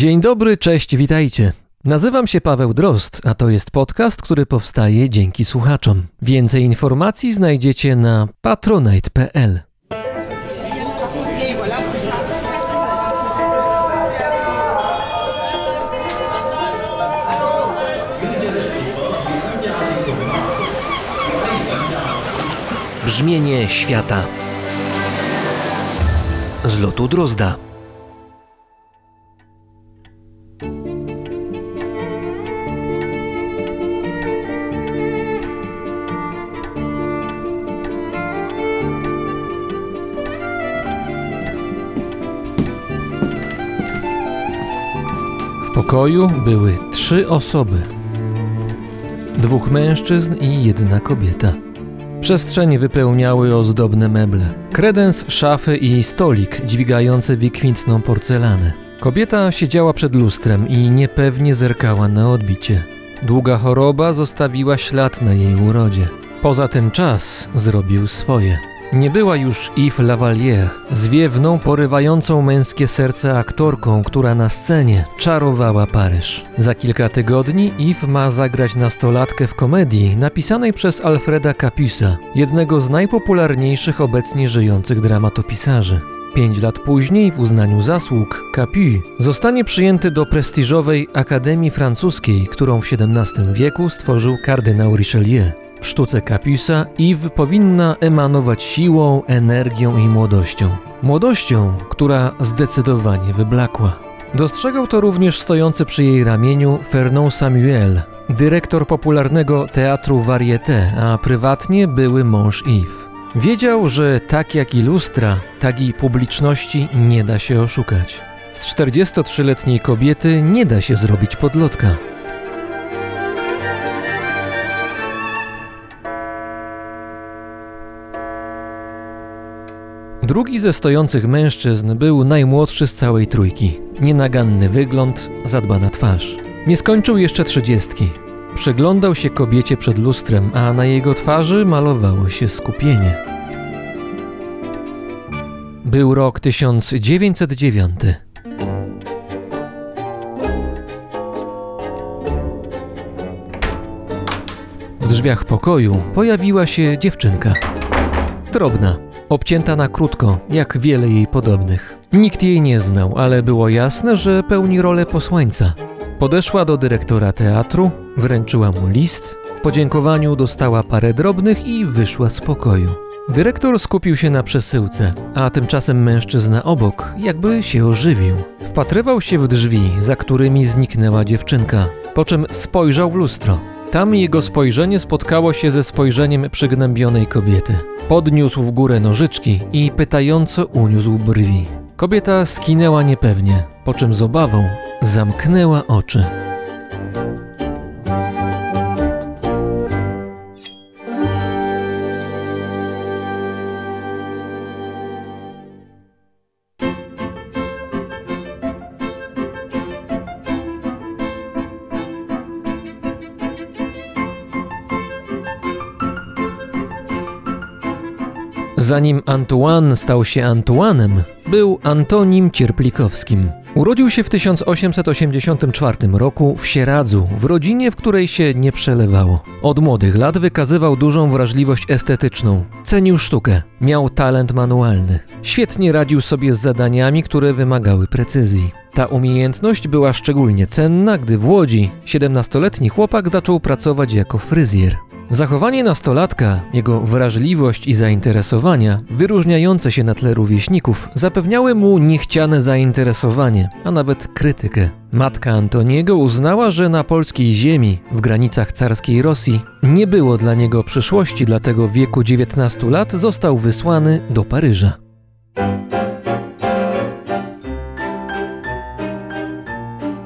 Dzień 0.00 0.20
dobry, 0.20 0.56
cześć, 0.56 0.96
witajcie. 0.96 1.52
Nazywam 1.84 2.26
się 2.26 2.40
Paweł 2.40 2.74
Drozd, 2.74 3.20
a 3.24 3.34
to 3.34 3.48
jest 3.48 3.70
podcast, 3.70 4.22
który 4.22 4.46
powstaje 4.46 5.10
dzięki 5.10 5.44
słuchaczom. 5.44 6.06
Więcej 6.22 6.62
informacji 6.62 7.34
znajdziecie 7.34 7.96
na 7.96 8.28
patronite.pl. 8.40 9.60
Brzmienie 23.06 23.68
świata 23.68 24.24
z 26.64 26.78
lotu 26.78 27.08
Drozda. 27.08 27.69
Pokoju 45.90 46.28
były 46.44 46.78
trzy 46.92 47.28
osoby: 47.28 47.76
dwóch 49.38 49.70
mężczyzn 49.70 50.34
i 50.34 50.64
jedna 50.64 51.00
kobieta. 51.00 51.52
Przestrzeń 52.20 52.78
wypełniały 52.78 53.56
ozdobne 53.56 54.08
meble, 54.08 54.54
kredens, 54.72 55.24
szafy 55.28 55.76
i 55.76 56.02
stolik 56.02 56.66
dźwigający 56.66 57.36
wykwintną 57.36 58.02
porcelanę. 58.02 58.72
Kobieta 59.00 59.52
siedziała 59.52 59.92
przed 59.92 60.14
lustrem 60.14 60.68
i 60.68 60.90
niepewnie 60.90 61.54
zerkała 61.54 62.08
na 62.08 62.30
odbicie. 62.30 62.82
Długa 63.22 63.56
choroba 63.56 64.12
zostawiła 64.12 64.76
ślad 64.76 65.22
na 65.22 65.34
jej 65.34 65.56
urodzie. 65.56 66.08
Poza 66.42 66.68
tym 66.68 66.90
czas 66.90 67.48
zrobił 67.54 68.06
swoje. 68.06 68.58
Nie 68.92 69.10
była 69.10 69.36
już 69.36 69.70
Yves 69.76 69.98
Lavalier, 69.98 70.68
zwiewną, 70.92 71.58
porywającą 71.58 72.42
męskie 72.42 72.88
serce 72.88 73.38
aktorką, 73.38 74.02
która 74.04 74.34
na 74.34 74.48
scenie 74.48 75.04
czarowała 75.18 75.86
Paryż. 75.86 76.44
Za 76.58 76.74
kilka 76.74 77.08
tygodni 77.08 77.72
Yves 77.78 78.08
ma 78.08 78.30
zagrać 78.30 78.74
nastolatkę 78.74 79.46
w 79.46 79.54
komedii 79.54 80.16
napisanej 80.16 80.72
przez 80.72 81.00
Alfreda 81.00 81.54
Capusa, 81.54 82.16
jednego 82.34 82.80
z 82.80 82.90
najpopularniejszych 82.90 84.00
obecnie 84.00 84.48
żyjących 84.48 85.00
dramatopisarzy. 85.00 86.00
Pięć 86.34 86.62
lat 86.62 86.78
później, 86.78 87.32
w 87.32 87.38
uznaniu 87.38 87.82
zasług, 87.82 88.44
Capu 88.54 88.78
zostanie 89.18 89.64
przyjęty 89.64 90.10
do 90.10 90.26
prestiżowej 90.26 91.08
Akademii 91.14 91.70
Francuskiej, 91.70 92.46
którą 92.46 92.80
w 92.80 92.92
XVII 92.92 93.52
wieku 93.52 93.90
stworzył 93.90 94.36
kardynał 94.44 94.96
Richelieu. 94.96 95.69
Sztuce 95.80 96.22
Capusa 96.22 96.86
Yves 96.98 97.30
powinna 97.34 97.96
emanować 98.00 98.62
siłą, 98.62 99.22
energią 99.26 99.96
i 99.96 100.08
młodością. 100.08 100.70
Młodością, 101.02 101.74
która 101.90 102.34
zdecydowanie 102.40 103.34
wyblakła. 103.34 103.96
Dostrzegał 104.34 104.86
to 104.86 105.00
również 105.00 105.40
stojący 105.40 105.84
przy 105.84 106.04
jej 106.04 106.24
ramieniu 106.24 106.78
Fernand 106.88 107.34
Samuel, 107.34 108.02
dyrektor 108.28 108.86
popularnego 108.86 109.66
teatru 109.72 110.22
Varieté, 110.22 110.92
a 111.00 111.18
prywatnie 111.18 111.88
były 111.88 112.24
mąż 112.24 112.62
Yves. 112.66 113.00
Wiedział, 113.36 113.88
że 113.88 114.20
tak 114.20 114.54
jak 114.54 114.74
i 114.74 114.82
lustra, 114.82 115.36
tak 115.60 115.80
i 115.80 115.92
publiczności 115.92 116.88
nie 116.94 117.24
da 117.24 117.38
się 117.38 117.60
oszukać. 117.60 118.20
Z 118.52 118.74
43-letniej 118.74 119.80
kobiety 119.80 120.42
nie 120.42 120.66
da 120.66 120.80
się 120.80 120.96
zrobić 120.96 121.36
podlotka. 121.36 121.86
Drugi 130.30 130.58
ze 130.60 130.72
stojących 130.72 131.28
mężczyzn 131.28 131.96
był 131.96 132.24
najmłodszy 132.24 132.86
z 132.86 132.94
całej 132.94 133.26
trójki. 133.26 133.80
Nienaganny 134.00 134.68
wygląd, 134.68 135.30
zadbana 135.44 135.90
twarz. 135.90 136.36
Nie 136.66 136.76
skończył 136.76 137.18
jeszcze 137.18 137.44
trzydziestki. 137.44 138.10
Przyglądał 138.54 139.14
się 139.14 139.30
kobiecie 139.30 139.76
przed 139.76 139.98
lustrem, 139.98 140.50
a 140.54 140.72
na 140.72 140.84
jego 140.84 141.14
twarzy 141.14 141.64
malowało 141.64 142.28
się 142.28 142.48
skupienie. 142.48 143.16
Był 145.84 146.14
rok 146.14 146.40
1909. 146.40 148.00
W 155.00 155.08
drzwiach 155.08 155.44
pokoju 155.44 156.02
pojawiła 156.14 156.66
się 156.66 156.98
dziewczynka. 156.98 157.54
Drobna, 158.52 159.09
obcięta 159.30 159.76
na 159.76 159.88
krótko, 159.88 160.38
jak 160.50 160.78
wiele 160.78 161.08
jej 161.08 161.26
podobnych. 161.26 161.98
Nikt 162.12 162.42
jej 162.42 162.60
nie 162.60 162.80
znał, 162.80 163.12
ale 163.16 163.42
było 163.42 163.68
jasne, 163.68 164.16
że 164.16 164.42
pełni 164.42 164.82
rolę 164.82 165.06
posłańca. 165.06 165.72
Podeszła 166.18 166.64
do 166.64 166.76
dyrektora 166.76 167.32
teatru, 167.32 167.90
wręczyła 168.16 168.70
mu 168.70 168.88
list, 168.88 169.36
w 169.56 169.60
podziękowaniu 169.60 170.36
dostała 170.36 170.82
parę 170.82 171.14
drobnych 171.14 171.66
i 171.66 171.86
wyszła 171.86 172.30
z 172.30 172.40
pokoju. 172.40 172.90
Dyrektor 173.28 173.78
skupił 173.78 174.16
się 174.16 174.30
na 174.30 174.42
przesyłce, 174.42 175.12
a 175.34 175.50
tymczasem 175.50 176.02
mężczyzna 176.02 176.64
obok 176.64 177.12
jakby 177.18 177.62
się 177.62 177.86
ożywił. 177.86 178.36
Wpatrywał 178.60 179.20
się 179.20 179.38
w 179.38 179.48
drzwi, 179.48 179.90
za 180.00 180.16
którymi 180.16 180.64
zniknęła 180.64 181.24
dziewczynka, 181.24 181.86
po 182.14 182.24
czym 182.24 182.46
spojrzał 182.50 183.10
w 183.10 183.14
lustro. 183.14 183.58
Tam 183.90 184.14
jego 184.14 184.42
spojrzenie 184.42 184.98
spotkało 184.98 185.52
się 185.52 185.70
ze 185.70 185.84
spojrzeniem 185.84 186.50
przygnębionej 186.50 187.26
kobiety. 187.26 187.74
Podniósł 188.08 188.62
w 188.62 188.70
górę 188.70 189.00
nożyczki 189.00 189.60
i 189.72 189.90
pytająco 189.90 190.66
uniósł 190.66 191.10
brwi. 191.10 191.66
Kobieta 191.96 192.46
skinęła 192.46 193.02
niepewnie, 193.02 193.62
po 193.84 193.94
czym 193.94 194.14
z 194.14 194.22
obawą 194.22 194.64
zamknęła 195.02 195.86
oczy. 195.86 196.49
Zanim 218.90 219.22
Antoine 219.26 219.96
stał 219.96 220.24
się 220.24 220.44
Antoinem, 220.44 221.22
był 221.46 221.78
Antonim 221.82 222.50
Cierplikowskim. 222.50 223.50
Urodził 223.74 224.10
się 224.10 224.22
w 224.22 224.28
1884 224.28 225.96
roku 226.12 226.56
w 226.56 226.66
Sieradzu, 226.66 227.28
w 227.38 227.44
rodzinie, 227.44 227.90
w 227.90 227.96
której 227.96 228.28
się 228.28 228.54
nie 228.54 228.72
przelewało. 228.72 229.42
Od 229.62 229.78
młodych 229.78 230.16
lat 230.16 230.38
wykazywał 230.38 230.96
dużą 230.96 231.30
wrażliwość 231.30 231.90
estetyczną, 231.90 232.64
cenił 232.84 233.18
sztukę, 233.18 233.62
miał 233.80 234.10
talent 234.10 234.52
manualny. 234.52 235.18
Świetnie 235.42 235.92
radził 235.92 236.20
sobie 236.20 236.54
z 236.54 236.60
zadaniami, 236.60 237.22
które 237.22 237.52
wymagały 237.52 238.06
precyzji. 238.06 238.79
Ta 238.94 239.06
umiejętność 239.06 239.88
była 239.88 240.12
szczególnie 240.12 240.66
cenna, 240.66 241.18
gdy 241.18 241.38
w 241.38 241.48
Łodzi 241.48 241.90
17-letni 242.04 242.88
chłopak 242.88 243.28
zaczął 243.28 243.60
pracować 243.60 244.12
jako 244.12 244.38
fryzjer. 244.38 244.96
Zachowanie 245.30 245.84
nastolatka, 245.84 246.60
jego 246.72 247.00
wrażliwość 247.00 247.86
i 247.86 247.94
zainteresowania, 247.94 249.00
wyróżniające 249.10 249.92
się 249.92 250.04
na 250.04 250.14
tle 250.14 250.34
rówieśników, 250.34 251.08
zapewniały 251.14 251.74
mu 251.74 251.98
niechciane 251.98 252.62
zainteresowanie, 252.62 253.68
a 253.84 253.90
nawet 253.90 254.28
krytykę. 254.28 254.90
Matka 255.12 255.50
Antoniego 255.50 256.16
uznała, 256.16 256.70
że 256.70 256.88
na 256.88 257.04
polskiej 257.04 257.52
ziemi, 257.52 257.98
w 258.12 258.20
granicach 258.20 258.72
carskiej 258.72 259.22
Rosji, 259.22 259.60
nie 259.82 260.06
było 260.06 260.38
dla 260.38 260.54
niego 260.54 260.84
przyszłości, 260.84 261.44
dlatego 261.44 261.88
w 261.88 261.92
wieku 261.92 262.24
19 262.24 262.90
lat 262.90 263.12
został 263.12 263.58
wysłany 263.58 264.20
do 264.30 264.44
Paryża. 264.44 264.92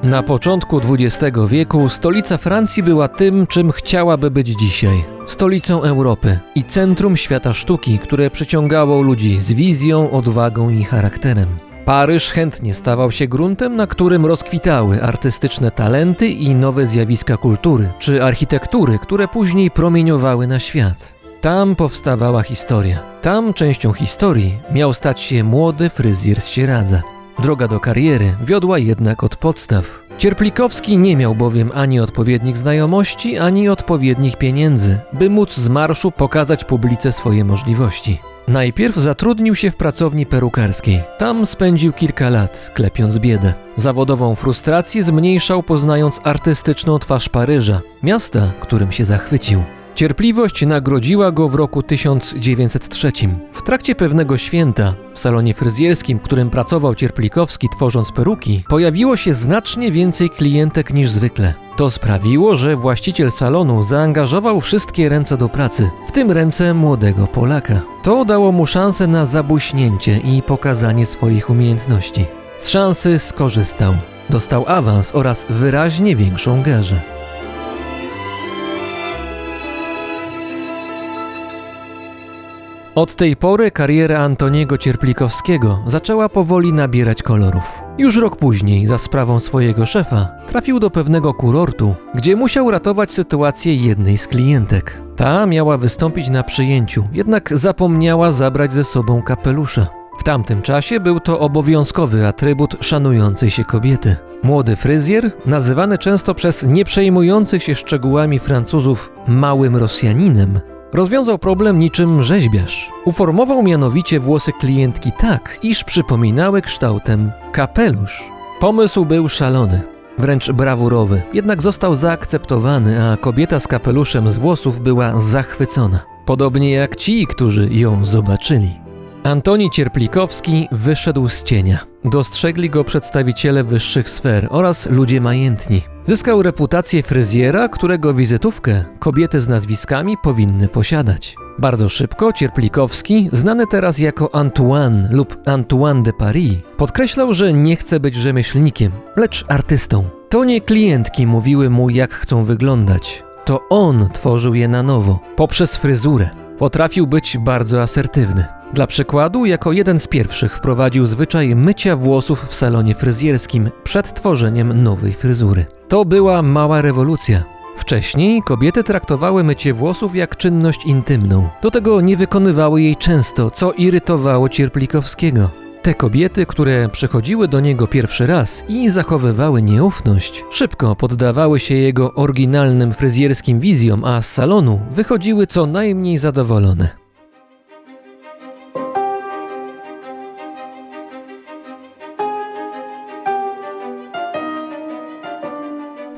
Na 0.05 0.23
początku 0.23 0.81
XX 0.89 1.37
wieku 1.47 1.89
stolica 1.89 2.37
Francji 2.37 2.83
była 2.83 3.07
tym, 3.07 3.47
czym 3.47 3.71
chciałaby 3.71 4.31
być 4.31 4.47
dzisiaj 4.47 5.05
stolicą 5.27 5.83
Europy 5.83 6.39
i 6.55 6.63
centrum 6.63 7.17
świata 7.17 7.53
sztuki, 7.53 7.99
które 7.99 8.31
przyciągało 8.31 9.01
ludzi 9.01 9.39
z 9.39 9.53
wizją, 9.53 10.11
odwagą 10.11 10.69
i 10.69 10.83
charakterem. 10.83 11.47
Paryż 11.85 12.31
chętnie 12.31 12.73
stawał 12.73 13.11
się 13.11 13.27
gruntem, 13.27 13.75
na 13.75 13.87
którym 13.87 14.25
rozkwitały 14.25 15.03
artystyczne 15.03 15.71
talenty 15.71 16.27
i 16.27 16.55
nowe 16.55 16.87
zjawiska 16.87 17.37
kultury 17.37 17.91
czy 17.99 18.23
architektury, 18.23 18.99
które 18.99 19.27
później 19.27 19.71
promieniowały 19.71 20.47
na 20.47 20.59
świat. 20.59 21.13
Tam 21.41 21.75
powstawała 21.75 22.41
historia. 22.41 22.99
Tam 23.21 23.53
częścią 23.53 23.93
historii 23.93 24.57
miał 24.71 24.93
stać 24.93 25.21
się 25.21 25.43
młody 25.43 25.89
fryzjer 25.89 26.41
z 26.41 26.47
Sieradza. 26.47 27.14
Droga 27.39 27.67
do 27.67 27.79
kariery 27.79 28.35
wiodła 28.45 28.79
jednak 28.79 29.23
od 29.23 29.35
podstaw. 29.35 30.05
Cierplikowski 30.17 30.97
nie 30.97 31.17
miał 31.17 31.35
bowiem 31.35 31.71
ani 31.73 31.99
odpowiednich 31.99 32.57
znajomości, 32.57 33.37
ani 33.37 33.69
odpowiednich 33.69 34.37
pieniędzy, 34.37 34.99
by 35.13 35.29
móc 35.29 35.55
z 35.55 35.69
marszu 35.69 36.11
pokazać 36.11 36.63
publice 36.63 37.11
swoje 37.11 37.45
możliwości. 37.45 38.19
Najpierw 38.47 38.95
zatrudnił 38.95 39.55
się 39.55 39.71
w 39.71 39.75
pracowni 39.75 40.25
perukarskiej. 40.25 41.01
Tam 41.17 41.45
spędził 41.45 41.93
kilka 41.93 42.29
lat, 42.29 42.71
klepiąc 42.73 43.17
biedę. 43.19 43.53
Zawodową 43.77 44.35
frustrację 44.35 45.03
zmniejszał 45.03 45.63
poznając 45.63 46.21
artystyczną 46.23 46.99
twarz 46.99 47.29
Paryża, 47.29 47.81
miasta, 48.03 48.51
którym 48.59 48.91
się 48.91 49.05
zachwycił. 49.05 49.63
Cierpliwość 49.95 50.65
nagrodziła 50.65 51.31
go 51.31 51.49
w 51.49 51.55
roku 51.55 51.83
1903. 51.83 53.11
W 53.53 53.61
trakcie 53.61 53.95
pewnego 53.95 54.37
święta, 54.37 54.93
w 55.13 55.19
salonie 55.19 55.53
fryzjerskim, 55.53 56.19
którym 56.19 56.49
pracował 56.49 56.95
Cierplikowski 56.95 57.69
tworząc 57.69 58.11
peruki, 58.11 58.63
pojawiło 58.67 59.17
się 59.17 59.33
znacznie 59.33 59.91
więcej 59.91 60.29
klientek 60.29 60.93
niż 60.93 61.09
zwykle. 61.09 61.53
To 61.77 61.89
sprawiło, 61.89 62.55
że 62.55 62.75
właściciel 62.75 63.31
salonu 63.31 63.83
zaangażował 63.83 64.61
wszystkie 64.61 65.09
ręce 65.09 65.37
do 65.37 65.49
pracy, 65.49 65.89
w 66.07 66.11
tym 66.11 66.31
ręce 66.31 66.73
młodego 66.73 67.27
Polaka. 67.27 67.81
To 68.03 68.25
dało 68.25 68.51
mu 68.51 68.65
szansę 68.65 69.07
na 69.07 69.25
zabłyśnięcie 69.25 70.17
i 70.17 70.41
pokazanie 70.41 71.05
swoich 71.05 71.49
umiejętności. 71.49 72.25
Z 72.59 72.69
szansy 72.69 73.19
skorzystał. 73.19 73.93
Dostał 74.29 74.65
awans 74.67 75.15
oraz 75.15 75.45
wyraźnie 75.49 76.15
większą 76.15 76.63
garzę. 76.63 77.01
Od 82.95 83.15
tej 83.15 83.35
pory 83.35 83.71
kariera 83.71 84.19
Antoniego 84.19 84.77
Cierplikowskiego 84.77 85.83
zaczęła 85.87 86.29
powoli 86.29 86.73
nabierać 86.73 87.23
kolorów. 87.23 87.63
Już 87.97 88.17
rok 88.17 88.35
później, 88.35 88.87
za 88.87 88.97
sprawą 88.97 89.39
swojego 89.39 89.85
szefa, 89.85 90.27
trafił 90.47 90.79
do 90.79 90.89
pewnego 90.89 91.33
kurortu, 91.33 91.95
gdzie 92.13 92.35
musiał 92.35 92.71
ratować 92.71 93.11
sytuację 93.11 93.75
jednej 93.75 94.17
z 94.17 94.27
klientek. 94.27 95.01
Ta 95.15 95.45
miała 95.45 95.77
wystąpić 95.77 96.29
na 96.29 96.43
przyjęciu, 96.43 97.07
jednak 97.11 97.57
zapomniała 97.57 98.31
zabrać 98.31 98.73
ze 98.73 98.83
sobą 98.83 99.21
kapelusza. 99.21 99.87
W 100.19 100.23
tamtym 100.23 100.61
czasie 100.61 100.99
był 100.99 101.19
to 101.19 101.39
obowiązkowy 101.39 102.27
atrybut 102.27 102.77
szanującej 102.81 103.49
się 103.49 103.63
kobiety. 103.63 104.15
Młody 104.43 104.75
fryzjer, 104.75 105.31
nazywany 105.45 105.97
często 105.97 106.35
przez 106.35 106.63
nieprzejmujących 106.63 107.63
się 107.63 107.75
szczegółami 107.75 108.39
Francuzów 108.39 109.11
małym 109.27 109.75
Rosjaninem, 109.75 110.59
Rozwiązał 110.93 111.39
problem 111.39 111.79
niczym 111.79 112.23
rzeźbiarz. 112.23 112.89
Uformował 113.05 113.63
mianowicie 113.63 114.19
włosy 114.19 114.51
klientki 114.51 115.11
tak, 115.11 115.59
iż 115.63 115.83
przypominały 115.83 116.61
kształtem 116.61 117.31
kapelusz. 117.51 118.23
Pomysł 118.59 119.05
był 119.05 119.29
szalony, 119.29 119.81
wręcz 120.17 120.51
brawurowy, 120.51 121.21
jednak 121.33 121.61
został 121.61 121.95
zaakceptowany, 121.95 123.03
a 123.03 123.17
kobieta 123.17 123.59
z 123.59 123.67
kapeluszem 123.67 124.29
z 124.29 124.37
włosów 124.37 124.79
była 124.79 125.19
zachwycona. 125.19 125.99
Podobnie 126.25 126.71
jak 126.71 126.95
ci, 126.95 127.27
którzy 127.27 127.69
ją 127.71 128.05
zobaczyli. 128.05 128.84
Antoni 129.25 129.69
Cierplikowski 129.69 130.67
wyszedł 130.71 131.29
z 131.29 131.43
cienia. 131.43 131.85
Dostrzegli 132.03 132.69
go 132.69 132.83
przedstawiciele 132.83 133.63
wyższych 133.63 134.09
sfer 134.09 134.47
oraz 134.49 134.89
ludzie 134.89 135.21
majętni. 135.21 135.81
Zyskał 136.03 136.43
reputację 136.43 137.03
fryzjera, 137.03 137.69
którego 137.69 138.13
wizytówkę 138.13 138.83
kobiety 138.99 139.41
z 139.41 139.47
nazwiskami 139.47 140.17
powinny 140.23 140.67
posiadać. 140.67 141.35
Bardzo 141.59 141.89
szybko 141.89 142.33
Cierplikowski, 142.33 143.29
znany 143.33 143.63
teraz 143.71 143.99
jako 143.99 144.35
Antoine 144.35 145.09
lub 145.11 145.37
Antoine 145.45 146.03
de 146.03 146.13
Paris, 146.13 146.53
podkreślał, 146.77 147.33
że 147.33 147.53
nie 147.53 147.75
chce 147.75 147.99
być 147.99 148.15
rzemieślnikiem, 148.15 148.91
lecz 149.15 149.45
artystą. 149.47 150.09
To 150.29 150.43
nie 150.43 150.61
klientki 150.61 151.27
mówiły 151.27 151.69
mu, 151.69 151.89
jak 151.89 152.13
chcą 152.13 152.43
wyglądać. 152.43 153.23
To 153.45 153.59
on 153.69 154.09
tworzył 154.13 154.53
je 154.53 154.67
na 154.67 154.83
nowo, 154.83 155.19
poprzez 155.35 155.77
fryzurę. 155.77 156.29
Potrafił 156.57 157.07
być 157.07 157.37
bardzo 157.37 157.81
asertywny. 157.81 158.45
Dla 158.75 158.87
przykładu, 158.87 159.45
jako 159.45 159.71
jeden 159.71 159.99
z 159.99 160.07
pierwszych 160.07 160.55
wprowadził 160.57 161.05
zwyczaj 161.05 161.55
mycia 161.55 161.95
włosów 161.95 162.45
w 162.49 162.55
salonie 162.55 162.95
fryzjerskim 162.95 163.69
przed 163.83 164.13
tworzeniem 164.13 164.83
nowej 164.83 165.13
fryzury. 165.13 165.65
To 165.87 166.05
była 166.05 166.41
mała 166.41 166.81
rewolucja. 166.81 167.43
Wcześniej 167.77 168.41
kobiety 168.41 168.83
traktowały 168.83 169.43
mycie 169.43 169.73
włosów 169.73 170.15
jak 170.15 170.37
czynność 170.37 170.85
intymną. 170.85 171.49
Do 171.61 171.71
tego 171.71 172.01
nie 172.01 172.17
wykonywały 172.17 172.81
jej 172.81 172.95
często, 172.95 173.51
co 173.51 173.71
irytowało 173.71 174.49
Cierplikowskiego. 174.49 175.49
Te 175.81 175.93
kobiety, 175.93 176.45
które 176.45 176.89
przychodziły 176.89 177.47
do 177.47 177.59
niego 177.59 177.87
pierwszy 177.87 178.27
raz 178.27 178.63
i 178.67 178.89
zachowywały 178.89 179.61
nieufność, 179.61 180.43
szybko 180.51 180.95
poddawały 180.95 181.59
się 181.59 181.75
jego 181.75 182.13
oryginalnym 182.13 182.93
fryzjerskim 182.93 183.59
wizjom, 183.59 184.05
a 184.05 184.21
z 184.21 184.31
salonu 184.31 184.81
wychodziły 184.91 185.47
co 185.47 185.65
najmniej 185.65 186.17
zadowolone. 186.17 187.04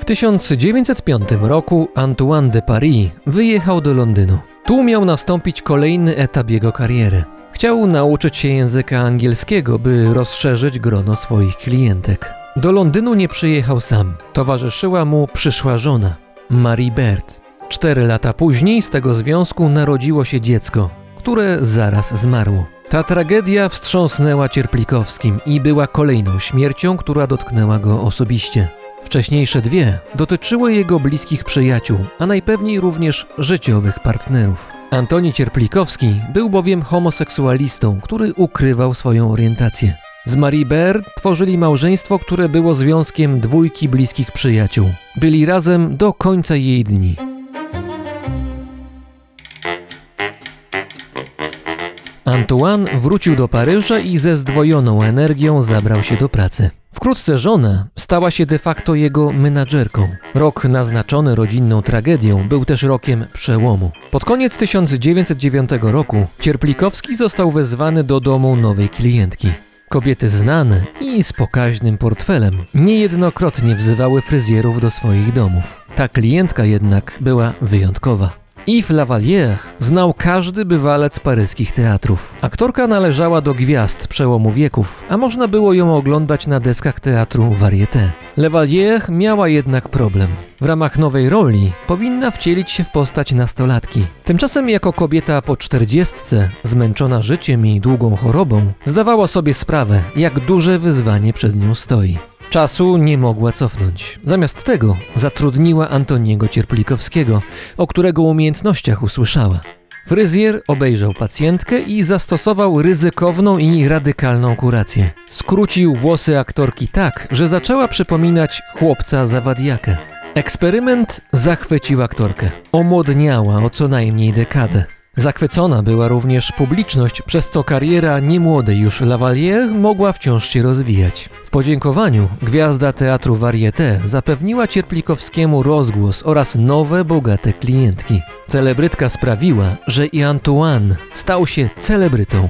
1905 0.07 1.29
roku 1.41 1.89
Antoine 1.95 2.49
de 2.49 2.61
Paris 2.61 3.09
wyjechał 3.25 3.81
do 3.81 3.93
Londynu. 3.93 4.39
Tu 4.65 4.83
miał 4.83 5.05
nastąpić 5.05 5.61
kolejny 5.61 6.15
etap 6.15 6.49
jego 6.49 6.71
kariery. 6.71 7.23
Chciał 7.51 7.87
nauczyć 7.87 8.37
się 8.37 8.47
języka 8.47 8.99
angielskiego, 8.99 9.79
by 9.79 10.13
rozszerzyć 10.13 10.79
grono 10.79 11.15
swoich 11.15 11.55
klientek. 11.55 12.33
Do 12.55 12.71
Londynu 12.71 13.13
nie 13.13 13.27
przyjechał 13.27 13.81
sam. 13.81 14.13
Towarzyszyła 14.33 15.05
mu 15.05 15.27
przyszła 15.33 15.77
żona, 15.77 16.15
Marie 16.49 16.91
Bert. 16.91 17.41
Cztery 17.69 18.05
lata 18.05 18.33
później 18.33 18.81
z 18.81 18.89
tego 18.89 19.13
związku 19.13 19.69
narodziło 19.69 20.25
się 20.25 20.41
dziecko, 20.41 20.89
które 21.17 21.57
zaraz 21.61 22.19
zmarło. 22.19 22.65
Ta 22.89 23.03
tragedia 23.03 23.69
wstrząsnęła 23.69 24.49
Cierplikowskim 24.49 25.39
i 25.45 25.61
była 25.61 25.87
kolejną 25.87 26.39
śmiercią, 26.39 26.97
która 26.97 27.27
dotknęła 27.27 27.79
go 27.79 28.01
osobiście. 28.01 28.67
Wcześniejsze 29.07 29.61
dwie 29.61 29.99
dotyczyły 30.15 30.73
jego 30.73 30.99
bliskich 30.99 31.43
przyjaciół, 31.43 31.97
a 32.19 32.25
najpewniej 32.25 32.79
również 32.79 33.25
życiowych 33.37 33.99
partnerów. 33.99 34.65
Antoni 34.91 35.33
Cierplikowski 35.33 36.15
był 36.33 36.49
bowiem 36.49 36.81
homoseksualistą, 36.81 38.01
który 38.01 38.33
ukrywał 38.33 38.93
swoją 38.93 39.31
orientację. 39.31 39.95
Z 40.25 40.35
Marie 40.35 40.65
Baird 40.65 41.05
tworzyli 41.17 41.57
małżeństwo, 41.57 42.19
które 42.19 42.49
było 42.49 42.75
związkiem 42.75 43.39
dwójki 43.39 43.89
bliskich 43.89 44.31
przyjaciół. 44.31 44.89
Byli 45.15 45.45
razem 45.45 45.97
do 45.97 46.13
końca 46.13 46.55
jej 46.55 46.83
dni. 46.83 47.15
Antoine 52.27 52.97
wrócił 52.97 53.35
do 53.35 53.47
Paryża 53.47 53.99
i 53.99 54.17
ze 54.17 54.37
zdwojoną 54.37 55.03
energią 55.03 55.61
zabrał 55.61 56.03
się 56.03 56.17
do 56.17 56.29
pracy. 56.29 56.69
Wkrótce 56.91 57.37
żona 57.37 57.87
stała 57.97 58.31
się 58.31 58.45
de 58.45 58.59
facto 58.59 58.95
jego 58.95 59.31
menadżerką. 59.31 60.07
Rok 60.35 60.65
naznaczony 60.65 61.35
rodzinną 61.35 61.81
tragedią 61.81 62.47
był 62.47 62.65
też 62.65 62.83
rokiem 62.83 63.25
przełomu. 63.33 63.91
Pod 64.11 64.25
koniec 64.25 64.57
1909 64.57 65.69
roku 65.81 66.27
Cierplikowski 66.39 67.15
został 67.15 67.51
wezwany 67.51 68.03
do 68.03 68.19
domu 68.19 68.55
nowej 68.55 68.89
klientki. 68.89 69.51
Kobiety 69.89 70.29
znane 70.29 70.85
i 71.01 71.23
z 71.23 71.33
pokaźnym 71.33 71.97
portfelem 71.97 72.63
niejednokrotnie 72.73 73.75
wzywały 73.75 74.21
fryzjerów 74.21 74.81
do 74.81 74.91
swoich 74.91 75.33
domów. 75.33 75.63
Ta 75.95 76.07
klientka 76.07 76.65
jednak 76.65 77.17
była 77.21 77.53
wyjątkowa. 77.61 78.46
Yves 78.67 78.89
Lavalier 78.89 79.57
znał 79.79 80.13
każdy 80.13 80.65
bywalec 80.65 81.19
paryskich 81.19 81.71
teatrów. 81.71 82.29
Aktorka 82.41 82.87
należała 82.87 83.41
do 83.41 83.53
gwiazd 83.53 84.07
przełomu 84.07 84.51
wieków, 84.51 85.03
a 85.09 85.17
można 85.17 85.47
było 85.47 85.73
ją 85.73 85.97
oglądać 85.97 86.47
na 86.47 86.59
deskach 86.59 86.99
teatru 86.99 87.55
Varieté. 87.59 88.11
Lavalier 88.37 89.09
miała 89.09 89.47
jednak 89.47 89.89
problem. 89.89 90.27
W 90.61 90.65
ramach 90.65 90.97
nowej 90.97 91.29
roli 91.29 91.71
powinna 91.87 92.31
wcielić 92.31 92.71
się 92.71 92.83
w 92.83 92.89
postać 92.91 93.31
nastolatki. 93.31 94.05
Tymczasem 94.25 94.69
jako 94.69 94.93
kobieta 94.93 95.41
po 95.41 95.57
czterdziestce, 95.57 96.49
zmęczona 96.63 97.21
życiem 97.21 97.65
i 97.65 97.81
długą 97.81 98.15
chorobą, 98.15 98.71
zdawała 98.85 99.27
sobie 99.27 99.53
sprawę, 99.53 100.01
jak 100.15 100.39
duże 100.39 100.79
wyzwanie 100.79 101.33
przed 101.33 101.55
nią 101.55 101.75
stoi. 101.75 102.17
Czasu 102.57 102.97
nie 102.97 103.17
mogła 103.17 103.51
cofnąć. 103.51 104.19
Zamiast 104.23 104.63
tego 104.63 104.97
zatrudniła 105.15 105.89
Antoniego 105.89 106.47
Cierplikowskiego, 106.47 107.41
o 107.77 107.87
którego 107.87 108.21
umiejętnościach 108.21 109.03
usłyszała. 109.03 109.59
Fryzjer 110.07 110.61
obejrzał 110.67 111.13
pacjentkę 111.13 111.79
i 111.79 112.03
zastosował 112.03 112.81
ryzykowną 112.81 113.57
i 113.57 113.87
radykalną 113.87 114.55
kurację. 114.55 115.11
Skrócił 115.29 115.95
włosy 115.95 116.39
aktorki 116.39 116.87
tak, 116.87 117.27
że 117.31 117.47
zaczęła 117.47 117.87
przypominać 117.87 118.61
chłopca 118.73 119.27
zawadiakę. 119.27 119.97
Eksperyment 120.35 121.21
zachwycił 121.31 122.03
aktorkę. 122.03 122.51
Omłodniała 122.71 123.63
o 123.63 123.69
co 123.69 123.87
najmniej 123.87 124.33
dekadę. 124.33 124.96
Zachwycona 125.17 125.83
była 125.83 126.07
również 126.07 126.51
publiczność, 126.51 127.21
przez 127.21 127.49
co 127.49 127.63
kariera 127.63 128.19
niemłodej 128.19 128.79
już 128.79 129.01
Lavalier 129.01 129.71
mogła 129.71 130.13
wciąż 130.13 130.49
się 130.49 130.61
rozwijać. 130.61 131.29
W 131.45 131.49
podziękowaniu 131.49 132.29
gwiazda 132.41 132.93
teatru 132.93 133.35
Varieté 133.35 133.99
zapewniła 134.05 134.67
Cierplikowskiemu 134.67 135.63
rozgłos 135.63 136.23
oraz 136.25 136.55
nowe, 136.55 137.05
bogate 137.05 137.53
klientki. 137.53 138.21
Celebrytka 138.47 139.09
sprawiła, 139.09 139.75
że 139.87 140.05
i 140.05 140.23
Antoine 140.23 140.95
stał 141.13 141.47
się 141.47 141.69
celebrytą. 141.77 142.49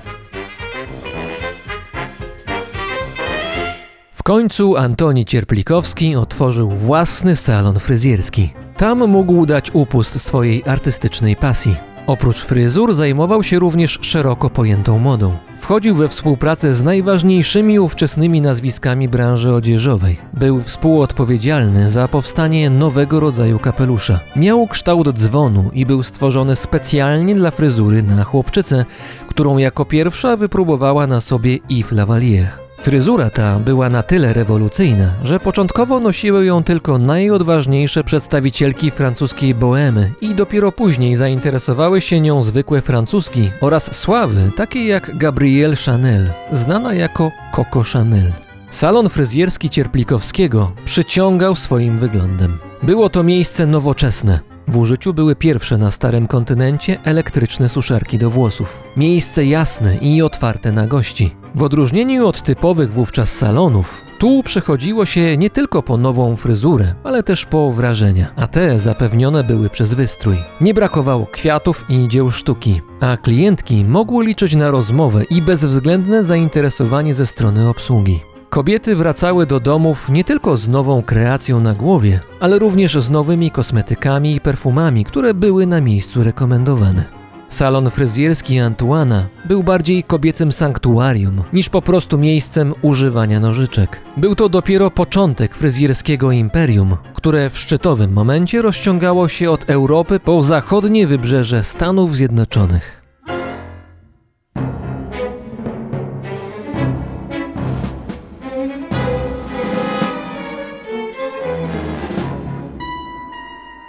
W 4.13 4.23
końcu 4.23 4.77
Antoni 4.77 5.25
Cierplikowski 5.25 6.15
otworzył 6.15 6.71
własny 6.71 7.35
salon 7.35 7.79
fryzjerski. 7.79 8.53
Tam 8.77 9.07
mógł 9.07 9.45
dać 9.45 9.71
upust 9.73 10.21
swojej 10.21 10.63
artystycznej 10.65 11.35
pasji. 11.35 11.96
Oprócz 12.07 12.43
fryzur 12.43 12.93
zajmował 12.93 13.43
się 13.43 13.59
również 13.59 13.99
szeroko 14.01 14.49
pojętą 14.49 14.99
modą. 14.99 15.37
Wchodził 15.57 15.95
we 15.95 16.07
współpracę 16.07 16.75
z 16.75 16.83
najważniejszymi 16.83 17.79
ówczesnymi 17.79 18.41
nazwiskami 18.41 19.09
branży 19.09 19.53
odzieżowej. 19.53 20.17
Był 20.33 20.61
współodpowiedzialny 20.61 21.89
za 21.89 22.07
powstanie 22.07 22.69
nowego 22.69 23.19
rodzaju 23.19 23.59
kapelusza. 23.59 24.19
Miał 24.35 24.67
kształt 24.67 25.07
dzwonu 25.13 25.69
i 25.73 25.85
był 25.85 26.03
stworzony 26.03 26.55
specjalnie 26.55 27.35
dla 27.35 27.51
fryzury 27.51 28.03
na 28.03 28.23
chłopczycę, 28.23 28.85
którą 29.27 29.57
jako 29.57 29.85
pierwsza 29.85 30.37
wypróbowała 30.37 31.07
na 31.07 31.21
sobie 31.21 31.59
Yves 31.69 31.91
Lavalier. 31.91 32.66
Fryzura 32.81 33.29
ta 33.29 33.59
była 33.59 33.89
na 33.89 34.03
tyle 34.03 34.33
rewolucyjna, 34.33 35.13
że 35.23 35.39
początkowo 35.39 35.99
nosiły 35.99 36.45
ją 36.45 36.63
tylko 36.63 36.97
najodważniejsze 36.97 38.03
przedstawicielki 38.03 38.91
francuskiej 38.91 39.55
bohemy 39.55 40.11
i 40.21 40.35
dopiero 40.35 40.71
później 40.71 41.15
zainteresowały 41.15 42.01
się 42.01 42.21
nią 42.21 42.43
zwykłe 42.43 42.81
francuski 42.81 43.51
oraz 43.61 43.95
sławy 43.95 44.51
takie 44.55 44.87
jak 44.87 45.17
Gabrielle 45.17 45.75
Chanel, 45.75 46.29
znana 46.51 46.93
jako 46.93 47.31
Coco 47.55 47.83
Chanel. 47.93 48.33
Salon 48.69 49.09
fryzjerski 49.09 49.69
Cierplikowskiego 49.69 50.71
przyciągał 50.85 51.55
swoim 51.55 51.97
wyglądem. 51.97 52.57
Było 52.83 53.09
to 53.09 53.23
miejsce 53.23 53.65
nowoczesne. 53.65 54.39
W 54.67 54.77
użyciu 54.77 55.13
były 55.13 55.35
pierwsze 55.35 55.77
na 55.77 55.91
starym 55.91 56.27
kontynencie 56.27 56.97
elektryczne 57.03 57.69
suszarki 57.69 58.17
do 58.17 58.29
włosów. 58.29 58.83
Miejsce 58.97 59.45
jasne 59.45 59.95
i 59.95 60.21
otwarte 60.21 60.71
na 60.71 60.87
gości. 60.87 61.35
W 61.57 61.63
odróżnieniu 61.63 62.27
od 62.27 62.41
typowych 62.41 62.93
wówczas 62.93 63.33
salonów, 63.33 64.01
tu 64.19 64.43
przychodziło 64.43 65.05
się 65.05 65.37
nie 65.37 65.49
tylko 65.49 65.83
po 65.83 65.97
nową 65.97 66.35
fryzurę, 66.35 66.93
ale 67.03 67.23
też 67.23 67.45
po 67.45 67.71
wrażenia, 67.71 68.27
a 68.35 68.47
te 68.47 68.79
zapewnione 68.79 69.43
były 69.43 69.69
przez 69.69 69.93
wystrój. 69.93 70.37
Nie 70.61 70.73
brakowało 70.73 71.25
kwiatów 71.25 71.85
i 71.89 72.07
dzieł 72.07 72.31
sztuki, 72.31 72.81
a 72.99 73.17
klientki 73.17 73.85
mogły 73.85 74.25
liczyć 74.25 74.55
na 74.55 74.71
rozmowę 74.71 75.23
i 75.23 75.41
bezwzględne 75.41 76.23
zainteresowanie 76.23 77.13
ze 77.13 77.25
strony 77.25 77.69
obsługi. 77.69 78.19
Kobiety 78.49 78.95
wracały 78.95 79.45
do 79.45 79.59
domów 79.59 80.09
nie 80.09 80.23
tylko 80.23 80.57
z 80.57 80.67
nową 80.67 81.03
kreacją 81.03 81.59
na 81.59 81.73
głowie, 81.73 82.19
ale 82.39 82.59
również 82.59 82.93
z 82.93 83.09
nowymi 83.09 83.51
kosmetykami 83.51 84.35
i 84.35 84.41
perfumami, 84.41 85.05
które 85.05 85.33
były 85.33 85.65
na 85.65 85.81
miejscu 85.81 86.23
rekomendowane. 86.23 87.17
Salon 87.49 87.89
fryzjerski 87.89 88.59
Antuana 88.59 89.27
był 89.45 89.63
bardziej 89.63 90.03
kobiecym 90.03 90.51
sanktuarium 90.51 91.43
niż 91.53 91.69
po 91.69 91.81
prostu 91.81 92.17
miejscem 92.17 92.73
używania 92.81 93.39
nożyczek. 93.39 94.01
Był 94.17 94.35
to 94.35 94.49
dopiero 94.49 94.91
początek 94.91 95.55
fryzjerskiego 95.55 96.31
imperium, 96.31 96.97
które 97.13 97.49
w 97.49 97.57
szczytowym 97.59 98.13
momencie 98.13 98.61
rozciągało 98.61 99.27
się 99.27 99.51
od 99.51 99.69
Europy 99.69 100.19
po 100.19 100.43
zachodnie 100.43 101.07
wybrzeże 101.07 101.63
Stanów 101.63 102.15
Zjednoczonych. 102.15 102.96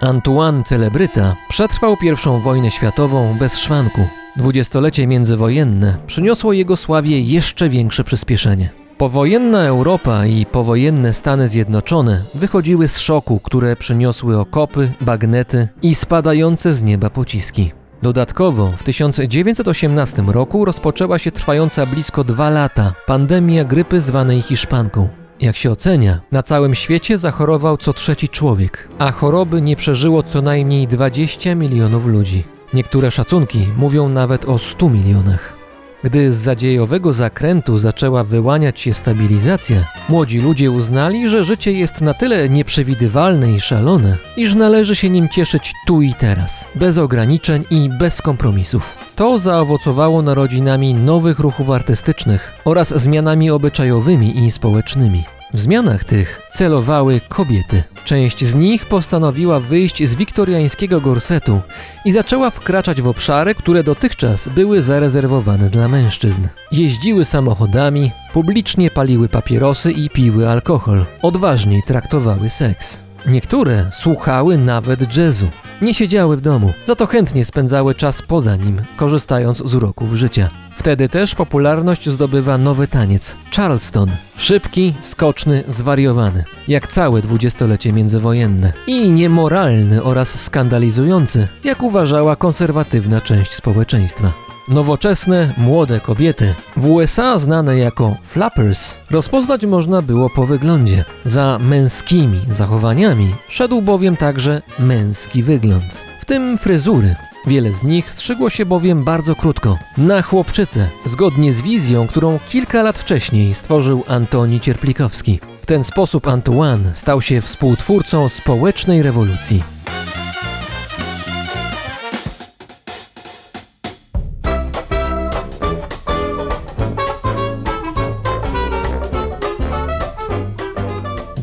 Antoine 0.09 0.65
Celebryta 0.65 1.37
przetrwał 1.49 1.97
I 2.03 2.41
wojnę 2.41 2.71
światową 2.71 3.37
bez 3.38 3.59
szwanku. 3.59 4.00
Dwudziestolecie 4.37 5.07
międzywojenne 5.07 5.97
przyniosło 6.07 6.53
jego 6.53 6.77
sławie 6.77 7.21
jeszcze 7.21 7.69
większe 7.69 8.05
przyspieszenie. 8.05 8.71
Powojenna 8.99 9.65
Europa 9.65 10.27
i 10.27 10.47
powojenne 10.47 11.12
Stany 11.15 11.49
Zjednoczone 11.49 12.23
wychodziły 12.35 12.88
z 12.88 12.99
szoku, 12.99 13.41
które 13.41 13.77
przyniosły 13.77 14.38
okopy, 14.38 14.93
bagnety 15.00 15.69
i 15.83 15.95
spadające 15.95 16.73
z 16.73 16.83
nieba 16.83 17.11
pociski. 17.11 17.73
Dodatkowo 18.03 18.73
w 18.79 18.83
1918 18.83 20.23
roku 20.23 20.65
rozpoczęła 20.65 21.19
się 21.19 21.31
trwająca 21.31 21.87
blisko 21.87 22.25
dwa 22.25 22.50
lata 22.50 22.93
pandemia 23.07 23.65
grypy 23.65 24.00
zwanej 24.00 24.43
Hiszpanką. 24.43 25.09
Jak 25.40 25.57
się 25.57 25.71
ocenia, 25.71 26.21
na 26.33 26.42
całym 26.42 26.75
świecie 26.75 27.18
zachorował 27.18 27.76
co 27.76 27.92
trzeci 27.92 28.28
człowiek, 28.28 28.88
a 28.99 29.11
choroby 29.11 29.62
nie 29.62 29.76
przeżyło 29.76 30.23
co 30.23 30.42
najmniej 30.42 30.87
20 30.87 31.54
milionów 31.54 32.07
ludzi. 32.07 32.45
Niektóre 32.75 33.11
szacunki 33.11 33.66
mówią 33.76 34.09
nawet 34.09 34.45
o 34.45 34.59
100 34.59 34.90
milionach. 34.90 35.58
Gdy 36.05 36.33
z 36.33 36.37
zadziejowego 36.37 37.12
zakrętu 37.12 37.78
zaczęła 37.78 38.25
wyłaniać 38.25 38.81
się 38.81 38.95
stabilizacja, 38.95 39.76
młodzi 40.09 40.40
ludzie 40.40 40.71
uznali, 40.71 41.28
że 41.28 41.45
życie 41.45 41.73
jest 41.73 42.00
na 42.00 42.14
tyle 42.14 42.49
nieprzewidywalne 42.49 43.52
i 43.52 43.61
szalone, 43.61 44.17
iż 44.37 44.55
należy 44.55 44.97
się 44.97 45.11
nim 45.11 45.28
cieszyć 45.28 45.73
tu 45.87 46.02
i 46.02 46.14
teraz, 46.14 46.64
bez 46.75 46.99
ograniczeń 46.99 47.64
i 47.71 47.88
bez 47.99 48.23
kompromisów. 48.23 48.99
To 49.17 49.38
zaowocowało 49.38 50.23
narodzinami 50.23 50.95
nowych 50.95 51.38
ruchów 51.38 51.71
artystycznych 51.71 52.52
oraz 52.64 53.00
zmianami 53.00 53.50
obyczajowymi 53.50 54.45
i 54.45 54.50
społecznymi. 54.50 55.38
W 55.55 55.61
zmianach 55.61 56.05
tych 56.05 56.43
celowały 56.52 57.21
kobiety. 57.28 57.83
Część 58.05 58.45
z 58.45 58.55
nich 58.55 58.87
postanowiła 58.87 59.61
wyjść 59.61 60.09
z 60.09 60.14
wiktoriańskiego 60.14 61.00
gorsetu 61.00 61.61
i 62.05 62.12
zaczęła 62.12 62.50
wkraczać 62.50 63.02
w 63.02 63.09
obszary, 63.09 63.55
które 63.55 63.85
dotychczas 63.85 64.49
były 64.49 64.83
zarezerwowane 64.83 65.71
dla 65.71 65.88
mężczyzn. 65.88 66.49
Jeździły 66.73 67.25
samochodami, 67.25 68.11
publicznie 68.33 68.90
paliły 68.90 69.28
papierosy 69.28 69.93
i 69.93 70.11
piły 70.11 70.49
alkohol, 70.49 71.05
odważniej 71.23 71.83
traktowały 71.83 72.50
seks. 72.50 73.08
Niektóre 73.29 73.91
słuchały 73.93 74.59
nawet 74.59 75.17
jazzu. 75.17 75.47
Nie 75.83 75.95
siedziały 75.95 76.37
w 76.37 76.41
domu, 76.41 76.73
za 76.87 76.95
to 76.95 77.07
chętnie 77.07 77.45
spędzały 77.45 77.95
czas 77.95 78.23
poza 78.23 78.57
nim, 78.57 78.83
korzystając 78.97 79.59
z 79.59 79.75
uroków 79.75 80.15
życia. 80.15 80.49
Wtedy 80.77 81.09
też 81.09 81.35
popularność 81.35 82.11
zdobywa 82.11 82.59
nowy 82.59 82.89
taniec 82.89 83.37
Charleston. 83.57 84.09
Szybki, 84.37 84.95
skoczny, 85.01 85.65
zwariowany, 85.69 86.45
jak 86.69 86.87
całe 86.87 87.23
dwudziestolecie 87.23 87.93
międzywojenne. 87.93 88.73
I 88.87 89.11
niemoralny 89.11 90.03
oraz 90.03 90.41
skandalizujący, 90.41 91.49
jak 91.65 91.83
uważała 91.83 92.37
konserwatywna 92.37 93.21
część 93.21 93.53
społeczeństwa. 93.53 94.48
Nowoczesne, 94.69 95.55
młode 95.59 96.01
kobiety, 96.01 96.55
w 96.77 96.87
USA 96.87 97.39
znane 97.39 97.79
jako 97.79 98.17
flappers, 98.23 98.95
rozpoznać 99.11 99.67
można 99.67 100.03
było 100.03 100.31
po 100.31 100.47
wyglądzie. 100.47 101.05
Za 101.25 101.59
męskimi 101.61 102.41
zachowaniami 102.51 103.35
szedł 103.49 103.83
bowiem 103.83 104.17
także 104.17 104.63
męski 104.79 105.43
wygląd, 105.43 105.99
w 106.21 106.25
tym 106.25 106.59
fryzury. 106.59 107.15
Wiele 107.47 107.73
z 107.73 107.85
nich 107.85 108.11
strzygło 108.11 108.51
się 108.51 108.67
bowiem 108.67 109.05
bardzo 109.05 109.35
krótko, 109.35 109.79
na 109.99 110.23
chłopczycę, 110.23 110.89
zgodnie 111.07 111.53
z 111.53 111.63
wizją, 111.63 112.07
którą 112.07 112.39
kilka 112.49 112.83
lat 112.83 112.99
wcześniej 112.99 113.55
stworzył 113.55 114.05
Antoni 114.09 114.61
Cierplikowski. 114.61 115.41
W 115.63 115.67
ten 115.67 115.85
sposób 115.85 116.29
Antoine 116.29 116.93
stał 116.95 117.23
się 117.23 117.41
współtwórcą 117.41 118.29
społecznej 118.29 119.03
rewolucji. 119.03 119.78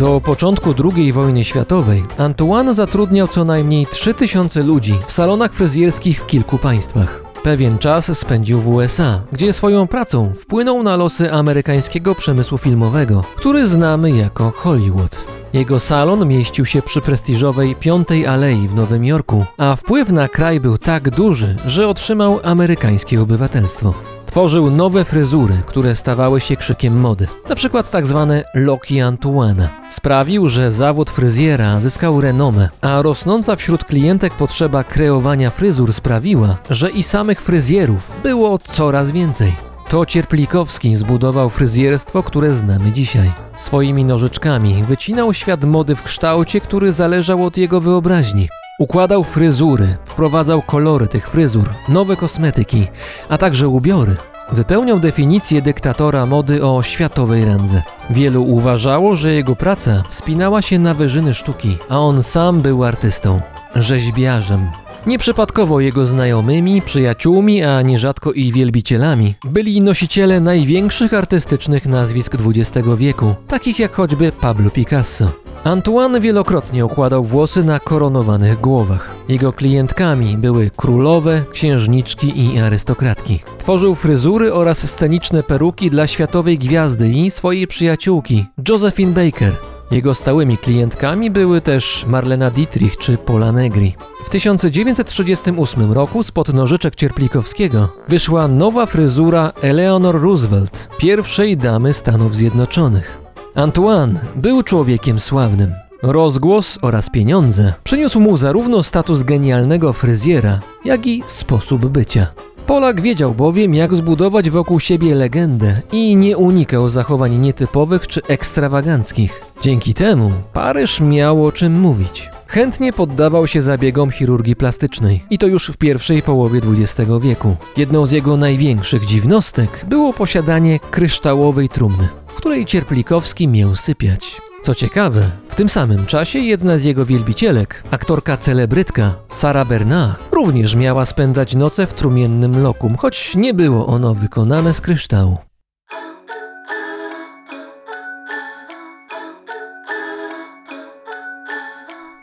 Do 0.05 0.21
początku 0.21 0.73
II 0.95 1.13
wojny 1.13 1.43
światowej 1.43 2.03
Antoine 2.17 2.75
zatrudniał 2.75 3.27
co 3.27 3.45
najmniej 3.45 3.87
3000 3.87 4.63
ludzi 4.63 4.93
w 5.07 5.11
salonach 5.11 5.53
fryzjerskich 5.53 6.21
w 6.21 6.25
kilku 6.25 6.57
państwach. 6.57 7.23
Pewien 7.43 7.77
czas 7.77 8.19
spędził 8.19 8.61
w 8.61 8.67
USA, 8.67 9.21
gdzie 9.31 9.53
swoją 9.53 9.87
pracą 9.87 10.33
wpłynął 10.35 10.83
na 10.83 10.95
losy 10.95 11.31
amerykańskiego 11.31 12.15
przemysłu 12.15 12.57
filmowego, 12.57 13.23
który 13.35 13.67
znamy 13.67 14.11
jako 14.11 14.51
Hollywood. 14.55 15.34
Jego 15.55 15.79
salon 15.79 16.27
mieścił 16.27 16.65
się 16.65 16.81
przy 16.81 17.01
prestiżowej 17.01 17.75
Piątej 17.75 18.27
Alei 18.27 18.67
w 18.67 18.75
Nowym 18.75 19.05
Jorku, 19.05 19.45
a 19.57 19.75
wpływ 19.75 20.09
na 20.09 20.27
kraj 20.27 20.59
był 20.59 20.77
tak 20.77 21.09
duży, 21.09 21.57
że 21.65 21.87
otrzymał 21.87 22.39
amerykańskie 22.43 23.21
obywatelstwo. 23.21 23.93
Tworzył 24.25 24.71
nowe 24.71 25.05
fryzury, 25.05 25.53
które 25.65 25.95
stawały 25.95 26.41
się 26.41 26.55
krzykiem 26.55 26.99
mody. 26.99 27.27
Na 27.49 27.55
przykład 27.55 27.91
tak 27.91 28.07
zwane 28.07 28.43
Loki 28.53 29.01
Antoine. 29.01 29.69
Sprawił, 29.91 30.49
że 30.49 30.71
zawód 30.71 31.09
fryzjera 31.09 31.81
zyskał 31.81 32.21
renomę, 32.21 32.69
a 32.81 33.01
rosnąca 33.01 33.55
wśród 33.55 33.83
klientek 33.83 34.33
potrzeba 34.33 34.83
kreowania 34.83 35.49
fryzur 35.49 35.93
sprawiła, 35.93 36.57
że 36.69 36.91
i 36.91 37.03
samych 37.03 37.41
fryzjerów 37.41 38.11
było 38.23 38.57
coraz 38.57 39.11
więcej. 39.11 39.74
To 39.89 40.05
Cierplikowski 40.05 40.95
zbudował 40.95 41.49
fryzjerstwo, 41.49 42.23
które 42.23 42.53
znamy 42.53 42.91
dzisiaj. 42.91 43.31
Swoimi 43.57 44.05
nożyczkami 44.05 44.83
wycinał 44.83 45.33
świat 45.33 45.63
mody 45.63 45.95
w 45.95 46.03
kształcie, 46.03 46.61
który 46.61 46.93
zależał 46.93 47.45
od 47.45 47.57
jego 47.57 47.81
wyobraźni. 47.81 48.49
Układał 48.79 49.23
fryzury, 49.23 49.97
wprowadzał 50.05 50.61
kolory 50.61 51.07
tych 51.07 51.29
fryzur, 51.29 51.69
nowe 51.89 52.15
kosmetyki, 52.15 52.87
a 53.29 53.37
także 53.37 53.67
ubiory. 53.67 54.15
Wypełniał 54.51 54.99
definicję 54.99 55.61
dyktatora 55.61 56.25
mody 56.25 56.65
o 56.65 56.83
światowej 56.83 57.45
randze. 57.45 57.83
Wielu 58.09 58.43
uważało, 58.43 59.15
że 59.15 59.33
jego 59.33 59.55
praca 59.55 60.03
wspinała 60.09 60.61
się 60.61 60.79
na 60.79 60.93
wyżyny 60.93 61.33
sztuki, 61.33 61.77
a 61.89 61.99
on 61.99 62.23
sam 62.23 62.61
był 62.61 62.83
artystą, 62.83 63.41
rzeźbiarzem. 63.75 64.69
Nieprzypadkowo 65.07 65.79
jego 65.79 66.05
znajomymi, 66.05 66.81
przyjaciółmi, 66.81 67.63
a 67.63 67.81
nierzadko 67.81 68.31
i 68.31 68.51
wielbicielami 68.51 69.35
byli 69.43 69.81
nosiciele 69.81 70.39
największych 70.39 71.13
artystycznych 71.13 71.85
nazwisk 71.85 72.35
XX 72.45 72.87
wieku, 72.97 73.35
takich 73.47 73.79
jak 73.79 73.95
choćby 73.95 74.31
Pablo 74.31 74.69
Picasso. 74.69 75.31
Antoine 75.63 76.21
wielokrotnie 76.21 76.85
układał 76.85 77.23
włosy 77.23 77.63
na 77.63 77.79
koronowanych 77.79 78.61
głowach. 78.61 79.15
Jego 79.29 79.53
klientkami 79.53 80.37
były 80.37 80.71
królowe, 80.75 81.45
księżniczki 81.51 82.45
i 82.45 82.59
arystokratki. 82.59 83.39
Tworzył 83.57 83.95
fryzury 83.95 84.53
oraz 84.53 84.89
sceniczne 84.91 85.43
peruki 85.43 85.89
dla 85.89 86.07
światowej 86.07 86.57
gwiazdy 86.57 87.09
i 87.09 87.31
swojej 87.31 87.67
przyjaciółki, 87.67 88.45
Josephine 88.69 89.13
Baker. 89.13 89.74
Jego 89.91 90.15
stałymi 90.15 90.57
klientkami 90.57 91.31
były 91.31 91.61
też 91.61 92.05
Marlena 92.07 92.51
Dietrich 92.51 92.97
czy 92.97 93.17
Pola 93.17 93.51
Negri. 93.51 93.95
W 94.25 94.29
1938 94.29 95.91
roku 95.91 96.23
spod 96.23 96.53
nożyczek 96.53 96.95
Cierplikowskiego 96.95 97.89
wyszła 98.07 98.47
nowa 98.47 98.85
fryzura 98.85 99.51
Eleanor 99.61 100.21
Roosevelt, 100.21 100.89
pierwszej 100.97 101.57
damy 101.57 101.93
Stanów 101.93 102.35
Zjednoczonych. 102.35 103.17
Antoine 103.55 104.19
był 104.35 104.63
człowiekiem 104.63 105.19
sławnym. 105.19 105.73
Rozgłos 106.01 106.79
oraz 106.81 107.09
pieniądze 107.09 107.73
przyniósł 107.83 108.19
mu 108.19 108.37
zarówno 108.37 108.83
status 108.83 109.23
genialnego 109.23 109.93
fryzjera, 109.93 110.59
jak 110.85 111.07
i 111.07 111.23
sposób 111.27 111.85
bycia. 111.85 112.27
Polak 112.67 113.01
wiedział 113.01 113.33
bowiem, 113.33 113.73
jak 113.73 113.95
zbudować 113.95 114.49
wokół 114.49 114.79
siebie 114.79 115.15
legendę 115.15 115.81
i 115.91 116.15
nie 116.15 116.37
unikał 116.37 116.89
zachowań 116.89 117.35
nietypowych 117.35 118.07
czy 118.07 118.21
ekstrawaganckich. 118.27 119.41
Dzięki 119.61 119.93
temu 119.93 120.31
Paryż 120.53 121.01
miał 121.01 121.45
o 121.45 121.51
czym 121.51 121.79
mówić. 121.79 122.29
Chętnie 122.47 122.93
poddawał 122.93 123.47
się 123.47 123.61
zabiegom 123.61 124.11
chirurgii 124.11 124.55
plastycznej 124.55 125.23
i 125.29 125.37
to 125.37 125.47
już 125.47 125.67
w 125.67 125.77
pierwszej 125.77 126.21
połowie 126.21 126.61
XX 126.87 127.11
wieku. 127.21 127.55
Jedną 127.77 128.05
z 128.05 128.11
jego 128.11 128.37
największych 128.37 129.05
dziwnostek 129.05 129.85
było 129.89 130.13
posiadanie 130.13 130.79
kryształowej 130.79 131.69
trumny, 131.69 132.07
w 132.27 132.33
której 132.33 132.65
Cierplikowski 132.65 133.47
miał 133.47 133.75
sypiać. 133.75 134.41
Co 134.65 134.75
ciekawe, 134.75 135.21
w 135.49 135.55
tym 135.55 135.69
samym 135.69 136.05
czasie 136.05 136.39
jedna 136.39 136.77
z 136.77 136.83
jego 136.83 137.05
wielbicielek, 137.05 137.83
aktorka 137.91 138.37
celebrytka 138.37 139.15
Sara 139.31 139.65
Bernard, 139.65 140.19
również 140.31 140.75
miała 140.75 141.05
spędzać 141.05 141.55
noce 141.55 141.87
w 141.87 141.93
trumiennym 141.93 142.63
lokum, 142.63 142.95
choć 142.95 143.35
nie 143.35 143.53
było 143.53 143.87
ono 143.87 144.15
wykonane 144.15 144.73
z 144.73 144.81
kryształu. 144.81 145.37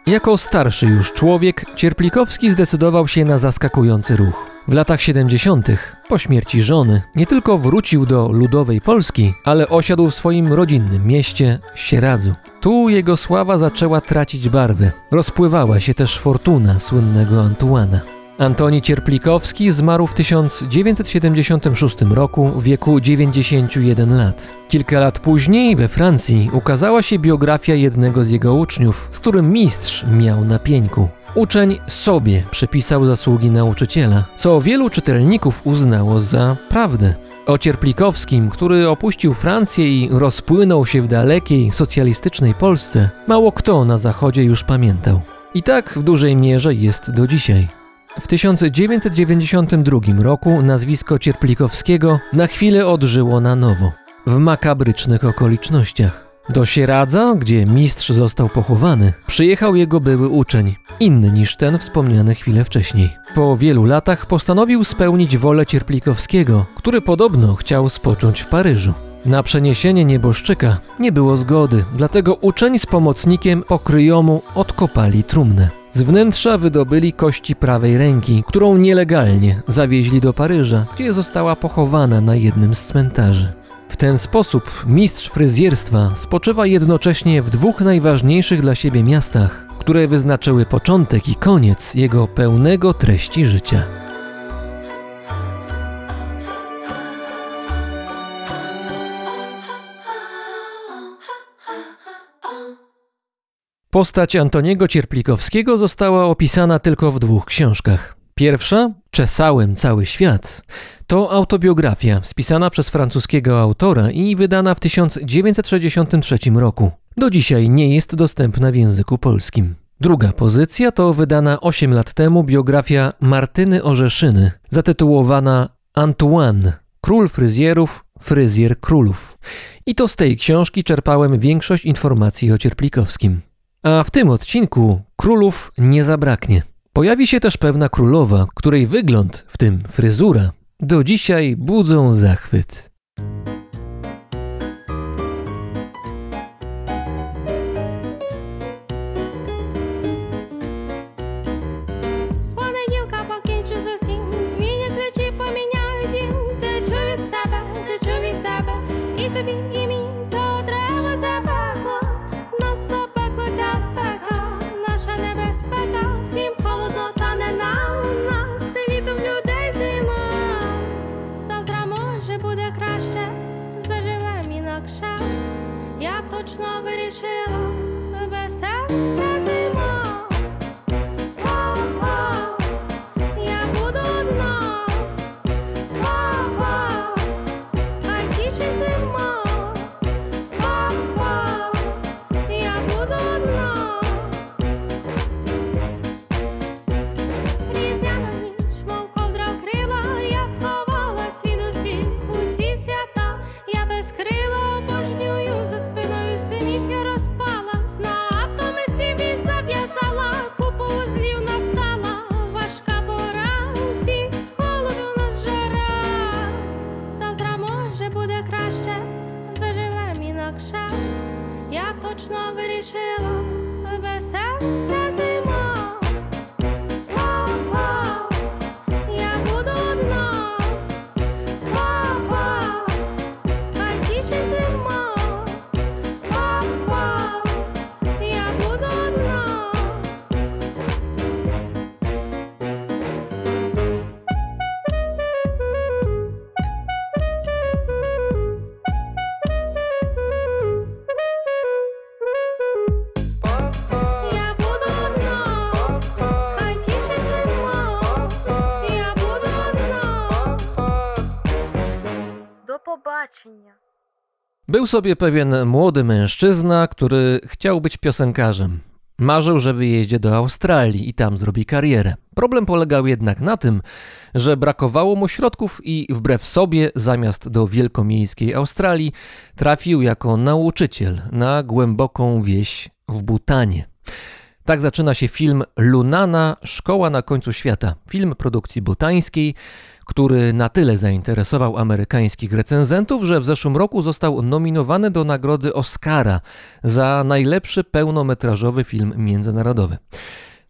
Jako 0.07 0.39
starszy 0.39 0.87
już 0.87 1.13
człowiek, 1.13 1.65
Cierplikowski 1.77 2.51
zdecydował 2.51 3.09
się 3.09 3.25
na 3.25 3.39
zaskakujący 3.39 4.17
ruch. 4.17 4.52
W 4.69 4.73
latach 4.73 5.03
70., 5.03 5.69
po 6.09 6.19
śmierci 6.19 6.63
żony, 6.63 7.03
nie 7.17 7.27
tylko 7.27 7.59
wrócił 7.59 8.07
do 8.07 8.29
ludowej 8.29 8.81
Polski, 8.81 9.35
ale 9.45 9.69
osiadł 9.69 10.11
w 10.11 10.15
swoim 10.15 10.53
rodzinnym 10.53 11.07
mieście 11.07 11.59
Sieradzu. 11.75 12.35
Tu 12.61 12.89
jego 12.89 13.17
sława 13.17 13.59
zaczęła 13.59 14.01
tracić 14.01 14.49
barwy. 14.49 14.93
Rozpływała 15.11 15.81
się 15.81 15.95
też 15.95 16.19
fortuna 16.19 16.81
słynnego 16.81 17.43
Antuana. 17.43 18.01
Antoni 18.43 18.83
Cierplikowski 18.83 19.73
zmarł 19.73 20.07
w 20.07 20.15
1976 20.15 22.03
roku 22.03 22.49
w 22.49 22.63
wieku 22.63 23.01
91 23.01 24.17
lat. 24.17 24.51
Kilka 24.69 25.01
lat 25.01 25.19
później 25.19 25.77
we 25.77 25.89
Francji 25.89 26.51
ukazała 26.53 27.03
się 27.03 27.19
biografia 27.19 27.75
jednego 27.75 28.25
z 28.25 28.31
jego 28.31 28.55
uczniów, 28.55 29.09
z 29.11 29.19
którym 29.19 29.53
mistrz 29.53 30.05
miał 30.07 30.45
na 30.45 30.59
pieńku. 30.59 31.09
Uczeń 31.35 31.79
sobie 31.87 32.43
przypisał 32.51 33.07
zasługi 33.07 33.51
nauczyciela, 33.51 34.25
co 34.37 34.61
wielu 34.61 34.91
czytelników 34.91 35.61
uznało 35.65 36.21
za 36.21 36.57
prawdę. 36.69 37.15
O 37.47 37.59
Cierplikowskim, 37.59 38.51
który 38.51 38.89
opuścił 38.89 39.35
Francję 39.35 39.89
i 39.89 40.09
rozpłynął 40.13 40.87
się 40.87 41.03
w 41.03 41.09
dalekiej, 41.09 41.73
socjalistycznej 41.73 42.55
Polsce, 42.55 43.11
mało 43.27 43.53
kto 43.53 43.85
na 43.85 43.99
zachodzie 43.99 44.45
już 44.45 44.65
pamiętał. 44.65 45.21
I 45.55 45.63
tak 45.63 45.91
w 45.97 46.03
dużej 46.03 46.37
mierze 46.37 46.75
jest 46.75 47.11
do 47.11 47.27
dzisiaj. 47.27 47.82
W 48.21 48.27
1992 48.27 50.01
roku 50.19 50.63
nazwisko 50.63 51.19
Cierplikowskiego 51.19 52.21
na 52.33 52.47
chwilę 52.47 52.87
odżyło 52.87 53.41
na 53.41 53.57
nowo, 53.57 53.93
w 54.27 54.39
makabrycznych 54.39 55.25
okolicznościach. 55.25 56.33
Do 56.49 56.67
Sieradza, 56.67 57.35
gdzie 57.39 57.67
mistrz 57.67 58.09
został 58.09 58.49
pochowany, 58.49 59.13
przyjechał 59.27 59.77
jego 59.77 60.01
były 60.01 60.29
uczeń, 60.29 60.75
inny 61.01 61.33
niż 61.33 61.57
ten 61.57 61.79
wspomniany 61.79 62.35
chwilę 62.35 62.65
wcześniej. 62.65 63.17
Po 63.35 63.57
wielu 63.57 63.85
latach 63.85 64.27
postanowił 64.27 64.85
spełnić 64.85 65.39
wolę 65.39 65.67
Cierplikowskiego, 65.67 66.67
który 66.75 67.01
podobno 67.01 67.55
chciał 67.55 67.89
spocząć 67.89 68.41
w 68.41 68.47
Paryżu. 68.47 68.93
Na 69.25 69.43
przeniesienie 69.43 70.05
nieboszczyka 70.05 70.79
nie 70.99 71.13
było 71.13 71.37
zgody, 71.37 71.85
dlatego 71.97 72.35
uczeń 72.35 72.79
z 72.79 72.87
pomocnikiem 72.87 73.63
pokryjomu 73.63 74.43
odkopali 74.55 75.25
trumnę. 75.25 75.82
Z 75.95 76.03
wnętrza 76.03 76.59
wydobyli 76.59 77.13
kości 77.13 77.57
prawej 77.57 77.99
ręki, 77.99 78.45
którą 78.47 78.77
nielegalnie 78.77 79.63
zawieźli 79.69 80.21
do 80.21 80.33
Paryża, 80.33 80.87
gdzie 80.95 81.13
została 81.13 81.57
pochowana 81.57 82.21
na 82.21 82.37
jednym 82.37 82.75
z 82.75 82.87
cmentarzy. 82.87 83.53
W 83.89 83.97
ten 83.97 84.19
sposób 84.19 84.85
mistrz 84.87 85.29
fryzjerstwa 85.29 86.11
spoczywa 86.15 86.67
jednocześnie 86.67 87.43
w 87.43 87.51
dwóch 87.51 87.81
najważniejszych 87.81 88.61
dla 88.61 88.75
siebie 88.75 89.05
miastach, 89.05 89.67
które 89.79 90.09
wyznaczyły 90.09 90.67
początek 90.67 91.29
i 91.29 91.35
koniec 91.35 91.95
jego 91.95 92.29
pełnego 92.29 92.95
treści 92.95 93.47
życia. 93.47 94.02
Postać 103.95 104.37
Antoniego 104.37 104.89
Cierplikowskiego 104.89 105.79
została 105.79 106.25
opisana 106.25 106.79
tylko 106.79 107.11
w 107.11 107.19
dwóch 107.19 107.45
książkach. 107.45 108.17
Pierwsza, 108.35 108.91
Czesałem 109.11 109.77
cały 109.77 110.07
świat, 110.07 110.63
to 111.07 111.33
autobiografia 111.33 112.21
spisana 112.25 112.71
przez 112.71 112.89
francuskiego 112.89 113.61
autora 113.61 114.11
i 114.11 114.37
wydana 114.37 114.75
w 114.75 114.81
1963 114.81 116.39
roku. 116.55 116.91
Do 117.17 117.31
dzisiaj 117.31 117.71
nie 117.71 117.95
jest 117.95 118.15
dostępna 118.15 118.73
w 118.73 118.75
języku 118.75 119.19
polskim. 119.19 119.75
Druga 120.01 120.33
pozycja 120.33 120.93
to 120.93 121.15
wydana 121.15 121.61
8 121.61 121.95
lat 121.95 122.15
temu 122.15 122.45
biografia 122.45 123.13
Martyny 123.21 123.83
Orzeszyny, 123.83 124.51
zatytułowana 124.71 125.69
Antoine, 125.95 126.73
król 127.01 127.29
fryzjerów, 127.29 128.05
fryzjer 128.21 128.81
królów. 128.81 129.39
I 129.87 129.95
to 129.95 130.09
z 130.09 130.17
tej 130.17 130.37
książki 130.37 130.85
czerpałem 130.85 131.39
większość 131.39 131.85
informacji 131.85 132.53
o 132.53 132.59
Cierplikowskim. 132.59 133.52
A 133.83 134.05
w 134.05 134.11
tym 134.11 134.31
odcinku 134.31 135.03
królów 135.17 135.73
nie 135.79 136.05
zabraknie. 136.05 136.63
Pojawi 136.93 137.27
się 137.27 137.41
też 137.41 137.57
pewna 137.57 137.89
królowa, 137.89 138.47
której 138.55 138.87
wygląd, 138.87 139.47
w 139.49 139.59
tym 139.59 139.83
fryzura, 139.89 140.51
do 140.81 141.05
dzisiaj 141.05 141.57
budzą 141.57 142.13
zachwyt. 142.13 142.93
to 159.33 159.43
be 159.43 159.72
всім 166.33 166.53
холодно, 166.63 167.11
та 167.17 167.35
не 167.35 167.53
на 167.53 168.01
у 168.01 168.31
нас 168.31 168.73
світу 168.73 169.11
людей 169.13 169.73
зима. 169.73 170.61
Завтра, 171.39 171.87
може, 171.87 172.39
буде 172.39 172.73
краще, 172.79 173.29
заживем 173.89 174.53
інакше. 174.53 175.19
Я 176.01 176.23
точно 176.31 176.67
вирішила 176.85 177.71
без 178.31 178.55
тебе. 178.55 179.42
Był 264.83 264.87
sobie 264.87 265.17
pewien 265.17 265.67
młody 265.67 266.05
mężczyzna, 266.05 266.89
który 266.89 267.41
chciał 267.45 267.81
być 267.81 267.97
piosenkarzem. 267.97 268.81
Marzył, 269.19 269.61
że 269.61 269.75
wyjeździe 269.75 270.21
do 270.21 270.37
Australii 270.37 271.09
i 271.09 271.15
tam 271.15 271.37
zrobi 271.37 271.65
karierę. 271.65 272.15
Problem 272.35 272.67
polegał 272.67 273.07
jednak 273.07 273.41
na 273.41 273.57
tym, 273.57 273.83
że 274.35 274.57
brakowało 274.57 275.17
mu 275.17 275.29
środków 275.29 275.81
i 275.85 276.07
wbrew 276.11 276.47
sobie, 276.47 276.91
zamiast 276.97 277.49
do 277.49 277.67
wielkomiejskiej 277.67 278.55
Australii, 278.55 279.13
trafił 279.57 280.03
jako 280.03 280.37
nauczyciel 280.37 281.21
na 281.33 281.63
głęboką 281.63 282.43
wieś 282.43 282.89
w 283.09 283.23
Butanie. 283.23 283.85
Tak 284.65 284.81
zaczyna 284.81 285.15
się 285.15 285.29
film 285.29 285.63
Lunana 285.77 286.57
Szkoła 286.65 287.11
na 287.11 287.23
końcu 287.23 287.53
świata. 287.53 287.95
Film 288.11 288.35
produkcji 288.35 288.83
butańskiej, 288.83 289.55
który 290.07 290.53
na 290.53 290.69
tyle 290.69 290.99
zainteresował 290.99 291.79
amerykańskich 291.79 292.53
recenzentów, 292.53 293.25
że 293.25 293.41
w 293.41 293.45
zeszłym 293.45 293.77
roku 293.77 294.03
został 294.03 294.43
nominowany 294.43 295.11
do 295.11 295.25
nagrody 295.25 295.75
Oscara 295.75 296.41
za 296.85 297.25
najlepszy 297.25 297.85
pełnometrażowy 297.85 298.85
film 298.85 299.13
międzynarodowy. 299.17 299.99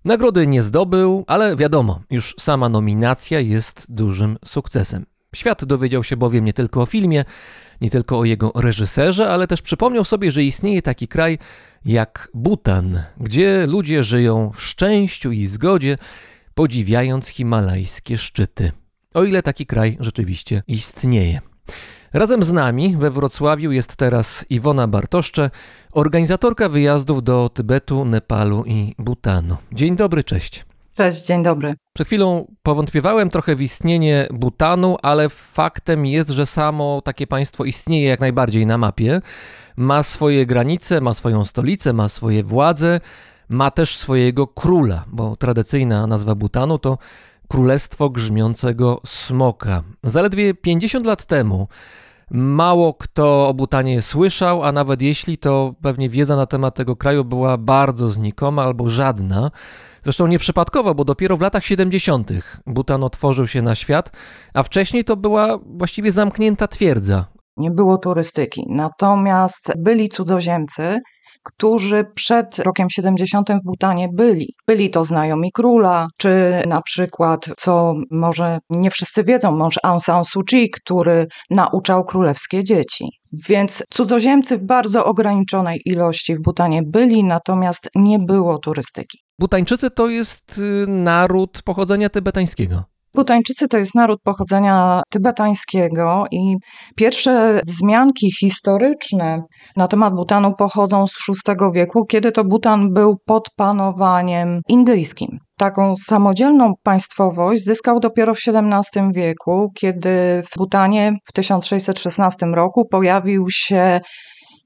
Nagrody 0.05 0.47
nie 0.47 0.63
zdobył, 0.63 1.25
ale 1.27 1.57
wiadomo, 1.57 2.01
już 2.11 2.35
sama 2.39 2.69
nominacja 2.69 3.41
jest 3.41 3.87
dużym 3.89 4.39
sukcesem. 4.45 5.07
Świat 5.35 5.65
dowiedział 5.65 6.05
się 6.05 6.17
bowiem 6.17 6.45
nie 6.45 6.53
tylko 6.53 6.83
o 6.83 6.87
filmie, 6.87 7.25
nie 7.81 7.91
tylko 7.91 8.19
o 8.19 8.25
jego 8.25 8.53
reżyserze, 8.55 9.31
ale 9.31 9.47
też 9.47 9.63
przypomniał 9.63 10.05
sobie, 10.05 10.33
że 10.33 10.45
istnieje 10.45 10.83
taki 10.83 11.09
kraj 11.09 11.39
jak 11.85 12.29
Butan, 12.35 13.03
gdzie 13.21 13.67
ludzie 13.67 14.05
żyją 14.05 14.51
w 14.55 14.63
szczęściu 14.63 15.33
i 15.33 15.47
zgodzie, 15.47 15.97
podziwiając 16.55 17.29
himalajskie 17.29 18.19
szczyty. 18.19 18.73
O 19.15 19.25
ile 19.25 19.43
taki 19.43 19.67
kraj 19.67 19.97
rzeczywiście 20.01 20.63
istnieje. 20.69 21.41
Razem 22.13 22.43
z 22.43 22.53
nami 22.53 22.97
we 22.97 23.11
Wrocławiu 23.11 23.73
jest 23.73 23.97
teraz 23.97 24.45
Iwona 24.51 24.89
Bartoszcze, 24.89 25.51
organizatorka 25.93 26.69
wyjazdów 26.69 27.23
do 27.23 27.51
Tybetu, 27.55 28.05
Nepalu 28.05 28.65
i 28.67 28.95
Butanu. 28.99 29.57
Dzień 29.73 29.97
dobry, 29.97 30.25
cześć. 30.25 30.65
Cześć, 30.97 31.27
dzień 31.27 31.43
dobry. 31.43 31.75
Przed 31.95 32.07
chwilą 32.07 32.53
powątpiewałem 32.63 33.31
trochę 33.31 33.57
w 33.57 33.63
istnienie 33.63 34.29
Butanu, 34.33 34.97
ale 35.03 35.29
faktem 35.29 36.07
jest, 36.07 36.31
że 36.31 36.47
samo 36.47 37.03
takie 37.05 37.27
państwo 37.27 37.65
istnieje 37.65 38.09
jak 38.09 38.21
najbardziej 38.21 38.67
na 38.67 38.79
mapie. 38.79 39.21
Ma 39.77 40.03
swoje 40.03 40.47
granice, 40.47 41.01
ma 41.01 41.15
swoją 41.15 41.45
stolicę, 41.45 41.93
ma 41.93 42.09
swoje 42.09 42.43
władze, 42.43 43.01
ma 43.49 43.71
też 43.71 43.97
swojego 43.97 44.47
króla, 44.47 45.05
bo 45.07 45.37
tradycyjna 45.37 46.07
nazwa 46.07 46.35
Butanu 46.35 46.79
to 46.79 46.99
Królestwo 47.53 48.11
Grzmiącego 48.11 49.01
Smoka. 49.07 49.83
Zaledwie 50.03 50.55
50 50.55 51.07
lat 51.07 51.25
temu 51.27 51.69
mało 52.31 52.95
kto 52.95 53.49
o 53.49 53.55
Butanie 53.55 54.03
słyszał, 54.03 54.65
a 54.65 54.73
nawet 54.73 55.03
jeśli, 55.03 55.39
to 55.39 55.75
pewnie 55.83 56.09
wiedza 56.09 56.37
na 56.37 56.47
temat 56.47 56.75
tego 56.75 56.97
kraju 56.97 57.25
była 57.25 57.57
bardzo 57.57 58.09
znikoma 58.09 58.63
albo 58.63 58.91
żadna. 58.91 59.51
Zresztą 60.03 60.27
nieprzypadkowo, 60.27 60.95
bo 60.95 61.05
dopiero 61.05 61.37
w 61.37 61.41
latach 61.41 61.65
70. 61.65 62.31
Butan 62.67 63.05
otworzył 63.05 63.47
się 63.47 63.63
na 63.63 63.75
świat, 63.75 64.11
a 64.55 64.63
wcześniej 64.63 65.05
to 65.05 65.17
była 65.17 65.59
właściwie 65.67 66.13
zamknięta 66.13 66.69
twierdza. 66.69 67.25
Nie 67.57 67.71
było 67.71 67.99
turystyki, 67.99 68.65
natomiast 68.69 69.73
byli 69.79 70.09
cudzoziemcy, 70.09 71.01
którzy 71.43 72.05
przed 72.15 72.59
rokiem 72.59 72.91
70 72.91 73.49
w 73.49 73.65
Butanie 73.65 74.09
byli. 74.13 74.55
Byli 74.67 74.91
to 74.91 75.05
znajomi 75.05 75.53
króla, 75.53 76.09
czy 76.19 76.63
na 76.67 76.83
przykład, 76.83 77.49
co 77.57 77.95
może 78.11 78.59
nie 78.71 78.91
wszyscy 78.91 79.25
wiedzą, 79.25 79.53
mąż 79.53 79.79
Aung 79.83 80.03
San 80.03 80.25
Suu 80.25 80.43
Kyi, 80.43 80.71
który 80.71 81.27
nauczał 81.51 82.05
królewskie 82.05 82.65
dzieci. 82.65 83.05
Więc 83.49 83.85
cudzoziemcy 83.91 84.59
w 84.59 84.65
bardzo 84.65 85.05
ograniczonej 85.05 85.81
ilości 85.85 86.37
w 86.37 86.43
Butanie 86.43 86.83
byli, 86.87 87.25
natomiast 87.25 87.89
nie 87.95 88.19
było 88.19 88.59
turystyki. 88.59 89.19
Butańczycy 89.39 89.91
to 89.91 90.09
jest 90.09 90.59
y, 90.59 90.87
naród 90.89 91.63
pochodzenia 91.63 92.09
tybetańskiego. 92.09 92.85
Butańczycy 93.15 93.69
to 93.69 93.79
jest 93.79 93.95
naród 93.95 94.21
pochodzenia 94.23 95.03
tybetańskiego 95.11 96.25
i 96.31 96.57
pierwsze 96.97 97.61
wzmianki 97.67 98.33
historyczne 98.41 99.43
na 99.77 99.89
temat 99.89 100.15
Butanu 100.15 100.55
pochodzą 100.59 101.07
z 101.07 101.13
VI 101.29 101.55
wieku, 101.75 102.05
kiedy 102.05 102.33
to 102.33 102.45
Butan 102.45 102.93
był 102.93 103.17
pod 103.27 103.49
panowaniem 103.57 104.61
indyjskim. 104.69 105.29
Taką 105.59 105.95
samodzielną 105.97 106.73
państwowość 106.83 107.65
zyskał 107.65 108.01
dopiero 108.01 108.35
w 108.35 108.39
XVII 108.49 109.13
wieku, 109.15 109.71
kiedy 109.81 110.43
w 110.53 110.59
Butanie 110.59 111.13
w 111.29 111.33
1616 111.33 112.47
roku 112.47 112.89
pojawił 112.91 113.47
się 113.51 114.01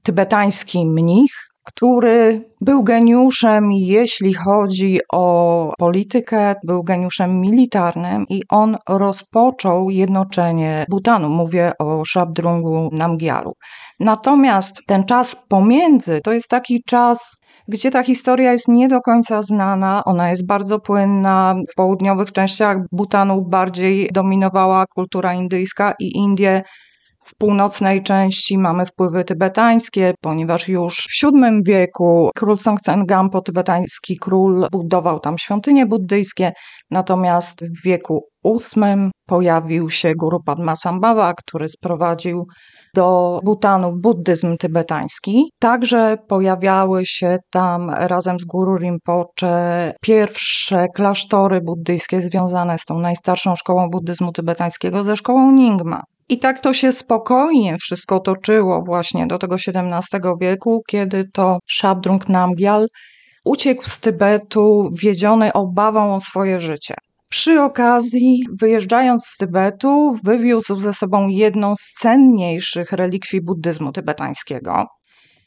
tybetański 0.03 0.85
mnich, 0.85 1.46
który 1.67 2.45
był 2.61 2.83
geniuszem, 2.83 3.71
jeśli 3.71 4.33
chodzi 4.33 4.99
o 5.13 5.73
politykę, 5.77 6.55
był 6.63 6.83
geniuszem 6.83 7.41
militarnym 7.41 8.25
i 8.29 8.41
on 8.49 8.77
rozpoczął 8.89 9.89
jednoczenie 9.89 10.85
Butanu. 10.89 11.29
Mówię 11.29 11.71
o 11.79 12.05
Szabdrungu 12.05 12.89
Namgialu. 12.91 13.53
Natomiast 13.99 14.81
ten 14.87 15.03
czas 15.03 15.35
pomiędzy 15.49 16.21
to 16.23 16.33
jest 16.33 16.47
taki 16.47 16.83
czas, 16.83 17.37
gdzie 17.67 17.91
ta 17.91 18.03
historia 18.03 18.51
jest 18.51 18.67
nie 18.67 18.87
do 18.87 19.01
końca 19.01 19.41
znana, 19.41 20.01
ona 20.05 20.29
jest 20.29 20.47
bardzo 20.47 20.79
płynna. 20.79 21.55
W 21.71 21.75
południowych 21.75 22.31
częściach 22.31 22.77
Butanu 22.91 23.41
bardziej 23.49 24.09
dominowała 24.13 24.85
kultura 24.95 25.33
indyjska 25.33 25.93
i 25.99 26.17
Indie 26.17 26.63
w 27.27 27.35
północnej 27.35 28.03
części 28.03 28.57
mamy 28.57 28.85
wpływy 28.85 29.23
tybetańskie, 29.23 30.13
ponieważ 30.21 30.67
już 30.67 30.95
w 30.95 31.23
VII 31.23 31.63
wieku 31.65 32.29
król 32.35 32.57
Songtsen 32.57 33.05
Gampo, 33.05 33.41
tybetański 33.41 34.17
król, 34.21 34.67
budował 34.71 35.19
tam 35.19 35.37
świątynie 35.37 35.85
buddyjskie, 35.85 36.51
natomiast 36.91 37.65
w 37.65 37.83
wieku 37.83 38.27
VIII 38.45 39.11
pojawił 39.25 39.89
się 39.89 40.13
guru 40.15 40.43
Padmasambhava, 40.43 41.33
który 41.33 41.69
sprowadził 41.69 42.45
do 42.95 43.39
Butanu 43.43 43.93
buddyzm 44.01 44.57
tybetański. 44.57 45.51
Także 45.59 46.17
pojawiały 46.27 47.05
się 47.05 47.37
tam 47.51 47.89
razem 47.89 48.39
z 48.39 48.45
guru 48.45 48.77
Rinpoche 48.77 49.93
pierwsze 50.01 50.87
klasztory 50.95 51.61
buddyjskie 51.61 52.21
związane 52.21 52.77
z 52.77 52.85
tą 52.85 52.99
najstarszą 52.99 53.55
szkołą 53.55 53.89
buddyzmu 53.89 54.31
tybetańskiego, 54.31 55.03
ze 55.03 55.15
szkołą 55.15 55.51
Nyingma. 55.51 56.01
I 56.29 56.39
tak 56.39 56.59
to 56.59 56.73
się 56.73 56.91
spokojnie 56.91 57.77
wszystko 57.81 58.19
toczyło 58.19 58.81
właśnie 58.81 59.27
do 59.27 59.37
tego 59.37 59.55
XVII 59.55 60.21
wieku, 60.41 60.81
kiedy 60.87 61.29
to 61.33 61.59
Szabdrung 61.67 62.29
Namgyal 62.29 62.87
uciekł 63.45 63.83
z 63.89 63.99
Tybetu, 63.99 64.89
wiedziony 64.93 65.53
obawą 65.53 66.15
o 66.15 66.19
swoje 66.19 66.59
życie. 66.59 66.95
Przy 67.29 67.61
okazji, 67.61 68.43
wyjeżdżając 68.61 69.25
z 69.25 69.37
Tybetu, 69.37 70.17
wywiózł 70.23 70.79
ze 70.79 70.93
sobą 70.93 71.27
jedną 71.27 71.75
z 71.75 71.93
cenniejszych 71.99 72.91
relikwii 72.91 73.41
buddyzmu 73.41 73.91
tybetańskiego. 73.91 74.85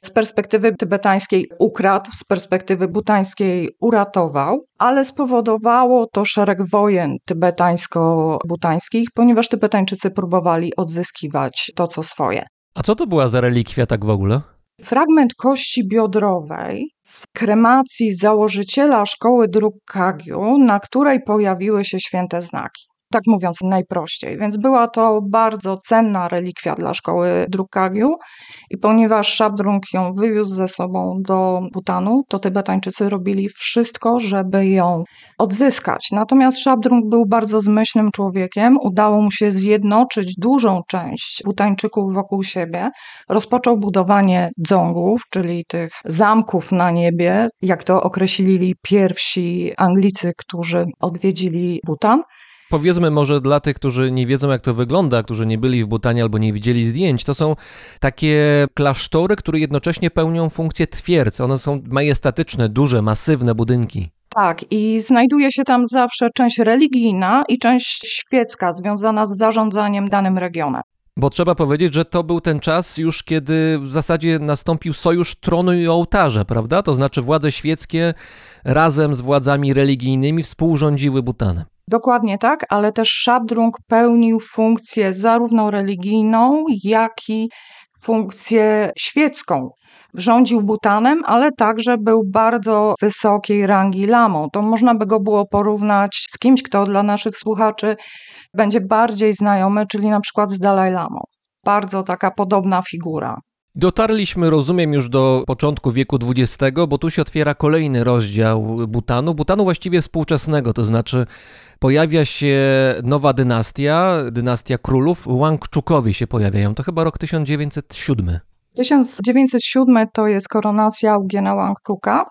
Z 0.04 0.10
perspektywy 0.10 0.76
tybetańskiej 0.76 1.50
ukradł, 1.58 2.10
z 2.14 2.24
perspektywy 2.24 2.88
butańskiej 2.88 3.68
uratował, 3.80 4.64
ale 4.78 5.04
spowodowało 5.04 6.06
to 6.06 6.24
szereg 6.24 6.58
wojen 6.70 7.16
tybetańsko-butańskich, 7.26 9.08
ponieważ 9.14 9.48
Tybetańczycy 9.48 10.10
próbowali 10.10 10.76
odzyskiwać 10.76 11.72
to, 11.74 11.86
co 11.86 12.02
swoje. 12.02 12.46
A 12.74 12.82
co 12.82 12.94
to 12.94 13.06
była 13.06 13.28
za 13.28 13.40
relikwia 13.40 13.86
tak 13.86 14.04
w 14.04 14.10
ogóle? 14.10 14.40
Fragment 14.82 15.34
kości 15.34 15.88
biodrowej 15.88 16.90
z 17.02 17.24
kremacji 17.34 18.14
założyciela 18.14 19.06
szkoły 19.06 19.48
dróg 19.48 19.74
Kagyu, 19.84 20.58
na 20.58 20.80
której 20.80 21.22
pojawiły 21.22 21.84
się 21.84 22.00
święte 22.00 22.42
znaki. 22.42 22.89
Tak 23.12 23.22
mówiąc 23.26 23.58
najprościej. 23.62 24.38
Więc 24.38 24.56
była 24.56 24.88
to 24.88 25.20
bardzo 25.22 25.78
cenna 25.84 26.28
relikwia 26.28 26.74
dla 26.74 26.94
szkoły 26.94 27.46
Drukgyal 27.48 27.90
i 28.70 28.78
ponieważ 28.78 29.34
Szabdrung 29.34 29.82
ją 29.92 30.12
wywiózł 30.12 30.54
ze 30.54 30.68
sobą 30.68 31.18
do 31.26 31.60
Butanu, 31.72 32.22
to 32.28 32.38
Tybetańczycy 32.38 33.08
robili 33.08 33.48
wszystko, 33.48 34.18
żeby 34.18 34.68
ją 34.68 35.04
odzyskać. 35.38 36.08
Natomiast 36.12 36.58
Szabdrung 36.58 37.08
był 37.08 37.26
bardzo 37.26 37.60
zmyślnym 37.60 38.10
człowiekiem, 38.10 38.76
udało 38.82 39.22
mu 39.22 39.30
się 39.30 39.52
zjednoczyć 39.52 40.34
dużą 40.38 40.80
część 40.88 41.42
Butańczyków 41.44 42.14
wokół 42.14 42.44
siebie, 42.44 42.90
rozpoczął 43.28 43.78
budowanie 43.78 44.50
dzongów, 44.66 45.22
czyli 45.30 45.64
tych 45.68 45.92
zamków 46.04 46.72
na 46.72 46.90
niebie, 46.90 47.48
jak 47.62 47.84
to 47.84 48.02
określili 48.02 48.74
pierwsi 48.82 49.72
Anglicy, 49.76 50.32
którzy 50.36 50.86
odwiedzili 51.00 51.80
Butan. 51.86 52.22
Powiedzmy 52.70 53.10
może 53.10 53.40
dla 53.40 53.60
tych, 53.60 53.76
którzy 53.76 54.10
nie 54.10 54.26
wiedzą 54.26 54.48
jak 54.50 54.60
to 54.60 54.74
wygląda, 54.74 55.22
którzy 55.22 55.46
nie 55.46 55.58
byli 55.58 55.84
w 55.84 55.86
Butanie 55.86 56.22
albo 56.22 56.38
nie 56.38 56.52
widzieli 56.52 56.84
zdjęć, 56.84 57.24
to 57.24 57.34
są 57.34 57.56
takie 58.00 58.66
klasztory, 58.74 59.36
które 59.36 59.58
jednocześnie 59.58 60.10
pełnią 60.10 60.50
funkcję 60.50 60.86
twierdz. 60.86 61.40
One 61.40 61.58
są 61.58 61.82
majestatyczne, 61.86 62.68
duże, 62.68 63.02
masywne 63.02 63.54
budynki. 63.54 64.10
Tak, 64.34 64.64
i 64.70 65.00
znajduje 65.00 65.52
się 65.52 65.64
tam 65.64 65.86
zawsze 65.86 66.30
część 66.34 66.58
religijna 66.58 67.44
i 67.48 67.58
część 67.58 68.06
świecka 68.06 68.72
związana 68.72 69.26
z 69.26 69.38
zarządzaniem 69.38 70.08
danym 70.08 70.38
regionem. 70.38 70.82
Bo 71.16 71.30
trzeba 71.30 71.54
powiedzieć, 71.54 71.94
że 71.94 72.04
to 72.04 72.24
był 72.24 72.40
ten 72.40 72.60
czas 72.60 72.98
już, 72.98 73.22
kiedy 73.22 73.78
w 73.78 73.90
zasadzie 73.92 74.38
nastąpił 74.38 74.92
sojusz 74.92 75.34
tronu 75.34 75.72
i 75.72 75.88
ołtarza, 75.88 76.44
prawda? 76.44 76.82
To 76.82 76.94
znaczy 76.94 77.22
władze 77.22 77.52
świeckie 77.52 78.14
razem 78.64 79.14
z 79.14 79.20
władzami 79.20 79.74
religijnymi 79.74 80.42
współrządziły 80.42 81.22
Butanem. 81.22 81.64
Dokładnie 81.90 82.38
tak, 82.38 82.66
ale 82.68 82.92
też 82.92 83.08
Szabdrung 83.08 83.76
pełnił 83.86 84.40
funkcję 84.40 85.12
zarówno 85.12 85.70
religijną, 85.70 86.64
jak 86.84 87.12
i 87.28 87.48
funkcję 88.02 88.90
świecką. 88.98 89.70
Rządził 90.14 90.62
Butanem, 90.62 91.22
ale 91.26 91.52
także 91.52 91.98
był 91.98 92.22
bardzo 92.32 92.94
wysokiej 93.00 93.66
rangi 93.66 94.06
lamą. 94.06 94.48
To 94.52 94.62
można 94.62 94.94
by 94.94 95.06
go 95.06 95.20
było 95.20 95.46
porównać 95.46 96.24
z 96.30 96.38
kimś, 96.38 96.62
kto 96.62 96.84
dla 96.84 97.02
naszych 97.02 97.36
słuchaczy 97.36 97.96
będzie 98.54 98.80
bardziej 98.80 99.34
znajomy, 99.34 99.86
czyli 99.86 100.08
na 100.08 100.20
przykład 100.20 100.52
z 100.52 100.58
Dalaj 100.58 100.92
Lamą. 100.92 101.20
Bardzo 101.64 102.02
taka 102.02 102.30
podobna 102.30 102.82
figura. 102.82 103.36
Dotarliśmy, 103.74 104.50
rozumiem, 104.50 104.92
już 104.92 105.08
do 105.08 105.44
początku 105.46 105.90
wieku 105.90 106.18
XX, 106.28 106.78
bo 106.88 106.98
tu 106.98 107.10
się 107.10 107.22
otwiera 107.22 107.54
kolejny 107.54 108.04
rozdział 108.04 108.76
Butanu, 108.88 109.34
Butanu 109.34 109.64
właściwie 109.64 110.00
współczesnego, 110.00 110.72
to 110.72 110.84
znaczy 110.84 111.26
pojawia 111.80 112.24
się 112.24 112.58
nowa 113.02 113.32
dynastia, 113.32 114.16
dynastia 114.30 114.78
królów, 114.78 115.26
Wangchukowie 115.38 116.14
się 116.14 116.26
pojawiają, 116.26 116.74
to 116.74 116.82
chyba 116.82 117.04
rok 117.04 117.18
1907. 117.18 118.38
1907 118.76 120.06
to 120.12 120.26
jest 120.26 120.48
koronacja 120.48 121.16
Ugiena 121.16 121.56
Wangchuka. 121.56 122.24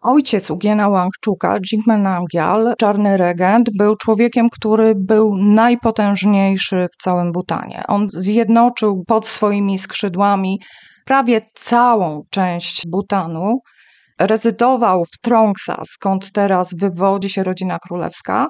Ojciec 0.00 0.50
Ugiena 0.50 0.90
Wangchuka, 0.90 1.58
Jigme 1.60 1.98
Namgyal, 1.98 2.74
czarny 2.78 3.16
regent, 3.16 3.68
był 3.78 3.96
człowiekiem, 3.96 4.48
który 4.50 4.94
był 4.96 5.36
najpotężniejszy 5.36 6.86
w 6.92 7.02
całym 7.02 7.32
Butanie. 7.32 7.82
On 7.88 8.06
zjednoczył 8.10 9.04
pod 9.06 9.26
swoimi 9.26 9.78
skrzydłami 9.78 10.60
prawie 11.04 11.40
całą 11.54 12.22
część 12.30 12.82
Butanu. 12.88 13.58
Rezydował 14.20 15.04
w 15.04 15.20
Trongsa, 15.22 15.82
skąd 15.86 16.32
teraz 16.32 16.74
wywodzi 16.74 17.28
się 17.28 17.42
rodzina 17.42 17.78
królewska. 17.78 18.48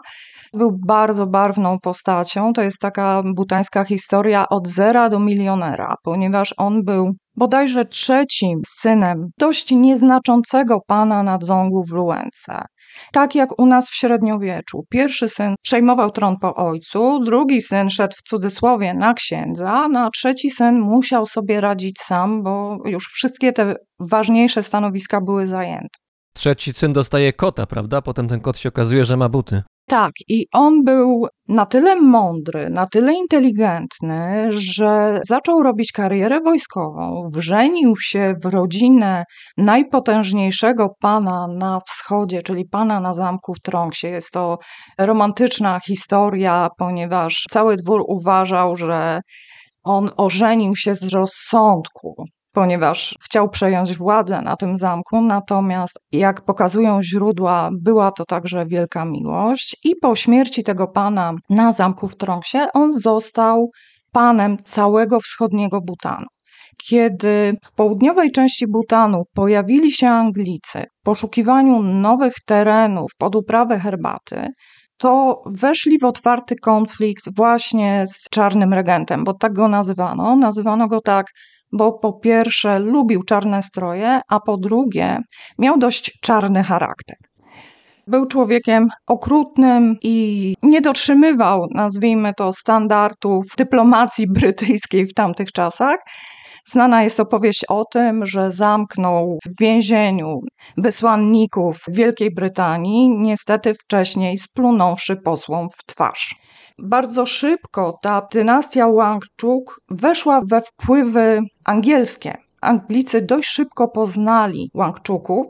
Był 0.55 0.79
bardzo 0.87 1.27
barwną 1.27 1.79
postacią. 1.83 2.53
To 2.53 2.63
jest 2.63 2.79
taka 2.79 3.23
butańska 3.35 3.85
historia 3.85 4.49
od 4.49 4.69
zera 4.69 5.09
do 5.09 5.21
milionera, 5.21 5.95
ponieważ 6.03 6.55
on 6.57 6.85
był 6.85 7.13
bodajże 7.37 7.85
trzecim 7.85 8.61
synem 8.69 9.27
dość 9.39 9.71
nieznaczącego 9.71 10.81
pana 10.87 11.23
nadzongu 11.23 11.85
w 11.85 11.93
Luence. 11.93 12.65
Tak 13.13 13.35
jak 13.35 13.61
u 13.61 13.67
nas 13.67 13.91
w 13.91 13.95
średniowieczu. 13.95 14.85
Pierwszy 14.91 15.29
syn 15.29 15.55
przejmował 15.63 16.11
tron 16.11 16.37
po 16.41 16.55
ojcu, 16.55 17.21
drugi 17.25 17.63
syn 17.63 17.91
szedł 17.91 18.15
w 18.19 18.29
cudzysłowie 18.29 18.95
na 18.95 19.15
księdza, 19.15 19.89
no 19.89 20.01
a 20.01 20.11
trzeci 20.11 20.51
syn 20.51 20.81
musiał 20.81 21.27
sobie 21.27 21.61
radzić 21.61 21.99
sam, 21.99 22.43
bo 22.43 22.79
już 22.85 23.07
wszystkie 23.07 23.53
te 23.53 23.75
ważniejsze 24.01 24.63
stanowiska 24.63 25.21
były 25.21 25.47
zajęte. 25.47 25.99
Trzeci 26.35 26.73
syn 26.73 26.93
dostaje 26.93 27.33
kota, 27.33 27.67
prawda? 27.67 28.03
Potem 28.03 28.29
ten 28.29 28.41
kot 28.41 28.59
się 28.59 28.69
okazuje, 28.69 29.05
że 29.05 29.17
ma 29.17 29.29
buty. 29.29 29.63
Tak, 29.91 30.13
i 30.29 30.47
on 30.53 30.85
był 30.85 31.27
na 31.49 31.67
tyle 31.67 31.97
mądry, 31.97 32.71
na 32.71 32.87
tyle 32.87 33.15
inteligentny, 33.15 34.47
że 34.53 35.21
zaczął 35.29 35.63
robić 35.63 35.93
karierę 35.93 36.41
wojskową, 36.41 37.31
wrzenił 37.35 37.97
się 37.97 38.35
w 38.43 38.47
rodzinę 38.47 39.25
najpotężniejszego 39.57 40.89
pana 41.01 41.47
na 41.59 41.81
wschodzie, 41.87 42.43
czyli 42.43 42.65
pana 42.65 43.01
na 43.01 43.15
zamku 43.15 43.55
w 43.55 43.61
Trąksie. 43.61 44.07
Jest 44.07 44.31
to 44.31 44.59
romantyczna 44.99 45.81
historia, 45.87 46.69
ponieważ 46.79 47.45
cały 47.51 47.77
dwór 47.77 48.05
uważał, 48.09 48.77
że 48.77 49.21
on 49.85 50.11
ożenił 50.17 50.77
się 50.77 50.95
z 50.95 51.13
rozsądku, 51.13 52.25
ponieważ 52.53 53.15
chciał 53.25 53.49
przejąć 53.49 53.97
władzę 53.97 54.43
na 54.43 54.57
tym 54.57 54.79
zamku, 54.79 55.23
natomiast 55.23 55.99
jak 56.13 56.45
pokazują 56.45 57.03
źródła, 57.03 57.71
była 57.73 58.11
to 58.11 58.25
także 58.25 58.67
wielka 58.67 59.05
miłość 59.05 59.77
i 59.85 59.97
po 59.97 60.17
śmierci 60.17 60.63
tego 60.63 60.87
pana 60.87 61.33
na 61.51 61.73
zamku 61.73 62.09
w 62.09 62.17
Trongsie 62.17 62.59
on 62.75 62.93
został 62.93 63.71
panem 64.13 64.57
całego 64.65 65.21
wschodniego 65.21 65.81
Butanu. 65.81 66.27
Kiedy 66.89 67.57
w 67.65 67.73
południowej 67.73 68.33
części 68.33 68.67
Butanu 68.67 69.23
pojawili 69.35 69.93
się 69.93 70.09
Anglicy 70.09 70.85
w 71.01 71.05
poszukiwaniu 71.05 71.83
nowych 71.83 72.35
terenów 72.47 73.11
pod 73.19 73.37
uprawę 73.37 73.79
herbaty, 73.79 74.47
to 74.97 75.43
weszli 75.47 75.99
w 75.99 76.05
otwarty 76.05 76.57
konflikt 76.57 77.37
właśnie 77.37 78.05
z 78.07 78.29
czarnym 78.31 78.75
regentem, 78.75 79.25
bo 79.25 79.35
tak 79.35 79.53
go 79.53 79.69
nazywano. 79.69 80.37
Nazywano 80.37 80.89
go 80.89 81.01
tak 81.01 81.27
bo 81.73 81.93
po 81.93 82.13
pierwsze 82.13 82.79
lubił 82.79 83.23
czarne 83.23 83.63
stroje, 83.63 84.21
a 84.29 84.41
po 84.41 84.57
drugie 84.57 85.19
miał 85.59 85.79
dość 85.79 86.19
czarny 86.21 86.63
charakter. 86.65 87.17
Był 88.07 88.27
człowiekiem 88.27 88.89
okrutnym 89.07 89.97
i 90.03 90.55
nie 90.63 90.81
dotrzymywał, 90.81 91.67
nazwijmy 91.75 92.35
to, 92.35 92.53
standardów 92.53 93.45
dyplomacji 93.59 94.27
brytyjskiej 94.37 95.07
w 95.07 95.15
tamtych 95.15 95.53
czasach. 95.53 95.97
Znana 96.67 97.03
jest 97.03 97.21
opowieść 97.21 97.65
o 97.69 97.85
tym, 97.85 98.27
że 98.27 98.53
zamknął 98.53 99.39
w 99.47 99.61
więzieniu 99.61 100.41
wysłanników 100.77 101.85
Wielkiej 101.89 102.35
Brytanii, 102.35 103.09
niestety 103.09 103.75
wcześniej 103.75 104.39
splunąwszy 104.39 105.17
posłom 105.17 105.69
w 105.79 105.85
twarz. 105.87 106.35
Bardzo 106.83 107.27
szybko 107.27 107.99
ta 108.03 108.29
dynastia 108.33 108.89
Wangchuk 108.89 109.81
weszła 109.89 110.41
we 110.41 110.63
wpływy 110.63 111.41
angielskie. 111.65 112.37
Anglicy 112.61 113.23
dość 113.23 113.49
szybko 113.49 113.89
poznali 113.89 114.71
Wangchuków 114.75 115.47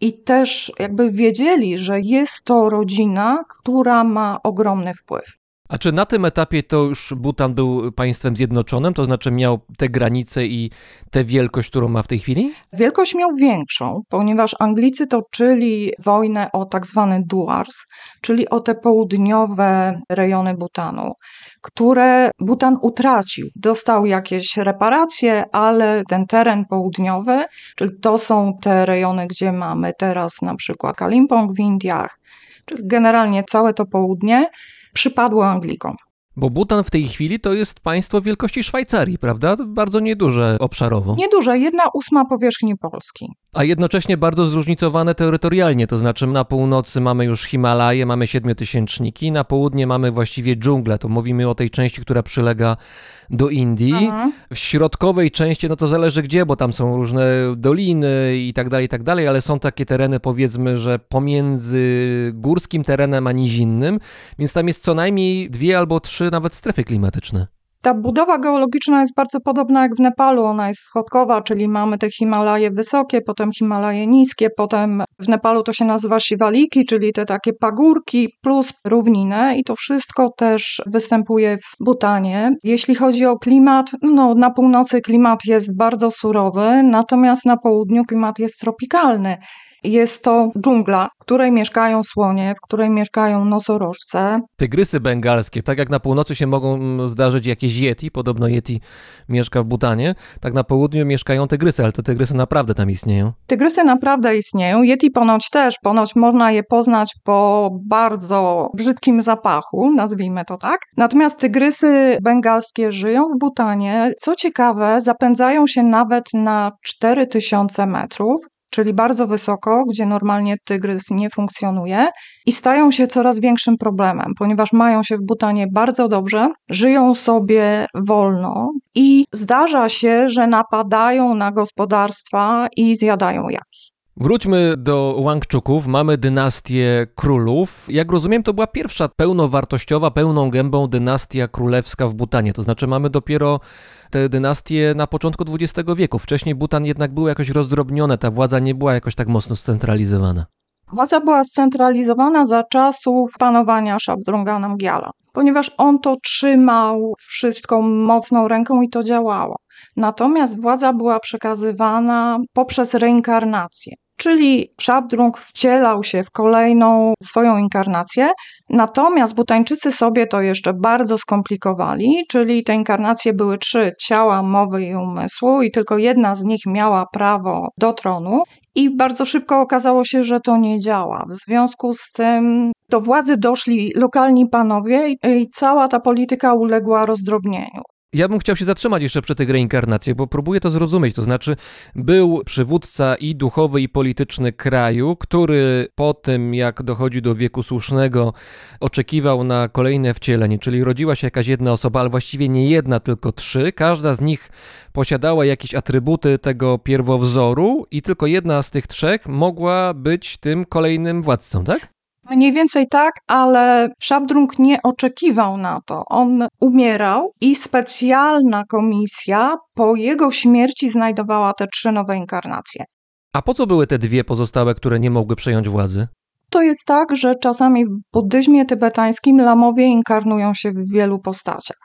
i 0.00 0.22
też 0.22 0.72
jakby 0.78 1.10
wiedzieli, 1.10 1.78
że 1.78 2.00
jest 2.00 2.44
to 2.44 2.70
rodzina, 2.70 3.44
która 3.48 4.04
ma 4.04 4.40
ogromny 4.42 4.94
wpływ. 4.94 5.38
A 5.68 5.78
czy 5.78 5.92
na 5.92 6.06
tym 6.06 6.24
etapie 6.24 6.62
to 6.62 6.76
już 6.82 7.14
Butan 7.16 7.54
był 7.54 7.92
państwem 7.92 8.36
zjednoczonym, 8.36 8.94
to 8.94 9.04
znaczy 9.04 9.30
miał 9.30 9.58
te 9.78 9.88
granice 9.88 10.46
i 10.46 10.70
tę 11.10 11.24
wielkość, 11.24 11.70
którą 11.70 11.88
ma 11.88 12.02
w 12.02 12.06
tej 12.06 12.18
chwili? 12.18 12.52
Wielkość 12.72 13.14
miał 13.14 13.28
większą, 13.40 14.00
ponieważ 14.08 14.56
Anglicy 14.58 15.06
toczyli 15.06 15.92
wojnę 16.04 16.52
o 16.52 16.64
tak 16.64 16.86
zwany 16.86 17.22
Duars, 17.26 17.76
czyli 18.20 18.48
o 18.48 18.60
te 18.60 18.74
południowe 18.74 20.00
rejony 20.10 20.54
Butanu, 20.54 21.12
które 21.62 22.30
Butan 22.40 22.76
utracił. 22.82 23.46
Dostał 23.56 24.06
jakieś 24.06 24.56
reparacje, 24.56 25.44
ale 25.52 26.02
ten 26.08 26.26
teren 26.26 26.64
południowy, 26.64 27.44
czyli 27.76 27.90
to 28.02 28.18
są 28.18 28.52
te 28.62 28.86
rejony, 28.86 29.26
gdzie 29.26 29.52
mamy 29.52 29.92
teraz 29.98 30.42
na 30.42 30.54
przykład 30.54 30.96
Kalimpong 30.96 31.52
w 31.56 31.58
Indiach, 31.58 32.18
czyli 32.64 32.82
generalnie 32.84 33.44
całe 33.44 33.74
to 33.74 33.86
południe, 33.86 34.46
przypadło 34.98 35.46
Anglikom. 35.46 35.96
Bo 36.36 36.50
Butan 36.50 36.84
w 36.84 36.90
tej 36.90 37.08
chwili 37.08 37.40
to 37.40 37.52
jest 37.52 37.80
państwo 37.80 38.20
wielkości 38.20 38.62
Szwajcarii, 38.62 39.18
prawda? 39.18 39.56
Bardzo 39.66 40.00
nieduże 40.00 40.56
obszarowo. 40.60 41.14
Nieduże, 41.18 41.58
jedna 41.58 41.82
ósma 41.94 42.24
powierzchni 42.24 42.76
Polski. 42.76 43.26
A 43.52 43.64
jednocześnie 43.64 44.16
bardzo 44.16 44.44
zróżnicowane 44.44 45.14
terytorialnie, 45.14 45.86
to 45.86 45.98
znaczy 45.98 46.26
na 46.26 46.44
północy 46.44 47.00
mamy 47.00 47.24
już 47.24 47.44
Himalaje, 47.44 48.06
mamy 48.06 48.26
siedmiotysięczniki, 48.26 49.32
na 49.32 49.44
południe 49.44 49.86
mamy 49.86 50.10
właściwie 50.10 50.56
dżunglę, 50.56 50.98
to 50.98 51.08
mówimy 51.08 51.48
o 51.48 51.54
tej 51.54 51.70
części, 51.70 52.00
która 52.00 52.22
przylega 52.22 52.76
do 53.30 53.48
Indii. 53.48 53.94
Mhm. 53.94 54.32
W 54.52 54.58
środkowej 54.58 55.30
części, 55.30 55.68
no 55.68 55.76
to 55.76 55.88
zależy 55.88 56.22
gdzie, 56.22 56.46
bo 56.46 56.56
tam 56.56 56.72
są 56.72 56.96
różne 56.96 57.26
doliny 57.56 58.36
i 58.36 58.52
tak 58.52 58.68
dalej, 58.68 58.86
i 58.86 58.88
tak 58.88 59.02
dalej, 59.02 59.28
ale 59.28 59.40
są 59.40 59.58
takie 59.58 59.86
tereny 59.86 60.20
powiedzmy, 60.20 60.78
że 60.78 60.98
pomiędzy 60.98 62.30
górskim 62.34 62.84
terenem 62.84 63.26
a 63.26 63.32
nizinnym, 63.32 64.00
więc 64.38 64.52
tam 64.52 64.68
jest 64.68 64.82
co 64.82 64.94
najmniej 64.94 65.50
dwie 65.50 65.78
albo 65.78 66.00
trzy 66.00 66.30
nawet 66.30 66.54
strefy 66.54 66.84
klimatyczne. 66.84 67.57
Ta 67.82 67.94
budowa 67.94 68.38
geologiczna 68.38 69.00
jest 69.00 69.14
bardzo 69.14 69.40
podobna 69.40 69.82
jak 69.82 69.96
w 69.96 70.00
Nepalu. 70.00 70.44
Ona 70.44 70.68
jest 70.68 70.80
schodkowa, 70.80 71.42
czyli 71.42 71.68
mamy 71.68 71.98
te 71.98 72.10
Himalaje 72.10 72.70
wysokie, 72.70 73.20
potem 73.20 73.50
Himalaje 73.52 74.06
niskie, 74.06 74.48
potem 74.56 75.02
w 75.18 75.28
Nepalu 75.28 75.62
to 75.62 75.72
się 75.72 75.84
nazywa 75.84 76.20
Siwaliki, 76.20 76.84
czyli 76.84 77.12
te 77.12 77.24
takie 77.24 77.52
pagórki 77.52 78.28
plus 78.42 78.72
równinę 78.84 79.56
i 79.56 79.64
to 79.64 79.76
wszystko 79.76 80.30
też 80.36 80.82
występuje 80.86 81.56
w 81.56 81.84
Butanie. 81.84 82.56
Jeśli 82.62 82.94
chodzi 82.94 83.26
o 83.26 83.38
klimat, 83.38 83.90
no 84.02 84.34
na 84.34 84.50
północy 84.50 85.00
klimat 85.00 85.38
jest 85.46 85.76
bardzo 85.76 86.10
surowy, 86.10 86.82
natomiast 86.82 87.46
na 87.46 87.56
południu 87.56 88.04
klimat 88.04 88.38
jest 88.38 88.60
tropikalny. 88.60 89.36
Jest 89.84 90.24
to 90.24 90.50
dżungla, 90.60 91.08
w 91.18 91.20
której 91.20 91.52
mieszkają 91.52 92.02
słonie, 92.02 92.54
w 92.58 92.66
której 92.66 92.90
mieszkają 92.90 93.44
nosorożce, 93.44 94.40
Tygrysy 94.56 95.00
bengalskie, 95.00 95.62
tak 95.62 95.78
jak 95.78 95.90
na 95.90 96.00
północy 96.00 96.34
się 96.34 96.46
mogą 96.46 96.74
mm, 96.74 97.08
zdarzyć 97.08 97.46
jakieś 97.46 97.76
yeti, 97.76 98.10
podobno 98.10 98.48
yeti 98.48 98.80
mieszka 99.28 99.62
w 99.62 99.64
Butanie, 99.64 100.14
tak 100.40 100.54
na 100.54 100.64
południu 100.64 101.06
mieszkają 101.06 101.48
tygrysy, 101.48 101.82
ale 101.82 101.92
te 101.92 102.02
tygrysy 102.02 102.34
naprawdę 102.34 102.74
tam 102.74 102.90
istnieją. 102.90 103.32
Tygrysy 103.46 103.84
naprawdę 103.84 104.36
istnieją. 104.36 104.82
Yeti 104.82 105.10
ponoć 105.10 105.50
też, 105.50 105.74
ponoć 105.82 106.16
można 106.16 106.52
je 106.52 106.62
poznać 106.62 107.14
po 107.24 107.70
bardzo 107.86 108.68
brzydkim 108.76 109.22
zapachu, 109.22 109.92
nazwijmy 109.96 110.44
to 110.44 110.56
tak. 110.56 110.80
Natomiast 110.96 111.40
tygrysy 111.40 112.18
bengalskie 112.22 112.92
żyją 112.92 113.24
w 113.24 113.38
Butanie. 113.38 114.12
Co 114.20 114.34
ciekawe, 114.34 115.00
zapędzają 115.00 115.66
się 115.66 115.82
nawet 115.82 116.24
na 116.34 116.72
4000 116.84 117.86
metrów. 117.86 118.40
Czyli 118.70 118.94
bardzo 118.94 119.26
wysoko, 119.26 119.84
gdzie 119.90 120.06
normalnie 120.06 120.56
tygrys 120.64 121.10
nie 121.10 121.30
funkcjonuje, 121.30 122.06
i 122.46 122.52
stają 122.52 122.90
się 122.90 123.06
coraz 123.06 123.40
większym 123.40 123.78
problemem, 123.78 124.32
ponieważ 124.38 124.72
mają 124.72 125.02
się 125.02 125.16
w 125.16 125.22
Butanie 125.22 125.66
bardzo 125.72 126.08
dobrze, 126.08 126.52
żyją 126.68 127.14
sobie 127.14 127.86
wolno 127.94 128.72
i 128.94 129.24
zdarza 129.32 129.88
się, 129.88 130.28
że 130.28 130.46
napadają 130.46 131.34
na 131.34 131.52
gospodarstwa 131.52 132.68
i 132.76 132.96
zjadają 132.96 133.48
jaki. 133.48 133.98
Wróćmy 134.20 134.74
do 134.76 135.14
Łangczuków. 135.18 135.86
Mamy 135.86 136.18
dynastię 136.18 137.06
królów. 137.14 137.86
Jak 137.88 138.12
rozumiem, 138.12 138.42
to 138.42 138.54
była 138.54 138.66
pierwsza 138.66 139.08
pełnowartościowa, 139.08 140.10
pełną 140.10 140.50
gębą 140.50 140.86
dynastia 140.86 141.48
królewska 141.48 142.08
w 142.08 142.14
Butanie. 142.14 142.52
To 142.52 142.62
znaczy 142.62 142.86
mamy 142.86 143.10
dopiero 143.10 143.60
te 144.10 144.28
dynastie 144.28 144.92
na 144.96 145.06
początku 145.06 145.44
XX 145.54 145.88
wieku. 145.96 146.18
Wcześniej 146.18 146.54
Butan 146.54 146.84
jednak 146.84 147.14
był 147.14 147.28
jakoś 147.28 147.48
rozdrobnione, 147.48 148.18
ta 148.18 148.30
władza 148.30 148.58
nie 148.58 148.74
była 148.74 148.94
jakoś 148.94 149.14
tak 149.14 149.28
mocno 149.28 149.56
scentralizowana. 149.56 150.46
Władza 150.92 151.20
była 151.20 151.44
scentralizowana 151.44 152.46
za 152.46 152.64
czasów 152.64 153.30
panowania 153.38 153.98
Szabdrunga 153.98 154.58
Namgyala, 154.58 155.10
ponieważ 155.32 155.70
on 155.78 155.98
to 155.98 156.16
trzymał 156.24 157.14
wszystką 157.18 157.82
mocną 157.82 158.48
ręką 158.48 158.82
i 158.82 158.88
to 158.88 159.02
działało. 159.02 159.56
Natomiast 159.96 160.60
władza 160.60 160.92
była 160.92 161.20
przekazywana 161.20 162.38
poprzez 162.52 162.94
reinkarnację. 162.94 163.94
Czyli 164.18 164.68
Szabdrung 164.80 165.38
wcielał 165.38 166.02
się 166.04 166.22
w 166.22 166.30
kolejną 166.30 167.14
swoją 167.22 167.58
inkarnację, 167.58 168.28
natomiast 168.70 169.34
Butańczycy 169.34 169.92
sobie 169.92 170.26
to 170.26 170.40
jeszcze 170.40 170.72
bardzo 170.74 171.18
skomplikowali, 171.18 172.24
czyli 172.28 172.64
te 172.64 172.74
inkarnacje 172.74 173.32
były 173.32 173.58
trzy: 173.58 173.92
ciała, 174.00 174.42
mowy 174.42 174.84
i 174.84 174.94
umysłu, 174.94 175.62
i 175.62 175.70
tylko 175.70 175.98
jedna 175.98 176.34
z 176.34 176.44
nich 176.44 176.60
miała 176.66 177.06
prawo 177.12 177.68
do 177.78 177.92
tronu. 177.92 178.42
I 178.74 178.96
bardzo 178.96 179.24
szybko 179.24 179.60
okazało 179.60 180.04
się, 180.04 180.24
że 180.24 180.40
to 180.40 180.56
nie 180.56 180.80
działa. 180.80 181.24
W 181.28 181.32
związku 181.32 181.92
z 181.94 182.12
tym 182.12 182.72
do 182.90 183.00
władzy 183.00 183.36
doszli 183.36 183.92
lokalni 183.96 184.48
panowie 184.48 185.08
i- 185.08 185.46
cała 185.54 185.88
ta 185.88 186.00
polityka 186.00 186.54
uległa 186.54 187.06
rozdrobnieniu. 187.06 187.82
Ja 188.12 188.28
bym 188.28 188.38
chciał 188.38 188.56
się 188.56 188.64
zatrzymać 188.64 189.02
jeszcze 189.02 189.22
przy 189.22 189.34
tych 189.34 189.50
reinkarnacjach, 189.50 190.16
bo 190.16 190.26
próbuję 190.26 190.60
to 190.60 190.70
zrozumieć. 190.70 191.14
To 191.14 191.22
znaczy, 191.22 191.56
był 191.94 192.42
przywódca 192.46 193.14
i 193.14 193.36
duchowy, 193.36 193.80
i 193.80 193.88
polityczny 193.88 194.52
kraju, 194.52 195.16
który 195.16 195.88
po 195.94 196.14
tym, 196.14 196.54
jak 196.54 196.82
dochodzi 196.82 197.22
do 197.22 197.34
wieku 197.34 197.62
słusznego, 197.62 198.32
oczekiwał 198.80 199.44
na 199.44 199.68
kolejne 199.68 200.14
wcielenie, 200.14 200.58
czyli 200.58 200.84
rodziła 200.84 201.14
się 201.14 201.26
jakaś 201.26 201.46
jedna 201.46 201.72
osoba, 201.72 202.00
ale 202.00 202.10
właściwie 202.10 202.48
nie 202.48 202.70
jedna, 202.70 203.00
tylko 203.00 203.32
trzy. 203.32 203.72
Każda 203.72 204.14
z 204.14 204.20
nich 204.20 204.50
posiadała 204.92 205.44
jakieś 205.44 205.74
atrybuty 205.74 206.38
tego 206.38 206.78
pierwowzoru, 206.78 207.86
i 207.90 208.02
tylko 208.02 208.26
jedna 208.26 208.62
z 208.62 208.70
tych 208.70 208.86
trzech 208.86 209.26
mogła 209.26 209.94
być 209.94 210.36
tym 210.36 210.64
kolejnym 210.64 211.22
władcą, 211.22 211.64
tak? 211.64 211.97
Mniej 212.30 212.52
więcej 212.52 212.86
tak, 212.90 213.14
ale 213.26 213.88
Szabdrung 214.00 214.58
nie 214.58 214.82
oczekiwał 214.82 215.56
na 215.56 215.80
to. 215.86 216.02
On 216.06 216.46
umierał 216.60 217.32
i 217.40 217.54
specjalna 217.56 218.64
komisja 218.64 219.56
po 219.74 219.96
jego 219.96 220.32
śmierci 220.32 220.88
znajdowała 220.88 221.52
te 221.52 221.66
trzy 221.66 221.92
nowe 221.92 222.16
inkarnacje. 222.16 222.84
A 223.32 223.42
po 223.42 223.54
co 223.54 223.66
były 223.66 223.86
te 223.86 223.98
dwie 223.98 224.24
pozostałe, 224.24 224.74
które 224.74 225.00
nie 225.00 225.10
mogły 225.10 225.36
przejąć 225.36 225.68
władzy? 225.68 226.08
To 226.50 226.62
jest 226.62 226.86
tak, 226.86 227.16
że 227.16 227.34
czasami 227.34 227.84
w 227.86 227.98
buddyzmie 228.12 228.64
tybetańskim 228.64 229.40
lamowie 229.40 229.84
inkarnują 229.84 230.54
się 230.54 230.70
w 230.70 230.92
wielu 230.92 231.18
postaciach. 231.18 231.78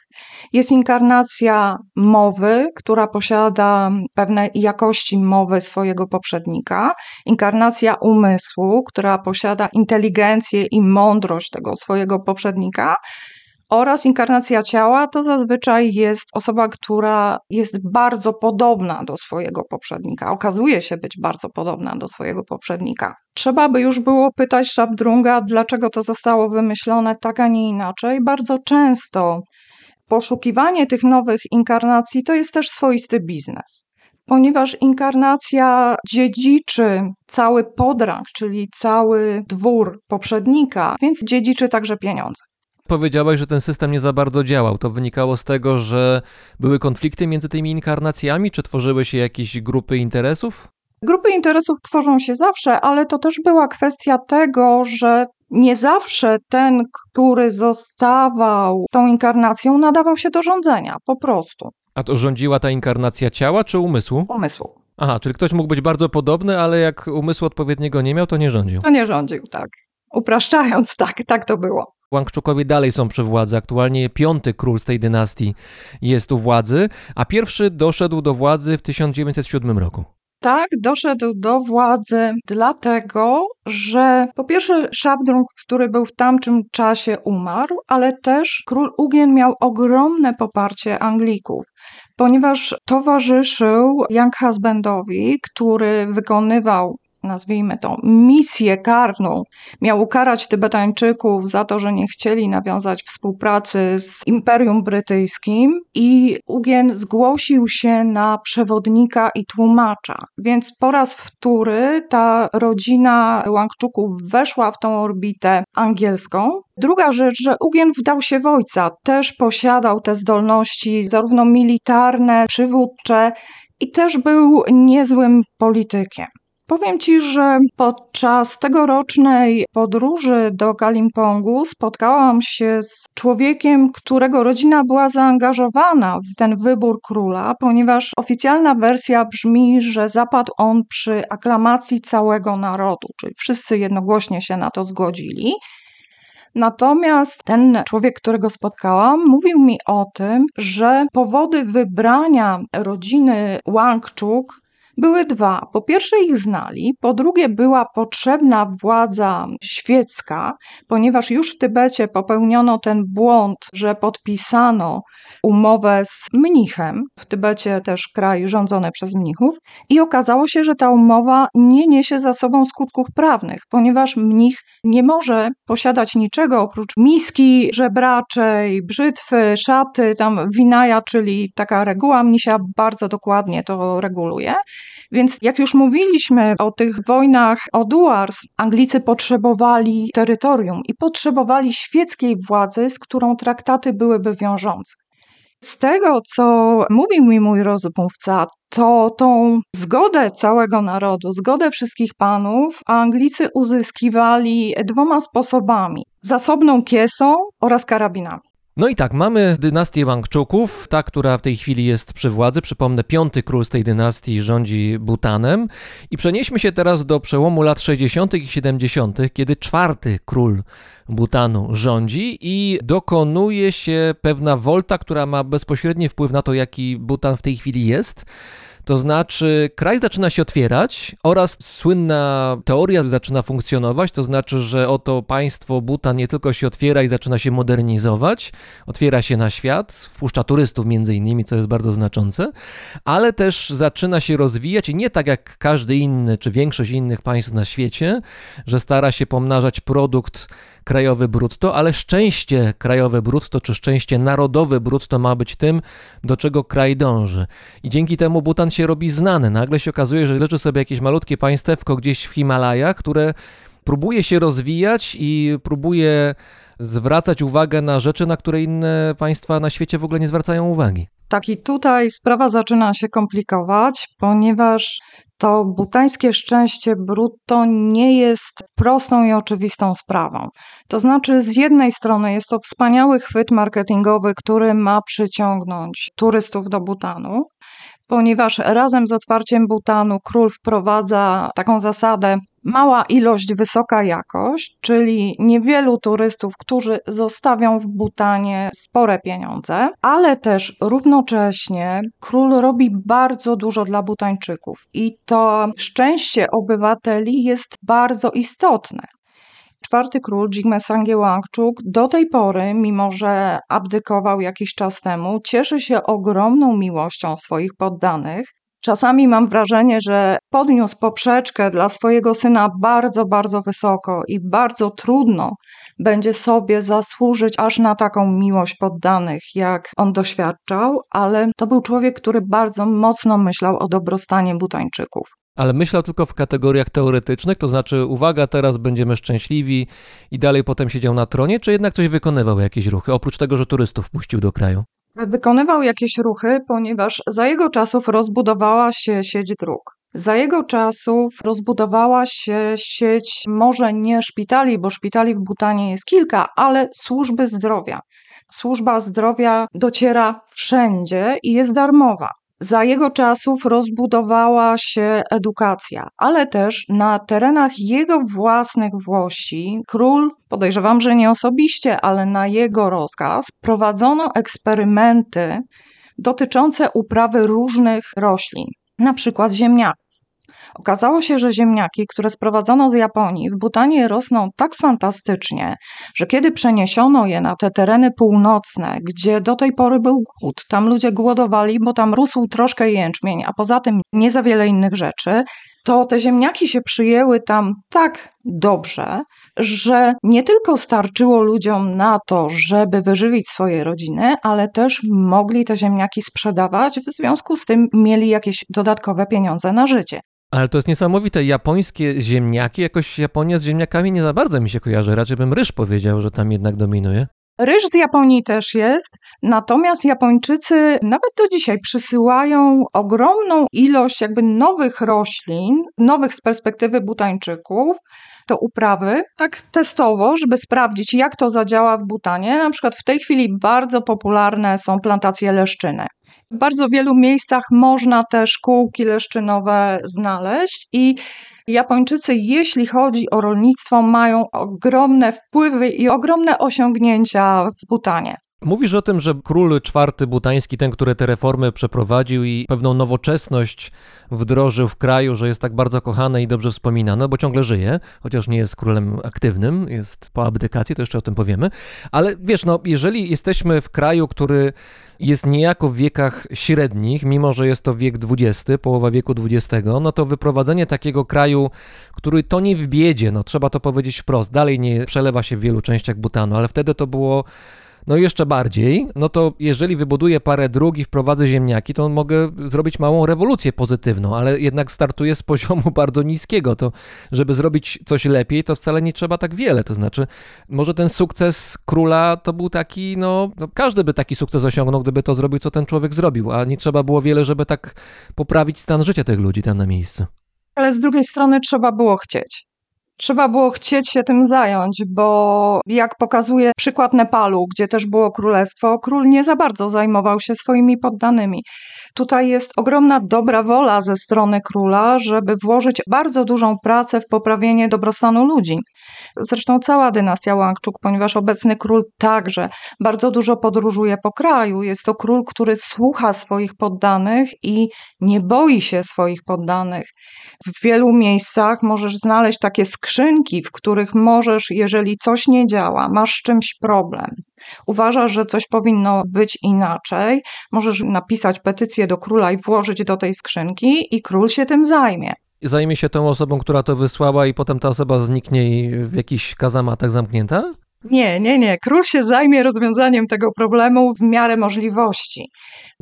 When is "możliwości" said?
554.58-555.50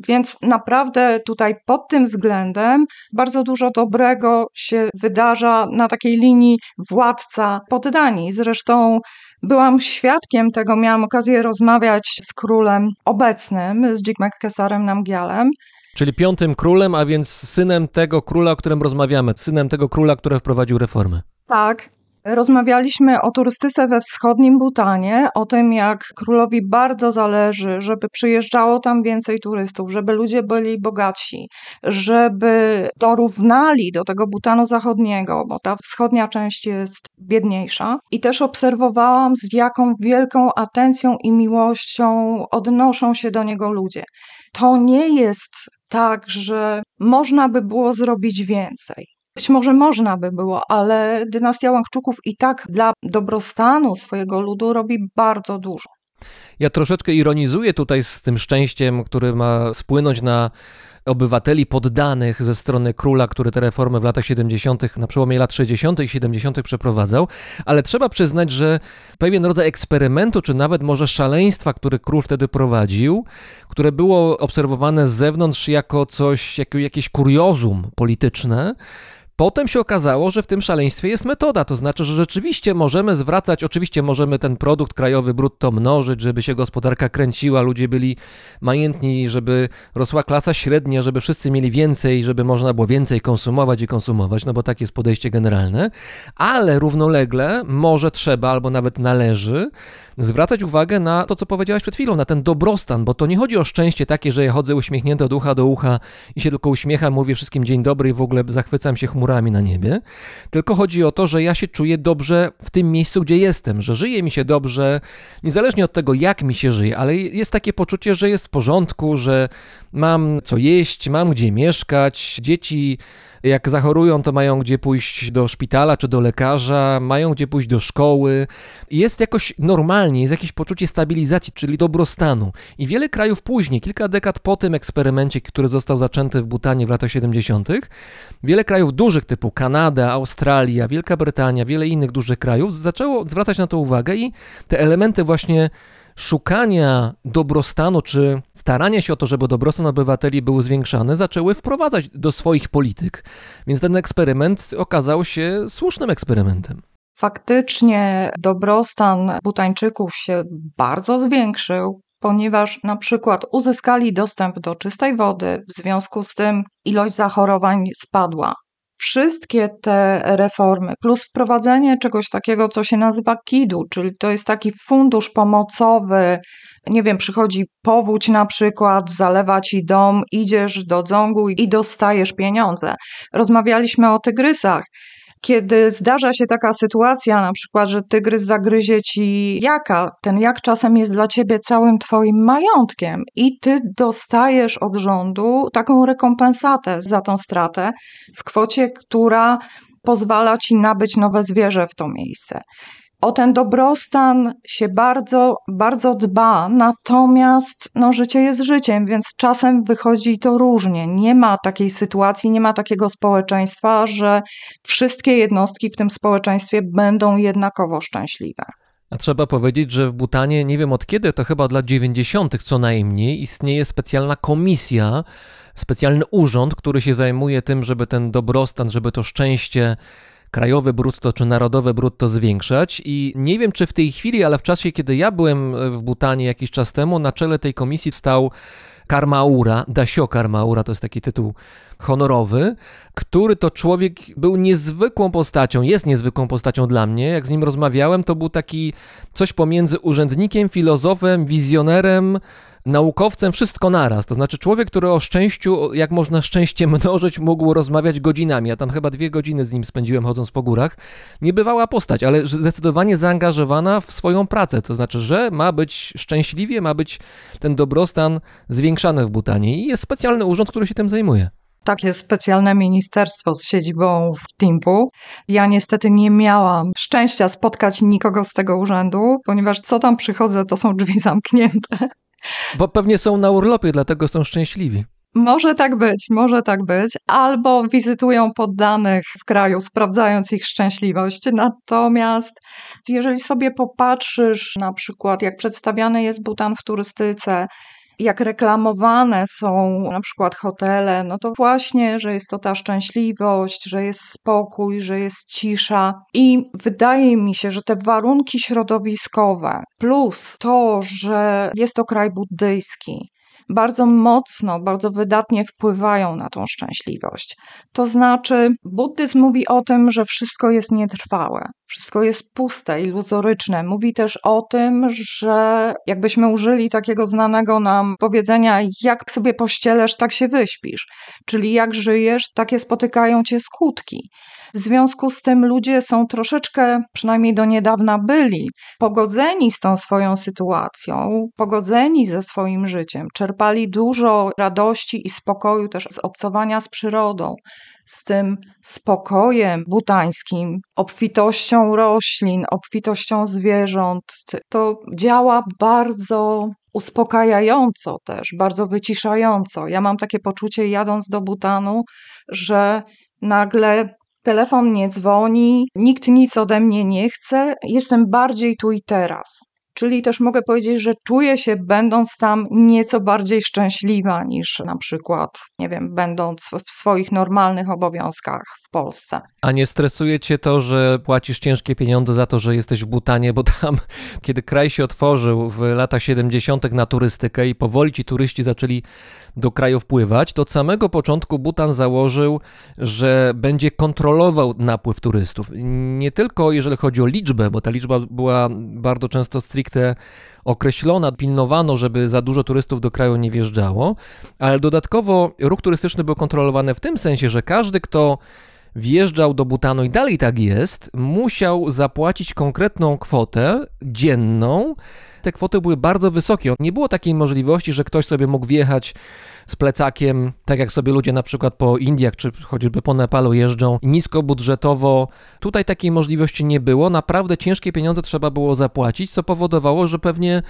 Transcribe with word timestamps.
Więc 0.08 0.38
naprawdę 0.42 1.20
tutaj 1.26 1.56
pod 1.66 1.88
tym 1.90 2.06
względem 2.06 2.86
bardzo 3.14 3.44
dużo 3.44 3.70
dobrego 3.76 4.48
się 4.54 4.90
wydarza 5.02 5.68
na 5.72 5.88
takiej 5.88 6.18
linii 6.18 6.60
władca 6.90 7.60
poddani. 7.70 8.34
Zresztą 8.34 9.00
byłam 9.44 9.80
świadkiem 9.80 10.52
tego, 10.52 10.76
miałam 10.76 11.04
okazję 11.04 11.42
rozmawiać 11.42 12.20
z 12.24 12.34
królem 12.34 12.90
obecnym, 13.06 13.96
z 13.96 14.02
Jigmek 14.04 14.34
Kesarem 14.40 14.86
Namgialem. 14.86 15.50
Czyli 15.96 16.14
piątym 16.14 16.56
królem, 16.56 16.96
a 16.96 17.06
więc 17.06 17.30
synem 17.30 17.88
tego 17.88 18.22
króla, 18.22 18.52
o 18.52 18.56
którym 18.56 18.82
rozmawiamy, 18.82 19.34
synem 19.38 19.70
tego 19.70 19.90
króla, 19.90 20.16
który 20.16 20.40
wprowadził 20.40 20.78
reformy. 20.78 21.22
Tak. 21.48 21.90
Rozmawialiśmy 22.26 23.22
o 23.22 23.32
turystyce 23.32 23.88
we 23.88 24.02
wschodnim 24.02 24.60
Butanie, 24.60 25.28
o 25.36 25.46
tym, 25.46 25.74
jak 25.74 26.00
królowi 26.16 26.68
bardzo 26.70 27.12
zależy, 27.12 27.82
żeby 27.82 28.08
przyjeżdżało 28.12 28.80
tam 28.80 29.04
więcej 29.04 29.40
turystów, 29.40 29.92
żeby 29.92 30.14
ludzie 30.14 30.44
byli 30.44 30.82
bogatsi, 30.82 31.48
żeby 31.84 32.90
dorównali 33.00 33.92
do 33.92 34.04
tego 34.04 34.28
Butanu 34.28 34.66
zachodniego, 34.66 35.44
bo 35.50 35.60
ta 35.60 35.76
wschodnia 35.76 36.28
część 36.28 36.66
jest 36.66 37.08
biedniejsza. 37.22 37.98
I 38.12 38.20
też 38.20 38.42
obserwowałam, 38.42 39.36
z 39.36 39.54
jaką 39.54 39.94
wielką 40.00 40.50
atencją 40.56 41.16
i 41.24 41.32
miłością 41.32 42.38
odnoszą 42.52 43.14
się 43.14 43.32
do 43.32 43.44
niego 43.44 43.72
ludzie. 43.72 44.04
To 44.54 44.78
nie 44.78 45.22
jest 45.22 45.54
tak, 45.88 46.30
że 46.30 46.84
można 47.00 47.50
by 47.50 47.62
było 47.62 47.94
zrobić 47.94 48.44
więcej. 48.46 49.21
Być 49.36 49.50
może 49.50 49.74
można 49.74 50.18
by 50.18 50.32
było, 50.32 50.72
ale 50.72 51.26
dynastia 51.28 51.72
Łangczuków 51.72 52.18
i 52.26 52.38
tak 52.38 52.68
dla 52.70 52.94
dobrostanu 53.04 53.96
swojego 53.96 54.42
ludu 54.42 54.74
robi 54.74 54.98
bardzo 55.16 55.60
dużo. 55.60 55.90
Ja 56.60 56.70
troszeczkę 56.70 57.14
ironizuję 57.14 57.74
tutaj 57.74 58.04
z 58.04 58.22
tym 58.22 58.38
szczęściem, 58.38 59.04
który 59.04 59.36
ma 59.36 59.74
spłynąć 59.74 60.22
na 60.22 60.52
obywateli 61.06 61.66
poddanych 61.66 62.44
ze 62.44 62.56
strony 62.56 62.94
króla, 62.94 63.28
który 63.28 63.52
te 63.52 63.60
reformy 63.60 64.00
w 64.00 64.04
latach 64.04 64.26
70., 64.26 64.98
na 64.98 65.08
przełomie 65.08 65.40
lat 65.40 65.54
60. 65.54 66.00
i 66.00 66.10
70. 66.10 66.62
przeprowadzał, 66.62 67.28
ale 67.66 67.84
trzeba 67.84 68.10
przyznać, 68.10 68.52
że 68.52 68.80
pewien 69.18 69.46
rodzaj 69.46 69.68
eksperymentu, 69.68 70.42
czy 70.42 70.54
nawet 70.54 70.84
może 70.84 71.08
szaleństwa, 71.08 71.74
który 71.74 72.00
król 72.00 72.22
wtedy 72.22 72.48
prowadził, 72.48 73.26
które 73.68 73.92
było 73.92 74.38
obserwowane 74.38 75.08
z 75.08 75.12
zewnątrz 75.12 75.68
jako 75.68 76.06
coś, 76.06 76.58
jako 76.58 76.78
jakieś 76.78 77.10
kuriozum 77.10 77.92
polityczne, 77.96 78.76
Potem 79.42 79.68
się 79.68 79.80
okazało, 79.80 80.32
że 80.32 80.44
w 80.44 80.48
tym 80.48 80.62
szaleństwie 80.62 81.08
jest 81.08 81.26
metoda, 81.26 81.66
to 81.66 81.76
znaczy, 81.76 82.06
że 82.06 82.16
rzeczywiście 82.16 82.74
możemy 82.74 83.16
zwracać, 83.16 83.64
oczywiście 83.64 84.04
możemy 84.04 84.40
ten 84.40 84.58
produkt 84.58 84.94
krajowy 84.94 85.34
brutto 85.34 85.72
mnożyć, 85.72 86.22
żeby 86.22 86.44
się 86.44 86.56
gospodarka 86.56 87.10
kręciła, 87.10 87.62
ludzie 87.62 87.88
byli 87.88 88.18
majętni, 88.62 89.30
żeby 89.30 89.70
rosła 89.96 90.24
klasa 90.24 90.54
średnia, 90.54 91.02
żeby 91.02 91.22
wszyscy 91.22 91.52
mieli 91.52 91.72
więcej, 91.72 92.24
żeby 92.24 92.44
można 92.44 92.74
było 92.74 92.88
więcej 92.88 93.22
konsumować 93.22 93.82
i 93.82 93.88
konsumować, 93.88 94.46
no 94.46 94.54
bo 94.54 94.64
tak 94.64 94.82
jest 94.82 94.94
podejście 94.94 95.30
generalne, 95.30 95.92
ale 96.36 96.80
równolegle 96.80 97.64
może 97.64 98.12
trzeba 98.12 98.50
albo 98.50 98.70
nawet 98.70 99.00
należy 99.00 99.70
zwracać 100.18 100.64
uwagę 100.64 101.00
na 101.00 101.26
to, 101.26 101.36
co 101.36 101.46
powiedziałaś 101.46 101.82
przed 101.82 101.96
chwilą, 101.96 102.16
na 102.16 102.26
ten 102.26 102.44
dobrostan, 102.44 103.06
bo 103.06 103.14
to 103.14 103.26
nie 103.26 103.38
chodzi 103.38 103.58
o 103.58 103.64
szczęście 103.64 104.06
takie, 104.06 104.32
że 104.32 104.46
ja 104.46 104.52
chodzę 104.52 104.76
uśmiechnięty 104.76 105.24
od 105.24 105.34
ucha 105.34 105.56
do 105.56 105.66
ucha 105.66 106.00
i 106.36 106.42
się 106.42 106.50
tylko 106.50 106.70
uśmiecham, 106.70 107.14
mówię 107.14 107.36
wszystkim 107.36 107.66
dzień 107.66 107.84
dobry 107.84 108.10
i 108.10 108.14
w 108.14 108.22
ogóle 108.22 108.44
zachwycam 108.48 108.98
się 108.98 109.08
chmurami 109.08 109.52
na 109.52 109.62
niebie, 109.62 110.02
tylko 110.50 110.76
chodzi 110.76 111.04
o 111.04 111.12
to, 111.12 111.28
że 111.28 111.44
ja 111.44 111.56
się 111.56 111.68
czuję 111.68 111.98
dobrze 111.98 112.52
w 112.64 112.70
tym 112.70 112.92
miejscu, 112.92 113.22
gdzie 113.22 113.38
jestem, 113.38 113.82
że 113.82 113.96
żyje 113.96 114.24
mi 114.24 114.32
się 114.32 114.46
dobrze, 114.46 115.02
niezależnie 115.44 115.86
od 115.86 115.94
tego, 115.94 116.14
jak 116.14 116.44
mi 116.44 116.56
się 116.56 116.72
żyje, 116.72 116.98
ale 116.98 117.16
jest 117.16 117.52
takie 117.52 117.74
poczucie, 117.74 118.16
że 118.16 118.30
jest 118.30 118.46
w 118.46 118.50
porządku, 118.50 119.18
że 119.18 119.50
mam 119.94 120.40
co 120.44 120.58
jeść, 120.58 121.10
mam 121.10 121.32
gdzie 121.32 121.52
mieszkać, 121.52 122.40
dzieci 122.42 122.98
Jak 123.44 123.70
zachorują, 123.70 124.22
to 124.22 124.32
mają 124.32 124.60
gdzie 124.60 124.80
pójść 124.80 125.32
do 125.32 125.48
szpitala 125.48 125.98
czy 125.98 126.08
do 126.08 126.22
lekarza, 126.22 127.00
mają 127.02 127.32
gdzie 127.32 127.48
pójść 127.48 127.68
do 127.68 127.80
szkoły. 127.80 128.48
Jest 128.92 129.20
jakoś 129.20 129.54
normalnie, 129.60 130.11
jest 130.16 130.32
jakieś 130.32 130.52
poczucie 130.52 130.88
stabilizacji, 130.88 131.54
czyli 131.54 131.78
dobrostanu. 131.78 132.52
I 132.78 132.88
wiele 132.88 133.10
krajów 133.10 133.42
później, 133.42 133.82
kilka 133.82 134.08
dekad 134.08 134.40
po 134.40 134.58
tym 134.58 134.76
eksperymencie, 134.76 135.42
który 135.42 135.68
został 135.68 135.98
zaczęty 135.98 136.42
w 136.42 136.48
Butanie 136.48 136.88
w 136.88 136.90
latach 136.90 137.12
70., 137.12 137.70
wiele 138.44 138.64
krajów 138.64 138.94
dużych 138.94 139.26
typu 139.26 139.52
Kanada, 139.52 140.12
Australia, 140.12 140.88
Wielka 140.88 141.18
Brytania, 141.18 141.66
wiele 141.66 141.88
innych 141.88 142.12
dużych 142.12 142.40
krajów 142.40 142.76
zaczęło 142.76 143.30
zwracać 143.30 143.58
na 143.58 143.68
to 143.68 143.78
uwagę 143.78 144.16
i 144.16 144.34
te 144.68 144.80
elementy 144.80 145.24
właśnie 145.24 145.70
szukania 146.16 147.14
dobrostanu, 147.26 148.02
czy 148.02 148.42
starania 148.54 149.02
się 149.02 149.14
o 149.14 149.16
to, 149.16 149.28
żeby 149.28 149.48
dobrostan 149.48 149.86
obywateli 149.86 150.42
był 150.42 150.62
zwiększany, 150.62 151.16
zaczęły 151.16 151.56
wprowadzać 151.56 152.10
do 152.10 152.32
swoich 152.32 152.70
polityk. 152.70 153.24
Więc 153.68 153.82
ten 153.82 153.96
eksperyment 153.96 154.70
okazał 154.78 155.26
się 155.26 155.66
słusznym 155.70 156.10
eksperymentem. 156.10 156.82
Faktycznie 157.18 158.32
dobrostan 158.40 159.32
Butańczyków 159.44 160.16
się 160.16 160.44
bardzo 160.78 161.20
zwiększył, 161.20 162.02
ponieważ 162.20 162.80
na 162.84 162.98
przykład 162.98 163.46
uzyskali 163.52 164.14
dostęp 164.14 164.60
do 164.60 164.76
czystej 164.76 165.16
wody, 165.16 165.64
w 165.70 165.74
związku 165.74 166.24
z 166.24 166.34
tym 166.34 166.64
ilość 166.86 167.16
zachorowań 167.16 167.86
spadła. 167.98 168.54
Wszystkie 168.98 169.70
te 169.82 170.22
reformy, 170.26 170.94
plus 171.02 171.24
wprowadzenie 171.24 171.98
czegoś 171.98 172.30
takiego, 172.30 172.68
co 172.68 172.84
się 172.84 172.98
nazywa 172.98 173.36
KID-u, 173.46 173.84
czyli 173.92 174.12
to 174.20 174.32
jest 174.32 174.46
taki 174.46 174.72
fundusz 174.88 175.30
pomocowy, 175.30 176.40
nie 176.88 177.04
wiem, 177.04 177.18
przychodzi 177.18 177.66
powódź 177.82 178.28
na 178.28 178.46
przykład, 178.46 179.12
zalewa 179.12 179.62
ci 179.62 179.86
dom, 179.86 180.24
idziesz 180.32 180.86
do 180.86 181.04
dzongu 181.04 181.50
i 181.50 181.68
dostajesz 181.68 182.34
pieniądze. 182.34 182.96
Rozmawialiśmy 183.34 184.14
o 184.14 184.20
tygrysach 184.20 184.84
kiedy 185.42 185.92
zdarza 185.92 186.34
się 186.34 186.46
taka 186.46 186.74
sytuacja, 186.74 187.42
na 187.42 187.52
przykład, 187.52 187.90
że 187.90 188.02
tygrys 188.02 188.42
zagryzie 188.42 189.02
ci 189.02 189.60
jaka, 189.62 190.12
ten 190.22 190.40
jak 190.40 190.62
czasem 190.62 190.98
jest 190.98 191.14
dla 191.14 191.28
ciebie 191.28 191.60
całym 191.60 191.98
twoim 191.98 192.44
majątkiem 192.44 193.24
i 193.36 193.60
ty 193.60 193.80
dostajesz 193.98 194.78
od 194.78 194.96
rządu 194.96 195.68
taką 195.74 196.06
rekompensatę 196.06 197.02
za 197.02 197.22
tą 197.22 197.38
stratę 197.38 197.92
w 198.38 198.44
kwocie, 198.44 198.90
która 198.90 199.58
pozwala 200.04 200.58
ci 200.58 200.76
nabyć 200.76 201.18
nowe 201.18 201.44
zwierzę 201.44 201.88
w 201.88 201.96
to 201.96 202.08
miejsce. 202.08 202.62
O 203.22 203.32
ten 203.32 203.54
dobrostan 203.54 204.54
się 204.68 204.90
bardzo, 204.90 205.56
bardzo 205.68 206.16
dba, 206.16 206.70
natomiast 206.70 207.90
no, 207.96 208.14
życie 208.14 208.40
jest 208.40 208.62
życiem, 208.62 209.06
więc 209.06 209.36
czasem 209.38 209.84
wychodzi 209.84 210.40
to 210.40 210.58
różnie. 210.58 211.08
Nie 211.08 211.36
ma 211.36 211.58
takiej 211.64 211.90
sytuacji, 211.90 212.52
nie 212.52 212.62
ma 212.62 212.74
takiego 212.74 213.10
społeczeństwa, 213.10 214.08
że 214.08 214.42
wszystkie 214.84 215.38
jednostki 215.38 215.90
w 215.90 215.96
tym 215.96 216.10
społeczeństwie 216.10 216.82
będą 216.82 217.38
jednakowo 217.38 218.02
szczęśliwe. 218.02 218.64
A 219.10 219.18
trzeba 219.18 219.48
powiedzieć, 219.48 219.92
że 219.92 220.10
w 220.10 220.14
Butanie, 220.14 220.66
nie 220.66 220.78
wiem 220.78 220.94
od 220.94 221.06
kiedy, 221.06 221.34
to 221.34 221.44
chyba 221.44 221.64
od 221.64 221.72
lat 221.72 221.86
90. 221.86 222.64
co 222.64 222.80
najmniej, 222.80 223.42
istnieje 223.42 223.86
specjalna 223.86 224.36
komisja, 224.36 225.24
specjalny 225.76 226.26
urząd, 226.26 226.76
który 226.76 227.02
się 227.02 227.14
zajmuje 227.14 227.62
tym, 227.62 227.84
żeby 227.84 228.08
ten 228.08 228.32
dobrostan, 228.32 228.90
żeby 228.90 229.12
to 229.12 229.24
szczęście 229.24 229.98
krajowe 230.52 230.94
brutto 230.94 231.34
czy 231.34 231.46
narodowe 231.46 231.94
brutto 231.94 232.30
zwiększać. 232.30 233.02
I 233.06 233.34
nie 233.36 233.60
wiem, 233.60 233.72
czy 233.72 233.88
w 233.88 233.94
tej 233.94 234.12
chwili, 234.12 234.44
ale 234.44 234.58
w 234.58 234.62
czasie, 234.62 234.92
kiedy 234.92 235.16
ja 235.16 235.32
byłem 235.32 235.76
w 235.98 236.02
Butanie 236.02 236.46
jakiś 236.46 236.72
czas 236.72 236.94
temu, 236.94 237.20
na 237.20 237.32
czele 237.32 237.60
tej 237.60 237.74
komisji 237.74 238.12
stał 238.12 238.52
Karmaura, 239.08 239.86
Dasio 239.88 240.28
Karmaura, 240.28 240.84
to 240.84 240.92
jest 240.92 241.02
taki 241.02 241.22
tytuł 241.22 241.54
honorowy, 242.02 242.76
który 243.14 243.56
to 243.56 243.72
człowiek 243.72 244.14
był 244.38 244.56
niezwykłą 244.56 245.32
postacią, 245.32 245.82
jest 245.82 246.06
niezwykłą 246.06 246.48
postacią 246.48 246.88
dla 246.88 247.08
mnie. 247.08 247.28
Jak 247.28 247.46
z 247.46 247.50
nim 247.50 247.64
rozmawiałem, 247.64 248.24
to 248.24 248.36
był 248.36 248.50
taki 248.50 248.94
coś 249.34 249.54
pomiędzy 249.54 250.00
urzędnikiem, 250.00 250.70
filozofem, 250.70 251.46
wizjonerem, 251.46 252.40
naukowcem, 252.86 253.52
wszystko 253.52 253.90
naraz. 253.90 254.26
To 254.26 254.36
znaczy 254.36 254.58
człowiek, 254.58 254.88
który 254.88 255.10
o 255.10 255.20
szczęściu, 255.20 255.94
jak 255.94 256.12
można 256.12 256.42
szczęście 256.42 256.88
mnożyć, 256.88 257.40
mógł 257.40 257.74
rozmawiać 257.74 258.20
godzinami. 258.20 258.70
Ja 258.70 258.78
tam 258.78 258.90
chyba 258.90 259.10
dwie 259.10 259.30
godziny 259.30 259.66
z 259.66 259.72
nim 259.72 259.84
spędziłem 259.84 260.26
chodząc 260.26 260.52
po 260.52 260.64
górach. 260.64 260.98
Niebywała 261.42 261.88
postać, 261.88 262.24
ale 262.24 262.48
zdecydowanie 262.48 263.18
zaangażowana 263.18 264.02
w 264.02 264.12
swoją 264.12 264.48
pracę. 264.48 264.82
To 264.82 264.96
znaczy, 264.96 265.20
że 265.20 265.50
ma 265.52 265.72
być 265.72 266.14
szczęśliwie, 266.18 266.82
ma 266.82 266.94
być 266.94 267.20
ten 267.60 267.76
dobrostan 267.76 268.40
zwiększany 268.70 269.26
w 269.26 269.30
Butanie 269.30 269.78
i 269.78 269.86
jest 269.86 270.04
specjalny 270.04 270.46
urząd, 270.46 270.70
który 270.70 270.88
się 270.88 270.94
tym 270.94 271.10
zajmuje 271.10 271.61
takie 271.84 272.14
specjalne 272.14 272.76
ministerstwo 272.76 273.56
z 273.56 273.64
siedzibą 273.64 274.32
w 274.38 274.58
Timpu. 274.58 275.10
Ja 275.48 275.66
niestety 275.66 276.12
nie 276.12 276.30
miałam 276.30 276.92
szczęścia 276.98 277.50
spotkać 277.50 278.02
nikogo 278.02 278.44
z 278.44 278.50
tego 278.50 278.78
urzędu, 278.78 279.38
ponieważ 279.46 279.80
co 279.80 280.00
tam 280.00 280.18
przychodzę, 280.18 280.66
to 280.66 280.78
są 280.78 280.96
drzwi 280.96 281.20
zamknięte. 281.20 281.98
Bo 282.78 282.88
pewnie 282.88 283.18
są 283.18 283.38
na 283.38 283.52
urlopie, 283.52 283.92
dlatego 283.92 284.28
są 284.28 284.44
szczęśliwi. 284.44 285.06
Może 285.36 285.76
tak 285.76 285.96
być, 285.96 286.28
może 286.30 286.62
tak 286.62 286.86
być, 286.86 287.18
albo 287.28 287.84
wizytują 287.84 288.52
poddanych 288.56 289.24
w 289.40 289.46
kraju, 289.46 289.82
sprawdzając 289.82 290.52
ich 290.52 290.66
szczęśliwość. 290.66 291.50
Natomiast 291.54 292.54
jeżeli 293.10 293.40
sobie 293.40 293.72
popatrzysz, 293.72 294.76
na 294.80 294.94
przykład, 294.94 295.42
jak 295.42 295.58
przedstawiany 295.58 296.24
jest 296.24 296.44
Butan 296.44 296.76
w 296.76 296.84
turystyce, 296.84 297.68
jak 298.24 298.40
reklamowane 298.40 299.44
są 299.48 300.00
na 300.12 300.20
przykład 300.20 300.56
hotele, 300.56 301.24
no 301.24 301.38
to 301.38 301.54
właśnie, 301.58 302.20
że 302.20 302.34
jest 302.34 302.50
to 302.50 302.60
ta 302.60 302.76
szczęśliwość, 302.76 303.90
że 303.90 304.04
jest 304.04 304.22
spokój, 304.22 305.02
że 305.02 305.20
jest 305.20 305.48
cisza. 305.48 306.14
I 306.34 306.70
wydaje 306.74 307.38
mi 307.38 307.56
się, 307.56 307.72
że 307.72 307.82
te 307.82 307.96
warunki 307.96 308.60
środowiskowe, 308.60 309.84
plus 310.00 310.58
to, 310.60 311.00
że 311.02 311.72
jest 311.76 311.94
to 311.94 312.06
kraj 312.06 312.30
buddyjski, 312.32 313.30
bardzo 313.74 314.06
mocno, 314.06 314.80
bardzo 314.80 315.10
wydatnie 315.12 315.66
wpływają 315.66 316.36
na 316.36 316.50
tą 316.50 316.66
szczęśliwość. 316.68 317.56
To 317.94 318.08
znaczy, 318.08 318.70
buddyzm 318.84 319.40
mówi 319.40 319.68
o 319.68 319.82
tym, 319.82 320.12
że 320.12 320.26
wszystko 320.26 320.72
jest 320.72 320.92
nietrwałe, 320.92 321.66
wszystko 321.88 322.24
jest 322.24 322.44
puste, 322.54 323.02
iluzoryczne. 323.02 323.84
Mówi 323.84 324.14
też 324.14 324.40
o 324.44 324.62
tym, 324.62 325.08
że 325.10 325.94
jakbyśmy 326.08 326.48
użyli 326.48 326.90
takiego 326.90 327.26
znanego 327.26 327.80
nam 327.80 328.16
powiedzenia, 328.20 328.80
jak 329.02 329.32
sobie 329.32 329.54
pościelesz, 329.54 330.18
tak 330.18 330.32
się 330.32 330.48
wyśpisz. 330.48 331.08
Czyli 331.46 331.74
jak 331.74 331.94
żyjesz, 331.94 332.52
takie 332.54 332.80
spotykają 332.80 333.44
cię 333.44 333.60
skutki. 333.60 334.30
W 334.74 334.78
związku 334.78 335.30
z 335.30 335.42
tym 335.42 335.66
ludzie 335.66 336.02
są 336.02 336.28
troszeczkę, 336.28 337.00
przynajmniej 337.14 337.54
do 337.54 337.66
niedawna 337.66 338.20
byli, 338.20 338.70
pogodzeni 339.00 339.72
z 339.72 339.80
tą 339.80 339.98
swoją 339.98 340.36
sytuacją, 340.36 341.48
pogodzeni 341.56 342.26
ze 342.26 342.44
swoim 342.44 342.88
życiem, 342.88 343.28
czerpali 343.34 343.90
dużo 343.90 344.50
radości 344.58 345.28
i 345.28 345.30
spokoju 345.30 345.88
też 345.88 346.08
z 346.12 346.20
obcowania 346.20 346.82
z 346.82 346.90
przyrodą, 346.90 347.56
z 348.06 348.24
tym 348.24 348.58
spokojem 348.84 349.84
butańskim, 349.88 350.80
obfitością 350.96 351.96
roślin, 351.96 352.66
obfitością 352.72 353.48
zwierząt. 353.48 354.24
To 354.70 354.96
działa 355.16 355.64
bardzo 355.80 356.70
uspokajająco 356.94 358.18
też, 358.26 358.48
bardzo 358.58 358.88
wyciszająco. 358.88 359.88
Ja 359.88 360.02
mam 360.02 360.18
takie 360.18 360.40
poczucie, 360.40 360.88
jadąc 360.88 361.28
do 361.30 361.42
Butanu, 361.42 362.02
że 362.50 363.04
nagle 363.42 364.16
telefon 364.42 364.94
nie 364.94 365.10
dzwoni, 365.10 365.88
nikt 365.96 366.28
nic 366.28 366.58
ode 366.58 366.80
mnie 366.80 367.04
nie 367.04 367.30
chce, 367.30 367.76
jestem 367.84 368.30
bardziej 368.30 368.78
tu 368.78 368.92
i 368.92 369.02
teraz. 369.04 369.71
Czyli 370.02 370.22
też 370.22 370.40
mogę 370.40 370.62
powiedzieć, 370.62 371.02
że 371.02 371.14
czuję 371.24 371.58
się, 371.58 371.76
będąc 371.76 372.38
tam, 372.38 372.66
nieco 372.72 373.20
bardziej 373.20 373.62
szczęśliwa 373.62 374.44
niż 374.44 374.82
na 374.86 374.98
przykład, 374.98 375.50
nie 375.80 375.90
wiem, 375.90 376.16
będąc 376.16 376.70
w 376.86 376.92
swoich 376.92 377.32
normalnych 377.32 377.90
obowiązkach 377.90 378.62
w 378.84 378.90
Polsce. 378.90 379.42
A 379.62 379.72
nie 379.72 379.86
stresuje 379.86 380.40
cię 380.40 380.58
to, 380.58 380.82
że 380.82 381.20
płacisz 381.20 381.60
ciężkie 381.60 381.96
pieniądze 381.96 382.34
za 382.34 382.46
to, 382.46 382.60
że 382.60 382.76
jesteś 382.76 383.04
w 383.04 383.06
Butanie, 383.06 383.54
bo 383.54 383.64
tam, 383.64 383.98
kiedy 384.46 384.64
kraj 384.64 384.90
się 384.90 385.04
otworzył 385.04 385.70
w 385.70 385.82
latach 385.82 386.24
70. 386.24 386.92
na 386.92 387.06
turystykę 387.06 387.68
i 387.68 387.76
powoli 387.76 388.12
ci 388.12 388.26
turyści 388.26 388.64
zaczęli 388.64 389.04
do 389.58 389.72
kraju 389.72 390.00
wpływać, 390.00 390.54
to 390.54 390.62
od 390.62 390.72
samego 390.72 391.10
początku 391.10 391.60
Butan 391.60 391.94
założył, 391.94 392.60
że 392.98 393.52
będzie 393.56 393.92
kontrolował 393.92 394.74
napływ 394.78 395.20
turystów. 395.20 395.72
Nie 396.20 396.32
tylko 396.32 396.72
jeżeli 396.72 396.98
chodzi 396.98 397.22
o 397.22 397.26
liczbę, 397.26 397.72
bo 397.72 397.82
ta 397.82 397.92
liczba 397.92 398.20
była 398.20 398.70
bardzo 398.72 399.30
często 399.30 399.62
stricte 399.62 399.91
określona, 400.66 401.32
pilnowano, 401.32 401.98
żeby 401.98 402.30
za 402.30 402.42
dużo 402.42 402.64
turystów 402.64 403.02
do 403.02 403.12
kraju 403.12 403.36
nie 403.36 403.52
wjeżdżało, 403.52 404.16
ale 404.60 404.80
dodatkowo 404.80 405.52
ruch 405.60 405.82
turystyczny 405.82 406.24
był 406.24 406.36
kontrolowany 406.36 406.94
w 406.94 407.00
tym 407.00 407.18
sensie, 407.18 407.50
że 407.50 407.62
każdy, 407.62 408.02
kto 408.02 408.38
wjeżdżał 408.96 409.54
do 409.54 409.66
Butanu 409.66 410.04
i 410.04 410.10
dalej 410.10 410.38
tak 410.38 410.60
jest, 410.60 411.12
musiał 411.14 411.92
zapłacić 411.92 412.54
konkretną 412.54 413.18
kwotę 413.18 413.86
dzienną. 414.02 414.96
Te 415.42 415.52
kwoty 415.52 415.82
były 415.82 415.98
bardzo 415.98 416.32
wysokie. 416.32 416.74
Nie 416.80 416.92
było 416.92 417.08
takiej 417.08 417.34
możliwości, 417.34 417.94
że 417.94 418.04
ktoś 418.04 418.26
sobie 418.26 418.48
mógł 418.48 418.66
wjechać 418.66 419.14
z 419.68 419.76
plecakiem, 419.76 420.52
tak 420.66 420.80
jak 420.80 420.92
sobie 420.92 421.12
ludzie 421.12 421.34
na 421.34 421.44
przykład 421.44 421.74
po 421.74 421.98
Indiach 421.98 422.36
czy 422.36 422.52
choćby 422.64 423.02
po 423.02 423.14
Nepalu 423.14 423.54
jeżdżą 423.54 424.00
niskobudżetowo. 424.04 425.28
Tutaj 425.60 425.86
takiej 425.86 426.12
możliwości 426.12 426.66
nie 426.66 426.80
było. 426.80 427.10
Naprawdę 427.10 427.58
ciężkie 427.58 427.92
pieniądze 427.92 428.22
trzeba 428.22 428.50
było 428.50 428.76
zapłacić, 428.76 429.32
co 429.32 429.44
powodowało, 429.44 430.08
że 430.08 430.20
pewnie 430.20 430.64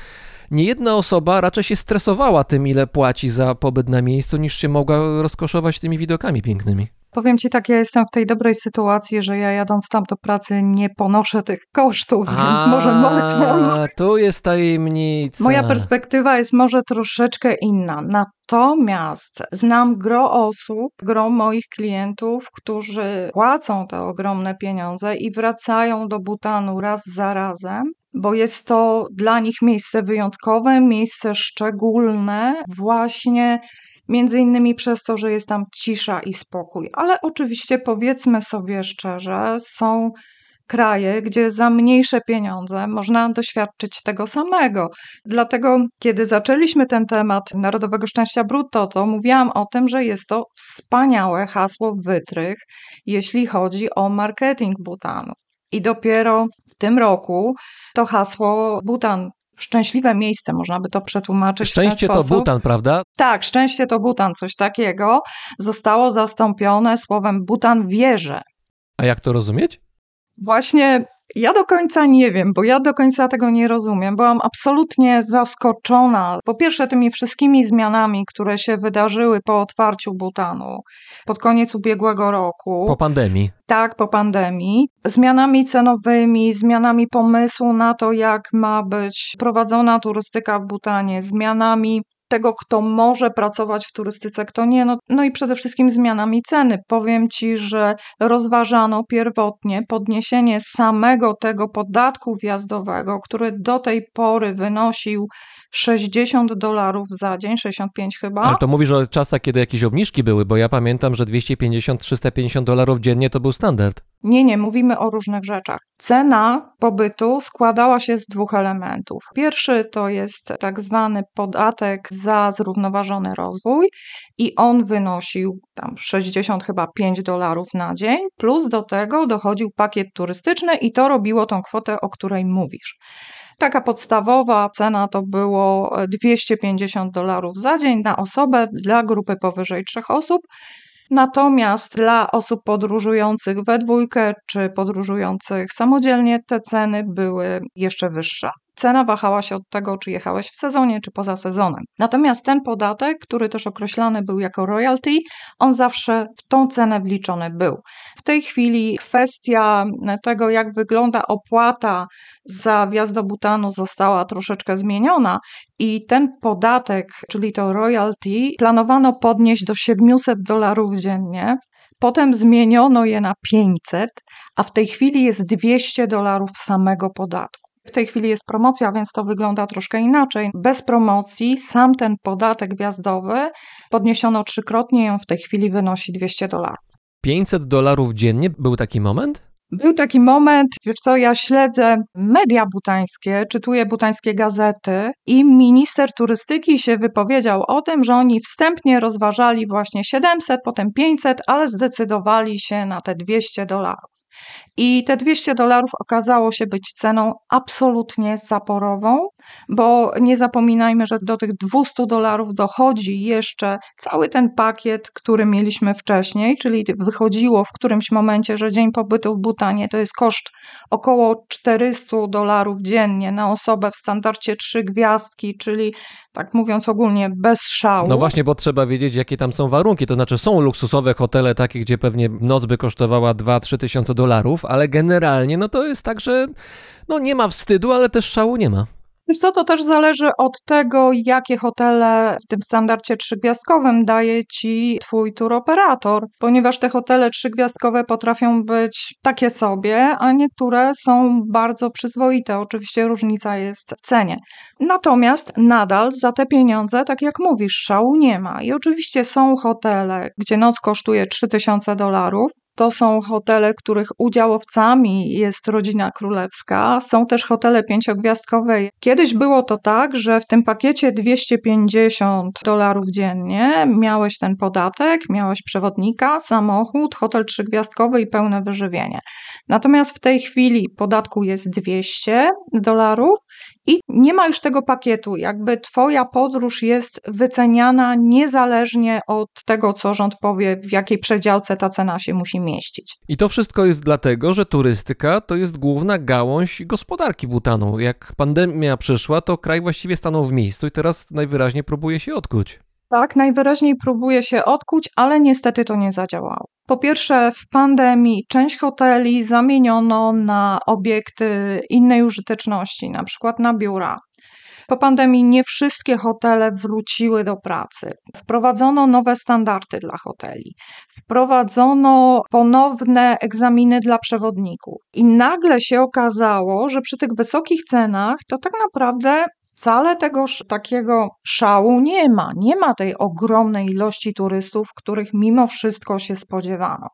nie 0.52 0.64
jedna 0.64 0.96
osoba 0.96 1.42
raczej 1.42 1.64
się 1.64 1.76
stresowała 1.76 2.44
tym, 2.44 2.68
ile 2.68 2.88
płaci 2.88 3.30
za 3.30 3.56
pobyt 3.56 3.90
na 3.90 4.02
miejscu, 4.02 4.38
niż 4.38 4.56
się 4.56 4.70
mogła 4.70 5.22
rozkoszować 5.22 5.80
tymi 5.80 5.98
widokami 5.98 6.42
pięknymi. 6.42 7.01
Powiem 7.12 7.38
ci 7.38 7.50
tak, 7.50 7.70
ja 7.70 7.78
jestem 7.78 8.06
w 8.06 8.12
tej 8.12 8.26
dobrej 8.26 8.56
sytuacji, 8.56 9.22
że 9.22 9.38
ja 9.38 9.52
jadąc 9.52 9.88
tam 9.88 10.04
do 10.10 10.16
pracy 10.18 10.62
nie 10.64 10.90
ponoszę 10.98 11.44
tych 11.44 11.60
kosztów, 11.74 12.28
więc 12.28 12.68
może 12.68 12.94
mogę. 12.94 13.22
A, 13.24 13.88
tu 13.98 14.18
jest 14.18 14.44
tajemnica. 14.44 15.44
Moja 15.44 15.64
perspektywa 15.64 16.38
jest 16.38 16.54
może 16.54 16.82
troszeczkę 16.82 17.56
inna. 17.62 18.02
Natomiast 18.02 19.44
znam 19.52 19.98
gro 19.98 20.32
osób, 20.32 20.92
gro 21.04 21.30
moich 21.30 21.66
klientów, 21.76 22.48
którzy 22.58 23.30
płacą 23.34 23.88
te 23.88 24.02
ogromne 24.02 24.56
pieniądze 24.56 25.16
i 25.16 25.32
wracają 25.32 26.08
do 26.08 26.20
Butanu 26.20 26.80
raz 26.80 27.02
za 27.16 27.34
razem, 27.34 27.84
bo 28.14 28.34
jest 28.34 28.66
to 28.68 29.08
dla 29.12 29.40
nich 29.40 29.56
miejsce 29.62 30.02
wyjątkowe, 30.04 30.82
miejsce 30.82 31.36
szczególne, 31.36 32.54
właśnie 32.78 33.60
między 34.12 34.40
innymi 34.40 34.76
przez 34.76 35.04
to, 35.04 35.18
że 35.18 35.32
jest 35.32 35.48
tam 35.48 35.64
cisza 35.76 36.20
i 36.20 36.34
spokój. 36.34 36.90
Ale 36.94 37.22
oczywiście 37.22 37.80
powiedzmy 37.80 38.42
sobie 38.42 38.84
szczerze, 38.84 39.58
są 39.60 40.12
kraje, 40.68 41.22
gdzie 41.22 41.52
za 41.52 41.70
mniejsze 41.70 42.22
pieniądze 42.28 42.88
można 42.88 43.30
doświadczyć 43.30 44.02
tego 44.04 44.28
samego. 44.28 44.90
Dlatego, 45.26 45.86
kiedy 46.00 46.26
zaczęliśmy 46.26 46.86
ten 46.86 47.06
temat 47.06 47.44
Narodowego 47.54 48.08
Szczęścia 48.08 48.44
Brutto, 48.44 48.88
to 48.88 49.06
mówiłam 49.06 49.50
o 49.50 49.66
tym, 49.66 49.88
że 49.88 50.04
jest 50.04 50.28
to 50.28 50.44
wspaniałe 50.56 51.48
hasło 51.48 51.96
wytrych, 52.06 52.58
jeśli 53.06 53.48
chodzi 53.48 53.96
o 53.96 54.10
marketing 54.10 54.76
Butanu. 54.80 55.34
I 55.72 55.82
dopiero 55.82 56.46
w 56.70 56.76
tym 56.78 57.00
roku 57.00 57.54
to 57.96 58.06
hasło 58.06 58.80
Butan 58.84 59.30
szczęśliwe 59.62 60.16
miejsce, 60.16 60.54
można 60.54 60.80
by 60.80 60.90
to 60.90 61.02
przetłumaczyć. 61.02 61.70
Szczęście 61.70 62.08
to. 62.08 62.24
Butan, 62.24 62.62
prawda? 62.62 63.04
Tak, 63.16 63.44
szczęście 63.44 63.88
to 63.88 64.00
Butan, 64.00 64.34
coś 64.36 64.56
takiego. 64.56 65.22
Zostało 65.60 66.12
zastąpione 66.12 66.98
słowem 66.98 67.46
Butan 67.46 67.88
wieże. 67.88 68.42
A 68.98 69.06
jak 69.06 69.20
to 69.20 69.34
rozumieć? 69.34 69.82
Właśnie 70.38 71.06
ja 71.36 71.54
do 71.54 71.64
końca 71.64 72.06
nie 72.06 72.32
wiem, 72.32 72.52
bo 72.56 72.64
ja 72.64 72.80
do 72.80 72.94
końca 72.94 73.28
tego 73.28 73.50
nie 73.50 73.68
rozumiem. 73.68 74.16
Byłam 74.16 74.40
absolutnie 74.44 75.24
zaskoczona. 75.24 76.40
Po 76.46 76.56
pierwsze, 76.56 76.88
tymi 76.88 77.12
wszystkimi 77.12 77.64
zmianami, 77.64 78.24
które 78.28 78.58
się 78.58 78.78
wydarzyły 78.78 79.40
po 79.46 79.62
otwarciu 79.62 80.14
Butanu 80.14 80.78
pod 81.26 81.40
koniec 81.40 81.76
ubiegłego 81.76 82.32
roku. 82.32 82.86
Po 82.88 82.98
pandemii. 82.98 83.52
Tak, 83.66 83.96
po 83.96 84.08
pandemii, 84.08 84.88
zmianami 85.06 85.66
cenowymi, 85.66 86.54
zmianami 86.54 87.08
pomysłu 87.08 87.74
na 87.74 87.94
to, 87.94 88.12
jak 88.12 88.42
ma 88.54 88.84
być 88.84 89.36
prowadzona 89.40 90.00
turystyka 90.00 90.60
w 90.60 90.66
Butanie, 90.66 91.22
zmianami 91.22 92.02
tego, 92.32 92.54
kto 92.54 92.82
może 92.82 93.30
pracować 93.30 93.86
w 93.86 93.92
turystyce, 93.92 94.46
kto 94.46 94.66
nie, 94.66 94.86
no, 94.86 94.98
no 95.10 95.24
i 95.24 95.32
przede 95.32 95.56
wszystkim 95.56 95.92
zmianami 95.92 96.42
ceny. 96.42 96.78
Powiem 96.88 97.30
Ci, 97.30 97.58
że 97.58 97.96
rozważano 98.20 99.04
pierwotnie 99.10 99.82
podniesienie 99.88 100.60
samego 100.62 101.34
tego 101.34 101.70
podatku 101.70 102.34
wjazdowego, 102.42 103.20
który 103.20 103.52
do 103.60 103.80
tej 103.80 104.02
pory 104.14 104.54
wynosił 104.54 105.28
60 105.72 106.54
dolarów 106.54 107.08
za 107.10 107.38
dzień, 107.38 107.58
65 107.58 108.18
chyba. 108.18 108.42
Ale 108.42 108.58
to 108.58 108.68
mówisz 108.68 108.92
o 108.92 109.08
czasach, 109.08 109.42
kiedy 109.42 109.60
jakieś 109.60 109.84
obniżki 109.84 110.24
były, 110.24 110.46
bo 110.46 110.58
ja 110.58 110.70
pamiętam, 110.70 111.16
że 111.16 111.26
250-350 111.26 112.64
dolarów 112.64 113.00
dziennie 113.00 113.30
to 113.30 113.40
był 113.40 113.54
standard. 113.54 114.04
Nie, 114.24 114.44
nie, 114.44 114.58
mówimy 114.58 115.00
o 115.00 115.10
różnych 115.10 115.46
rzeczach. 115.46 115.80
Cena 115.98 116.74
pobytu 116.80 117.42
składała 117.42 118.00
się 118.00 118.18
z 118.18 118.28
dwóch 118.28 118.54
elementów. 118.54 119.24
Pierwszy 119.36 119.86
to 119.86 120.10
jest 120.10 120.54
tak 120.60 120.82
zwany 120.82 121.24
podatek 121.34 122.08
za 122.12 122.52
zrównoważony 122.52 123.34
rozwój 123.38 123.90
i 124.38 124.56
on 124.56 124.86
wynosił 124.86 125.60
tam 125.74 125.96
60 125.98 126.64
chyba 126.64 126.88
5 126.88 127.24
dolarów 127.24 127.68
na 127.74 127.94
dzień, 127.94 128.20
plus 128.38 128.70
do 128.70 128.84
tego 128.84 129.28
dochodził 129.28 129.70
pakiet 129.76 130.08
turystyczny 130.14 130.76
i 130.76 130.92
to 130.92 131.08
robiło 131.08 131.46
tą 131.46 131.62
kwotę, 131.62 132.02
o 132.02 132.10
której 132.10 132.46
mówisz. 132.46 132.98
Taka 133.58 133.82
podstawowa 133.82 134.70
cena 134.70 135.08
to 135.08 135.22
było 135.22 135.96
250 136.08 137.14
dolarów 137.14 137.58
za 137.58 137.78
dzień 137.78 138.02
na 138.02 138.18
osobę 138.18 138.68
dla 138.74 139.04
grupy 139.04 139.36
powyżej 139.42 139.84
trzech 139.84 140.12
osób. 140.12 140.42
Natomiast 141.12 141.96
dla 141.96 142.32
osób 142.32 142.64
podróżujących 142.66 143.58
we 143.64 143.80
dwójkę 143.80 144.34
czy 144.48 144.70
podróżujących 144.70 145.74
samodzielnie 145.74 146.40
te 146.48 146.60
ceny 146.60 147.04
były 147.08 147.60
jeszcze 147.76 148.10
wyższe. 148.10 148.50
Cena 148.76 149.04
wahała 149.04 149.42
się 149.42 149.56
od 149.56 149.70
tego, 149.70 149.98
czy 149.98 150.12
jechałeś 150.12 150.48
w 150.48 150.56
sezonie, 150.56 151.02
czy 151.02 151.12
poza 151.12 151.38
sezonem. 151.38 151.84
Natomiast 152.00 152.46
ten 152.46 152.62
podatek, 152.62 153.18
który 153.22 153.50
też 153.50 153.68
określany 153.68 154.22
był 154.22 154.40
jako 154.40 154.66
royalty, 154.66 155.12
on 155.60 155.74
zawsze 155.74 156.26
w 156.38 156.48
tą 156.48 156.68
cenę 156.68 157.00
wliczony 157.00 157.50
był. 157.50 157.78
W 158.18 158.24
tej 158.24 158.42
chwili 158.42 158.98
kwestia 158.98 159.86
tego, 160.24 160.50
jak 160.50 160.74
wygląda 160.76 161.22
opłata 161.28 162.08
za 162.46 162.88
wjazd 162.88 163.14
do 163.14 163.24
Butanu, 163.24 163.72
została 163.72 164.26
troszeczkę 164.26 164.78
zmieniona 164.78 165.40
i 165.80 166.06
ten 166.06 166.30
podatek, 166.42 167.08
czyli 167.30 167.52
to 167.52 167.74
royalty, 167.74 168.50
planowano 168.58 169.14
podnieść 169.14 169.64
do 169.64 169.76
700 169.76 170.38
dolarów 170.42 170.98
dziennie. 170.98 171.58
Potem 172.00 172.34
zmieniono 172.34 173.06
je 173.06 173.22
na 173.22 173.34
500, 173.52 174.10
a 174.56 174.64
w 174.64 174.74
tej 174.74 174.88
chwili 174.88 175.24
jest 175.24 175.46
200 175.46 176.08
dolarów 176.08 176.50
samego 176.58 177.10
podatku. 177.10 177.71
W 177.86 177.92
tej 177.92 178.06
chwili 178.06 178.30
jest 178.30 178.46
promocja, 178.46 178.92
więc 178.92 179.12
to 179.12 179.24
wygląda 179.24 179.68
troszkę 179.68 180.00
inaczej. 180.00 180.52
Bez 180.54 180.82
promocji 180.82 181.58
sam 181.58 181.96
ten 181.96 182.16
podatek 182.24 182.78
wjazdowy 182.78 183.50
podniesiono 183.90 184.44
trzykrotnie, 184.44 185.14
on 185.14 185.20
w 185.20 185.26
tej 185.26 185.38
chwili 185.38 185.70
wynosi 185.70 186.12
200 186.14 186.48
dolarów. 186.48 186.90
500 187.22 187.64
dolarów 187.64 188.14
dziennie 188.14 188.50
był 188.50 188.76
taki 188.76 189.02
moment? 189.02 189.52
Był 189.72 189.94
taki 189.94 190.20
moment, 190.20 190.68
wiesz 190.86 190.96
co, 191.04 191.18
ja 191.18 191.36
śledzę 191.36 191.98
media 192.16 192.66
butańskie, 192.74 193.46
czytuję 193.52 193.86
butańskie 193.86 194.34
gazety 194.34 195.12
i 195.26 195.44
minister 195.44 196.10
turystyki 196.18 196.80
się 196.80 196.98
wypowiedział 196.98 197.64
o 197.68 197.82
tym, 197.82 198.04
że 198.04 198.16
oni 198.16 198.40
wstępnie 198.40 199.00
rozważali 199.00 199.68
właśnie 199.68 200.04
700, 200.04 200.62
potem 200.66 200.88
500, 200.96 201.42
ale 201.48 201.70
zdecydowali 201.70 202.60
się 202.60 202.86
na 202.86 203.02
te 203.02 203.16
200 203.16 203.66
dolarów. 203.66 204.12
I 204.78 205.04
te 205.04 205.18
200 205.18 205.56
dolarów 205.56 205.92
okazało 206.00 206.52
się 206.52 206.68
być 206.68 206.94
ceną 206.94 207.34
absolutnie 207.50 208.38
zaporową, 208.38 209.28
bo 209.70 210.12
nie 210.22 210.38
zapominajmy, 210.38 211.06
że 211.06 211.18
do 211.22 211.38
tych 211.38 211.50
200 211.58 212.06
dolarów 212.06 212.54
dochodzi 212.54 213.22
jeszcze 213.22 213.78
cały 213.98 214.30
ten 214.30 214.50
pakiet, 214.58 215.12
który 215.12 215.46
mieliśmy 215.46 215.94
wcześniej, 215.94 216.58
czyli 216.58 216.86
wychodziło 217.00 217.66
w 217.66 217.72
którymś 217.72 218.12
momencie, 218.12 218.58
że 218.58 218.72
dzień 218.72 218.92
pobytu 218.92 219.34
w 219.34 219.38
Butanie 219.38 219.88
to 219.88 219.98
jest 219.98 220.14
koszt 220.14 220.50
około 220.90 221.46
400 221.48 222.18
dolarów 222.30 222.78
dziennie 222.82 223.32
na 223.32 223.52
osobę 223.52 223.92
w 223.92 223.96
standardzie 223.96 224.56
3 224.56 224.84
gwiazdki, 224.84 225.58
czyli 225.58 225.94
tak 226.34 226.54
mówiąc 226.54 226.90
ogólnie 226.90 227.30
bez 227.38 227.62
szału. 227.62 228.08
No 228.08 228.18
właśnie, 228.18 228.44
bo 228.44 228.56
trzeba 228.56 228.86
wiedzieć, 228.86 229.16
jakie 229.16 229.38
tam 229.38 229.54
są 229.54 229.70
warunki. 229.70 230.06
To 230.06 230.14
znaczy, 230.14 230.38
są 230.38 230.62
luksusowe 230.62 231.14
hotele 231.14 231.56
takie, 231.56 231.80
gdzie 231.80 231.98
pewnie 231.98 232.30
noc 232.42 232.66
by 232.66 232.78
kosztowała 232.78 233.34
2-3 233.34 233.78
tysiące 233.78 234.14
dolarów, 234.14 234.61
ale 234.66 234.88
generalnie 234.88 235.58
no 235.58 235.70
to 235.70 235.88
jest 235.88 236.04
tak, 236.04 236.20
że 236.20 236.48
no 237.08 237.20
nie 237.20 237.36
ma 237.36 237.48
wstydu, 237.48 237.92
ale 237.92 238.10
też 238.10 238.26
szału 238.26 238.56
nie 238.56 238.70
ma. 238.70 238.86
Wiesz 239.32 239.38
co, 239.38 239.52
to 239.52 239.64
też 239.64 239.84
zależy 239.84 240.30
od 240.38 240.64
tego, 240.66 241.12
jakie 241.14 241.58
hotele 241.58 242.38
w 242.44 242.48
tym 242.48 242.60
standardzie 242.62 243.18
trzygwiazdkowym 243.18 244.06
daje 244.06 244.46
ci 244.46 245.00
twój 245.02 245.34
turoperator, 245.34 246.26
ponieważ 246.40 246.80
te 246.80 246.90
hotele 246.90 247.30
trzygwiazdkowe 247.30 248.04
potrafią 248.04 248.64
być 248.64 249.14
takie 249.22 249.50
sobie, 249.50 250.16
a 250.20 250.32
niektóre 250.32 250.92
są 250.96 251.42
bardzo 251.52 251.90
przyzwoite. 251.92 252.58
Oczywiście 252.60 253.08
różnica 253.08 253.58
jest 253.58 253.94
w 253.98 254.08
cenie. 254.08 254.38
Natomiast 254.80 255.54
nadal 255.58 256.12
za 256.12 256.32
te 256.32 256.46
pieniądze, 256.46 257.04
tak 257.04 257.22
jak 257.22 257.40
mówisz, 257.40 257.74
szału 257.74 258.16
nie 258.16 258.40
ma. 258.40 258.62
I 258.62 258.72
oczywiście 258.72 259.26
są 259.26 259.56
hotele, 259.56 260.30
gdzie 260.38 260.58
noc 260.58 260.80
kosztuje 260.80 261.26
3000 261.26 261.96
dolarów, 261.96 262.52
To 262.76 262.92
są 262.92 263.22
hotele, 263.22 263.74
których 263.74 264.08
udziałowcami 264.18 265.30
jest 265.30 265.68
rodzina 265.68 266.12
królewska. 266.12 267.02
Są 267.02 267.26
też 267.26 267.46
hotele 267.46 267.84
pięciogwiazdkowe. 267.84 268.90
Kiedyś 269.00 269.34
było 269.34 269.64
to 269.64 269.78
tak, 269.78 270.16
że 270.16 270.40
w 270.40 270.46
tym 270.46 270.64
pakiecie 270.64 271.12
250 271.12 272.60
dolarów 272.66 273.06
dziennie 273.14 273.88
miałeś 274.00 274.38
ten 274.38 274.56
podatek, 274.56 275.22
miałeś 275.30 275.62
przewodnika, 275.64 276.40
samochód, 276.40 277.16
hotel 277.16 277.46
trzygwiazdkowy 277.46 278.22
i 278.22 278.28
pełne 278.28 278.62
wyżywienie. 278.62 279.20
Natomiast 279.68 280.18
w 280.18 280.20
tej 280.20 280.40
chwili 280.40 280.90
podatku 280.98 281.44
jest 281.44 281.70
200 281.70 282.50
dolarów 282.74 283.40
i 283.88 284.00
nie 284.10 284.34
ma 284.34 284.48
już 284.48 284.60
tego 284.60 284.82
pakietu. 284.82 285.36
Jakby 285.36 285.78
Twoja 285.78 286.26
podróż 286.26 286.84
jest 286.84 287.22
wyceniana 287.28 288.16
niezależnie 288.16 289.22
od 289.28 289.50
tego, 289.66 289.94
co 289.94 290.14
rząd 290.14 290.36
powie, 290.42 290.78
w 290.78 290.92
jakiej 290.92 291.18
przedziałce 291.18 291.78
ta 291.78 291.90
cena 291.90 292.20
się 292.20 292.34
musi 292.34 292.60
mieścić. 292.60 293.18
I 293.28 293.38
to 293.38 293.50
wszystko 293.50 293.86
jest 293.86 294.04
dlatego, 294.04 294.54
że 294.54 294.66
turystyka 294.66 295.42
to 295.42 295.56
jest 295.56 295.78
główna 295.78 296.18
gałąź 296.18 296.86
gospodarki 296.86 297.48
Butanu. 297.48 298.00
Jak 298.00 298.34
pandemia 298.38 298.98
przyszła, 298.98 299.42
to 299.42 299.58
kraj 299.58 299.82
właściwie 299.82 300.16
stanął 300.16 300.46
w 300.46 300.52
miejscu 300.52 300.88
i 300.88 300.92
teraz 300.92 301.26
najwyraźniej 301.32 301.84
próbuje 301.84 302.20
się 302.20 302.36
odkuć. 302.36 302.80
Tak, 303.12 303.36
najwyraźniej 303.36 303.96
próbuje 303.96 304.44
się 304.44 304.66
odkuć, 304.66 305.10
ale 305.16 305.40
niestety 305.40 305.86
to 305.86 305.96
nie 305.96 306.12
zadziałało. 306.12 306.66
Po 306.88 306.98
pierwsze, 306.98 307.52
w 307.52 307.70
pandemii 307.72 308.46
część 308.50 308.78
hoteli 308.78 309.44
zamieniono 309.44 310.34
na 310.34 310.80
obiekty 310.88 311.82
innej 311.90 312.24
użyteczności, 312.24 313.10
na 313.10 313.24
przykład 313.24 313.60
na 313.60 313.74
biura. 313.74 314.18
Po 314.88 314.98
pandemii 314.98 315.44
nie 315.44 315.64
wszystkie 315.64 316.18
hotele 316.18 316.72
wróciły 316.72 317.44
do 317.44 317.56
pracy. 317.56 318.10
Wprowadzono 318.36 319.08
nowe 319.08 319.36
standardy 319.36 320.00
dla 320.00 320.18
hoteli. 320.24 320.76
Wprowadzono 321.24 322.42
ponowne 322.52 323.38
egzaminy 323.42 324.00
dla 324.00 324.18
przewodników. 324.18 325.02
I 325.14 325.24
nagle 325.24 325.82
się 325.82 326.02
okazało, 326.02 326.90
że 326.90 327.02
przy 327.02 327.18
tych 327.18 327.30
wysokich 327.38 327.84
cenach 327.84 328.36
to 328.50 328.58
tak 328.58 328.74
naprawdę 328.84 329.46
wcale 329.76 330.16
tegoż 330.16 330.64
takiego 330.68 331.30
szału 331.44 332.02
nie 332.02 332.30
ma. 332.30 332.52
Nie 332.56 332.76
ma 332.76 332.94
tej 332.94 333.18
ogromnej 333.18 333.86
ilości 333.86 334.34
turystów, 334.34 334.88
których 334.96 335.34
mimo 335.34 335.68
wszystko 335.68 336.20
się 336.20 336.36
spodziewano. 336.36 337.08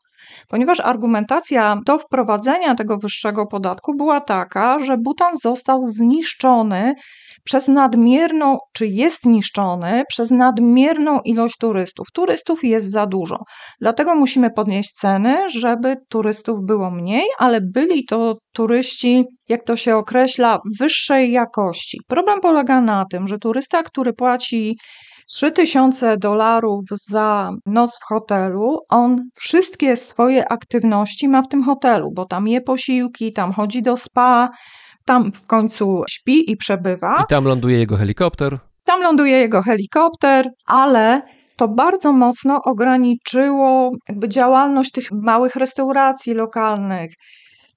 Ponieważ 0.47 0.79
argumentacja 0.79 1.79
do 1.85 1.97
wprowadzenia 1.97 2.75
tego 2.75 2.97
wyższego 2.97 3.45
podatku 3.47 3.95
była 3.95 4.21
taka, 4.21 4.79
że 4.79 4.97
Butan 4.97 5.37
został 5.43 5.87
zniszczony 5.87 6.93
przez 7.47 7.67
nadmierną, 7.67 8.57
czy 8.73 8.87
jest 8.87 9.25
niszczony 9.25 10.03
przez 10.09 10.31
nadmierną 10.31 11.19
ilość 11.25 11.55
turystów. 11.59 12.07
Turystów 12.13 12.63
jest 12.63 12.91
za 12.91 13.05
dużo. 13.05 13.37
Dlatego 13.81 14.15
musimy 14.15 14.49
podnieść 14.51 14.91
ceny, 14.91 15.49
żeby 15.49 15.95
turystów 16.09 16.59
było 16.65 16.91
mniej, 16.91 17.25
ale 17.39 17.61
byli 17.61 18.05
to 18.05 18.35
turyści, 18.53 19.25
jak 19.49 19.63
to 19.63 19.75
się 19.75 19.95
określa, 19.95 20.59
wyższej 20.79 21.31
jakości. 21.31 21.99
Problem 22.07 22.39
polega 22.41 22.81
na 22.81 23.05
tym, 23.11 23.27
że 23.27 23.37
turysta, 23.37 23.83
który 23.83 24.13
płaci 24.13 24.77
3000 25.29 26.17
dolarów 26.17 26.81
za 27.09 27.51
noc 27.65 27.99
w 28.01 28.05
hotelu, 28.05 28.79
on 28.89 29.23
wszystkie 29.35 29.95
swoje 29.95 30.51
aktywności 30.51 31.29
ma 31.29 31.41
w 31.41 31.47
tym 31.47 31.63
hotelu, 31.63 32.09
bo 32.15 32.25
tam 32.25 32.47
je 32.47 32.61
posiłki, 32.61 33.33
tam 33.33 33.53
chodzi 33.53 33.81
do 33.81 33.97
spa, 33.97 34.49
tam 35.07 35.31
w 35.31 35.47
końcu 35.47 36.03
śpi 36.09 36.51
i 36.51 36.57
przebywa. 36.57 37.21
I 37.23 37.27
tam 37.29 37.45
ląduje 37.45 37.77
jego 37.77 37.97
helikopter. 37.97 38.59
Tam 38.83 39.01
ląduje 39.01 39.37
jego 39.37 39.61
helikopter, 39.61 40.49
ale 40.65 41.21
to 41.55 41.67
bardzo 41.67 42.13
mocno 42.13 42.61
ograniczyło 42.63 43.91
jakby 44.09 44.29
działalność 44.29 44.91
tych 44.91 45.11
małych 45.11 45.55
restauracji 45.55 46.33
lokalnych, 46.33 47.11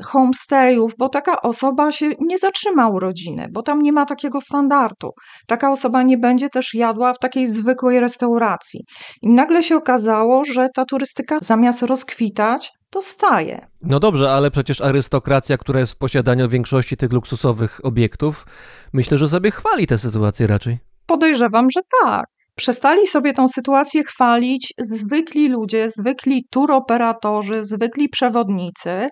homestayów, 0.02 0.92
bo 0.98 1.08
taka 1.08 1.42
osoba 1.42 1.92
się 1.92 2.10
nie 2.20 2.38
zatrzyma 2.38 2.88
u 2.88 2.98
rodziny, 2.98 3.46
bo 3.50 3.62
tam 3.62 3.82
nie 3.82 3.92
ma 3.92 4.06
takiego 4.06 4.40
standardu. 4.40 5.10
Taka 5.46 5.72
osoba 5.72 6.02
nie 6.02 6.18
będzie 6.18 6.48
też 6.48 6.74
jadła 6.74 7.14
w 7.14 7.18
takiej 7.18 7.46
zwykłej 7.46 8.00
restauracji. 8.00 8.80
I 9.22 9.30
nagle 9.30 9.62
się 9.62 9.76
okazało, 9.76 10.44
że 10.44 10.68
ta 10.74 10.84
turystyka 10.84 11.38
zamiast 11.40 11.82
rozkwitać, 11.82 12.72
to 12.90 13.02
staje. 13.02 13.66
No 13.82 14.00
dobrze, 14.00 14.30
ale 14.32 14.50
przecież 14.50 14.80
arystokracja, 14.80 15.58
która 15.58 15.80
jest 15.80 15.92
w 15.92 15.96
posiadaniu 15.96 16.48
większości 16.48 16.96
tych 16.96 17.12
luksusowych 17.12 17.80
obiektów, 17.84 18.46
myślę, 18.92 19.18
że 19.18 19.28
sobie 19.28 19.50
chwali 19.50 19.86
tę 19.86 19.98
sytuację 19.98 20.46
raczej. 20.46 20.78
Podejrzewam, 21.06 21.70
że 21.70 21.80
tak. 22.02 22.26
Przestali 22.56 23.06
sobie 23.06 23.32
tą 23.32 23.48
sytuację 23.48 24.04
chwalić 24.04 24.74
zwykli 24.78 25.48
ludzie, 25.48 25.88
zwykli 25.90 26.44
turoperatorzy, 26.50 27.64
zwykli 27.64 28.08
przewodnicy, 28.08 29.08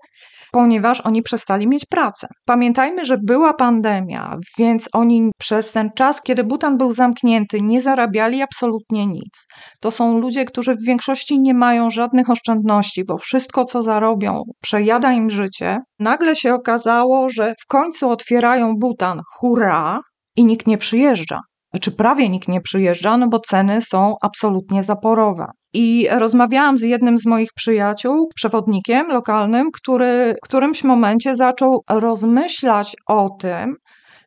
ponieważ 0.53 1.01
oni 1.01 1.23
przestali 1.23 1.67
mieć 1.67 1.87
pracę. 1.91 2.27
Pamiętajmy, 2.45 3.05
że 3.05 3.19
była 3.27 3.55
pandemia, 3.55 4.37
więc 4.59 4.89
oni 4.93 5.31
przez 5.39 5.73
ten 5.73 5.91
czas, 5.97 6.23
kiedy 6.23 6.45
Butan 6.45 6.79
był 6.79 6.93
zamknięty, 6.93 7.61
nie 7.63 7.81
zarabiali 7.81 8.43
absolutnie 8.43 9.07
nic. 9.07 9.47
To 9.81 9.91
są 9.91 10.19
ludzie, 10.19 10.45
którzy 10.45 10.75
w 10.75 10.87
większości 10.87 11.41
nie 11.41 11.55
mają 11.55 11.91
żadnych 11.91 12.31
oszczędności, 12.31 13.05
bo 13.05 13.17
wszystko, 13.17 13.65
co 13.65 13.83
zarobią, 13.83 14.43
przejada 14.63 15.13
im 15.13 15.31
życie. 15.31 15.79
Nagle 15.99 16.37
się 16.37 16.55
okazało, 16.55 17.29
że 17.29 17.55
w 17.63 17.67
końcu 17.67 18.11
otwierają 18.11 18.75
Butan, 18.77 19.21
hurra, 19.37 20.01
i 20.37 20.45
nikt 20.45 20.67
nie 20.67 20.79
przyjeżdża 20.79 21.41
czy 21.81 21.93
prawie 21.93 22.29
nikt 22.29 22.49
nie 22.49 22.61
przyjeżdża, 22.61 23.17
no 23.17 23.29
bo 23.29 23.39
ceny 23.39 23.81
są 23.81 24.15
absolutnie 24.23 24.83
zaporowe. 24.83 25.47
I 25.75 26.09
rozmawiałam 26.11 26.79
z 26.79 26.83
jednym 26.83 27.19
z 27.19 27.27
moich 27.27 27.49
przyjaciół, 27.55 28.29
przewodnikiem 28.35 29.09
lokalnym, 29.09 29.71
który 29.73 30.35
w 30.45 30.49
którymś 30.49 30.85
momencie 30.85 31.35
zaczął 31.35 31.83
rozmyślać 31.91 32.97
o 33.07 33.31
tym, 33.41 33.77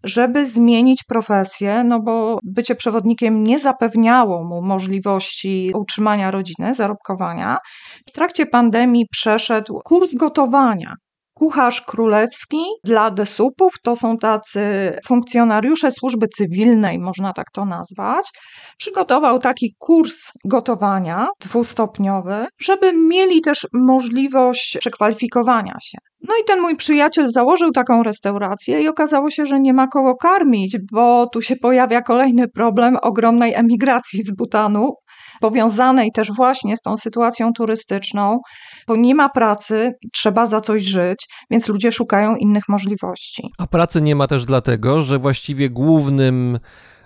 żeby 0.04 0.46
zmienić 0.46 1.04
profesję, 1.04 1.84
no 1.84 2.00
bo 2.00 2.40
bycie 2.44 2.76
przewodnikiem 2.76 3.44
nie 3.44 3.60
zapewniało 3.60 4.44
mu 4.44 4.62
możliwości 4.62 5.72
utrzymania 5.76 6.32
rodziny, 6.32 6.74
zarobkowania. 6.76 7.58
W 8.10 8.12
trakcie 8.12 8.46
pandemii 8.46 9.06
przeszedł 9.12 9.80
kurs 9.86 10.16
gotowania. 10.16 10.96
Kucharz 11.42 11.82
królewski 11.82 12.58
dla 12.84 13.12
desupów 13.12 13.74
to 13.84 13.96
są 13.96 14.18
tacy 14.18 14.62
funkcjonariusze 15.08 15.92
służby 15.92 16.28
cywilnej, 16.28 17.00
można 17.00 17.34
tak 17.34 17.46
to 17.54 17.66
nazwać. 17.66 18.26
Przygotował 18.78 19.40
taki 19.40 19.76
kurs 19.80 20.32
gotowania 20.46 21.28
dwustopniowy, 21.40 22.46
żeby 22.60 22.94
mieli 22.94 23.42
też 23.42 23.68
możliwość 23.74 24.78
przekwalifikowania 24.80 25.78
się. 25.84 25.98
No 26.28 26.34
i 26.42 26.44
ten 26.48 26.62
mój 26.62 26.76
przyjaciel 26.76 27.30
założył 27.30 27.72
taką 27.72 28.04
restaurację 28.04 28.82
i 28.82 28.88
okazało 28.88 29.30
się, 29.30 29.46
że 29.46 29.60
nie 29.60 29.74
ma 29.74 29.88
kogo 29.88 30.16
karmić, 30.16 30.78
bo 30.92 31.28
tu 31.28 31.42
się 31.42 31.56
pojawia 31.56 32.02
kolejny 32.02 32.48
problem 32.48 32.98
ogromnej 33.02 33.54
emigracji 33.54 34.24
z 34.24 34.36
Butanu, 34.36 34.94
powiązanej 35.42 36.12
też 36.12 36.32
właśnie 36.32 36.78
z 36.78 36.82
tą 36.82 36.98
sytuacją 36.98 37.54
turystyczną, 37.54 38.40
bo 38.88 38.96
nie 38.96 39.16
ma 39.16 39.30
pracy, 39.30 39.94
trzeba 40.14 40.46
za 40.46 40.62
coś 40.62 40.84
żyć, 40.84 41.28
więc 41.52 41.68
ludzie 41.68 41.92
szukają 41.92 42.36
innych 42.36 42.64
możliwości. 42.70 43.52
A 43.58 43.68
pracy 43.68 44.02
nie 44.02 44.16
ma 44.16 44.28
też 44.28 44.46
dlatego, 44.46 45.02
że 45.02 45.20
właściwie 45.20 45.70
głównym 45.70 46.60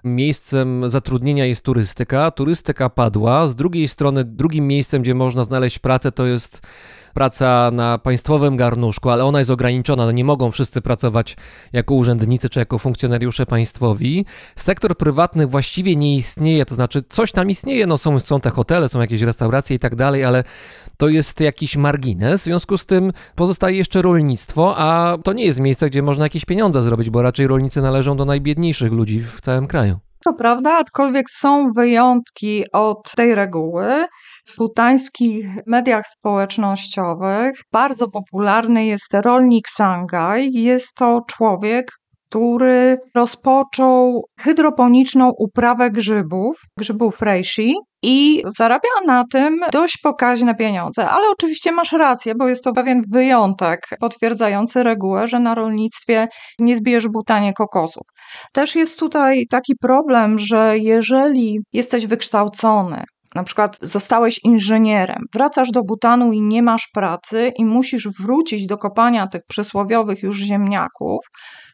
miejscem 0.04 0.90
zatrudnienia 0.90 1.46
jest 1.46 1.64
turystyka. 1.64 2.32
Turystyka 2.32 2.90
padła. 2.90 3.48
Z 3.48 3.56
drugiej 3.56 3.88
strony, 3.88 4.24
drugim 4.24 4.68
miejscem, 4.68 5.02
gdzie 5.02 5.16
można 5.16 5.44
znaleźć 5.44 5.80
pracę, 5.80 6.12
to 6.12 6.26
jest 6.26 6.62
praca 7.16 7.72
na 7.74 7.98
państwowym 7.98 8.58
garnuszku, 8.58 9.10
ale 9.10 9.26
ona 9.26 9.40
jest 9.40 9.52
ograniczona. 9.52 10.06
No 10.06 10.12
nie 10.12 10.26
mogą 10.26 10.52
wszyscy 10.52 10.82
pracować 10.82 11.38
jako 11.74 11.94
urzędnicy 11.94 12.50
czy 12.50 12.60
jako 12.60 12.80
funkcjonariusze 12.80 13.46
państwowi. 13.46 14.26
Sektor 14.56 14.98
prywatny 14.98 15.48
właściwie 15.48 15.96
nie 15.96 16.16
istnieje, 16.16 16.66
to 16.66 16.76
znaczy 16.76 17.04
coś 17.10 17.32
tam 17.32 17.50
istnieje, 17.50 17.88
no 17.88 17.98
są, 17.98 18.20
są 18.20 18.40
te 18.40 18.50
hotele, 18.50 18.90
są 18.90 19.02
jakieś 19.02 19.22
restauracje 19.22 19.76
i 19.76 19.80
tak 19.80 19.96
dalej, 19.96 20.24
ale 20.24 20.44
to 20.98 21.08
jest 21.08 21.40
jakiś 21.40 21.78
margines. 21.78 22.42
W 22.42 22.44
związku 22.44 22.78
z 22.78 22.86
tym 22.86 23.14
pozostaje 23.36 23.78
jeszcze 23.78 24.02
rolnictwo, 24.02 24.74
a 24.78 25.18
to 25.24 25.34
nie 25.34 25.46
jest 25.46 25.60
miejsce, 25.60 25.90
gdzie 25.90 26.02
można 26.02 26.26
jakieś 26.26 26.46
pieniądze 26.46 26.82
zrobić, 26.82 27.10
bo 27.10 27.22
raczej 27.22 27.48
rolnicy 27.48 27.82
należą 27.82 28.18
do 28.18 28.26
najbiedniejszych 28.26 28.92
ludzi 28.92 29.24
w 29.24 29.42
całym 29.42 29.68
kraju. 29.68 30.05
To 30.24 30.34
prawda, 30.34 30.78
aczkolwiek 30.78 31.30
są 31.30 31.72
wyjątki 31.72 32.64
od 32.72 33.12
tej 33.16 33.36
reguły. 33.36 34.06
W 34.48 34.58
butańskich 34.58 35.46
mediach 35.68 36.08
społecznościowych 36.08 37.62
bardzo 37.72 38.08
popularny 38.08 38.86
jest 38.86 39.14
rolnik 39.14 39.70
Sangaj. 39.70 40.52
Jest 40.54 40.96
to 40.96 41.22
człowiek, 41.28 41.92
który 42.30 42.98
rozpoczął 43.16 44.24
hydroponiczną 44.40 45.32
uprawę 45.38 45.92
grzybów, 45.92 46.58
grzybów 46.78 47.22
reishi 47.22 47.76
i 48.06 48.44
zarabia 48.58 48.90
na 49.06 49.24
tym 49.32 49.60
dość 49.72 49.98
pokaźne 49.98 50.56
pieniądze. 50.56 51.10
Ale 51.10 51.30
oczywiście 51.30 51.72
masz 51.72 51.92
rację, 51.92 52.34
bo 52.40 52.48
jest 52.48 52.64
to 52.64 52.74
pewien 52.74 53.02
wyjątek 53.12 53.80
potwierdzający 54.00 54.84
regułę, 54.84 55.28
że 55.28 55.40
na 55.40 55.56
rolnictwie 55.56 56.28
nie 56.60 56.76
zbijesz 56.76 57.08
butanie 57.08 57.54
kokosów. 57.54 58.04
Też 58.54 58.76
jest 58.76 59.00
tutaj 59.00 59.46
taki 59.50 59.76
problem, 59.82 60.40
że 60.40 60.78
jeżeli 60.78 61.60
jesteś 61.74 62.08
wykształcony, 62.08 63.04
na 63.36 63.44
przykład 63.44 63.78
zostałeś 63.82 64.40
inżynierem, 64.44 65.24
wracasz 65.34 65.72
do 65.72 65.84
Butanu 65.84 66.34
i 66.34 66.42
nie 66.42 66.64
masz 66.64 66.88
pracy 66.94 67.52
i 67.58 67.66
musisz 67.66 68.08
wrócić 68.22 68.66
do 68.66 68.78
kopania 68.78 69.28
tych 69.28 69.42
przysłowiowych 69.48 70.24
już 70.24 70.38
ziemniaków, 70.38 71.20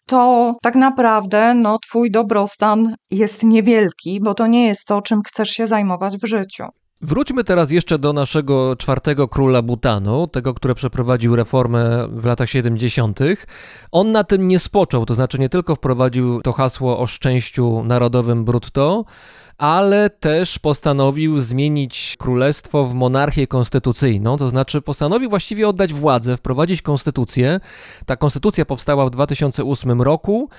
to 0.06 0.56
tak 0.62 0.76
naprawdę 0.76 1.54
no, 1.54 1.80
twój 1.80 2.12
dobrostan 2.12 2.96
jest 3.12 3.44
niewielki, 3.44 4.20
bo 4.22 4.34
to 4.34 4.48
nie 4.48 4.68
jest 4.68 4.86
to, 4.86 5.02
czym 5.02 5.22
chcesz 5.22 5.50
się 5.50 5.68
zajmować 5.68 6.18
w 6.18 6.28
życiu. 6.28 6.64
Wróćmy 7.04 7.44
teraz 7.44 7.72
jeszcze 7.72 8.00
do 8.00 8.14
naszego 8.14 8.76
czwartego 8.76 9.28
króla 9.28 9.62
Butanu, 9.62 10.28
tego, 10.28 10.54
który 10.54 10.76
przeprowadził 10.76 11.36
reformę 11.36 12.08
w 12.12 12.26
latach 12.26 12.50
70. 12.50 13.20
On 13.92 14.12
na 14.12 14.24
tym 14.24 14.48
nie 14.48 14.60
spoczął, 14.60 15.06
to 15.06 15.16
znaczy 15.16 15.40
nie 15.40 15.50
tylko 15.50 15.76
wprowadził 15.76 16.42
to 16.42 16.54
hasło 16.54 17.00
o 17.00 17.08
szczęściu 17.08 17.84
narodowym 17.84 18.46
brutto, 18.46 19.06
ale 19.62 20.10
też 20.10 20.60
postanowił 20.60 21.40
zmienić 21.40 22.16
królestwo 22.20 22.86
w 22.86 22.94
monarchię 22.94 23.48
konstytucyjną, 23.48 24.38
to 24.38 24.50
znaczy 24.50 24.82
postanowił 24.82 25.30
właściwie 25.30 25.68
oddać 25.68 25.94
władzę, 25.94 26.38
wprowadzić 26.38 26.82
konstytucję. 26.82 27.60
Ta 28.06 28.16
konstytucja 28.16 28.66
powstała 28.66 29.06
w 29.06 29.10
2008 29.10 30.02
roku. 30.02 30.50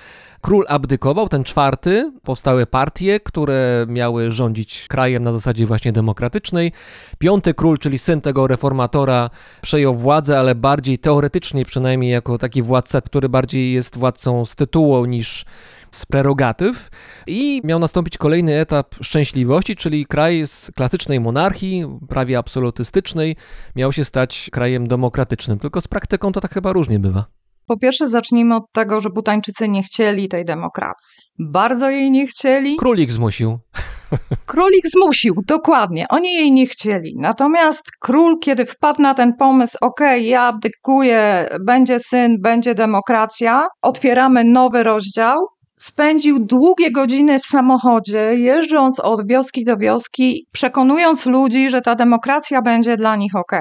Król 0.41 0.65
abdykował, 0.67 1.29
ten 1.29 1.43
czwarty, 1.43 2.11
powstały 2.23 2.65
partie, 2.65 3.19
które 3.19 3.85
miały 3.89 4.31
rządzić 4.31 4.85
krajem 4.89 5.23
na 5.23 5.33
zasadzie 5.33 5.65
właśnie 5.65 5.91
demokratycznej. 5.91 6.71
Piąty 7.17 7.53
król, 7.53 7.77
czyli 7.77 7.97
syn 7.97 8.21
tego 8.21 8.47
reformatora, 8.47 9.29
przejął 9.61 9.95
władzę, 9.95 10.39
ale 10.39 10.55
bardziej 10.55 10.99
teoretycznie, 10.99 11.65
przynajmniej 11.65 12.11
jako 12.11 12.37
taki 12.37 12.61
władca, 12.61 13.01
który 13.01 13.29
bardziej 13.29 13.73
jest 13.73 13.97
władcą 13.97 14.45
z 14.45 14.55
tytułu 14.55 15.05
niż 15.05 15.45
z 15.95 16.05
prerogatyw 16.05 16.89
i 17.27 17.61
miał 17.63 17.79
nastąpić 17.79 18.17
kolejny 18.17 18.59
etap 18.59 18.95
szczęśliwości, 19.01 19.75
czyli 19.75 20.05
kraj 20.05 20.47
z 20.47 20.71
klasycznej 20.75 21.19
monarchii, 21.19 21.85
prawie 22.09 22.37
absolutystycznej, 22.37 23.35
miał 23.75 23.91
się 23.91 24.05
stać 24.05 24.49
krajem 24.51 24.87
demokratycznym. 24.87 25.59
Tylko 25.59 25.81
z 25.81 25.87
praktyką 25.87 26.31
to 26.31 26.41
tak 26.41 26.53
chyba 26.53 26.73
różnie 26.73 26.99
bywa. 26.99 27.25
Po 27.65 27.77
pierwsze, 27.77 28.07
zacznijmy 28.07 28.55
od 28.55 28.71
tego, 28.71 28.99
że 29.01 29.09
Butańczycy 29.09 29.69
nie 29.69 29.83
chcieli 29.83 30.29
tej 30.29 30.45
demokracji. 30.45 31.23
Bardzo 31.39 31.89
jej 31.89 32.11
nie 32.11 32.27
chcieli. 32.27 32.75
Królik 32.75 33.11
zmusił. 33.11 33.59
Królik 34.45 34.87
zmusił, 34.87 35.35
dokładnie. 35.47 36.05
Oni 36.09 36.33
jej 36.33 36.51
nie 36.51 36.67
chcieli. 36.67 37.15
Natomiast 37.19 37.91
król, 37.99 38.39
kiedy 38.39 38.65
wpadł 38.65 39.01
na 39.01 39.13
ten 39.13 39.33
pomysł, 39.39 39.77
okej, 39.81 40.19
okay, 40.19 40.29
ja 40.29 40.41
abdykuję, 40.41 41.49
będzie 41.65 41.99
syn, 41.99 42.41
będzie 42.41 42.75
demokracja, 42.75 43.67
otwieramy 43.81 44.43
nowy 44.43 44.83
rozdział, 44.83 45.37
spędził 45.83 46.39
długie 46.39 46.91
godziny 46.91 47.39
w 47.39 47.45
samochodzie, 47.45 48.35
jeżdżąc 48.35 48.99
od 48.99 49.27
wioski 49.27 49.63
do 49.63 49.77
wioski, 49.77 50.47
przekonując 50.51 51.25
ludzi, 51.25 51.69
że 51.69 51.81
ta 51.81 51.95
demokracja 51.95 52.61
będzie 52.61 52.97
dla 52.97 53.15
nich 53.15 53.35
ok. 53.35 53.51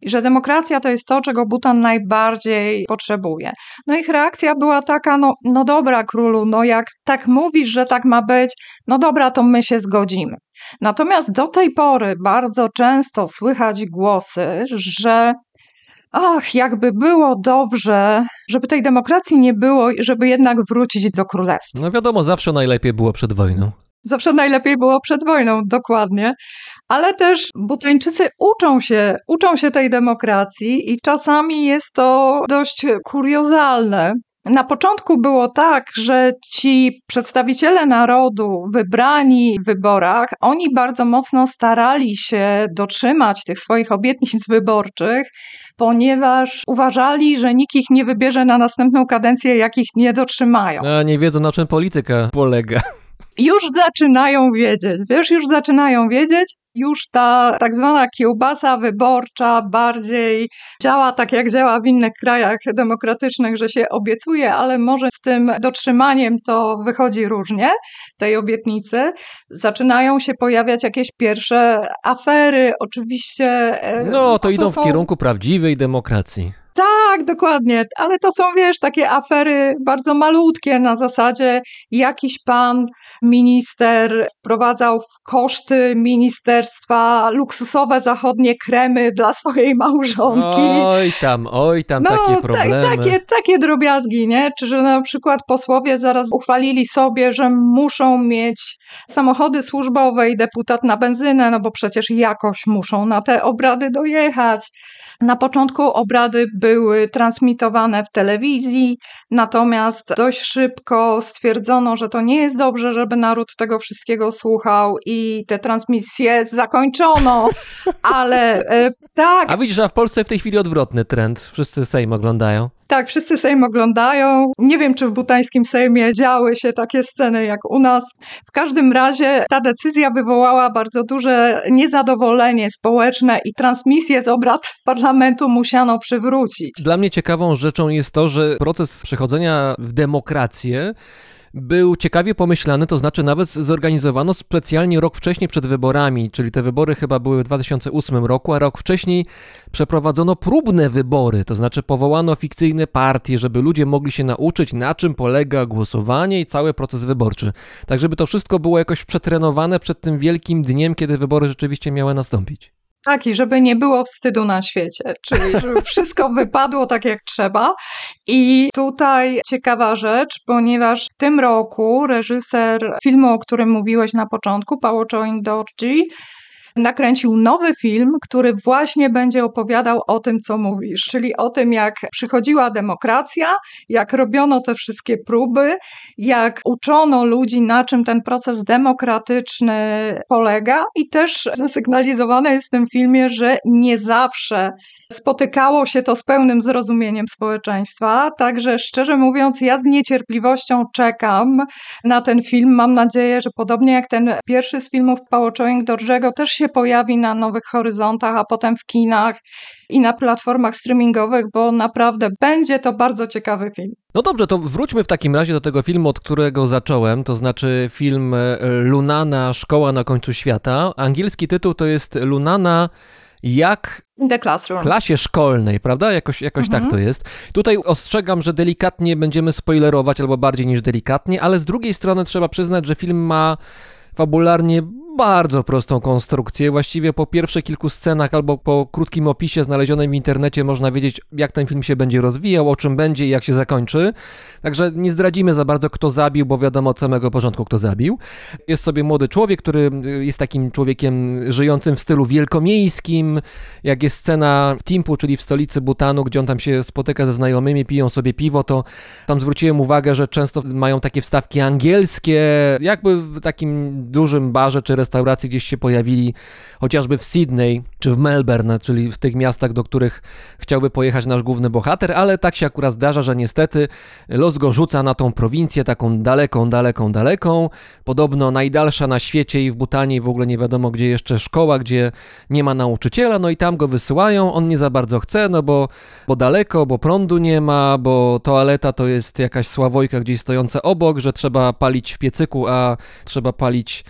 I 0.00 0.08
że 0.08 0.22
demokracja 0.22 0.80
to 0.80 0.88
jest 0.88 1.06
to, 1.06 1.20
czego 1.20 1.46
Butan 1.46 1.80
najbardziej 1.80 2.84
potrzebuje. 2.88 3.52
No 3.86 3.96
ich 3.96 4.08
reakcja 4.08 4.54
była 4.54 4.82
taka, 4.82 5.18
no, 5.18 5.34
no 5.44 5.64
dobra, 5.64 6.04
królu, 6.04 6.46
no 6.46 6.64
jak 6.64 6.86
tak 7.04 7.26
mówisz, 7.26 7.68
że 7.68 7.84
tak 7.84 8.04
ma 8.04 8.22
być, 8.22 8.54
no 8.86 8.98
dobra, 8.98 9.30
to 9.30 9.42
my 9.42 9.62
się 9.62 9.80
zgodzimy. 9.80 10.36
Natomiast 10.80 11.32
do 11.32 11.48
tej 11.48 11.70
pory 11.70 12.14
bardzo 12.24 12.68
często 12.76 13.26
słychać 13.26 13.86
głosy, 13.86 14.64
że 14.74 15.34
ach, 16.12 16.54
jakby 16.54 16.92
było 16.92 17.34
dobrze, 17.44 18.26
żeby 18.50 18.66
tej 18.66 18.82
demokracji 18.82 19.38
nie 19.38 19.54
było 19.54 19.90
i 19.90 20.02
żeby 20.02 20.28
jednak 20.28 20.58
wrócić 20.70 21.10
do 21.10 21.24
królestwa. 21.24 21.80
No 21.80 21.90
wiadomo, 21.90 22.24
zawsze 22.24 22.52
najlepiej 22.52 22.92
było 22.92 23.12
przed 23.12 23.32
wojną. 23.32 23.70
Zawsze 24.04 24.32
najlepiej 24.32 24.76
było 24.76 25.00
przed 25.00 25.24
wojną, 25.26 25.62
dokładnie. 25.66 26.34
Ale 26.88 27.14
też 27.14 27.48
Butańczycy 27.56 28.28
uczą 28.38 28.80
się, 28.80 29.16
uczą 29.28 29.56
się 29.56 29.70
tej 29.70 29.90
demokracji 29.90 30.92
i 30.92 31.00
czasami 31.04 31.64
jest 31.66 31.92
to 31.94 32.40
dość 32.48 32.86
kuriozalne. 33.04 34.12
Na 34.44 34.64
początku 34.64 35.20
było 35.20 35.48
tak, 35.48 35.84
że 35.96 36.32
ci 36.52 37.02
przedstawiciele 37.06 37.86
narodu 37.86 38.64
wybrani 38.72 39.58
w 39.60 39.64
wyborach, 39.64 40.28
oni 40.40 40.74
bardzo 40.74 41.04
mocno 41.04 41.46
starali 41.46 42.16
się 42.16 42.66
dotrzymać 42.76 43.44
tych 43.44 43.58
swoich 43.58 43.92
obietnic 43.92 44.48
wyborczych, 44.48 45.28
ponieważ 45.76 46.62
uważali, 46.66 47.38
że 47.38 47.54
nikt 47.54 47.74
ich 47.74 47.90
nie 47.90 48.04
wybierze 48.04 48.44
na 48.44 48.58
następną 48.58 49.06
kadencję, 49.06 49.56
jak 49.56 49.78
ich 49.78 49.88
nie 49.96 50.12
dotrzymają. 50.12 50.80
A 50.82 51.02
nie 51.02 51.18
wiedzą, 51.18 51.40
na 51.40 51.52
czym 51.52 51.66
polityka 51.66 52.30
polega. 52.32 52.80
Już 53.38 53.62
zaczynają 53.68 54.50
wiedzieć, 54.52 55.00
wiesz, 55.10 55.30
już 55.30 55.46
zaczynają 55.46 56.08
wiedzieć, 56.08 56.56
już 56.74 57.08
ta 57.12 57.56
tak 57.60 57.74
zwana 57.74 58.08
kiełbasa 58.08 58.76
wyborcza 58.76 59.62
bardziej 59.62 60.48
działa 60.82 61.12
tak, 61.12 61.32
jak 61.32 61.50
działa 61.50 61.80
w 61.80 61.86
innych 61.86 62.12
krajach 62.20 62.58
demokratycznych, 62.74 63.56
że 63.56 63.68
się 63.68 63.88
obiecuje, 63.88 64.54
ale 64.54 64.78
może 64.78 65.08
z 65.10 65.20
tym 65.20 65.52
dotrzymaniem 65.60 66.36
to 66.46 66.78
wychodzi 66.84 67.28
różnie, 67.28 67.70
tej 68.18 68.36
obietnicy. 68.36 69.12
Zaczynają 69.50 70.18
się 70.18 70.34
pojawiać 70.34 70.82
jakieś 70.82 71.08
pierwsze 71.18 71.86
afery, 72.04 72.72
oczywiście. 72.80 73.46
E, 73.82 74.04
no, 74.04 74.32
to, 74.32 74.38
to 74.38 74.50
idą 74.50 74.70
są... 74.70 74.82
w 74.82 74.84
kierunku 74.84 75.16
prawdziwej 75.16 75.76
demokracji. 75.76 76.61
Tak, 76.74 77.24
dokładnie, 77.24 77.84
ale 77.96 78.18
to 78.18 78.32
są, 78.32 78.44
wiesz, 78.56 78.78
takie 78.78 79.10
afery 79.10 79.74
bardzo 79.84 80.14
malutkie 80.14 80.78
na 80.78 80.96
zasadzie 80.96 81.62
jakiś 81.90 82.38
pan 82.44 82.86
minister 83.22 84.28
wprowadzał 84.38 85.00
w 85.00 85.22
koszty 85.22 85.92
ministerstwa 85.96 87.30
luksusowe 87.30 88.00
zachodnie 88.00 88.54
kremy 88.64 89.12
dla 89.12 89.32
swojej 89.32 89.74
małżonki. 89.74 90.60
Oj 90.84 91.12
tam, 91.20 91.46
oj 91.50 91.84
tam, 91.84 92.02
no, 92.02 92.10
takie 92.10 92.42
problemy. 92.42 92.82
Ta, 92.82 92.88
takie, 92.88 93.20
takie 93.20 93.58
drobiazgi, 93.58 94.28
nie? 94.28 94.50
Czy 94.58 94.66
że 94.66 94.82
na 94.82 95.02
przykład 95.02 95.40
posłowie 95.48 95.98
zaraz 95.98 96.28
uchwalili 96.32 96.86
sobie, 96.86 97.32
że 97.32 97.50
muszą 97.50 98.18
mieć 98.18 98.76
samochody 99.08 99.62
służbowe 99.62 100.30
i 100.30 100.36
deputat 100.36 100.84
na 100.84 100.96
benzynę, 100.96 101.50
no 101.50 101.60
bo 101.60 101.70
przecież 101.70 102.10
jakoś 102.10 102.66
muszą 102.66 103.06
na 103.06 103.22
te 103.22 103.42
obrady 103.42 103.90
dojechać. 103.90 104.70
Na 105.20 105.36
początku 105.36 105.82
obrady 105.82 106.46
były 106.62 107.08
transmitowane 107.08 108.04
w 108.04 108.10
telewizji, 108.12 108.98
natomiast 109.30 110.14
dość 110.16 110.40
szybko 110.40 111.22
stwierdzono, 111.22 111.96
że 111.96 112.08
to 112.08 112.20
nie 112.20 112.36
jest 112.36 112.58
dobrze, 112.58 112.92
żeby 112.92 113.16
naród 113.16 113.56
tego 113.56 113.78
wszystkiego 113.78 114.32
słuchał 114.32 114.96
i 115.06 115.44
te 115.48 115.58
transmisje 115.58 116.44
zakończono, 116.44 117.48
ale 118.02 118.66
e, 118.66 118.90
tak. 119.14 119.50
A 119.50 119.56
widzisz, 119.56 119.76
że 119.76 119.88
w 119.88 119.92
Polsce 119.92 120.24
w 120.24 120.28
tej 120.28 120.38
chwili 120.38 120.58
odwrotny 120.58 121.04
trend. 121.04 121.50
Wszyscy 121.52 121.86
Sejm 121.86 122.12
oglądają. 122.12 122.70
Tak, 122.92 123.08
wszyscy 123.08 123.38
Sejm 123.38 123.64
oglądają. 123.64 124.52
Nie 124.58 124.78
wiem, 124.78 124.94
czy 124.94 125.06
w 125.06 125.10
butańskim 125.10 125.64
Sejmie 125.64 126.12
działy 126.12 126.56
się 126.56 126.72
takie 126.72 127.04
sceny 127.04 127.44
jak 127.44 127.70
u 127.70 127.78
nas. 127.78 128.04
W 128.48 128.52
każdym 128.52 128.92
razie 128.92 129.44
ta 129.50 129.60
decyzja 129.60 130.10
wywołała 130.10 130.70
bardzo 130.70 131.02
duże 131.04 131.62
niezadowolenie 131.70 132.70
społeczne 132.70 133.40
i 133.44 133.54
transmisję 133.54 134.22
z 134.22 134.28
obrad 134.28 134.60
parlamentu 134.84 135.48
musiano 135.48 135.98
przywrócić. 135.98 136.70
Dla 136.82 136.96
mnie 136.96 137.10
ciekawą 137.10 137.56
rzeczą 137.56 137.88
jest 137.88 138.10
to, 138.10 138.28
że 138.28 138.56
proces 138.56 139.02
przechodzenia 139.02 139.74
w 139.78 139.92
demokrację 139.92 140.94
był 141.54 141.96
ciekawie 141.96 142.34
pomyślany, 142.34 142.86
to 142.86 142.98
znaczy 142.98 143.22
nawet 143.22 143.48
zorganizowano 143.48 144.34
specjalnie 144.34 145.00
rok 145.00 145.16
wcześniej 145.16 145.48
przed 145.48 145.66
wyborami, 145.66 146.30
czyli 146.30 146.50
te 146.50 146.62
wybory 146.62 146.94
chyba 146.94 147.18
były 147.18 147.42
w 147.42 147.44
2008 147.46 148.24
roku, 148.24 148.52
a 148.52 148.58
rok 148.58 148.78
wcześniej 148.78 149.26
przeprowadzono 149.72 150.36
próbne 150.36 150.90
wybory, 150.90 151.44
to 151.44 151.54
znaczy 151.54 151.82
powołano 151.82 152.34
fikcyjne 152.34 152.86
partie, 152.86 153.38
żeby 153.38 153.62
ludzie 153.62 153.86
mogli 153.86 154.12
się 154.12 154.24
nauczyć, 154.24 154.72
na 154.72 154.94
czym 154.94 155.14
polega 155.14 155.66
głosowanie 155.66 156.40
i 156.40 156.46
cały 156.46 156.74
proces 156.74 157.04
wyborczy. 157.04 157.52
Tak, 157.86 158.00
żeby 158.00 158.16
to 158.16 158.26
wszystko 158.26 158.58
było 158.58 158.78
jakoś 158.78 159.04
przetrenowane 159.04 159.80
przed 159.80 160.00
tym 160.00 160.18
wielkim 160.18 160.62
dniem, 160.62 160.94
kiedy 160.94 161.18
wybory 161.18 161.48
rzeczywiście 161.48 161.90
miały 161.90 162.14
nastąpić. 162.14 162.81
Tak, 163.04 163.26
i 163.26 163.34
żeby 163.34 163.60
nie 163.60 163.76
było 163.76 164.04
wstydu 164.04 164.44
na 164.44 164.62
świecie, 164.62 165.14
czyli 165.28 165.60
żeby 165.60 165.82
wszystko 165.82 166.28
wypadło 166.28 166.86
tak 166.86 167.04
jak 167.04 167.18
trzeba. 167.24 167.74
I 168.26 168.70
tutaj 168.74 169.40
ciekawa 169.46 169.96
rzecz, 169.96 170.40
ponieważ 170.46 171.04
w 171.04 171.16
tym 171.16 171.40
roku 171.40 172.06
reżyser 172.06 172.98
filmu, 173.02 173.32
o 173.32 173.38
którym 173.38 173.70
mówiłeś 173.70 174.12
na 174.12 174.26
początku, 174.26 174.78
Paolo 174.78 175.06
Dorji, 175.42 176.04
nakręcił 176.76 177.36
nowy 177.36 177.74
film, 177.80 178.12
który 178.22 178.52
właśnie 178.64 179.10
będzie 179.10 179.44
opowiadał 179.44 180.00
o 180.06 180.20
tym, 180.20 180.40
co 180.40 180.58
mówisz, 180.58 181.00
czyli 181.00 181.36
o 181.36 181.50
tym, 181.50 181.72
jak 181.72 181.94
przychodziła 182.12 182.70
demokracja, 182.70 183.54
jak 183.88 184.12
robiono 184.12 184.60
te 184.60 184.74
wszystkie 184.74 185.18
próby, 185.18 185.76
jak 186.18 186.60
uczono 186.64 187.24
ludzi, 187.24 187.60
na 187.60 187.84
czym 187.84 188.04
ten 188.04 188.22
proces 188.22 188.64
demokratyczny 188.64 189.72
polega, 190.28 190.84
i 190.94 191.08
też 191.08 191.48
zasygnalizowane 191.54 192.54
jest 192.54 192.66
w 192.66 192.70
tym 192.70 192.86
filmie, 192.86 193.28
że 193.28 193.58
nie 193.64 193.98
zawsze 193.98 194.70
spotykało 195.12 195.86
się 195.86 196.02
to 196.02 196.16
z 196.16 196.22
pełnym 196.22 196.60
zrozumieniem 196.60 197.28
społeczeństwa. 197.28 198.30
Także 198.38 198.78
szczerze 198.78 199.16
mówiąc, 199.16 199.60
ja 199.60 199.78
z 199.78 199.84
niecierpliwością 199.84 200.84
czekam 200.94 201.62
na 202.04 202.20
ten 202.20 202.42
film. 202.42 202.74
Mam 202.74 202.92
nadzieję, 202.92 203.40
że 203.40 203.50
podobnie 203.56 203.92
jak 203.92 204.08
ten 204.08 204.34
pierwszy 204.46 204.80
z 204.80 204.90
filmów 204.90 205.18
Pałoczojek 205.30 205.84
Dorżego 205.84 206.32
też 206.32 206.50
się 206.50 206.68
pojawi 206.68 207.18
na 207.18 207.34
Nowych 207.34 207.62
Horyzontach, 207.70 208.36
a 208.36 208.44
potem 208.44 208.76
w 208.76 208.84
kinach 208.86 209.36
i 209.88 210.00
na 210.00 210.12
platformach 210.12 210.76
streamingowych, 210.76 211.44
bo 211.52 211.72
naprawdę 211.72 212.28
będzie 212.40 212.78
to 212.78 212.92
bardzo 212.92 213.26
ciekawy 213.26 213.70
film. 213.76 213.92
No 214.14 214.22
dobrze, 214.22 214.46
to 214.46 214.58
wróćmy 214.58 215.04
w 215.04 215.06
takim 215.06 215.36
razie 215.36 215.52
do 215.52 215.60
tego 215.60 215.82
filmu, 215.82 216.08
od 216.08 216.20
którego 216.20 216.66
zacząłem, 216.66 217.24
to 217.24 217.36
znaczy 217.36 217.90
film 217.92 218.34
Lunana 218.82 219.54
Szkoła 219.54 219.92
na 219.92 220.04
końcu 220.04 220.32
świata. 220.32 220.92
Angielski 220.96 221.48
tytuł 221.48 221.74
to 221.74 221.84
jest 221.84 222.14
Lunana 222.14 222.88
jak 223.42 224.02
w 224.80 224.82
klasie 224.82 225.16
szkolnej, 225.16 225.80
prawda? 225.80 226.12
Jakoś, 226.12 226.42
jakoś 226.42 226.64
Mhm. 226.64 226.82
tak 226.82 226.90
to 226.90 226.98
jest. 226.98 227.24
Tutaj 227.52 227.76
ostrzegam, 227.76 228.42
że 228.42 228.52
delikatnie 228.52 229.16
będziemy 229.16 229.52
spoilerować, 229.52 230.20
albo 230.20 230.36
bardziej 230.36 230.66
niż 230.66 230.82
delikatnie, 230.82 231.42
ale 231.42 231.58
z 231.58 231.64
drugiej 231.64 231.94
strony 231.94 232.24
trzeba 232.24 232.48
przyznać, 232.48 232.86
że 232.86 232.94
film 232.94 233.26
ma 233.26 233.56
fabularnie 234.14 234.82
bardzo 235.16 235.64
prostą 235.64 236.00
konstrukcję. 236.00 236.70
Właściwie 236.70 237.12
po 237.12 237.26
pierwszych 237.26 237.64
kilku 237.64 237.88
scenach 237.88 238.34
albo 238.34 238.58
po 238.58 238.88
krótkim 238.92 239.28
opisie 239.28 239.64
znalezionym 239.64 240.10
w 240.10 240.14
internecie 240.14 240.64
można 240.64 240.92
wiedzieć, 240.92 241.20
jak 241.32 241.52
ten 241.52 241.66
film 241.66 241.82
się 241.82 241.96
będzie 241.96 242.20
rozwijał, 242.20 242.70
o 242.70 242.76
czym 242.76 242.96
będzie 242.96 243.26
i 243.26 243.28
jak 243.28 243.44
się 243.44 243.54
zakończy. 243.54 244.12
Także 244.62 244.90
nie 244.94 245.12
zdradzimy 245.12 245.54
za 245.54 245.64
bardzo, 245.64 245.90
kto 245.90 246.10
zabił, 246.10 246.46
bo 246.46 246.58
wiadomo 246.58 246.90
od 246.90 246.98
samego 246.98 247.30
początku, 247.30 247.64
kto 247.64 247.78
zabił. 247.78 248.18
Jest 248.68 248.84
sobie 248.84 249.04
młody 249.04 249.28
człowiek, 249.28 249.62
który 249.62 249.90
y, 250.04 250.24
jest 250.24 250.38
takim 250.38 250.70
człowiekiem 250.70 251.44
żyjącym 251.52 251.96
w 251.96 252.00
stylu 252.00 252.26
wielkomiejskim. 252.26 253.40
Jak 253.84 254.02
jest 254.02 254.16
scena 254.16 254.76
w 254.78 254.84
Timpu, 254.84 255.16
czyli 255.16 255.36
w 255.36 255.42
stolicy 255.42 255.80
Butanu, 255.80 256.24
gdzie 256.24 256.40
on 256.40 256.46
tam 256.46 256.58
się 256.58 256.84
spotyka 256.84 257.26
ze 257.26 257.32
znajomymi, 257.32 257.84
piją 257.84 258.08
sobie 258.08 258.34
piwo, 258.34 258.64
to 258.64 258.84
tam 259.26 259.40
zwróciłem 259.40 259.80
uwagę, 259.80 260.14
że 260.14 260.28
często 260.28 260.62
mają 260.64 261.00
takie 261.00 261.20
wstawki 261.22 261.60
angielskie, 261.60 262.42
jakby 262.80 263.22
w 263.22 263.40
takim 263.40 263.92
dużym 264.10 264.52
barze 264.52 264.82
czy 264.82 264.96
restauracji 265.02 265.48
gdzieś 265.48 265.64
się 265.64 265.78
pojawili, 265.78 266.34
chociażby 266.80 267.18
w 267.18 267.24
Sydney 267.24 267.82
czy 267.98 268.14
w 268.14 268.18
Melbourne, 268.18 268.78
czyli 268.78 269.12
w 269.12 269.18
tych 269.18 269.34
miastach, 269.34 269.72
do 269.72 269.84
których 269.84 270.22
chciałby 270.58 270.90
pojechać 270.90 271.26
nasz 271.26 271.42
główny 271.42 271.70
bohater, 271.70 272.12
ale 272.12 272.38
tak 272.38 272.56
się 272.56 272.66
akurat 272.66 272.92
zdarza, 272.92 273.22
że 273.22 273.36
niestety 273.36 273.88
los 274.28 274.58
go 274.58 274.72
rzuca 274.72 275.02
na 275.02 275.14
tą 275.14 275.32
prowincję 275.32 275.84
taką 275.84 276.22
daleką, 276.22 276.70
daleką, 276.70 277.12
daleką. 277.12 277.70
Podobno 278.04 278.50
najdalsza 278.50 279.06
na 279.06 279.18
świecie 279.18 279.62
i 279.62 279.70
w 279.70 279.76
Butanie 279.76 280.16
i 280.16 280.20
w 280.20 280.28
ogóle 280.28 280.46
nie 280.46 280.58
wiadomo 280.58 280.90
gdzie 280.90 281.08
jeszcze 281.08 281.38
szkoła, 281.38 281.78
gdzie 281.78 282.12
nie 282.50 282.64
ma 282.64 282.74
nauczyciela, 282.74 283.38
no 283.38 283.50
i 283.50 283.56
tam 283.56 283.76
go 283.76 283.88
wysyłają, 283.88 284.52
on 284.52 284.68
nie 284.68 284.78
za 284.78 284.90
bardzo 284.90 285.20
chce, 285.20 285.48
no 285.48 285.62
bo, 285.62 285.88
bo 286.28 286.36
daleko, 286.36 286.86
bo 286.86 286.98
prądu 286.98 287.38
nie 287.38 287.60
ma, 287.60 287.98
bo 287.98 288.40
toaleta 288.42 288.92
to 288.92 289.06
jest 289.06 289.38
jakaś 289.38 289.66
sławojka 289.68 290.20
gdzieś 290.20 290.40
stojąca 290.40 290.82
obok, 290.82 291.18
że 291.18 291.32
trzeba 291.32 291.72
palić 291.72 292.12
w 292.12 292.18
piecyku, 292.18 292.68
a 292.68 292.96
trzeba 293.24 293.52
palić 293.52 294.04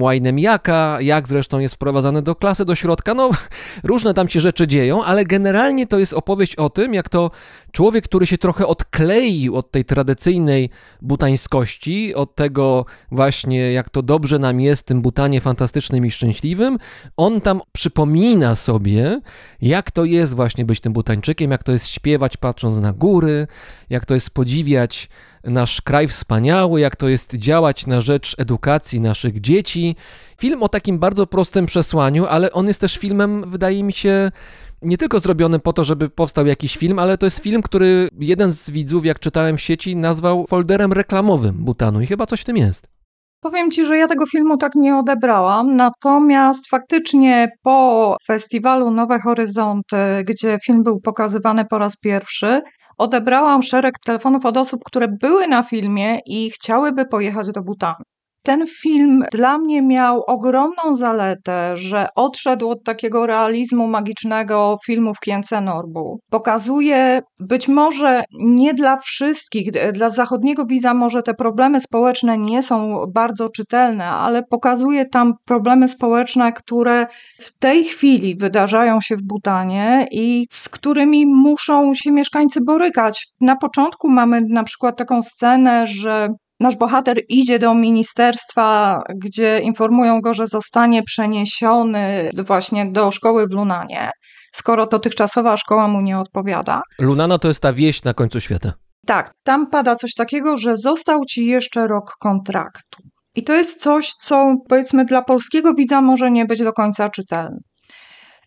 łajnem 0.00 0.38
jaka, 0.38 0.98
jak 1.00 1.28
zresztą 1.28 1.58
jest 1.58 1.74
wprowadzany 1.74 2.22
do 2.22 2.34
klasy, 2.34 2.64
do 2.64 2.74
środka, 2.74 3.14
no 3.14 3.30
różne 3.84 4.14
tam 4.14 4.28
się 4.28 4.40
rzeczy 4.40 4.66
dzieją, 4.66 5.04
ale 5.04 5.24
generalnie 5.24 5.86
to 5.86 5.98
jest 5.98 6.12
opowieść 6.12 6.56
o 6.56 6.70
tym, 6.70 6.94
jak 6.94 7.08
to 7.08 7.30
człowiek, 7.72 8.04
który 8.04 8.26
się 8.26 8.38
trochę 8.38 8.66
odkleił 8.66 9.56
od 9.56 9.70
tej 9.70 9.84
tradycyjnej 9.84 10.70
butańskości, 11.02 12.14
od 12.14 12.34
tego 12.34 12.86
właśnie, 13.10 13.72
jak 13.72 13.90
to 13.90 14.02
dobrze 14.02 14.38
nam 14.38 14.60
jest 14.60 14.82
w 14.82 14.84
tym 14.84 15.02
Butanie 15.02 15.40
fantastycznym 15.40 16.06
i 16.06 16.10
szczęśliwym, 16.10 16.78
on 17.16 17.40
tam 17.40 17.60
przypomina 17.72 18.54
sobie, 18.54 19.20
jak 19.62 19.90
to 19.90 20.04
jest 20.04 20.34
właśnie 20.34 20.64
być 20.64 20.80
tym 20.80 20.92
Butańczykiem, 20.92 21.50
jak 21.50 21.62
to 21.62 21.72
jest 21.72 21.88
śpiewać 21.88 22.36
patrząc 22.36 22.78
na 22.78 22.92
góry, 22.92 23.46
jak 23.90 24.06
to 24.06 24.14
jest 24.14 24.30
podziwiać 24.30 25.08
nasz 25.44 25.80
kraj 25.80 26.08
wspaniały, 26.08 26.80
jak 26.80 26.96
to 26.96 27.08
jest 27.08 27.34
działać 27.34 27.86
na 27.86 28.00
rzecz 28.00 28.34
edukacji 28.38 29.00
naszych 29.00 29.40
dzieci. 29.40 29.96
Film 30.40 30.62
o 30.62 30.68
takim 30.68 30.98
bardzo 30.98 31.26
prostym 31.26 31.66
przesłaniu, 31.66 32.26
ale 32.26 32.52
on 32.52 32.68
jest 32.68 32.80
też 32.80 32.98
filmem, 32.98 33.50
wydaje 33.50 33.84
mi 33.84 33.92
się, 33.92 34.30
nie 34.82 34.98
tylko 34.98 35.20
zrobiony 35.20 35.58
po 35.58 35.72
to, 35.72 35.84
żeby 35.84 36.10
powstał 36.10 36.46
jakiś 36.46 36.76
film, 36.76 36.98
ale 36.98 37.18
to 37.18 37.26
jest 37.26 37.38
film, 37.38 37.62
który 37.62 38.08
jeden 38.18 38.52
z 38.52 38.70
widzów, 38.70 39.04
jak 39.04 39.18
czytałem 39.20 39.56
w 39.56 39.60
sieci, 39.60 39.96
nazwał 39.96 40.46
folderem 40.46 40.92
reklamowym 40.92 41.54
Butanu 41.54 42.00
i 42.00 42.06
chyba 42.06 42.26
coś 42.26 42.40
w 42.40 42.44
tym 42.44 42.56
jest. 42.56 42.88
Powiem 43.40 43.70
ci, 43.70 43.86
że 43.86 43.96
ja 43.96 44.08
tego 44.08 44.26
filmu 44.26 44.56
tak 44.56 44.74
nie 44.74 44.96
odebrałam, 44.96 45.76
natomiast 45.76 46.68
faktycznie 46.68 47.48
po 47.62 48.16
festiwalu 48.26 48.90
Nowe 48.90 49.20
Horyzonty, 49.20 49.96
gdzie 50.24 50.58
film 50.64 50.82
był 50.82 51.00
pokazywany 51.00 51.64
po 51.64 51.78
raz 51.78 51.96
pierwszy, 51.96 52.62
odebrałam 53.02 53.62
szereg 53.62 53.98
telefonów 53.98 54.46
od 54.46 54.56
osób, 54.56 54.80
które 54.84 55.08
były 55.08 55.48
na 55.48 55.62
filmie 55.62 56.18
i 56.26 56.50
chciałyby 56.50 57.06
pojechać 57.06 57.52
do 57.52 57.62
Butanu. 57.62 58.04
Ten 58.42 58.66
film 58.66 59.24
dla 59.32 59.58
mnie 59.58 59.82
miał 59.82 60.22
ogromną 60.26 60.94
zaletę, 60.94 61.76
że 61.76 62.06
odszedł 62.14 62.70
od 62.70 62.84
takiego 62.84 63.26
realizmu 63.26 63.88
magicznego 63.88 64.78
filmów 64.86 65.20
Kience 65.20 65.60
Norbu. 65.60 66.18
Pokazuje 66.30 67.22
być 67.40 67.68
może 67.68 68.24
nie 68.32 68.74
dla 68.74 68.96
wszystkich, 68.96 69.70
dla 69.92 70.10
zachodniego 70.10 70.66
widza 70.66 70.94
może 70.94 71.22
te 71.22 71.34
problemy 71.34 71.80
społeczne 71.80 72.38
nie 72.38 72.62
są 72.62 73.04
bardzo 73.14 73.48
czytelne, 73.48 74.04
ale 74.04 74.42
pokazuje 74.42 75.06
tam 75.06 75.32
problemy 75.44 75.88
społeczne, 75.88 76.52
które 76.52 77.06
w 77.40 77.58
tej 77.58 77.84
chwili 77.84 78.36
wydarzają 78.36 79.00
się 79.00 79.16
w 79.16 79.22
Butanie 79.22 80.06
i 80.10 80.46
z 80.50 80.68
którymi 80.68 81.26
muszą 81.26 81.94
się 81.94 82.12
mieszkańcy 82.12 82.60
borykać. 82.60 83.26
Na 83.40 83.56
początku 83.56 84.10
mamy 84.10 84.40
na 84.48 84.64
przykład 84.64 84.96
taką 84.96 85.22
scenę, 85.22 85.86
że 85.86 86.28
Nasz 86.62 86.76
bohater 86.76 87.18
idzie 87.28 87.58
do 87.58 87.74
ministerstwa, 87.74 89.00
gdzie 89.14 89.58
informują 89.58 90.20
go, 90.20 90.34
że 90.34 90.46
zostanie 90.46 91.02
przeniesiony 91.02 92.30
właśnie 92.46 92.86
do 92.86 93.10
szkoły 93.10 93.46
w 93.46 93.50
Lunanie, 93.50 94.10
skoro 94.52 94.86
dotychczasowa 94.86 95.56
szkoła 95.56 95.88
mu 95.88 96.00
nie 96.00 96.18
odpowiada. 96.18 96.82
Lunana 96.98 97.38
to 97.38 97.48
jest 97.48 97.60
ta 97.60 97.72
wieś 97.72 98.04
na 98.04 98.14
końcu 98.14 98.40
świata. 98.40 98.72
Tak, 99.06 99.32
tam 99.42 99.66
pada 99.66 99.96
coś 99.96 100.14
takiego, 100.14 100.56
że 100.56 100.76
został 100.76 101.24
ci 101.24 101.46
jeszcze 101.46 101.86
rok 101.86 102.12
kontraktu. 102.20 103.02
I 103.34 103.44
to 103.44 103.52
jest 103.52 103.80
coś, 103.80 104.10
co 104.10 104.54
powiedzmy 104.68 105.04
dla 105.04 105.22
polskiego 105.22 105.74
widza 105.74 106.00
może 106.00 106.30
nie 106.30 106.44
być 106.44 106.62
do 106.62 106.72
końca 106.72 107.08
czytelne. 107.08 107.58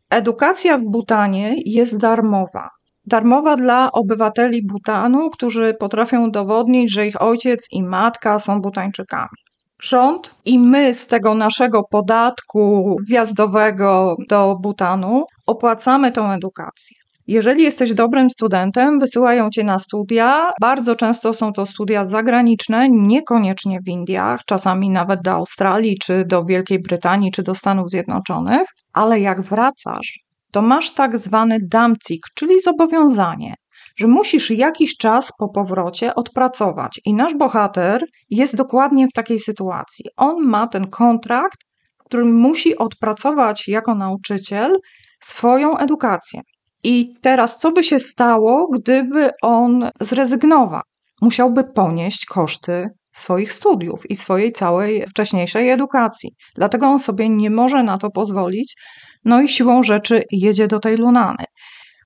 Edukacja 0.10 0.78
w 0.78 0.84
Butanie 0.84 1.56
jest 1.66 1.98
darmowa. 2.00 2.70
Darmowa 3.08 3.56
dla 3.56 3.92
obywateli 3.92 4.66
Butanu, 4.66 5.30
którzy 5.30 5.74
potrafią 5.80 6.28
udowodnić, 6.28 6.94
że 6.94 7.08
ich 7.08 7.22
ojciec 7.22 7.68
i 7.72 7.84
matka 7.84 8.40
są 8.40 8.62
Butańczykami. 8.62 9.38
Rząd 9.82 10.36
i 10.46 10.60
my 10.60 10.94
z 10.94 11.08
tego 11.08 11.36
naszego 11.36 11.84
podatku 11.84 12.96
wjazdowego 13.08 14.16
do 14.30 14.56
Butanu 14.62 15.24
opłacamy 15.48 16.12
tą 16.12 16.32
edukację. 16.32 16.98
Jeżeli 17.28 17.64
jesteś 17.64 17.94
dobrym 17.94 18.30
studentem, 18.30 19.00
wysyłają 19.00 19.50
cię 19.50 19.64
na 19.64 19.80
studia. 19.80 20.52
Bardzo 20.62 20.96
często 20.96 21.34
są 21.34 21.54
to 21.54 21.66
studia 21.66 22.06
zagraniczne, 22.06 22.90
niekoniecznie 22.90 23.80
w 23.86 23.90
Indiach, 23.90 24.42
czasami 24.46 24.90
nawet 24.90 25.22
do 25.22 25.32
Australii, 25.32 25.98
czy 26.02 26.26
do 26.26 26.46
Wielkiej 26.46 26.80
Brytanii, 26.80 27.32
czy 27.32 27.44
do 27.44 27.56
Stanów 27.56 27.90
Zjednoczonych, 27.90 28.68
ale 28.94 29.20
jak 29.20 29.42
wracasz, 29.42 30.25
to 30.56 30.62
masz 30.62 30.94
tak 30.94 31.18
zwany 31.18 31.58
damcik, 31.62 32.22
czyli 32.36 32.62
zobowiązanie, 32.62 33.54
że 33.98 34.08
musisz 34.08 34.52
jakiś 34.52 34.98
czas 34.98 35.32
po 35.40 35.50
powrocie 35.50 36.16
odpracować. 36.16 37.02
I 37.06 37.14
nasz 37.14 37.34
bohater 37.34 38.06
jest 38.30 38.56
dokładnie 38.56 39.08
w 39.08 39.14
takiej 39.14 39.40
sytuacji. 39.40 40.06
On 40.18 40.44
ma 40.44 40.68
ten 40.68 40.88
kontrakt, 40.88 41.58
w 42.02 42.04
którym 42.04 42.36
musi 42.36 42.78
odpracować 42.78 43.68
jako 43.68 43.96
nauczyciel 43.96 44.76
swoją 45.22 45.78
edukację. 45.78 46.42
I 46.84 47.14
teraz, 47.22 47.60
co 47.60 47.72
by 47.72 47.84
się 47.84 48.00
stało, 48.00 48.68
gdyby 48.74 49.30
on 49.42 49.90
zrezygnował? 50.02 50.82
Musiałby 51.22 51.64
ponieść 51.64 52.26
koszty 52.26 52.90
swoich 53.12 53.54
studiów 53.54 54.10
i 54.10 54.16
swojej 54.16 54.52
całej 54.52 55.08
wcześniejszej 55.08 55.70
edukacji. 55.70 56.30
Dlatego 56.56 56.88
on 56.88 57.00
sobie 57.00 57.30
nie 57.30 57.50
może 57.50 57.84
na 57.84 57.98
to 57.98 58.10
pozwolić, 58.10 58.76
no 59.26 59.42
i 59.42 59.48
siłą 59.48 59.84
rzeczy 59.84 60.24
jedzie 60.32 60.68
do 60.68 60.80
tej 60.80 60.98
Lunany. 60.98 61.46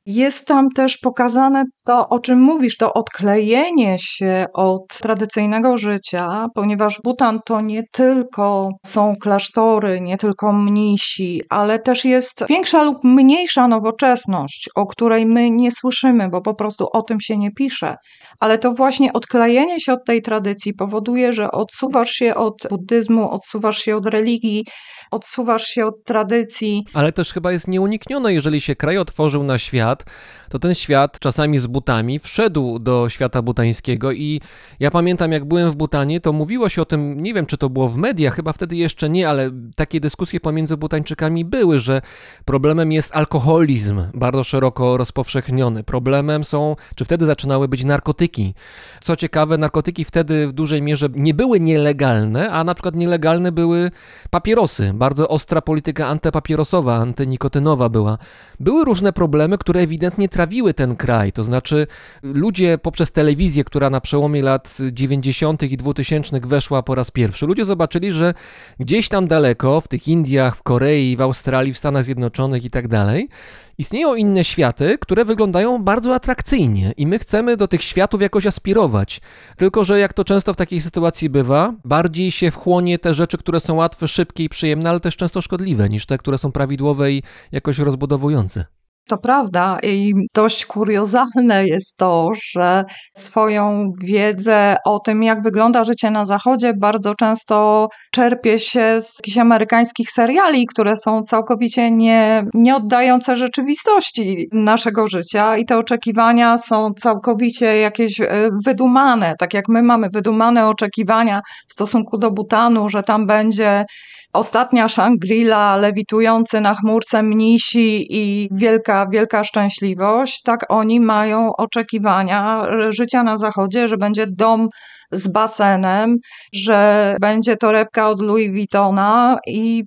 Jest 0.05 0.47
tam 0.47 0.70
też 0.70 0.97
pokazane 0.97 1.63
to, 1.86 2.09
o 2.09 2.20
czym 2.20 2.41
mówisz, 2.41 2.78
to 2.78 2.93
odklejenie 2.93 3.95
się 3.99 4.45
od 4.53 4.88
tradycyjnego 4.88 5.77
życia, 5.77 6.45
ponieważ 6.56 6.99
Butan 7.03 7.39
to 7.45 7.61
nie 7.61 7.84
tylko 7.91 8.69
są 8.85 9.15
klasztory, 9.22 10.02
nie 10.02 10.18
tylko 10.18 10.53
mnisi, 10.53 11.41
ale 11.49 11.80
też 11.80 12.06
jest 12.06 12.43
większa 12.49 12.84
lub 12.84 12.98
mniejsza 13.03 13.68
nowoczesność, 13.68 14.69
o 14.76 14.85
której 14.85 15.26
my 15.26 15.49
nie 15.49 15.72
słyszymy, 15.72 16.30
bo 16.30 16.41
po 16.41 16.56
prostu 16.56 16.88
o 16.93 17.02
tym 17.02 17.22
się 17.22 17.38
nie 17.38 17.52
pisze. 17.52 17.95
Ale 18.39 18.57
to 18.57 18.73
właśnie 18.73 19.14
odklejenie 19.14 19.80
się 19.80 19.93
od 19.93 20.06
tej 20.06 20.22
tradycji 20.22 20.73
powoduje, 20.73 21.34
że 21.34 21.52
odsuwasz 21.52 22.10
się 22.10 22.35
od 22.35 22.56
buddyzmu, 22.69 23.31
odsuwasz 23.31 23.77
się 23.77 23.95
od 23.95 24.06
religii, 24.06 24.65
odsuwasz 25.11 25.64
się 25.64 25.86
od 25.86 26.03
tradycji. 26.03 26.86
Ale 26.94 27.11
też 27.11 27.34
chyba 27.34 27.52
jest 27.52 27.68
nieuniknione, 27.68 28.34
jeżeli 28.34 28.61
się 28.61 28.76
kraj 28.76 28.98
otworzył 28.98 29.44
na 29.44 29.57
świat, 29.57 30.06
to 30.49 30.60
ten 30.60 30.76
świat 30.76 31.19
czasami 31.19 31.60
z 31.60 31.68
butami 31.68 32.19
wszedł 32.19 32.80
do 32.80 33.10
świata 33.10 33.41
butańskiego 33.41 34.11
i 34.11 34.41
ja 34.80 34.91
pamiętam 34.91 35.31
jak 35.31 35.45
byłem 35.45 35.72
w 35.72 35.76
Butanie, 35.76 36.22
to 36.22 36.34
mówiło 36.34 36.69
się 36.69 36.81
o 36.81 36.86
tym, 36.86 37.23
nie 37.23 37.34
wiem 37.34 37.45
czy 37.45 37.57
to 37.57 37.69
było 37.69 37.90
w 37.90 37.98
mediach, 37.98 38.36
chyba 38.36 38.53
wtedy 38.53 38.76
jeszcze 38.76 39.10
nie, 39.10 39.30
ale 39.30 39.52
takie 39.76 39.99
dyskusje 39.99 40.40
pomiędzy 40.40 40.77
Butańczykami 40.77 41.45
były, 41.45 41.80
że 41.80 42.02
problemem 42.45 42.91
jest 42.91 43.15
alkoholizm, 43.15 44.02
bardzo 44.14 44.44
szeroko 44.44 44.98
rozpowszechniony. 44.98 45.84
Problemem 45.84 46.44
są, 46.44 46.76
czy 46.95 47.06
wtedy 47.06 47.26
zaczynały 47.26 47.68
być 47.68 47.84
narkotyki. 47.84 48.53
Co 49.02 49.15
ciekawe, 49.15 49.57
narkotyki 49.57 50.06
wtedy 50.06 50.48
w 50.48 50.52
dużej 50.52 50.81
mierze 50.81 51.07
nie 51.14 51.34
były 51.34 51.60
nielegalne, 51.60 52.52
a 52.52 52.64
na 52.64 52.73
przykład 52.73 52.95
nielegalne 52.95 53.52
były 53.52 53.91
papierosy. 54.30 54.94
Bardzo 54.99 55.27
ostra 55.27 55.61
polityka 55.61 56.07
antypapierosowa, 56.07 56.95
antynikotynowa 56.95 57.89
była. 57.89 58.17
Były 58.59 58.85
różne 58.85 59.13
problemy, 59.13 59.57
które 59.57 59.81
ewidentnie 59.81 60.30
trawiły 60.30 60.73
ten 60.73 60.95
kraj. 60.95 61.31
To 61.31 61.43
znaczy, 61.43 61.88
ludzie 62.23 62.77
poprzez 62.77 63.11
telewizję, 63.11 63.63
która 63.63 63.89
na 63.89 64.01
przełomie 64.01 64.41
lat 64.41 64.77
90. 64.91 65.63
i 65.63 65.77
2000 65.77 66.39
weszła 66.39 66.84
po 66.84 66.95
raz 66.95 67.11
pierwszy, 67.11 67.45
ludzie 67.45 67.65
zobaczyli, 67.65 68.11
że 68.11 68.34
gdzieś 68.80 69.09
tam 69.09 69.27
daleko, 69.27 69.81
w 69.81 69.88
tych 69.88 70.07
Indiach, 70.07 70.55
w 70.55 70.63
Korei, 70.63 71.17
w 71.17 71.21
Australii, 71.21 71.73
w 71.73 71.77
Stanach 71.77 72.03
Zjednoczonych 72.03 72.65
i 72.65 72.69
tak 72.69 72.88
dalej, 72.88 73.30
istnieją 73.80 74.15
inne 74.15 74.43
światy, 74.43 74.97
które 75.01 75.26
wyglądają 75.26 75.84
bardzo 75.84 76.15
atrakcyjnie 76.15 76.93
i 76.97 77.07
my 77.07 77.19
chcemy 77.19 77.57
do 77.57 77.68
tych 77.68 77.84
światów 77.84 78.22
jakoś 78.22 78.45
aspirować. 78.45 79.22
Tylko, 79.57 79.84
że 79.84 79.99
jak 79.99 80.14
to 80.14 80.23
często 80.23 80.53
w 80.53 80.57
takiej 80.57 80.81
sytuacji 80.81 81.30
bywa, 81.30 81.73
bardziej 81.85 82.31
się 82.31 82.51
wchłonie 82.51 82.99
te 82.99 83.14
rzeczy, 83.14 83.38
które 83.38 83.60
są 83.60 83.76
łatwe, 83.76 84.07
szybkie 84.07 84.43
i 84.43 84.49
przyjemne, 84.49 84.89
ale 84.89 84.99
też 84.99 85.15
często 85.15 85.41
szkodliwe, 85.41 85.89
niż 85.89 86.06
te, 86.06 86.18
które 86.18 86.38
są 86.38 86.51
prawidłowe 86.51 87.11
i 87.11 87.23
jakoś 87.51 87.80
rozbudowujące. 87.80 88.78
To 89.10 89.18
prawda 89.18 89.77
i 89.84 90.14
dość 90.36 90.65
kuriozalne 90.65 91.65
jest 91.65 91.98
to, 91.98 92.30
że 92.53 92.84
swoją 93.18 93.91
wiedzę 94.02 94.76
o 94.86 94.99
tym, 94.99 95.23
jak 95.23 95.44
wygląda 95.44 95.84
życie 95.84 96.11
na 96.11 96.26
Zachodzie, 96.26 96.73
bardzo 96.73 97.15
często 97.15 97.88
czerpie 98.11 98.60
się 98.60 99.02
z 99.02 99.15
jakichś 99.19 99.38
amerykańskich 99.38 100.11
seriali, 100.11 100.65
które 100.65 100.98
są 100.98 101.22
całkowicie 101.22 101.91
nie, 101.91 102.44
nie 102.53 102.76
oddające 102.76 103.36
rzeczywistości 103.36 104.48
naszego 104.52 105.07
życia 105.07 105.57
i 105.57 105.65
te 105.65 105.77
oczekiwania 105.77 106.57
są 106.57 106.94
całkowicie 106.94 107.77
jakieś 107.77 108.22
e, 108.22 108.49
wydumane, 108.65 109.36
tak 109.40 109.53
jak 109.53 109.65
my 109.69 109.84
mamy 109.84 110.07
wydumane 110.14 110.68
oczekiwania 110.68 111.41
w 111.68 111.73
stosunku 111.73 112.18
do 112.18 112.31
Butanu, 112.31 112.90
że 112.90 113.03
tam 113.03 113.27
będzie 113.27 113.86
Ostatnia 114.34 114.88
Shangri-La, 114.88 115.77
lewitujący 115.77 116.61
na 116.61 116.76
chmurce 116.76 117.23
mnisi 117.23 118.06
i 118.10 118.49
wielka, 118.51 119.07
wielka 119.11 119.43
szczęśliwość, 119.43 120.41
tak 120.41 120.65
oni 120.69 120.99
mają 120.99 121.49
oczekiwania 121.57 122.65
życia 122.89 123.23
na 123.23 123.38
zachodzie, 123.38 123.88
że 123.88 123.97
będzie 123.97 124.26
dom 124.27 124.68
z 125.11 125.27
basenem, 125.27 126.15
że 126.53 127.15
będzie 127.22 127.57
torebka 127.57 128.10
od 128.10 128.22
Louis 128.22 128.51
Vuittona 128.51 129.38
i 129.47 129.84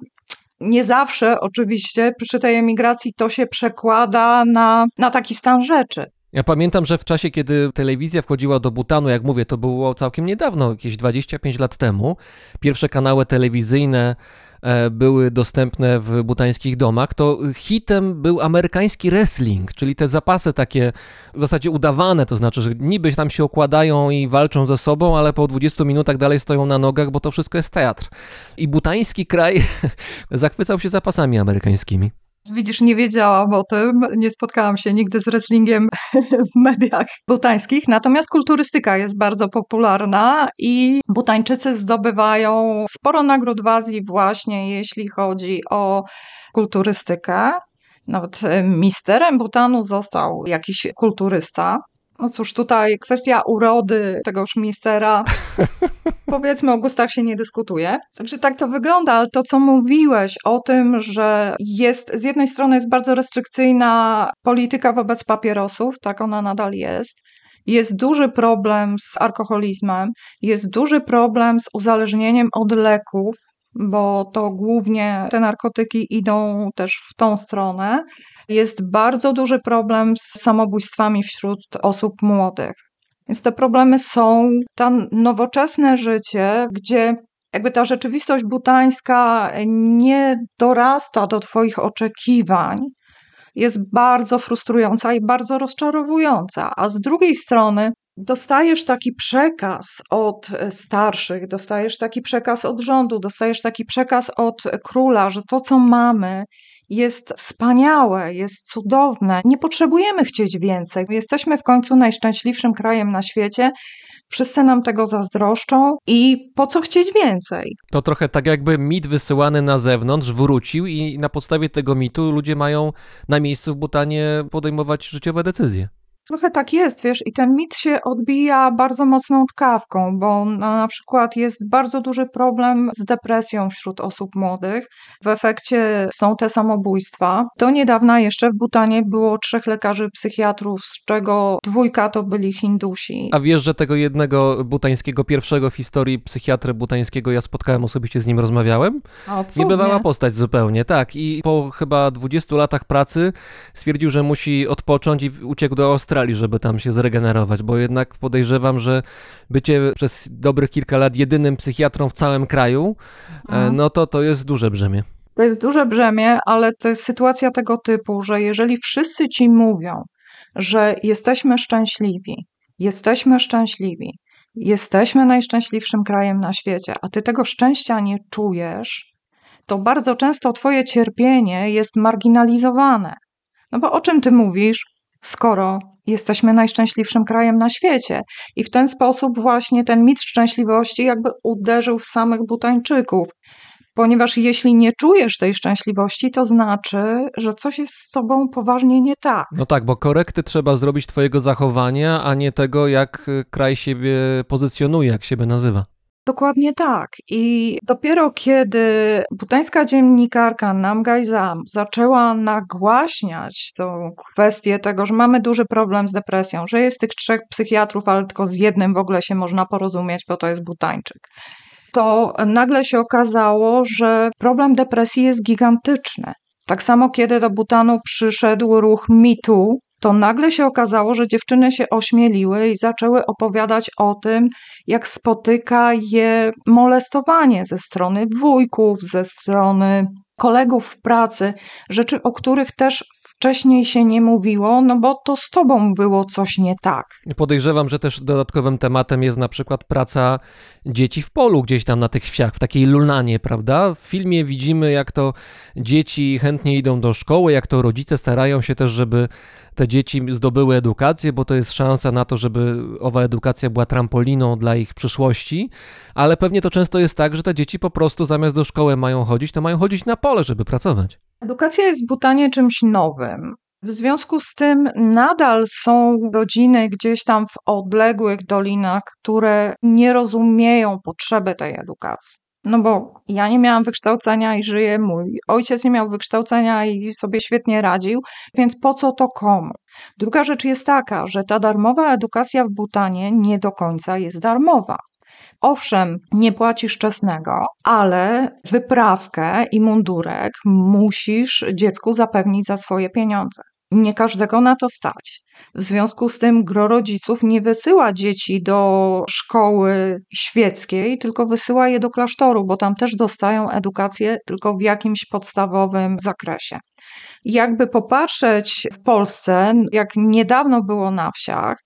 nie 0.61 0.85
zawsze 0.85 1.41
oczywiście 1.41 2.13
przy 2.23 2.39
tej 2.39 2.57
emigracji 2.57 3.13
to 3.17 3.29
się 3.29 3.47
przekłada 3.47 4.45
na, 4.45 4.87
na 4.99 5.11
taki 5.11 5.35
stan 5.35 5.63
rzeczy. 5.63 6.07
Ja 6.33 6.45
pamiętam, 6.45 6.87
że 6.87 6.99
w 6.99 7.05
czasie, 7.05 7.31
kiedy 7.31 7.73
telewizja 7.75 8.23
wchodziła 8.23 8.61
do 8.61 8.71
Butanu, 8.71 9.09
jak 9.09 9.23
mówię, 9.23 9.47
to 9.47 9.59
było 9.59 9.95
całkiem 9.95 10.27
niedawno, 10.27 10.71
jakieś 10.71 10.97
25 10.97 11.59
lat 11.59 11.77
temu, 11.77 12.17
pierwsze 12.61 12.89
kanały 12.89 13.27
telewizyjne 13.27 14.17
e, 14.63 14.91
były 14.91 15.31
dostępne 15.31 16.01
w 16.01 16.23
butańskich 16.23 16.77
domach, 16.77 17.15
to 17.15 17.39
hitem 17.55 18.23
był 18.23 18.41
amerykański 18.41 19.11
wrestling, 19.11 19.75
czyli 19.75 19.95
te 19.95 20.09
zapasy 20.09 20.53
takie 20.53 20.93
w 21.35 21.41
zasadzie 21.41 21.71
udawane, 21.71 22.27
to 22.27 22.37
znaczy, 22.37 22.63
że 22.63 22.71
niby 22.79 23.13
tam 23.13 23.31
się 23.31 23.45
okładają 23.45 24.11
i 24.11 24.29
walczą 24.29 24.67
ze 24.67 24.77
sobą, 24.77 25.19
ale 25.19 25.33
po 25.33 25.49
20 25.49 25.85
minutach 25.85 26.17
dalej 26.17 26.41
stoją 26.41 26.67
na 26.67 26.79
nogach, 26.79 27.11
bo 27.11 27.21
to 27.21 27.31
wszystko 27.31 27.59
jest 27.59 27.71
teatr. 27.71 28.09
I 28.57 28.69
butański 28.69 29.27
kraj 29.27 29.65
zachwycał 30.31 30.81
się 30.81 30.89
zapasami 30.89 31.39
amerykańskimi. 31.39 32.22
Widzisz, 32.51 32.81
nie 32.81 32.97
wiedziałam 32.97 33.53
o 33.55 33.63
tym, 33.71 34.01
nie 34.17 34.31
spotkałam 34.31 34.77
się 34.77 34.95
nigdy 34.95 35.21
z 35.21 35.25
wrestlingiem 35.25 35.89
w 36.55 36.57
mediach 36.57 37.07
butańskich, 37.29 37.89
natomiast 37.89 38.29
kulturystyka 38.29 38.97
jest 38.97 39.19
bardzo 39.19 39.49
popularna 39.49 40.49
i 40.59 41.01
Butańczycy 41.09 41.75
zdobywają 41.75 42.85
sporo 42.91 43.23
nagród 43.23 43.63
w 43.63 43.67
Azji 43.67 44.01
właśnie 44.09 44.71
jeśli 44.71 45.09
chodzi 45.09 45.61
o 45.71 46.03
kulturystykę. 46.53 47.53
Nawet 48.09 48.45
e, 48.45 48.63
misterem 48.63 49.39
Butanu 49.39 49.83
został 49.83 50.43
jakiś 50.47 50.87
kulturysta. 50.97 51.79
No 52.23 52.29
cóż, 52.29 52.53
tutaj 52.53 52.99
kwestia 52.99 53.41
urody 53.47 54.21
tegoż 54.25 54.57
mistera, 54.57 55.25
powiedzmy 56.27 56.73
o 56.73 56.79
gustach 56.79 57.11
się 57.11 57.23
nie 57.23 57.37
dyskutuje. 57.37 57.97
Także 58.17 58.39
tak 58.39 58.57
to 58.57 58.69
wygląda, 58.69 59.13
ale 59.13 59.27
to 59.33 59.43
co 59.43 59.59
mówiłeś 59.59 60.35
o 60.45 60.61
tym, 60.61 60.99
że 60.99 61.57
jest 61.61 62.11
z 62.15 62.23
jednej 62.23 62.49
strony 62.49 62.75
jest 62.75 62.91
bardzo 62.91 63.15
restrykcyjna 63.15 64.31
polityka 64.43 64.93
wobec 64.93 65.25
papierosów, 65.25 65.95
tak 66.03 66.21
ona 66.21 66.43
nadal 66.43 66.73
jest. 66.73 67.19
Jest 67.67 67.97
duży 67.97 68.29
problem 68.29 68.97
z 68.99 69.21
alkoholizmem, 69.21 70.09
jest 70.43 70.71
duży 70.71 71.01
problem 71.01 71.61
z 71.61 71.69
uzależnieniem 71.75 72.49
od 72.55 72.73
leków, 72.73 73.35
bo 73.75 74.31
to 74.35 74.51
głównie 74.51 75.29
te 75.31 75.41
narkotyki 75.41 76.07
idą 76.11 76.69
też 76.75 77.01
w 77.11 77.17
tą 77.17 77.37
stronę. 77.37 78.05
Jest 78.49 78.91
bardzo 78.91 79.33
duży 79.33 79.59
problem 79.59 80.15
z 80.17 80.41
samobójstwami 80.41 81.23
wśród 81.23 81.59
osób 81.83 82.13
młodych. 82.23 82.73
Więc 83.29 83.43
te 83.43 83.53
problemy 83.53 83.99
są. 83.99 84.51
To 84.75 84.91
nowoczesne 85.13 85.97
życie, 85.97 86.67
gdzie 86.73 87.15
jakby 87.53 87.71
ta 87.71 87.85
rzeczywistość 87.85 88.45
butańska 88.45 89.53
nie 89.67 90.37
dorasta 90.59 91.27
do 91.27 91.41
Twoich 91.41 91.79
oczekiwań, 91.79 92.79
jest 93.55 93.93
bardzo 93.93 94.39
frustrująca 94.39 95.13
i 95.13 95.21
bardzo 95.21 95.59
rozczarowująca. 95.59 96.73
A 96.77 96.89
z 96.89 97.01
drugiej 97.01 97.37
strony, 97.37 97.93
dostajesz 98.17 98.85
taki 98.85 99.13
przekaz 99.13 100.03
od 100.11 100.51
starszych, 100.71 101.49
dostajesz 101.49 101.99
taki 101.99 102.23
przekaz 102.23 102.65
od 102.65 102.81
rządu, 102.81 103.19
dostajesz 103.19 103.61
taki 103.61 103.85
przekaz 103.85 104.31
od 104.37 104.63
króla, 104.85 105.31
że 105.31 105.41
to, 105.49 105.61
co 105.61 105.79
mamy, 105.79 106.45
jest 106.93 107.35
wspaniałe, 107.37 108.35
jest 108.35 108.67
cudowne. 108.67 109.41
Nie 109.45 109.59
potrzebujemy 109.59 110.25
chcieć 110.25 110.59
więcej. 110.59 111.07
Jesteśmy 111.09 111.59
w 111.59 111.63
końcu 111.63 111.97
najszczęśliwszym 111.97 112.73
krajem 112.73 113.11
na 113.11 113.23
świecie. 113.23 113.71
Wszyscy 114.29 114.63
nam 114.63 114.83
tego 114.83 115.07
zazdroszczą 115.07 115.97
i 116.07 116.53
po 116.55 116.67
co 116.67 116.81
chcieć 116.81 117.13
więcej? 117.15 117.77
To 117.91 118.03
trochę 118.03 118.29
tak 118.29 118.47
jakby 118.47 118.79
mit 118.79 119.07
wysyłany 119.07 119.63
na 119.63 119.79
zewnątrz 119.79 120.33
wrócił 120.33 120.87
i 120.87 121.19
na 121.19 121.29
podstawie 121.29 121.69
tego 121.69 121.95
mitu 121.95 122.31
ludzie 122.31 122.57
mają 122.57 122.93
na 123.29 123.41
miejscu 123.41 123.75
w 123.75 123.77
Butanie 123.77 124.45
podejmować 124.51 125.09
życiowe 125.09 125.43
decyzje. 125.43 125.89
Trochę 126.33 126.51
tak 126.51 126.73
jest, 126.73 127.03
wiesz, 127.03 127.19
i 127.27 127.33
ten 127.33 127.55
mit 127.55 127.75
się 127.75 127.99
odbija 128.05 128.71
bardzo 128.71 129.07
mocną 129.07 129.47
czkawką, 129.51 130.19
bo 130.19 130.45
na, 130.45 130.77
na 130.77 130.89
przykład 130.89 131.37
jest 131.37 131.69
bardzo 131.69 132.01
duży 132.01 132.27
problem 132.27 132.91
z 132.99 133.05
depresją 133.05 133.71
wśród 133.71 134.01
osób 134.01 134.35
młodych. 134.35 134.87
W 135.25 135.27
efekcie 135.27 136.09
są 136.15 136.37
te 136.37 136.51
samobójstwa. 136.51 137.45
Do 137.59 137.71
niedawna 137.71 138.21
jeszcze 138.21 138.51
w 138.51 138.55
Butanie 138.55 139.03
było 139.07 139.39
trzech 139.39 139.67
lekarzy 139.67 140.09
psychiatrów, 140.11 140.81
z 140.85 141.05
czego 141.05 141.59
dwójka 141.65 142.09
to 142.09 142.23
byli 142.23 142.53
Hindusi. 142.53 143.31
A 143.33 143.41
wiesz, 143.41 143.63
że 143.63 143.75
tego 143.75 143.95
jednego 143.95 144.65
butańskiego, 144.65 145.25
pierwszego 145.25 145.71
w 145.71 145.77
historii 145.77 146.19
psychiatrę 146.19 146.75
butańskiego 146.75 147.33
ja 147.33 147.41
spotkałem 147.41 147.85
osobiście, 147.85 148.21
z 148.21 148.27
nim 148.27 148.41
rozmawiałem? 148.41 149.01
O, 149.29 149.45
Niebywała 149.57 150.01
postać 150.01 150.35
zupełnie, 150.35 150.85
tak. 150.85 151.17
I 151.17 151.41
po 151.45 151.71
chyba 151.71 152.11
20 152.11 152.57
latach 152.57 152.85
pracy 152.85 153.33
stwierdził, 153.75 154.11
że 154.11 154.23
musi 154.23 154.69
odpocząć 154.69 155.23
i 155.23 155.31
uciekł 155.45 155.75
do 155.75 155.93
Australii 155.93 156.22
Australii, 156.23 156.35
żeby 156.35 156.59
tam 156.61 156.79
się 156.79 156.93
zregenerować, 156.93 157.63
bo 157.63 157.77
jednak 157.77 158.15
podejrzewam, 158.15 158.79
że 158.79 159.03
bycie 159.51 159.93
przez 159.95 160.29
dobrych 160.31 160.71
kilka 160.71 160.99
lat 160.99 161.17
jedynym 161.17 161.57
psychiatrą 161.57 162.09
w 162.09 162.13
całym 162.13 162.47
kraju, 162.47 162.97
e, 163.49 163.53
Mhm. 163.53 163.77
no 163.77 163.91
to 163.91 164.07
to 164.07 164.23
jest 164.23 164.45
duże 164.45 164.71
brzemię. 164.71 165.03
To 165.35 165.43
jest 165.43 165.61
duże 165.61 165.87
brzemię, 165.87 166.39
ale 166.47 166.73
to 166.73 166.89
jest 166.89 167.03
sytuacja 167.05 167.51
tego 167.51 167.79
typu, 167.79 168.23
że 168.23 168.41
jeżeli 168.41 168.77
wszyscy 168.77 169.29
ci 169.29 169.49
mówią, 169.49 169.95
że 170.57 170.95
jesteśmy 171.03 171.59
szczęśliwi, 171.59 172.37
jesteśmy 172.79 173.41
szczęśliwi, 173.41 174.11
jesteśmy 174.55 175.27
najszczęśliwszym 175.27 176.03
krajem 176.05 176.41
na 176.41 176.53
świecie, 176.53 176.95
a 177.03 177.09
ty 177.09 177.23
tego 177.23 177.45
szczęścia 177.45 178.01
nie 178.01 178.17
czujesz, 178.31 179.13
to 179.67 179.79
bardzo 179.79 180.15
często 180.15 180.53
twoje 180.53 180.85
cierpienie 180.85 181.71
jest 181.71 181.97
marginalizowane. 181.97 183.15
No 183.73 183.79
bo 183.79 183.93
o 183.93 184.01
czym 184.01 184.21
ty 184.21 184.31
mówisz, 184.33 184.85
skoro 185.21 185.79
jesteśmy 186.07 186.53
najszczęśliwszym 186.53 187.25
krajem 187.25 187.59
na 187.59 187.69
świecie? 187.69 188.21
I 188.57 188.65
w 188.65 188.71
ten 188.71 188.89
sposób 188.89 189.39
właśnie 189.39 189.85
ten 189.85 190.05
mit 190.05 190.23
szczęśliwości 190.23 191.05
jakby 191.05 191.31
uderzył 191.43 191.99
w 191.99 192.05
samych 192.05 192.41
Butańczyków. 192.49 193.29
Ponieważ 193.95 194.37
jeśli 194.37 194.75
nie 194.75 194.93
czujesz 195.01 195.39
tej 195.39 195.55
szczęśliwości, 195.55 196.31
to 196.31 196.45
znaczy, 196.45 197.29
że 197.37 197.55
coś 197.55 197.79
jest 197.79 197.95
z 197.95 198.11
tobą 198.11 198.49
poważnie 198.49 199.01
nie 199.01 199.15
tak. 199.17 199.47
No 199.57 199.67
tak, 199.67 199.85
bo 199.85 199.97
korekty 199.97 200.43
trzeba 200.43 200.77
zrobić 200.77 201.07
twojego 201.07 201.41
zachowania, 201.41 202.25
a 202.25 202.35
nie 202.35 202.53
tego, 202.53 202.89
jak 202.89 203.29
y, 203.29 203.45
kraj 203.51 203.77
siebie 203.77 204.19
pozycjonuje, 204.49 205.11
jak 205.11 205.25
siebie 205.25 205.47
nazywa. 205.47 205.85
Dokładnie 206.27 206.73
tak. 206.73 207.11
I 207.31 207.79
dopiero 207.83 208.31
kiedy 208.31 208.85
butańska 209.31 209.85
dziennikarka 209.85 210.75
Namgai 210.75 211.25
Zam 211.25 211.63
zaczęła 211.69 212.35
nagłaśniać 212.35 213.73
tą 213.77 214.11
kwestię 214.17 214.79
tego, 214.79 215.07
że 215.07 215.15
mamy 215.15 215.41
duży 215.41 215.65
problem 215.65 216.09
z 216.09 216.13
depresją, 216.13 216.65
że 216.69 216.81
jest 216.81 217.01
tych 217.01 217.11
trzech 217.11 217.41
psychiatrów, 217.51 218.09
ale 218.09 218.27
tylko 218.27 218.47
z 218.47 218.55
jednym 218.55 218.95
w 218.95 218.97
ogóle 218.97 219.23
się 219.23 219.35
można 219.35 219.67
porozumieć, 219.67 220.25
bo 220.29 220.37
to 220.37 220.49
jest 220.49 220.65
butańczyk, 220.65 221.19
to 221.93 222.35
nagle 222.47 222.85
się 222.85 222.99
okazało, 222.99 223.83
że 223.85 224.31
problem 224.39 224.75
depresji 224.75 225.23
jest 225.23 225.43
gigantyczny. 225.43 226.33
Tak 226.67 226.83
samo 226.83 227.11
kiedy 227.11 227.41
do 227.41 227.51
Butanu 227.51 227.99
przyszedł 228.05 228.81
ruch 228.81 229.07
MeToo, 229.09 229.75
to 230.03 230.13
nagle 230.13 230.51
się 230.51 230.67
okazało, 230.67 231.15
że 231.15 231.29
dziewczyny 231.29 231.73
się 231.73 231.85
ośmieliły 231.91 232.69
i 232.69 232.77
zaczęły 232.77 233.27
opowiadać 233.27 233.91
o 233.99 234.15
tym, 234.15 234.49
jak 234.87 235.09
spotyka 235.09 235.93
je 235.95 236.51
molestowanie 236.67 237.67
ze 237.67 237.79
strony 237.79 238.27
wujków, 238.41 238.99
ze 239.01 239.25
strony 239.25 240.07
kolegów 240.39 240.87
w 240.87 241.01
pracy, 241.01 241.55
rzeczy, 241.91 242.23
o 242.23 242.33
których 242.33 242.73
też 242.73 243.05
wcześniej 243.43 243.85
się 243.85 244.05
nie 244.05 244.21
mówiło, 244.21 244.83
no 244.83 244.99
bo 245.01 245.15
to 245.25 245.37
z 245.37 245.51
tobą 245.51 245.95
było 245.95 246.25
coś 246.25 246.59
nie 246.59 246.75
tak. 246.83 247.07
Podejrzewam, 247.37 247.89
że 247.89 247.99
też 247.99 248.21
dodatkowym 248.21 248.79
tematem 248.79 249.23
jest 249.23 249.39
na 249.39 249.49
przykład 249.49 249.85
praca 249.85 250.39
dzieci 250.87 251.23
w 251.23 251.31
polu, 251.31 251.63
gdzieś 251.63 251.85
tam 251.85 252.01
na 252.01 252.09
tych 252.09 252.25
wsiach, 252.25 252.55
w 252.55 252.59
takiej 252.59 252.87
lunanie, 252.87 253.39
prawda? 253.39 253.95
W 253.95 253.99
filmie 253.99 254.45
widzimy, 254.45 254.93
jak 254.93 255.13
to 255.13 255.33
dzieci 255.77 256.39
chętnie 256.39 256.77
idą 256.77 257.01
do 257.01 257.13
szkoły, 257.13 257.53
jak 257.53 257.67
to 257.67 257.83
rodzice 257.83 258.19
starają 258.19 258.61
się 258.61 258.75
też, 258.75 258.91
żeby 258.91 259.29
te 259.75 259.89
dzieci 259.89 260.23
zdobyły 260.29 260.77
edukację, 260.77 261.33
bo 261.33 261.45
to 261.45 261.55
jest 261.55 261.73
szansa 261.73 262.13
na 262.13 262.25
to, 262.25 262.37
żeby 262.37 262.83
owa 263.01 263.23
edukacja 263.23 263.71
była 263.71 263.87
trampoliną 263.87 264.59
dla 264.59 264.77
ich 264.77 264.95
przyszłości, 264.95 265.71
ale 266.15 266.37
pewnie 266.37 266.61
to 266.61 266.71
często 266.71 266.99
jest 266.99 267.17
tak, 267.17 267.37
że 267.37 267.43
te 267.43 267.55
dzieci 267.55 267.79
po 267.79 267.91
prostu 267.91 268.25
zamiast 268.25 268.55
do 268.55 268.65
szkoły 268.65 268.97
mają 268.97 269.25
chodzić, 269.25 269.53
to 269.53 269.61
mają 269.61 269.79
chodzić 269.79 270.05
na 270.05 270.17
pole, 270.17 270.45
żeby 270.45 270.65
pracować. 270.65 271.19
Edukacja 271.43 271.85
jest 271.85 272.05
w 272.05 272.07
Butanie 272.07 272.51
czymś 272.51 272.83
nowym. 272.83 273.55
W 273.83 273.91
związku 273.91 274.41
z 274.41 274.55
tym 274.55 274.89
nadal 274.97 275.65
są 275.69 276.19
rodziny 276.35 276.89
gdzieś 276.89 277.25
tam 277.25 277.47
w 277.47 277.55
odległych 277.67 278.47
dolinach, 278.47 279.03
które 279.21 279.75
nie 279.83 280.13
rozumieją 280.13 280.99
potrzeby 281.05 281.55
tej 281.55 281.75
edukacji. 281.81 282.39
No 282.65 282.79
bo 282.79 283.15
ja 283.29 283.49
nie 283.49 283.59
miałam 283.59 283.83
wykształcenia 283.83 284.57
i 284.57 284.63
żyję, 284.63 284.99
mój 284.99 285.39
ojciec 285.49 285.85
nie 285.85 285.91
miał 285.91 286.09
wykształcenia 286.09 286.85
i 286.85 287.13
sobie 287.15 287.41
świetnie 287.41 287.83
radził, 287.83 288.21
więc 288.57 288.81
po 288.81 288.95
co 288.95 289.13
to 289.13 289.29
komu? 289.29 289.73
Druga 290.19 290.45
rzecz 290.45 290.65
jest 290.65 290.87
taka, 290.87 291.27
że 291.27 291.43
ta 291.45 291.59
darmowa 291.59 292.13
edukacja 292.13 292.65
w 292.65 292.71
Butanie 292.71 293.33
nie 293.33 293.59
do 293.59 293.73
końca 293.73 294.19
jest 294.19 294.39
darmowa. 294.39 294.97
Owszem, 295.61 296.19
nie 296.33 296.53
płacisz 296.53 296.99
czesnego, 296.99 297.67
ale 297.85 298.49
wyprawkę 298.65 299.65
i 299.73 299.81
mundurek 299.81 300.53
musisz 300.65 301.65
dziecku 301.75 302.13
zapewnić 302.13 302.67
za 302.67 302.77
swoje 302.77 303.11
pieniądze. 303.11 303.63
Nie 303.91 304.15
każdego 304.15 304.61
na 304.61 304.77
to 304.77 304.89
stać. 304.89 305.43
W 305.75 305.83
związku 305.83 306.29
z 306.29 306.39
tym 306.39 306.65
gro 306.65 306.89
rodziców 306.89 307.43
nie 307.43 307.61
wysyła 307.61 308.13
dzieci 308.13 308.63
do 308.63 309.23
szkoły 309.31 310.19
świeckiej, 310.35 311.19
tylko 311.19 311.47
wysyła 311.47 311.89
je 311.89 312.01
do 312.01 312.11
klasztoru, 312.11 312.65
bo 312.67 312.77
tam 312.77 312.95
też 312.95 313.17
dostają 313.17 313.71
edukację 313.71 314.37
tylko 314.47 314.75
w 314.77 314.83
jakimś 314.83 315.27
podstawowym 315.31 316.17
zakresie. 316.21 316.79
Jakby 317.45 317.87
popatrzeć 317.87 318.87
w 318.93 319.03
Polsce, 319.03 319.73
jak 319.93 320.09
niedawno 320.17 320.83
było 320.83 321.11
na 321.11 321.31
wsiach, 321.31 321.77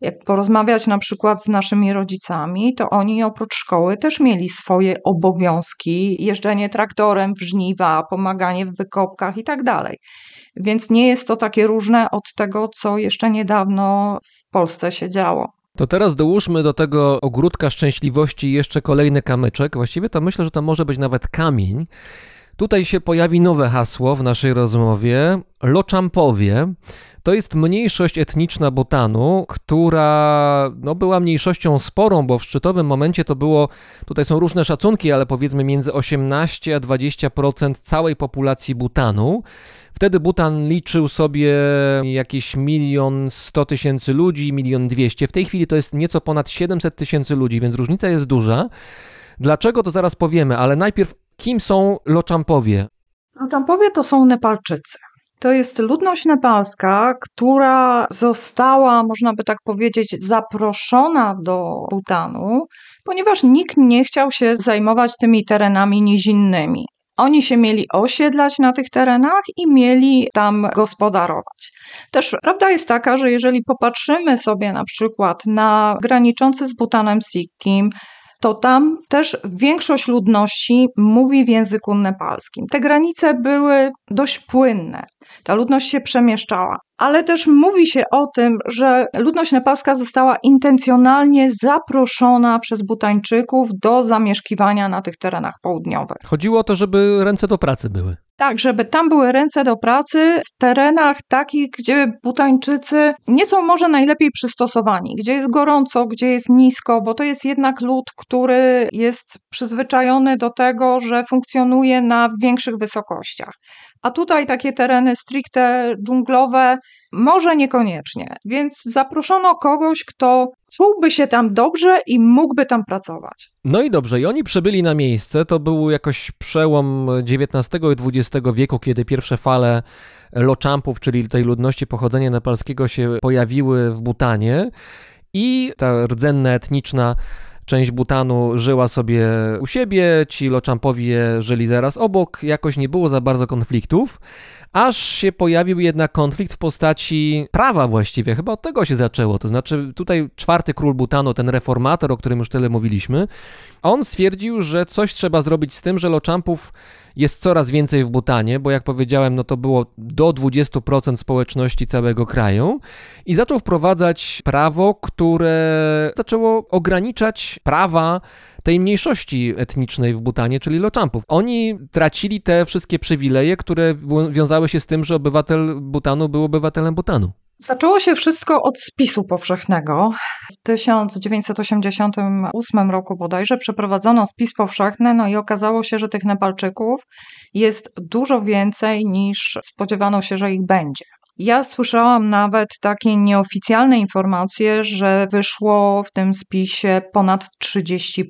jak 0.00 0.24
porozmawiać 0.24 0.86
na 0.86 0.98
przykład 0.98 1.42
z 1.42 1.48
naszymi 1.48 1.92
rodzicami, 1.92 2.74
to 2.74 2.90
oni 2.90 3.22
oprócz 3.22 3.54
szkoły 3.54 3.96
też 3.96 4.20
mieli 4.20 4.48
swoje 4.48 4.96
obowiązki, 5.04 6.24
jeżdżenie 6.24 6.68
traktorem 6.68 7.34
w 7.34 7.42
żniwa, 7.42 8.02
pomaganie 8.10 8.66
w 8.66 8.76
wykopkach 8.76 9.36
i 9.36 9.44
tak 9.44 9.62
dalej. 9.62 9.96
Więc 10.56 10.90
nie 10.90 11.08
jest 11.08 11.28
to 11.28 11.36
takie 11.36 11.66
różne 11.66 12.10
od 12.10 12.34
tego, 12.36 12.68
co 12.68 12.98
jeszcze 12.98 13.30
niedawno 13.30 14.18
w 14.22 14.50
Polsce 14.50 14.92
się 14.92 15.10
działo. 15.10 15.52
To 15.76 15.86
teraz 15.86 16.16
dołóżmy 16.16 16.62
do 16.62 16.72
tego 16.72 17.20
ogródka 17.20 17.70
szczęśliwości 17.70 18.52
jeszcze 18.52 18.82
kolejny 18.82 19.22
kamyczek. 19.22 19.76
Właściwie 19.76 20.10
to 20.10 20.20
myślę, 20.20 20.44
że 20.44 20.50
to 20.50 20.62
może 20.62 20.84
być 20.84 20.98
nawet 20.98 21.28
kamień. 21.28 21.86
Tutaj 22.56 22.84
się 22.84 23.00
pojawi 23.00 23.40
nowe 23.40 23.68
hasło 23.68 24.16
w 24.16 24.22
naszej 24.22 24.54
rozmowie. 24.54 25.40
Loczampowie 25.62 26.74
to 27.22 27.34
jest 27.34 27.54
mniejszość 27.54 28.18
etniczna 28.18 28.70
Butanu, 28.70 29.44
która 29.48 30.70
no, 30.76 30.94
była 30.94 31.20
mniejszością 31.20 31.78
sporą, 31.78 32.26
bo 32.26 32.38
w 32.38 32.44
szczytowym 32.44 32.86
momencie 32.86 33.24
to 33.24 33.36
było, 33.36 33.68
tutaj 34.06 34.24
są 34.24 34.40
różne 34.40 34.64
szacunki, 34.64 35.12
ale 35.12 35.26
powiedzmy 35.26 35.64
między 35.64 35.92
18 35.92 36.76
a 36.76 36.80
20% 36.80 37.74
całej 37.74 38.16
populacji 38.16 38.74
Butanu. 38.74 39.42
Wtedy 39.94 40.20
Butan 40.20 40.68
liczył 40.68 41.08
sobie 41.08 41.54
jakieś 42.02 42.56
milion 42.56 43.30
sto 43.30 43.64
tysięcy 43.64 44.12
ludzi, 44.12 44.52
milion 44.52 44.88
dwieście. 44.88 45.26
W 45.26 45.32
tej 45.32 45.44
chwili 45.44 45.66
to 45.66 45.76
jest 45.76 45.94
nieco 45.94 46.20
ponad 46.20 46.50
700 46.50 46.96
tysięcy 46.96 47.36
ludzi, 47.36 47.60
więc 47.60 47.74
różnica 47.74 48.08
jest 48.08 48.24
duża. 48.24 48.68
Dlaczego 49.40 49.82
to 49.82 49.90
zaraz 49.90 50.14
powiemy, 50.14 50.58
ale 50.58 50.76
najpierw 50.76 51.14
kim 51.36 51.60
są 51.60 51.96
Loczampowie? 52.06 52.86
Loczampowie 53.40 53.90
to 53.90 54.04
są 54.04 54.24
Nepalczycy. 54.24 54.98
To 55.38 55.52
jest 55.52 55.78
ludność 55.78 56.24
nepalska, 56.24 57.14
która 57.20 58.06
została, 58.10 59.02
można 59.02 59.32
by 59.32 59.44
tak 59.44 59.58
powiedzieć, 59.64 60.26
zaproszona 60.26 61.34
do 61.42 61.86
Butanu, 61.90 62.66
ponieważ 63.04 63.42
nikt 63.42 63.76
nie 63.76 64.04
chciał 64.04 64.30
się 64.30 64.56
zajmować 64.56 65.16
tymi 65.16 65.44
terenami 65.44 66.02
nizinnymi. 66.02 66.86
Oni 67.16 67.42
się 67.42 67.56
mieli 67.56 67.86
osiedlać 67.92 68.58
na 68.58 68.72
tych 68.72 68.90
terenach 68.90 69.42
i 69.56 69.68
mieli 69.68 70.28
tam 70.34 70.68
gospodarować. 70.74 71.72
Też 72.10 72.36
prawda 72.42 72.70
jest 72.70 72.88
taka, 72.88 73.16
że 73.16 73.30
jeżeli 73.30 73.62
popatrzymy 73.64 74.38
sobie 74.38 74.72
na 74.72 74.84
przykład 74.84 75.42
na 75.46 75.96
graniczący 76.02 76.66
z 76.66 76.76
Butanem 76.76 77.18
Sikkim, 77.22 77.90
to 78.40 78.54
tam 78.54 78.98
też 79.08 79.36
większość 79.44 80.08
ludności 80.08 80.88
mówi 80.96 81.44
w 81.44 81.48
języku 81.48 81.94
nepalskim. 81.94 82.66
Te 82.66 82.80
granice 82.80 83.34
były 83.34 83.92
dość 84.10 84.38
płynne. 84.38 85.06
Ta 85.44 85.54
ludność 85.54 85.90
się 85.90 86.00
przemieszczała, 86.00 86.78
ale 86.98 87.24
też 87.24 87.46
mówi 87.46 87.86
się 87.86 88.02
o 88.12 88.26
tym, 88.34 88.58
że 88.66 89.06
ludność 89.16 89.52
nepalska 89.52 89.94
została 89.94 90.36
intencjonalnie 90.42 91.50
zaproszona 91.62 92.58
przez 92.58 92.82
Butańczyków 92.86 93.68
do 93.82 94.02
zamieszkiwania 94.02 94.88
na 94.88 95.02
tych 95.02 95.16
terenach 95.16 95.54
południowych. 95.62 96.16
Chodziło 96.26 96.58
o 96.58 96.64
to, 96.64 96.76
żeby 96.76 97.20
ręce 97.24 97.48
do 97.48 97.58
pracy 97.58 97.90
były. 97.90 98.16
Tak, 98.36 98.58
żeby 98.58 98.84
tam 98.84 99.08
były 99.08 99.32
ręce 99.32 99.64
do 99.64 99.76
pracy 99.76 100.40
w 100.46 100.58
terenach 100.58 101.16
takich, 101.28 101.68
gdzie 101.78 102.06
Butańczycy 102.22 103.14
nie 103.28 103.46
są 103.46 103.62
może 103.62 103.88
najlepiej 103.88 104.30
przystosowani, 104.30 105.14
gdzie 105.18 105.32
jest 105.32 105.50
gorąco, 105.50 106.06
gdzie 106.06 106.26
jest 106.26 106.48
nisko, 106.48 107.00
bo 107.00 107.14
to 107.14 107.24
jest 107.24 107.44
jednak 107.44 107.80
lud, 107.80 108.04
który 108.16 108.88
jest 108.92 109.38
przyzwyczajony 109.50 110.36
do 110.36 110.50
tego, 110.50 111.00
że 111.00 111.24
funkcjonuje 111.30 112.02
na 112.02 112.28
większych 112.42 112.74
wysokościach. 112.76 113.52
A 114.04 114.10
tutaj 114.10 114.46
takie 114.46 114.72
tereny 114.72 115.16
stricte 115.16 115.94
dżunglowe, 116.06 116.78
może 117.12 117.56
niekoniecznie. 117.56 118.36
Więc 118.44 118.82
zaproszono 118.82 119.54
kogoś, 119.54 120.04
kto 120.04 120.48
czułby 120.72 121.10
się 121.10 121.26
tam 121.26 121.54
dobrze 121.54 122.00
i 122.06 122.20
mógłby 122.20 122.66
tam 122.66 122.84
pracować. 122.84 123.50
No 123.64 123.82
i 123.82 123.90
dobrze, 123.90 124.20
i 124.20 124.26
oni 124.26 124.44
przybyli 124.44 124.82
na 124.82 124.94
miejsce. 124.94 125.44
To 125.44 125.60
był 125.60 125.90
jakoś 125.90 126.30
przełom 126.38 127.08
XIX 127.10 127.82
i 127.82 128.18
XX 128.18 128.46
wieku, 128.54 128.78
kiedy 128.78 129.04
pierwsze 129.04 129.36
fale 129.36 129.82
Loczampów, 130.32 131.00
czyli 131.00 131.28
tej 131.28 131.44
ludności 131.44 131.86
pochodzenia 131.86 132.30
nepalskiego, 132.30 132.88
się 132.88 133.18
pojawiły 133.22 133.90
w 133.94 134.02
Butanie. 134.02 134.70
I 135.32 135.72
ta 135.76 136.06
rdzenna 136.06 136.50
etniczna 136.54 137.16
Część 137.66 137.90
Butanu 137.90 138.58
żyła 138.58 138.88
sobie 138.88 139.26
u 139.60 139.66
siebie, 139.66 140.26
ci 140.28 140.48
Lochampowie 140.48 141.42
żyli 141.42 141.66
zaraz 141.66 141.96
obok, 141.96 142.42
jakoś 142.42 142.76
nie 142.76 142.88
było 142.88 143.08
za 143.08 143.20
bardzo 143.20 143.46
konfliktów, 143.46 144.20
aż 144.74 144.96
się 144.96 145.32
pojawił 145.32 145.80
jednak 145.80 146.12
konflikt 146.12 146.52
w 146.52 146.58
postaci 146.58 147.46
prawa 147.50 147.88
właściwie, 147.88 148.34
chyba 148.34 148.52
od 148.52 148.62
tego 148.62 148.84
się 148.84 148.96
zaczęło, 148.96 149.38
to 149.38 149.48
znaczy 149.48 149.92
tutaj 149.96 150.28
czwarty 150.36 150.74
król 150.74 150.94
Butanu, 150.94 151.34
ten 151.34 151.48
reformator, 151.48 152.12
o 152.12 152.16
którym 152.16 152.38
już 152.38 152.48
tyle 152.48 152.68
mówiliśmy, 152.68 153.28
on 153.82 154.04
stwierdził, 154.04 154.62
że 154.62 154.86
coś 154.86 155.14
trzeba 155.14 155.42
zrobić 155.42 155.74
z 155.74 155.82
tym, 155.82 155.98
że 155.98 156.08
Lochampów 156.08 156.72
jest 157.16 157.40
coraz 157.40 157.70
więcej 157.70 158.04
w 158.04 158.10
Butanie, 158.10 158.60
bo 158.60 158.70
jak 158.70 158.84
powiedziałem, 158.84 159.34
no 159.34 159.44
to 159.44 159.56
było 159.56 159.86
do 159.98 160.30
20% 160.30 161.16
społeczności 161.16 161.86
całego 161.86 162.26
kraju 162.26 162.80
i 163.26 163.34
zaczął 163.34 163.58
wprowadzać 163.58 164.42
prawo, 164.44 164.94
które 164.94 166.12
zaczęło 166.16 166.68
ograniczać 166.68 167.60
prawa 167.62 168.20
tej 168.64 168.80
mniejszości 168.80 169.54
etnicznej 169.56 170.14
w 170.14 170.20
Butanie, 170.20 170.60
czyli 170.60 170.78
Lochampów. 170.78 171.24
Oni 171.28 171.78
tracili 171.92 172.42
te 172.42 172.66
wszystkie 172.66 172.98
przywileje, 172.98 173.56
które 173.56 173.94
wiązały 174.30 174.68
się 174.68 174.80
z 174.80 174.86
tym, 174.86 175.04
że 175.04 175.14
obywatel 175.14 175.80
Butanu 175.80 176.28
był 176.28 176.44
obywatelem 176.44 176.94
Butanu. 176.94 177.32
Zaczęło 177.58 178.00
się 178.00 178.14
wszystko 178.14 178.62
od 178.62 178.80
spisu 178.80 179.24
powszechnego. 179.24 180.10
W 180.52 180.56
1988 180.62 182.90
roku 182.90 183.16
bodajże 183.16 183.56
przeprowadzono 183.56 184.26
spis 184.26 184.54
powszechny, 184.54 185.14
no 185.14 185.28
i 185.28 185.36
okazało 185.36 185.82
się, 185.82 185.98
że 185.98 186.08
tych 186.08 186.24
Nepalczyków 186.24 187.02
jest 187.54 187.92
dużo 188.10 188.42
więcej 188.42 189.06
niż 189.06 189.58
spodziewano 189.64 190.22
się, 190.22 190.36
że 190.36 190.52
ich 190.52 190.66
będzie. 190.66 191.04
Ja 191.38 191.64
słyszałam 191.64 192.30
nawet 192.30 192.68
takie 192.80 193.16
nieoficjalne 193.16 193.98
informacje, 193.98 194.84
że 194.84 195.26
wyszło 195.30 196.02
w 196.02 196.12
tym 196.12 196.34
spisie 196.34 197.02
ponad 197.12 197.48
30%. 197.64 198.24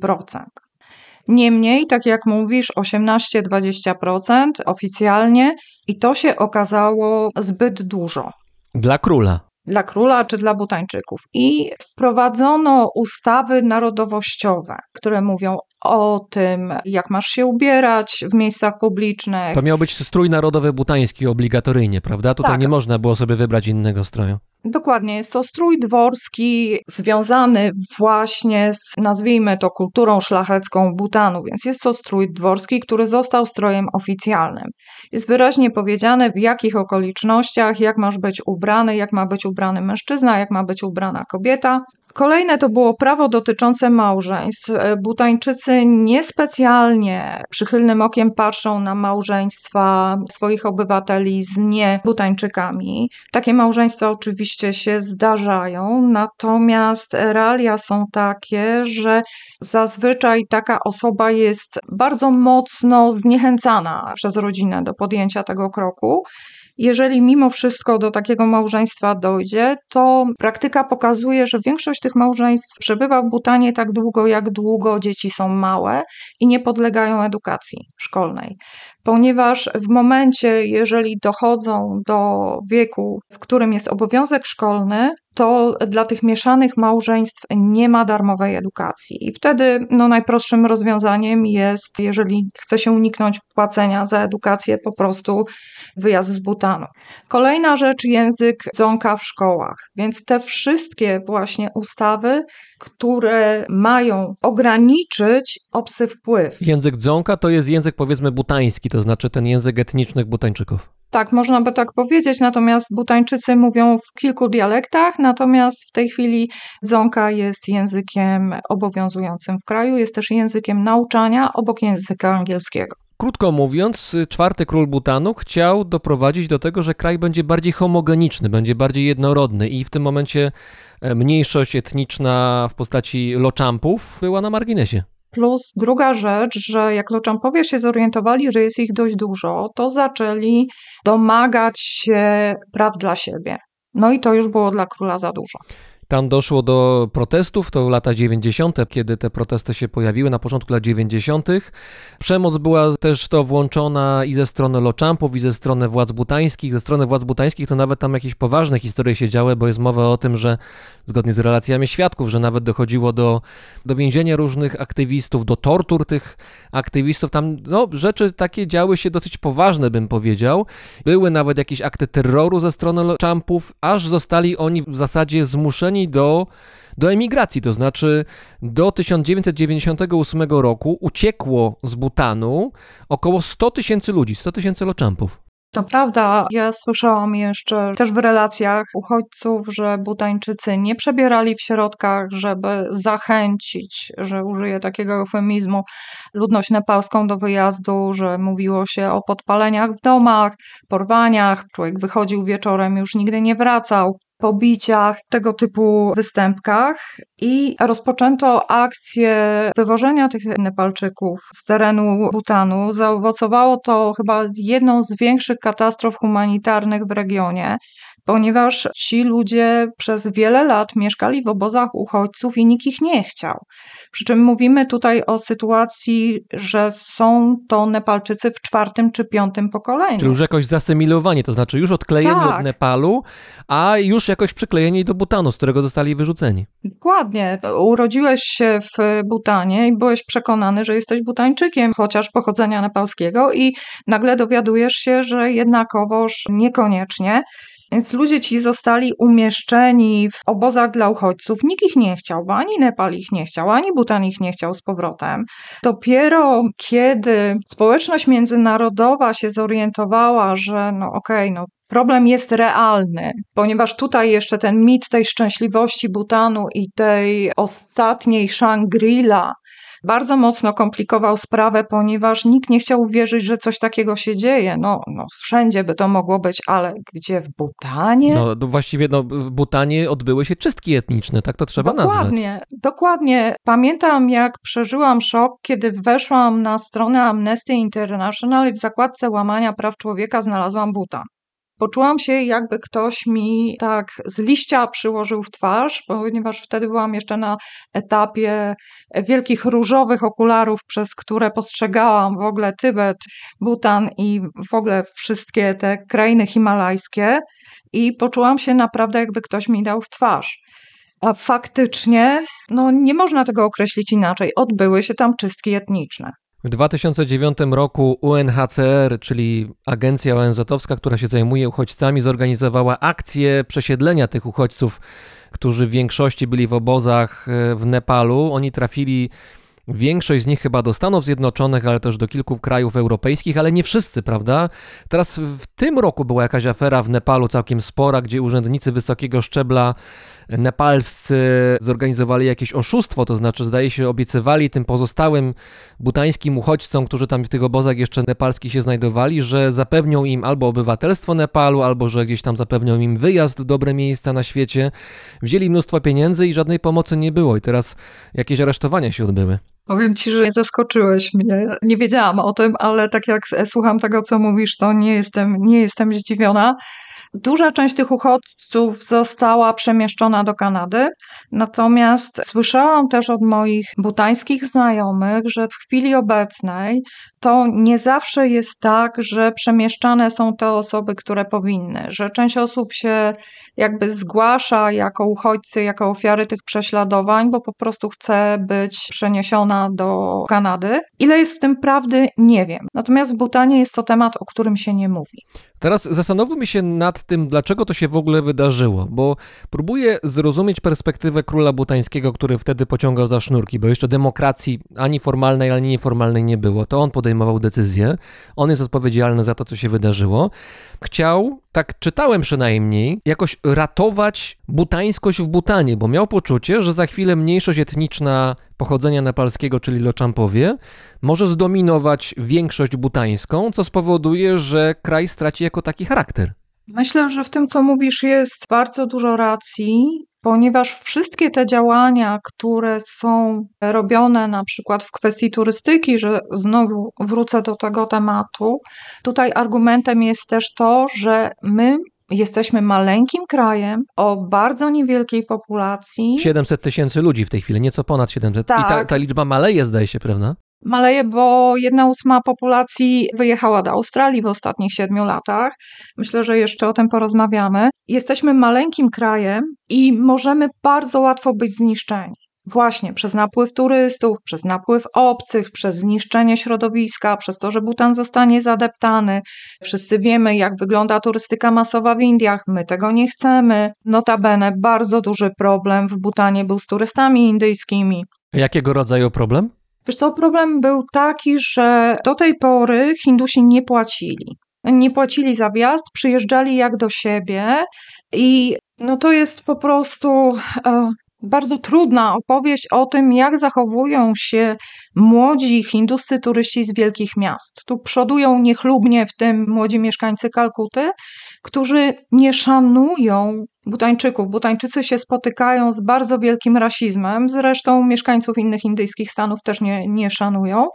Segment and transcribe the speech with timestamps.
[1.29, 5.55] Niemniej, tak jak mówisz, 18-20% oficjalnie
[5.89, 8.31] i to się okazało zbyt dużo
[8.75, 9.41] Dla króla.
[9.67, 11.21] dla króla czy dla Butańczyków.
[11.35, 19.55] I wprowadzono ustawy narodowościowe, które mówią o tym, jak masz się ubierać w miejscach publicznych.
[19.55, 22.35] To miał być strój narodowy butański obligatoryjnie, prawda?
[22.35, 22.61] Tutaj Tak.
[22.61, 24.39] nie można było sobie wybrać innego stroju.
[24.67, 31.81] Dokładnie, jest to strój dworski związany właśnie z, nazwijmy to, kulturą szlachecką Butanu, więc jest
[31.81, 34.65] to strój dworski, który został strojem oficjalnym.
[35.13, 40.39] Jest wyraźnie powiedziane, w jakich okolicznościach, jak masz być ubrany, jak ma być ubrany mężczyzna,
[40.39, 41.81] jak ma być ubrana kobieta.
[42.15, 44.71] Kolejne to było prawo dotyczące małżeństw.
[44.71, 53.11] E, Butańczycy niespecjalnie przychylnym okiem patrzą na małżeństwa swoich obywateli z nie-Butańczykami.
[53.33, 59.23] Takie małżeństwa oczywiście się zdarzają, natomiast realia są takie, że
[59.61, 66.23] zazwyczaj taka osoba jest bardzo mocno zniechęcana przez rodzinę do podjęcia tego kroku.
[66.77, 73.23] Jeżeli mimo wszystko do takiego małżeństwa dojdzie, to praktyka pokazuje, że większość tych małżeństw przebywa
[73.23, 76.03] w Butanie tak długo, jak długo dzieci są małe
[76.41, 78.57] i nie podlegają edukacji szkolnej.
[79.05, 86.23] Ponieważ w momencie, jeżeli dochodzą do wieku, w którym jest obowiązek szkolny, to dla tych
[86.23, 89.17] mieszanych małżeństw nie ma darmowej edukacji.
[89.21, 95.45] I wtedy no, najprostszym rozwiązaniem jest, jeżeli chce się uniknąć płacenia za edukację, po prostu
[95.97, 96.87] wyjazd z Butanu.
[97.29, 99.77] Kolejna rzecz, język dzonka w szkołach.
[99.97, 102.45] Więc te wszystkie właśnie ustawy,
[102.79, 106.57] które mają ograniczyć obcy wpływ.
[106.61, 110.95] Język dzonka to jest język powiedzmy butański, to znaczy ten język etnicznych Butańczyków.
[111.11, 116.51] Tak, można by tak powiedzieć, natomiast Butańczycy mówią w kilku dialektach, natomiast w tej chwili
[116.85, 122.97] dzonka jest językiem obowiązującym w kraju, jest też językiem nauczania obok języka angielskiego.
[123.25, 128.75] Krótko mówiąc, czwarty król Butanu chciał doprowadzić do tego, że kraj będzie bardziej homogeniczny, będzie
[128.75, 130.53] bardziej jednorodny i w tym momencie
[131.01, 135.03] e, mniejszość etniczna w postaci Lochampów była na marginesie.
[135.31, 140.69] Plus druga rzecz, że jak Lochampowie się zorientowali, że jest ich dość dużo, to zaczęli
[141.05, 143.57] domagać się praw dla siebie.
[143.95, 145.59] No i to już było dla króla za dużo.
[146.09, 150.83] Tam doszło do protestów, to lata 90., kiedy te protesty się pojawiły, na początku lat
[150.83, 151.49] 90.
[152.19, 156.73] Przemoc była też to włączona i ze strony Lochampów, i ze strony władz butańskich.
[156.73, 160.09] Ze strony władz butańskich to nawet tam jakieś poważne historie się działy, bo jest mowa
[160.09, 160.59] o tym, że
[161.07, 163.43] zgodnie z relacjami świadków, że nawet dochodziło do,
[163.87, 166.37] do więzienia różnych aktywistów, do tortur tych
[166.73, 167.31] aktywistów.
[167.31, 170.67] Tam no, rzeczy takie działy się dosyć poważne, bym powiedział.
[171.05, 176.47] Były nawet jakieś akty terroru ze strony Lochampów, aż zostali oni w zasadzie zmuszeni do,
[176.99, 178.25] do emigracji, to znaczy
[178.63, 182.73] do 1998 roku uciekło z Butanu
[183.09, 185.45] około 100 tysięcy ludzi, 100 tysięcy Lochampów.
[185.75, 192.27] To prawda, ja słyszałam jeszcze też w relacjach uchodźców, że Butańczycy nie przebierali w środkach,
[192.33, 195.83] żeby zachęcić, że użyję takiego eufemizmu,
[196.35, 200.53] ludność nepalską do wyjazdu, że mówiło się o podpaleniach w domach,
[200.89, 209.35] porwaniach, człowiek wychodził wieczorem, już nigdy nie wracał pobiciach, tego typu występkach i rozpoczęto akcję
[209.77, 212.93] wywożenia tych Nepalczyków z terenu Butanu.
[212.93, 217.77] Zaowocowało to chyba jedną z większych katastrof humanitarnych w regionie.
[218.25, 223.59] Ponieważ ci ludzie przez wiele lat mieszkali w obozach uchodźców i nikt ich nie chciał.
[224.13, 230.19] Przy czym mówimy tutaj o sytuacji, że są to Nepalczycy w czwartym czy piątym pokoleniu.
[230.19, 232.59] Czyli już jakoś zasymilowanie, to znaczy już odklejeni Tak.
[232.59, 233.23] od Nepalu,
[233.69, 236.67] a już jakoś przyklejeni do Butanu, z którego zostali wyrzuceni.
[236.85, 237.59] Dokładnie.
[237.79, 243.75] Urodziłeś się w Butanie i byłeś przekonany, że jesteś Butańczykiem, chociaż pochodzenia nepalskiego, i
[244.07, 247.43] nagle dowiadujesz się, że jednakowoż niekoniecznie.
[247.95, 251.59] Więc ludzie ci zostali umieszczeni w obozach dla uchodźców.
[251.63, 254.75] Nikt ich nie chciał, bo ani Nepal ich nie chciał, ani Butan ich nie chciał
[254.75, 255.45] z powrotem.
[255.83, 264.31] Dopiero kiedy społeczność międzynarodowa się zorientowała, że no okej, no problem jest realny, ponieważ tutaj
[264.31, 269.53] jeszcze ten mit tej szczęśliwości Butanu i tej ostatniej Shangri-La
[270.05, 274.77] bardzo mocno komplikował sprawę, ponieważ nikt nie chciał uwierzyć, że coś takiego się dzieje.
[274.79, 278.35] No, no wszędzie by to mogło być, ale gdzie w Butanie?
[278.35, 282.17] No to właściwie no, w Butanie odbyły się czystki etniczne, tak to trzeba nazwać.
[282.17, 283.57] Dokładnie, dokładnie.
[283.65, 289.97] Pamiętam, jak przeżyłam szok, kiedy weszłam na stronę Amnesty International i w zakładce łamania praw
[289.97, 291.25] człowieka znalazłam Butan.
[291.79, 297.37] Poczułam się, jakby ktoś mi tak z liścia przyłożył w twarz, ponieważ wtedy byłam jeszcze
[297.37, 297.57] na
[297.95, 298.75] etapie
[299.29, 303.17] wielkich różowych okularów, przez które postrzegałam w ogóle Tybet,
[303.61, 304.41] Butan i
[304.71, 307.39] w ogóle wszystkie te krainy himalajskie.
[307.93, 310.59] I poczułam się naprawdę, jakby ktoś mi dał w twarz.
[311.21, 316.31] A faktycznie, no nie można tego określić inaczej, odbyły się tam czystki etniczne.
[316.65, 324.47] W 2009 roku UNHCR, czyli agencja ONZ-owska, która się zajmuje uchodźcami, zorganizowała akcję przesiedlenia tych
[324.47, 325.01] uchodźców,
[325.51, 328.53] którzy w większości byli w obozach e, w Nepalu.
[328.53, 329.31] Oni trafili,
[329.89, 333.83] większość z nich chyba do Stanów Zjednoczonych, ale też do kilku krajów europejskich, ale nie
[333.83, 334.69] wszyscy, prawda?
[335.09, 339.95] Teraz w tym roku była jakaś afera w Nepalu całkiem spora, gdzie urzędnicy wysokiego szczebla
[340.49, 341.37] nepalscy
[341.81, 345.55] zorganizowali jakieś oszustwo, to znaczy zdaje się obiecywali tym pozostałym
[346.01, 350.69] butańskim uchodźcom, którzy tam w tych obozach jeszcze nepalskich się znajdowali, że zapewnią im albo
[350.69, 354.91] obywatelstwo Nepalu, albo że gdzieś tam zapewnią im wyjazd w dobre miejsca na świecie.
[355.43, 357.97] Wzięli mnóstwo pieniędzy i żadnej pomocy nie było i teraz
[358.35, 359.59] jakieś aresztowania się odbyły.
[359.87, 361.67] Powiem ci, że zaskoczyłeś mnie.
[361.83, 365.81] Nie wiedziałam o tym, ale tak jak słucham tego, co mówisz, to nie jestem, nie
[365.81, 366.75] jestem zdziwiona.
[367.35, 371.09] Duża część tych uchodźców została przemieszczona do Kanady,
[371.53, 377.03] natomiast słyszałam też od moich butańskich znajomych, że w chwili obecnej
[377.45, 382.93] to nie zawsze jest tak, że przemieszczane są te osoby, które powinny, że część osób
[382.93, 383.33] się
[383.77, 390.39] jakby zgłasza jako uchodźcy, jako ofiary tych prześladowań, bo po prostu chce być przeniesiona do
[390.49, 391.01] Kanady.
[391.19, 392.87] Ile jest w tym prawdy, nie wiem.
[392.95, 395.39] Natomiast w Butanie jest to temat, o którym się nie mówi.
[395.79, 399.37] Teraz zastanówmy się nad tym, dlaczego to się w ogóle wydarzyło, bo
[399.71, 405.71] próbuję zrozumieć perspektywę króla butańskiego, który wtedy pociągał za sznurki, bo jeszcze demokracji ani formalnej,
[405.71, 406.87] ani nieformalnej nie było.
[406.87, 408.17] To on podejmował decyzje,
[408.57, 410.51] on jest odpowiedzialny za to, co się wydarzyło.
[411.05, 417.37] Chciał, tak czytałem przynajmniej, jakoś ratować butańskość w Butanie, bo miał poczucie, że za chwilę
[417.37, 420.77] mniejszość etniczna pochodzenia nepalskiego, czyli Loczampowie,
[421.23, 426.53] może zdominować większość butańską, co spowoduje, że kraj straci jako taki charakter.
[426.89, 432.99] Myślę, że w tym, co mówisz, jest bardzo dużo racji, ponieważ wszystkie te działania, które
[433.01, 438.79] są robione na przykład w kwestii turystyki, że znowu wrócę do tego tematu,
[439.23, 441.97] tutaj argumentem jest też to, że my
[442.31, 446.39] jesteśmy maleńkim krajem o bardzo niewielkiej populacji.
[446.41, 448.65] 700 tysięcy ludzi w tej chwili, nieco ponad 700.
[448.65, 449.09] I ta, Tak.
[449.09, 450.55] ta liczba maleje, zdaje się, prawda?
[450.85, 455.73] Maleje, bo jedna ósma populacji wyjechała do Australii w ostatnich siedmiu latach.
[456.17, 457.91] Myślę, że jeszcze o tym porozmawiamy.
[458.09, 462.35] Jesteśmy maleńkim krajem i możemy bardzo łatwo być zniszczeni.
[462.67, 468.63] Właśnie przez napływ turystów, przez napływ obcych, przez zniszczenie środowiska, przez to, że Butan zostanie
[468.63, 469.41] zadeptany.
[469.83, 472.63] Wszyscy wiemy, jak wygląda turystyka masowa w Indiach.
[472.67, 473.93] My tego nie chcemy.
[474.05, 478.25] Notabene, bardzo duży problem w Butanie był z turystami indyjskimi.
[478.53, 479.71] Jakiego rodzaju problem?
[480.09, 484.57] Wiesz co, problem był taki, że do tej pory Hindusi nie płacili.
[484.85, 487.85] Nie płacili za wjazd, przyjeżdżali jak do siebie
[488.33, 490.57] i no to jest po prostu
[490.87, 491.11] e,
[491.43, 494.77] bardzo trudna opowieść o tym, jak zachowują się
[495.17, 497.81] młodzi hinduscy turyści z wielkich miast.
[497.87, 501.11] Tu przodują niechlubnie w tym młodzi mieszkańcy Kalkuty,
[501.65, 504.51] którzy nie szanują Butańczyków.
[504.51, 510.31] Butańczycy się spotykają z bardzo wielkim rasizmem, zresztą mieszkańców innych indyjskich stanów też nie, nie
[510.31, 510.87] szanują.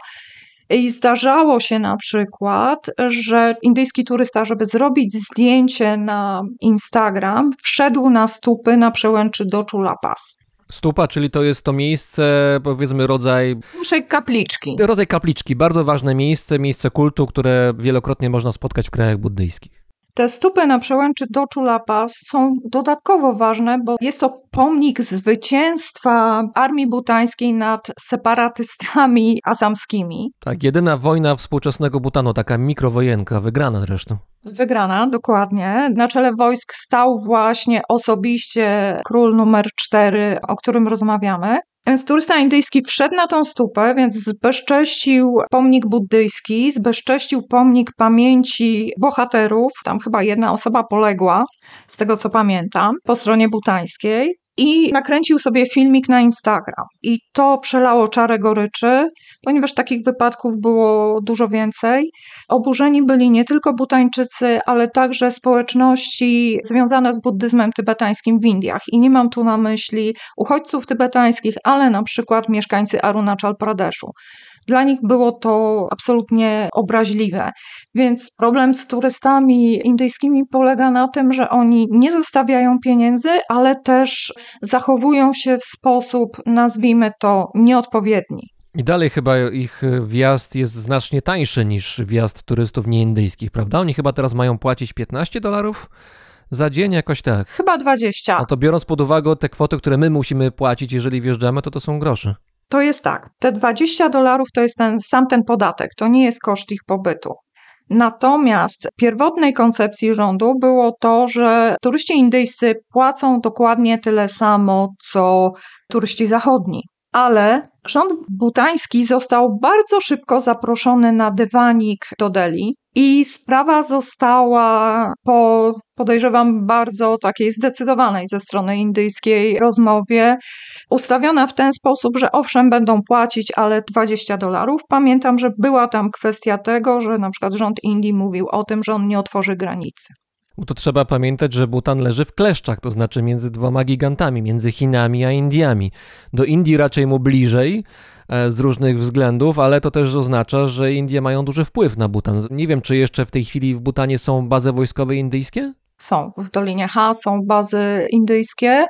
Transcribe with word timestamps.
I 0.70 0.90
zdarzało 0.90 1.60
się 1.60 1.78
na 1.78 1.96
przykład, 1.96 2.90
że 3.08 3.54
indyjski 3.62 4.04
turysta, 4.04 4.44
żeby 4.44 4.66
zrobić 4.66 5.14
zdjęcie 5.14 5.96
na 5.96 6.42
Instagram, 6.60 7.50
wszedł 7.62 8.10
na 8.10 8.26
stupy 8.26 8.76
na 8.76 8.90
przełęczy 8.90 9.44
do 9.46 9.64
Chula 9.70 9.94
Pass. 10.02 10.36
Stupa, 10.72 11.08
czyli 11.08 11.30
to 11.30 11.42
jest 11.42 11.62
to 11.62 11.72
miejsce, 11.72 12.60
powiedzmy, 12.64 13.06
rodzaj, 13.06 13.56
Naszej 13.78 14.06
kapliczki. 14.06 14.76
rodzaj 14.80 15.06
kapliczki. 15.06 15.56
Bardzo 15.56 15.84
ważne 15.84 16.14
miejsce, 16.14 16.58
miejsce 16.58 16.90
kultu, 16.90 17.26
które 17.26 17.74
wielokrotnie 17.78 18.30
można 18.30 18.52
spotkać 18.52 18.86
w 18.86 18.90
krajach 18.90 19.18
buddyjskich. 19.18 19.79
Te 20.14 20.28
stupy 20.28 20.66
na 20.66 20.78
przełęczy 20.78 21.26
do 21.30 21.44
Chula 21.54 21.78
Pass 21.78 22.12
są 22.26 22.52
dodatkowo 22.64 23.34
ważne, 23.34 23.78
bo 23.84 23.96
jest 24.00 24.20
to 24.20 24.40
pomnik 24.50 25.00
zwycięstwa 25.00 26.42
armii 26.54 26.86
butańskiej 26.86 27.54
nad 27.54 27.86
separatystami 28.00 29.40
asamskimi. 29.44 30.32
Tak, 30.40 30.62
jedyna 30.62 30.96
wojna 30.96 31.36
współczesnego 31.36 32.00
Butanu, 32.00 32.34
taka 32.34 32.58
mikrowojenka, 32.58 33.40
wygrana 33.40 33.80
zresztą. 33.80 34.16
Wygrana, 34.44 35.06
dokładnie. 35.06 35.90
Na 35.94 36.08
czele 36.08 36.32
wojsk 36.38 36.74
stał 36.74 37.18
właśnie 37.26 37.82
osobiście 37.88 39.00
król 39.04 39.36
numer 39.36 39.66
4, 39.76 40.38
o 40.48 40.56
którym 40.56 40.88
rozmawiamy. 40.88 41.58
Więc 41.90 42.04
turysta 42.04 42.38
indyjski 42.38 42.82
wszedł 42.82 43.14
na 43.14 43.26
tą 43.26 43.44
stupę, 43.44 43.94
więc 43.94 44.14
zbezcześcił 44.14 45.38
pomnik 45.50 45.86
buddyjski, 45.86 46.72
zbezcześcił 46.72 47.42
pomnik 47.42 47.90
pamięci 47.96 48.92
bohaterów. 49.00 49.72
Tam 49.84 49.98
chyba 49.98 50.22
jedna 50.22 50.52
osoba 50.52 50.82
poległa, 50.84 51.44
z 51.88 51.96
tego 51.96 52.16
co 52.16 52.30
pamiętam, 52.30 52.94
po 53.04 53.16
stronie 53.16 53.48
butańskiej. 53.48 54.34
I 54.60 54.92
nakręcił 54.92 55.38
sobie 55.38 55.66
filmik 55.66 56.08
na 56.08 56.20
Instagram. 56.20 56.86
I 57.02 57.18
to 57.32 57.58
przelało 57.58 58.08
czarę 58.08 58.38
goryczy, 58.38 59.08
ponieważ 59.44 59.74
takich 59.74 60.04
wypadków 60.04 60.52
było 60.60 61.20
dużo 61.22 61.48
więcej. 61.48 62.10
Oburzeni 62.48 63.02
byli 63.02 63.30
nie 63.30 63.44
tylko 63.44 63.74
Butańczycy, 63.74 64.60
ale 64.66 64.88
także 64.88 65.30
społeczności 65.30 66.58
związane 66.64 67.14
z 67.14 67.20
buddyzmem 67.20 67.72
tybetańskim 67.72 68.40
w 68.40 68.44
Indiach. 68.44 68.82
I 68.92 68.98
nie 68.98 69.10
mam 69.10 69.30
tu 69.30 69.44
na 69.44 69.56
myśli 69.56 70.14
uchodźców 70.36 70.86
tybetańskich, 70.86 71.54
ale 71.64 71.90
na 71.90 72.02
przykład 72.02 72.48
mieszkańcy 72.48 73.02
Arunachal 73.02 73.56
Pradeszu. 73.56 74.10
Dla 74.70 74.82
nich 74.82 74.98
było 75.02 75.32
to 75.32 75.88
absolutnie 75.90 76.68
obraźliwe. 76.72 77.50
Więc 77.94 78.30
problem 78.38 78.74
z 78.74 78.86
turystami 78.86 79.86
indyjskimi 79.86 80.42
polega 80.46 80.90
na 80.90 81.08
tym, 81.08 81.32
że 81.32 81.48
oni 81.50 81.86
nie 81.90 82.12
zostawiają 82.12 82.78
pieniędzy, 82.84 83.28
ale 83.48 83.76
też 83.76 84.32
zachowują 84.62 85.34
się 85.34 85.58
w 85.58 85.64
sposób, 85.64 86.42
nazwijmy 86.46 87.10
to, 87.20 87.50
nieodpowiedni. 87.54 88.42
I 88.74 88.84
dalej 88.84 89.10
chyba 89.10 89.38
ich 89.38 89.82
wjazd 90.06 90.54
jest 90.54 90.72
znacznie 90.72 91.22
tańszy 91.22 91.64
niż 91.64 92.00
wjazd 92.04 92.42
turystów 92.42 92.86
nieindyjskich, 92.86 93.50
prawda? 93.50 93.78
Oni 93.80 93.94
chyba 93.94 94.12
teraz 94.12 94.34
mają 94.34 94.58
płacić 94.58 94.92
15 94.92 95.40
dolarów 95.40 95.90
za 96.50 96.70
dzień, 96.70 96.92
jakoś 96.92 97.22
tak. 97.22 97.48
Chyba 97.48 97.78
20. 97.78 98.38
No 98.38 98.46
to 98.46 98.56
biorąc 98.56 98.84
pod 98.84 99.00
uwagę 99.00 99.36
te 99.36 99.48
kwoty, 99.48 99.78
które 99.78 99.96
my 99.96 100.10
musimy 100.10 100.50
płacić, 100.50 100.92
jeżeli 100.92 101.22
wjeżdżamy, 101.22 101.62
to 101.62 101.70
to 101.70 101.80
są 101.80 101.98
grosze. 101.98 102.34
To 102.70 102.80
jest 102.80 103.04
tak. 103.04 103.30
Te 103.38 103.52
20 103.52 104.08
dolarów 104.08 104.48
to 104.54 104.60
jest 104.60 104.76
ten, 104.76 105.00
sam 105.00 105.26
ten 105.26 105.44
podatek, 105.44 105.90
to 105.96 106.08
nie 106.08 106.24
jest 106.24 106.40
koszt 106.42 106.72
ich 106.72 106.80
pobytu. 106.86 107.34
Natomiast 107.90 108.88
pierwotnej 108.96 109.52
koncepcji 109.52 110.14
rządu 110.14 110.54
było 110.60 110.92
to, 111.00 111.28
że 111.28 111.76
turyści 111.82 112.14
indyjscy 112.18 112.74
płacą 112.92 113.40
dokładnie 113.40 113.98
tyle 113.98 114.28
samo, 114.28 114.88
co 114.98 115.52
turyści 115.90 116.26
zachodni. 116.26 116.82
Ale 117.12 117.68
rząd 117.86 118.12
butański 118.28 119.04
został 119.04 119.58
bardzo 119.62 120.00
szybko 120.00 120.40
zaproszony 120.40 121.12
na 121.12 121.30
dywanik 121.30 122.06
do 122.18 122.30
Delhi 122.30 122.74
i 122.94 123.24
sprawa 123.24 123.82
została 123.82 125.12
po, 125.24 125.72
podejrzewam, 125.94 126.66
bardzo 126.66 127.18
takiej 127.18 127.52
zdecydowanej 127.52 128.28
ze 128.28 128.40
strony 128.40 128.76
indyjskiej 128.76 129.58
rozmowie 129.58 130.36
ustawiona 130.90 131.46
w 131.46 131.54
ten 131.54 131.72
sposób, 131.72 132.18
że 132.18 132.32
owszem, 132.32 132.70
będą 132.70 133.02
płacić, 133.02 133.52
ale 133.56 133.82
20 133.92 134.36
dolarów. 134.36 134.80
Pamiętam, 134.88 135.38
że 135.38 135.50
była 135.58 135.88
tam 135.88 136.10
kwestia 136.10 136.58
tego, 136.58 137.00
że 137.00 137.18
na 137.18 137.30
przykład 137.30 137.52
rząd 137.52 137.76
Indii 137.82 138.12
mówił 138.12 138.48
o 138.50 138.64
tym, 138.64 138.82
że 138.82 138.94
on 138.94 139.08
nie 139.08 139.18
otworzy 139.18 139.56
granicy. 139.56 140.14
To 140.66 140.74
trzeba 140.74 141.04
pamiętać, 141.04 141.54
że 141.54 141.66
Butan 141.66 141.98
leży 141.98 142.24
w 142.24 142.32
kleszczach, 142.32 142.80
to 142.80 142.90
znaczy 142.90 143.22
między 143.22 143.50
dwoma 143.50 143.84
gigantami, 143.84 144.42
między 144.42 144.72
Chinami 144.72 145.24
a 145.24 145.30
Indiami. 145.30 145.92
Do 146.32 146.44
Indii 146.44 146.76
raczej 146.76 147.06
mu 147.06 147.18
bliżej 147.18 147.84
z 148.48 148.60
różnych 148.60 148.98
względów, 148.98 149.58
ale 149.58 149.80
to 149.80 149.90
też 149.90 150.14
oznacza, 150.14 150.68
że 150.68 150.92
Indie 150.92 151.20
mają 151.20 151.44
duży 151.44 151.64
wpływ 151.64 151.96
na 151.96 152.08
Butan. 152.08 152.46
Nie 152.50 152.66
wiem, 152.66 152.80
czy 152.80 152.96
jeszcze 152.96 153.26
w 153.26 153.30
tej 153.30 153.44
chwili 153.44 153.74
w 153.74 153.80
Butanie 153.80 154.18
są 154.18 154.48
bazy 154.48 154.72
wojskowe 154.72 155.16
indyjskie? 155.16 155.72
Są 155.98 156.32
w 156.36 156.50
Dolinie 156.50 156.88
Ha, 156.88 157.14
są 157.14 157.40
bazy 157.46 158.06
indyjskie. 158.10 158.86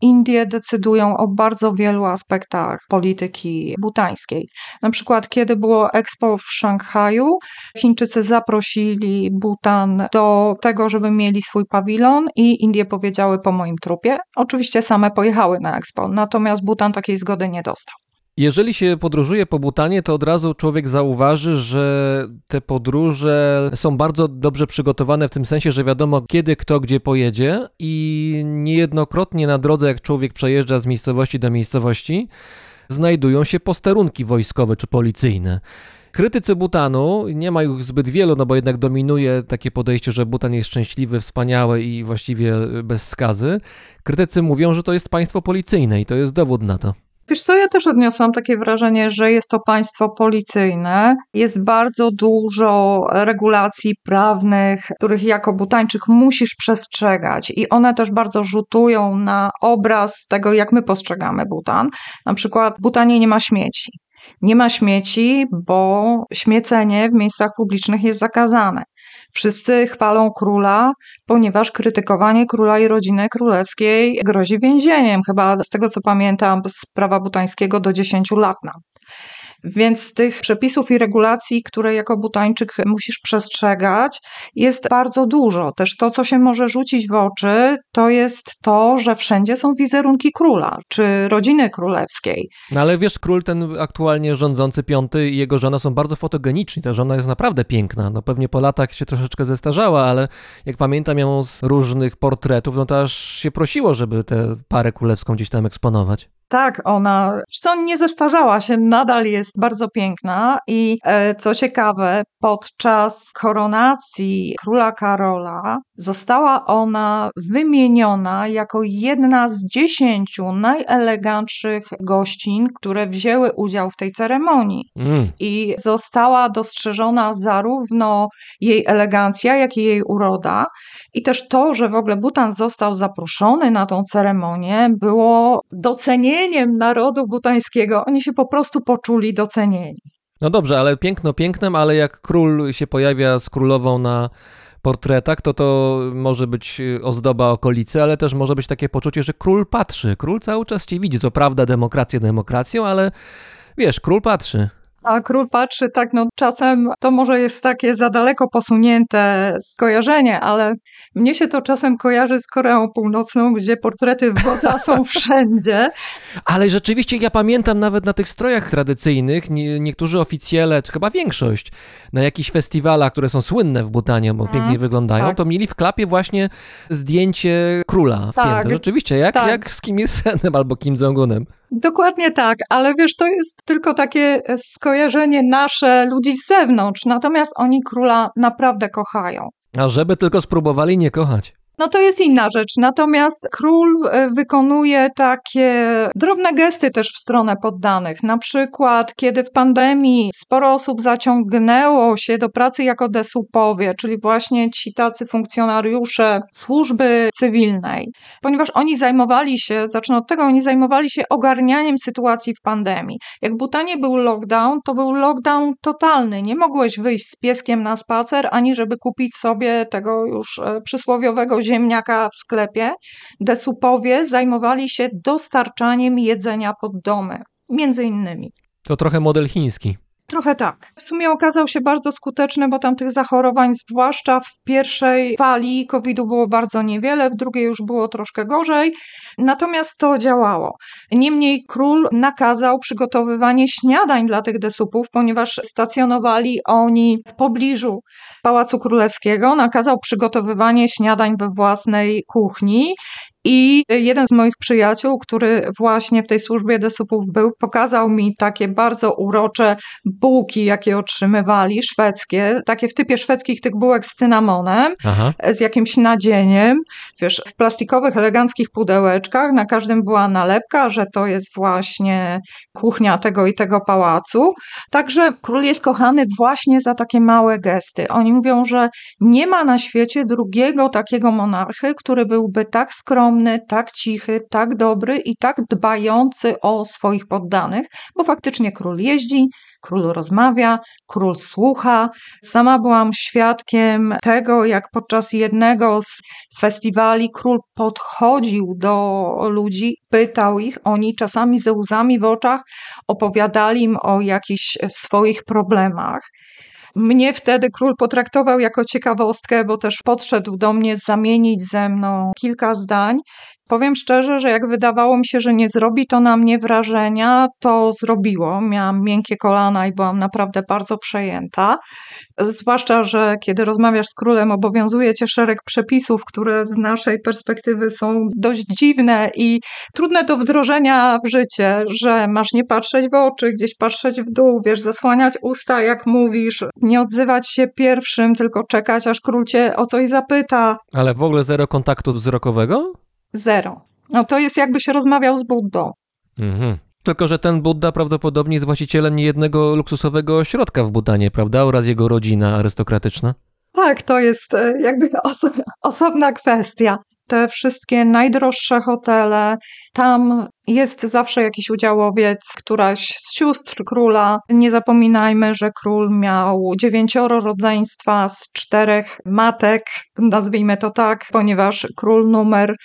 Indie 0.00 0.46
decydują 0.46 1.16
o 1.16 1.28
bardzo 1.28 1.72
wielu 1.72 2.04
aspektach 2.04 2.78
polityki 2.88 3.74
butańskiej. 3.80 4.48
Na 4.82 4.90
przykład, 4.90 5.28
kiedy 5.28 5.56
było 5.56 5.92
Expo 5.92 6.38
w 6.38 6.42
Szanghaju, 6.44 7.38
Chińczycy 7.78 8.22
zaprosili 8.22 9.30
Butan 9.32 10.06
do 10.12 10.54
tego, 10.62 10.88
żeby 10.88 11.10
mieli 11.10 11.42
swój 11.42 11.64
pawilon 11.66 12.28
i 12.36 12.64
Indie 12.64 12.84
powiedziały 12.84 13.38
po 13.38 13.52
moim 13.52 13.76
trupie. 13.82 14.18
Oczywiście 14.36 14.82
same 14.82 15.10
pojechały 15.10 15.58
na 15.60 15.78
Expo, 15.78 16.08
natomiast 16.08 16.64
Butan 16.64 16.92
takiej 16.92 17.16
zgody 17.16 17.48
nie 17.48 17.62
dostał. 17.62 18.07
Jeżeli 18.38 18.74
się 18.74 18.96
podróżuje 19.00 19.46
po 19.46 19.58
Butanie, 19.58 20.02
to 20.02 20.14
od 20.14 20.22
razu 20.22 20.54
człowiek 20.54 20.88
zauważy, 20.88 21.56
że 21.56 22.28
te 22.48 22.60
podróże 22.60 23.70
są 23.74 23.96
bardzo 23.96 24.28
dobrze 24.28 24.66
przygotowane 24.66 25.28
w 25.28 25.30
tym 25.30 25.46
sensie, 25.46 25.72
że 25.72 25.84
wiadomo 25.84 26.22
kiedy 26.28 26.56
kto 26.56 26.80
gdzie 26.80 27.00
pojedzie 27.00 27.68
i 27.78 28.42
niejednokrotnie 28.44 29.46
na 29.46 29.58
drodze, 29.58 29.88
jak 29.88 30.00
człowiek 30.00 30.32
przejeżdża 30.32 30.80
z 30.80 30.86
miejscowości 30.86 31.38
do 31.38 31.50
miejscowości, 31.50 32.28
znajdują 32.88 33.44
się 33.44 33.60
posterunki 33.60 34.24
wojskowe 34.24 34.76
czy 34.76 34.86
policyjne. 34.86 35.60
Krytycy 36.12 36.56
Butanu, 36.56 37.28
nie 37.28 37.50
ma 37.50 37.62
ich 37.62 37.84
zbyt 37.84 38.08
wielu, 38.08 38.36
no 38.36 38.46
bo 38.46 38.54
jednak 38.54 38.76
dominuje 38.76 39.42
takie 39.42 39.70
podejście, 39.70 40.12
że 40.12 40.26
Butan 40.26 40.54
jest 40.54 40.68
szczęśliwy, 40.68 41.20
wspaniały 41.20 41.82
i 41.82 42.04
właściwie 42.04 42.54
bez 42.84 43.08
skazy. 43.08 43.60
Krytycy 44.02 44.42
mówią, 44.42 44.74
że 44.74 44.82
to 44.82 44.92
jest 44.92 45.08
państwo 45.08 45.42
policyjne 45.42 46.00
i 46.00 46.06
to 46.06 46.14
jest 46.14 46.32
dowód 46.32 46.62
na 46.62 46.78
to. 46.78 47.07
Wiesz 47.30 47.42
co, 47.42 47.56
ja 47.56 47.68
też 47.68 47.86
odniosłam 47.86 48.32
takie 48.32 48.56
wrażenie, 48.56 49.10
że 49.10 49.32
jest 49.32 49.50
to 49.50 49.60
państwo 49.66 50.08
policyjne. 50.08 51.16
Jest 51.34 51.64
bardzo 51.64 52.10
dużo 52.10 53.04
regulacji 53.10 53.94
prawnych, 54.04 54.80
których 54.98 55.22
jako 55.22 55.52
butańczyk 55.52 56.02
musisz 56.08 56.54
przestrzegać 56.58 57.50
i 57.50 57.68
one 57.68 57.94
też 57.94 58.10
bardzo 58.10 58.44
rzutują 58.44 59.18
na 59.18 59.50
obraz 59.60 60.26
tego, 60.28 60.52
jak 60.52 60.72
my 60.72 60.82
postrzegamy 60.82 61.42
Butan. 61.46 61.88
Na 62.26 62.34
przykład 62.34 62.74
Butanie 62.80 63.20
nie 63.20 63.28
ma 63.28 63.40
śmieci. 63.40 63.90
Nie 64.42 64.56
ma 64.56 64.68
śmieci, 64.68 65.46
bo 65.66 66.24
śmiecenie 66.32 67.08
w 67.10 67.14
miejscach 67.14 67.50
publicznych 67.56 68.02
jest 68.02 68.20
zakazane. 68.20 68.82
Wszyscy 69.34 69.86
chwalą 69.86 70.30
króla, 70.30 70.92
ponieważ 71.26 71.70
krytykowanie 71.70 72.46
króla 72.46 72.78
i 72.78 72.88
rodziny 72.88 73.28
królewskiej 73.28 74.20
grozi 74.24 74.58
więzieniem. 74.58 75.20
Chyba 75.26 75.62
z 75.62 75.68
tego 75.68 75.88
co 75.88 76.00
pamiętam, 76.00 76.62
z 76.68 76.86
prawa 76.94 77.20
butańskiego 77.20 77.80
do 77.80 77.92
10 77.92 78.30
lat 78.30 78.56
nawet. 78.64 78.82
Więc 79.64 80.14
tych 80.14 80.40
przepisów 80.40 80.90
i 80.90 80.98
regulacji, 80.98 81.62
które 81.62 81.94
jako 81.94 82.16
butańczyk 82.16 82.72
musisz 82.86 83.18
przestrzegać, 83.22 84.20
jest 84.54 84.88
bardzo 84.88 85.26
dużo. 85.26 85.72
Też 85.72 85.96
to, 85.96 86.10
co 86.10 86.24
się 86.24 86.38
może 86.38 86.68
rzucić 86.68 87.08
w 87.08 87.14
oczy, 87.14 87.76
to 87.92 88.08
jest 88.08 88.54
to, 88.62 88.98
że 88.98 89.16
wszędzie 89.16 89.56
są 89.56 89.74
wizerunki 89.74 90.32
króla 90.32 90.78
czy 90.88 91.28
rodziny 91.28 91.70
królewskiej. 91.70 92.48
No 92.70 92.80
ale 92.80 92.98
wiesz, 92.98 93.18
król 93.18 93.42
ten 93.42 93.80
aktualnie 93.80 94.36
rządzący 94.36 94.82
piąty 94.82 95.30
i 95.30 95.36
jego 95.36 95.58
żona 95.58 95.78
są 95.78 95.94
bardzo 95.94 96.16
fotogeniczni. 96.16 96.82
Ta 96.82 96.92
żona 96.92 97.16
jest 97.16 97.28
naprawdę 97.28 97.64
piękna. 97.64 98.10
No 98.10 98.22
pewnie 98.22 98.48
po 98.48 98.60
latach 98.60 98.92
się 98.92 99.06
troszeczkę 99.06 99.44
zestarzała, 99.44 100.04
ale 100.04 100.28
jak 100.66 100.76
pamiętam 100.76 101.18
ją 101.18 101.44
z 101.44 101.62
różnych 101.62 102.16
portretów, 102.16 102.76
no 102.76 102.86
to 102.86 103.00
aż 103.00 103.12
się 103.16 103.50
prosiło, 103.50 103.94
żeby 103.94 104.24
tę 104.24 104.56
parę 104.68 104.92
królewską 104.92 105.34
gdzieś 105.34 105.48
tam 105.48 105.66
eksponować. 105.66 106.28
Tak, 106.48 106.82
ona, 106.84 107.40
co 107.50 107.74
nie 107.74 107.96
zestarzała 107.96 108.60
się, 108.60 108.76
nadal 108.76 109.24
jest 109.24 109.60
bardzo 109.60 109.88
piękna 109.88 110.58
i 110.66 110.98
e, 111.04 111.34
co 111.34 111.54
ciekawe, 111.54 112.22
podczas 112.40 113.32
koronacji 113.32 114.54
króla 114.60 114.92
Karola 114.92 115.78
została 115.96 116.66
ona 116.66 117.30
wymieniona 117.52 118.48
jako 118.48 118.80
jedna 118.84 119.48
z 119.48 119.66
dziesięciu 119.66 120.52
najelegantszych 120.52 121.84
gościń, 122.00 122.66
które 122.76 123.06
wzięły 123.06 123.52
udział 123.52 123.90
w 123.90 123.96
tej 123.96 124.12
ceremonii. 124.12 124.84
Mm. 124.96 125.32
I 125.40 125.74
została 125.78 126.48
dostrzeżona 126.48 127.32
zarówno 127.34 128.28
jej 128.60 128.84
elegancja, 128.86 129.56
jak 129.56 129.76
i 129.76 129.84
jej 129.84 130.02
uroda. 130.02 130.66
I 131.14 131.22
też 131.22 131.48
to, 131.48 131.74
że 131.74 131.88
w 131.88 131.94
ogóle 131.94 132.16
Butan 132.16 132.52
został 132.52 132.94
zaproszony 132.94 133.70
na 133.70 133.86
tą 133.86 134.02
ceremonię, 134.04 134.90
było 135.00 135.60
docenieniem 136.38 136.72
narodu 136.72 137.26
butańskiego. 137.26 138.04
Oni 138.04 138.22
się 138.22 138.32
po 138.32 138.46
prostu 138.46 138.80
poczuli 138.80 139.34
docenieni. 139.34 140.02
No 140.40 140.50
dobrze, 140.50 140.80
ale 140.80 140.96
piękno 140.96 141.32
pięknem, 141.32 141.74
ale 141.74 141.96
jak 141.96 142.20
król 142.20 142.72
się 142.72 142.86
pojawia 142.86 143.38
z 143.38 143.50
królową 143.50 143.98
na 143.98 144.30
portretach, 144.82 145.42
to 145.42 145.54
to 145.54 146.00
może 146.14 146.46
być 146.46 146.80
y, 146.80 147.00
ozdoba 147.02 147.50
okolicy, 147.50 148.02
ale 148.02 148.16
też 148.16 148.34
może 148.34 148.54
być 148.54 148.66
takie 148.66 148.88
poczucie, 148.88 149.22
że 149.22 149.32
król 149.32 149.66
patrzy. 149.66 150.16
Król 150.16 150.40
cały 150.40 150.66
czas 150.66 150.86
cię 150.86 151.00
widzi. 151.00 151.20
Co 151.20 151.30
prawda 151.30 151.66
demokrację 151.66 152.20
demokracją, 152.20 152.86
ale 152.86 153.12
wiesz, 153.78 154.00
król 154.00 154.22
patrzy. 154.22 154.68
A 155.02 155.20
król 155.20 155.48
patrzy 155.48 155.88
tak, 155.88 156.12
no 156.12 156.26
czasem 156.34 156.90
to 157.00 157.10
może 157.10 157.40
jest 157.40 157.62
takie 157.62 157.96
za 157.96 158.10
daleko 158.10 158.48
posunięte 158.48 159.54
skojarzenie, 159.62 160.40
ale 160.40 160.74
mnie 161.14 161.34
się 161.34 161.48
to 161.48 161.62
czasem 161.62 161.96
kojarzy 161.96 162.40
z 162.40 162.46
Koreą 162.46 162.88
Północną, 162.94 163.52
gdzie 163.52 163.76
portrety 163.76 164.32
wodza 164.32 164.78
są 164.78 165.04
wszędzie. 165.14 165.90
Ale 166.44 166.70
rzeczywiście 166.70 167.16
ja 167.16 167.30
pamiętam 167.30 167.78
nawet 167.78 168.04
na 168.04 168.12
tych 168.12 168.28
strojach 168.28 168.70
tradycyjnych, 168.70 169.50
nie, 169.50 169.80
niektórzy 169.80 170.20
oficjele, 170.20 170.82
czy 170.82 170.92
chyba 170.92 171.10
większość, 171.10 171.72
na 172.12 172.22
jakichś 172.22 172.50
festiwalach, 172.50 173.12
które 173.12 173.28
są 173.28 173.40
słynne 173.40 173.84
w 173.84 173.90
Butanie, 173.90 174.34
bo 174.34 174.44
Mhm, 174.44 174.60
pięknie 174.62 174.78
wyglądają, 174.78 175.24
tak. 175.24 175.36
to 175.36 175.44
mieli 175.44 175.66
w 175.66 175.74
klapie 175.74 176.06
właśnie 176.06 176.48
zdjęcie 176.90 177.82
króla 177.86 178.30
Tak, 178.34 178.46
wpięte. 178.58 178.70
Rzeczywiście, 178.76 179.16
jak, 179.18 179.34
tak. 179.34 179.48
jak 179.48 179.70
z 179.70 179.80
Kim 179.80 180.00
Il-senem 180.00 180.56
albo 180.56 180.76
Kim 180.76 180.96
Jong-unem. 180.96 181.44
Dokładnie 181.70 182.30
tak, 182.30 182.58
ale 182.68 182.94
wiesz, 182.94 183.16
to 183.16 183.26
jest 183.26 183.62
tylko 183.64 183.94
takie 183.94 184.42
skojarzenie 184.56 185.42
nasze 185.42 186.06
ludzi 186.06 186.36
z 186.36 186.46
zewnątrz, 186.46 187.04
natomiast 187.04 187.52
oni 187.56 187.80
króla 187.82 188.30
naprawdę 188.36 188.88
kochają. 188.88 189.48
A 189.78 189.88
żeby 189.88 190.16
tylko 190.16 190.40
spróbowali 190.40 190.98
nie 190.98 191.10
kochać. 191.10 191.54
No 191.78 191.88
to 191.88 192.00
jest 192.00 192.20
inna 192.20 192.48
rzecz. 192.50 192.72
Natomiast 192.78 193.48
król 193.52 193.94
e, 194.10 194.30
wykonuje 194.30 195.08
takie 195.16 195.88
drobne 196.14 196.52
gesty 196.52 196.90
też 196.90 197.12
w 197.12 197.18
stronę 197.18 197.54
poddanych. 197.62 198.22
Na 198.22 198.38
przykład, 198.38 199.14
kiedy 199.14 199.44
w 199.44 199.50
pandemii 199.50 200.30
sporo 200.34 200.74
osób 200.74 201.02
zaciągnęło 201.02 202.16
się 202.16 202.38
do 202.38 202.48
pracy 202.48 202.82
jako 202.82 203.08
desupowie, 203.08 203.94
czyli 203.94 204.20
właśnie 204.20 204.70
ci 204.70 204.94
tacy 204.94 205.26
funkcjonariusze 205.26 206.40
służby 206.52 207.30
cywilnej, 207.34 208.08
ponieważ 208.42 208.70
oni 208.74 208.96
zajmowali 208.96 209.58
się, 209.58 209.88
zacznę 209.88 210.16
od 210.16 210.28
tego, 210.28 210.42
oni 210.42 210.60
zajmowali 210.60 211.10
się 211.10 211.22
ogarnianiem 211.30 211.98
sytuacji 211.98 212.54
w 212.54 212.60
pandemii. 212.60 213.18
Jak 213.42 213.52
w 213.52 213.56
Butanie 213.56 213.96
był 213.96 214.16
lockdown, 214.16 214.78
to 214.84 214.94
był 214.94 215.12
lockdown 215.12 215.72
totalny. 215.82 216.42
Nie 216.42 216.56
mogłeś 216.56 216.98
wyjść 216.98 217.26
z 217.30 217.36
pieskiem 217.36 217.82
na 217.82 217.96
spacer, 217.96 218.48
ani 218.50 218.74
żeby 218.74 218.96
kupić 218.96 219.36
sobie 219.36 219.86
tego 219.90 220.26
już 220.26 220.58
e, 220.58 220.80
przysłowiowego 220.80 221.62
ziemniaka 221.68 222.28
w 222.28 222.36
sklepie. 222.36 222.92
Desupowie 223.40 224.26
zajmowali 224.26 224.88
się 224.88 225.08
dostarczaniem 225.12 226.18
jedzenia 226.18 226.72
pod 226.80 226.92
domy. 227.04 227.42
Między 227.68 228.04
innymi. 228.04 228.52
To 228.82 228.96
trochę 228.96 229.20
model 229.20 229.48
chiński. 229.48 229.96
Trochę 230.30 230.54
tak. 230.54 230.92
W 230.96 231.02
sumie 231.02 231.30
okazał 231.30 231.68
się 231.68 231.80
bardzo 231.80 232.12
skuteczny, 232.12 232.68
bo 232.68 232.78
tam 232.78 232.96
tych 232.96 233.12
zachorowań, 233.12 233.74
zwłaszcza 233.74 234.40
w 234.40 234.64
pierwszej 234.64 235.36
fali 235.36 235.86
COVID-u 235.86 236.26
było 236.26 236.48
bardzo 236.48 236.82
niewiele, 236.82 237.30
w 237.30 237.36
drugiej 237.36 237.64
już 237.64 237.78
było 237.86 238.08
troszkę 238.08 238.44
gorzej. 238.44 238.94
Natomiast 239.38 239.98
to 239.98 240.18
działało. 240.18 240.76
Niemniej 241.12 241.64
król 241.68 242.08
nakazał 242.12 242.78
przygotowywanie 242.78 243.68
śniadań 243.68 244.26
dla 244.26 244.42
tych 244.42 244.58
desupów, 244.58 245.06
ponieważ 245.12 245.60
stacjonowali 245.64 246.58
oni 246.66 247.18
w 247.28 247.34
pobliżu 247.34 248.00
Pałacu 248.42 248.78
Królewskiego. 248.78 249.56
Nakazał 249.56 249.98
przygotowywanie 249.98 250.88
śniadań 250.88 251.36
we 251.36 251.48
własnej 251.56 252.24
kuchni. 252.28 252.94
I 253.50 253.84
jeden 253.88 254.26
z 254.26 254.32
moich 254.32 254.54
przyjaciół, 254.58 255.18
który 255.18 255.68
właśnie 255.78 256.22
w 256.22 256.26
tej 256.26 256.40
służbie 256.40 256.78
desupów 256.78 257.24
był, 257.32 257.50
pokazał 257.58 258.08
mi 258.08 258.36
takie 258.36 258.68
bardzo 258.68 259.14
urocze 259.14 259.76
bułki, 260.04 260.64
jakie 260.64 260.98
otrzymywali, 260.98 261.82
szwedzkie, 261.82 262.60
takie 262.66 262.88
w 262.88 262.94
typie 262.94 263.18
szwedzkich 263.18 263.60
tych 263.60 263.72
bułek 263.76 264.06
z 264.06 264.14
cynamonem, 264.14 264.94
Aha. 265.04 265.32
z 265.52 265.60
jakimś 265.60 265.96
nadzieniem, 265.96 266.78
wiesz, 267.20 267.42
w 267.46 267.54
plastikowych, 267.54 268.16
eleganckich 268.16 268.66
pudełeczkach, 268.70 269.52
na 269.52 269.64
każdym 269.64 270.02
była 270.04 270.28
nalepka, 270.28 270.88
że 270.88 271.04
to 271.14 271.26
jest 271.26 271.54
właśnie 271.56 272.40
kuchnia 272.74 273.18
tego 273.18 273.46
i 273.46 273.54
tego 273.54 273.80
pałacu. 273.80 274.54
Także 274.90 275.32
król 275.42 275.62
jest 275.62 275.82
kochany 275.82 276.24
właśnie 276.38 276.80
za 276.80 276.94
takie 276.94 277.20
małe 277.20 277.58
gesty. 277.58 278.08
Oni 278.08 278.32
mówią, 278.32 278.64
że 278.64 278.88
nie 279.20 279.46
ma 279.46 279.64
na 279.64 279.78
świecie 279.78 280.24
drugiego 280.24 280.88
takiego 280.88 281.30
monarchy, 281.30 281.94
który 281.94 282.26
byłby 282.26 282.64
tak 282.64 282.94
skromny, 282.94 283.37
tak 283.68 283.92
cichy, 283.92 284.40
tak 284.50 284.76
dobry 284.76 285.16
i 285.16 285.36
tak 285.36 285.56
dbający 285.70 286.60
o 286.60 286.84
swoich 286.84 287.26
poddanych, 287.26 287.86
bo 288.16 288.24
faktycznie 288.24 288.72
król 288.72 288.98
jeździ, 288.98 289.46
król 289.80 290.02
rozmawia, 290.12 290.78
król 291.06 291.34
słucha. 291.34 292.08
Sama 292.44 292.78
byłam 292.78 293.12
świadkiem 293.12 294.14
tego, 294.22 294.64
jak 294.64 294.84
podczas 294.92 295.32
jednego 295.32 296.02
z 296.02 296.20
festiwali 296.60 297.30
król 297.34 297.58
podchodził 297.74 298.74
do 298.76 299.34
ludzi, 299.50 299.96
pytał 300.10 300.58
ich, 300.58 300.78
oni 300.84 301.14
czasami 301.14 301.60
ze 301.60 301.72
łzami 301.72 302.18
w 302.18 302.24
oczach 302.24 302.60
opowiadali 303.08 303.82
im 303.82 303.96
o 304.02 304.20
jakichś 304.20 304.78
swoich 304.88 305.44
problemach. 305.44 306.20
Mnie 306.98 307.32
wtedy 307.32 307.68
król 307.70 307.92
potraktował 307.98 308.60
jako 308.60 308.84
ciekawostkę, 308.84 309.64
bo 309.64 309.76
też 309.76 309.98
podszedł 310.04 310.56
do 310.56 310.72
mnie 310.72 310.96
zamienić 310.96 311.70
ze 311.70 311.88
mną 311.88 312.32
kilka 312.40 312.74
zdań. 312.74 313.18
Powiem 313.68 313.96
szczerze, 313.96 314.40
że 314.40 314.50
jak 314.50 314.68
wydawało 314.68 315.16
mi 315.18 315.26
się, 315.26 315.40
że 315.40 315.54
nie 315.54 315.68
zrobi 315.68 316.06
to 316.06 316.20
na 316.20 316.36
mnie 316.36 316.58
wrażenia, 316.58 317.46
to 317.60 317.92
zrobiło. 318.00 318.60
Miałam 318.60 319.02
miękkie 319.02 319.36
kolana 319.36 319.86
i 319.86 319.92
byłam 319.92 320.18
naprawdę 320.18 320.62
bardzo 320.68 320.98
przejęta. 320.98 321.78
Zwłaszcza, 322.38 323.02
że 323.02 323.36
kiedy 323.44 323.64
rozmawiasz 323.64 324.06
z 324.06 324.14
królem, 324.14 324.50
obowiązuje 324.50 325.14
cię 325.14 325.26
szereg 325.28 325.58
przepisów, 325.64 326.22
które 326.24 326.66
z 326.66 326.76
naszej 326.76 327.20
perspektywy 327.20 327.90
są 327.90 328.28
dość 328.36 328.64
dziwne 328.78 329.30
i 329.36 329.60
trudne 329.94 330.24
do 330.24 330.36
wdrożenia 330.36 331.18
w 331.24 331.30
życie, 331.30 331.84
że 332.02 332.26
masz 332.28 332.52
nie 332.52 332.64
patrzeć 332.64 333.10
w 333.10 333.14
oczy, 333.14 333.52
gdzieś 333.52 333.74
patrzeć 333.76 334.22
w 334.22 334.30
dół, 334.30 334.60
wiesz, 334.66 334.80
zasłaniać 334.80 335.34
usta, 335.42 335.82
jak 335.82 336.06
mówisz, 336.06 336.64
nie 336.82 337.00
odzywać 337.00 337.50
się 337.50 337.66
pierwszym, 337.76 338.34
tylko 338.34 338.62
czekać, 338.70 339.06
aż 339.06 339.20
król 339.20 339.44
cię 339.44 339.76
o 339.76 339.86
coś 339.86 340.08
zapyta. 340.08 340.76
Ale 340.92 341.14
w 341.14 341.22
ogóle 341.22 341.44
zero 341.44 341.66
kontaktu 341.66 342.12
wzrokowego? 342.12 342.92
Zero. 343.32 343.80
No 344.10 344.24
to 344.24 344.38
jest 344.38 344.56
jakbyś 344.56 344.86
rozmawiał 344.86 345.38
z 345.38 345.44
Buddą. 345.44 345.92
Mhm. 346.38 346.78
Tylko, 347.02 347.28
że 347.28 347.38
ten 347.38 347.62
Buddha 347.62 347.92
prawdopodobnie 347.92 348.56
jest 348.56 348.66
właścicielem 348.66 349.16
niejednego 349.16 349.76
luksusowego 349.76 350.38
ośrodka 350.38 350.84
w 350.84 350.90
Butanie, 350.90 351.30
prawda? 351.30 351.64
Oraz 351.64 351.86
jego 351.86 352.08
rodzina 352.08 352.56
arystokratyczna. 352.56 353.34
Tak, 353.72 354.02
to 354.02 354.18
jest 354.18 354.54
e, 354.54 354.80
jakby 354.80 355.10
oso 355.24 355.50
osobna 355.82 356.32
kwestia. 356.32 356.98
Te 357.26 357.48
wszystkie 357.48 358.04
najdroższe 358.04 358.80
hotele, 358.80 359.56
tam 359.92 360.48
jest 360.66 361.02
zawsze 361.02 361.42
jakiś 361.42 361.70
udziałowiec, 361.70 362.54
któraś 362.56 363.06
z 363.08 363.34
sióstr 363.34 363.84
króla. 363.84 364.38
Nie 364.48 364.70
zapominajmy, 364.70 365.54
że 365.54 365.70
król 365.80 366.10
miał 366.10 366.72
dziewięcioro 366.80 367.40
rodzeństwa 367.40 368.28
z 368.28 368.52
czterech 368.52 369.18
matek, 369.24 369.82
nazwijmy 370.18 370.76
to 370.76 370.90
tak, 370.90 371.24
ponieważ 371.32 371.86
król 371.96 372.30
numer 372.30 372.76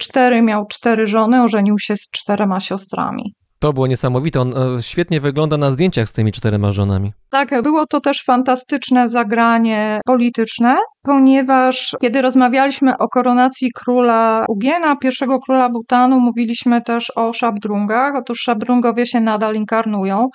cztery 0.00 0.42
miał 0.42 0.66
cztery 0.66 1.06
żony, 1.06 1.42
ożenił 1.42 1.78
się 1.78 1.96
z 1.96 2.10
czterema 2.10 2.60
siostrami. 2.60 3.34
To 3.60 3.72
było 3.72 3.86
niesamowite. 3.86 4.40
On 4.40 4.54
e, 4.78 4.82
świetnie 4.82 5.20
wygląda 5.20 5.56
na 5.56 5.70
zdjęciach 5.70 6.08
z 6.08 6.12
tymi 6.12 6.32
czterema 6.32 6.72
żonami. 6.72 7.12
Tak, 7.30 7.62
było 7.62 7.86
to 7.86 8.00
też 8.00 8.22
fantastyczne 8.24 9.08
zagranie 9.08 10.00
polityczne, 10.06 10.76
ponieważ 11.02 11.96
kiedy 12.00 12.22
rozmawialiśmy 12.22 12.98
o 12.98 13.08
koronacji 13.08 13.70
króla 13.74 14.44
Ugiena, 14.48 14.96
pierwszego 14.96 15.38
króla 15.38 15.68
Butanu, 15.68 16.20
mówiliśmy 16.20 16.82
też 16.82 17.12
o 17.16 17.32
szabdrungach. 17.32 18.14
Otóż 18.16 18.38
szabdrungowie 18.40 19.06
się 19.06 19.20
nadal 19.20 19.54
inkarnują 19.54 20.28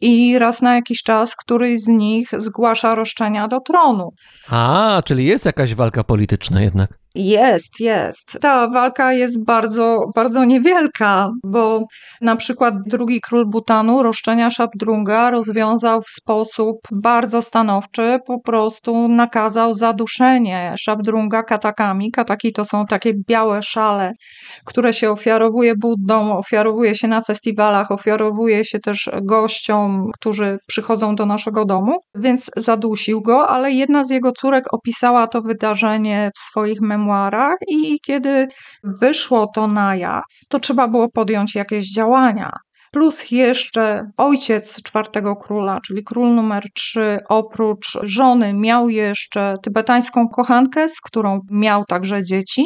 i 0.00 0.38
raz 0.38 0.62
na 0.62 0.74
jakiś 0.74 1.02
czas 1.02 1.36
któryś 1.36 1.80
z 1.80 1.88
nich 1.88 2.28
zgłasza 2.38 2.94
roszczenia 2.94 3.48
do 3.48 3.60
tronu. 3.60 4.08
A, 4.50 5.02
czyli 5.04 5.24
jest 5.24 5.46
jakaś 5.46 5.74
walka 5.74 6.04
polityczna 6.04 6.62
jednak. 6.62 7.01
Jest, 7.14 7.80
jest. 7.80 8.38
Ta 8.40 8.68
walka 8.68 9.12
jest 9.12 9.44
bardzo, 9.44 10.10
bardzo 10.14 10.44
niewielka, 10.44 11.30
bo 11.44 11.84
na 12.20 12.36
przykład 12.36 12.74
drugi 12.86 13.20
król 13.20 13.46
Butanu, 13.46 14.02
roszczenia 14.02 14.50
Szabdrunga, 14.50 15.30
rozwiązał 15.30 16.02
w 16.02 16.08
sposób 16.08 16.76
bardzo 16.92 17.42
stanowczy, 17.42 18.18
po 18.26 18.40
prostu 18.40 19.08
nakazał 19.08 19.74
zaduszenie 19.74 20.74
Szabdrunga 20.78 21.42
katakami. 21.42 22.10
Kataki 22.10 22.52
to 22.52 22.64
są 22.64 22.86
takie 22.86 23.12
białe 23.28 23.62
szale, 23.62 24.12
które 24.64 24.92
się 24.92 25.10
ofiarowuje 25.10 25.76
Buddom, 25.76 26.32
ofiarowuje 26.32 26.94
się 26.94 27.08
na 27.08 27.22
festiwalach, 27.22 27.90
ofiarowuje 27.90 28.64
się 28.64 28.80
też 28.80 29.10
gościom, 29.22 30.10
którzy 30.14 30.58
przychodzą 30.66 31.14
do 31.14 31.26
naszego 31.26 31.64
domu, 31.64 31.98
więc 32.14 32.50
zadusił 32.56 33.22
go, 33.22 33.48
ale 33.48 33.72
jedna 33.72 34.04
z 34.04 34.10
jego 34.10 34.32
córek 34.32 34.64
opisała 34.74 35.26
to 35.26 35.42
wydarzenie 35.42 36.30
w 36.34 36.38
swoich 36.38 36.80
i 37.68 38.00
kiedy 38.00 38.48
wyszło 38.84 39.46
to 39.54 39.66
na 39.66 39.96
jaw, 39.96 40.22
to 40.48 40.58
trzeba 40.58 40.88
było 40.88 41.08
podjąć 41.08 41.54
jakieś 41.54 41.92
działania. 41.94 42.52
plus 42.92 43.30
jeszcze 43.30 44.02
ojciec 44.16 44.82
czwartego 44.82 45.36
króla, 45.36 45.80
czyli 45.86 46.04
król 46.04 46.34
numer 46.34 46.64
trzy, 46.74 47.18
oprócz 47.28 47.98
żony 48.02 48.54
miał 48.54 48.88
jeszcze 48.88 49.54
tybetańską 49.62 50.28
kochankę, 50.28 50.88
z 50.88 51.00
którą 51.00 51.40
miał 51.50 51.84
także 51.84 52.22
dzieci. 52.24 52.64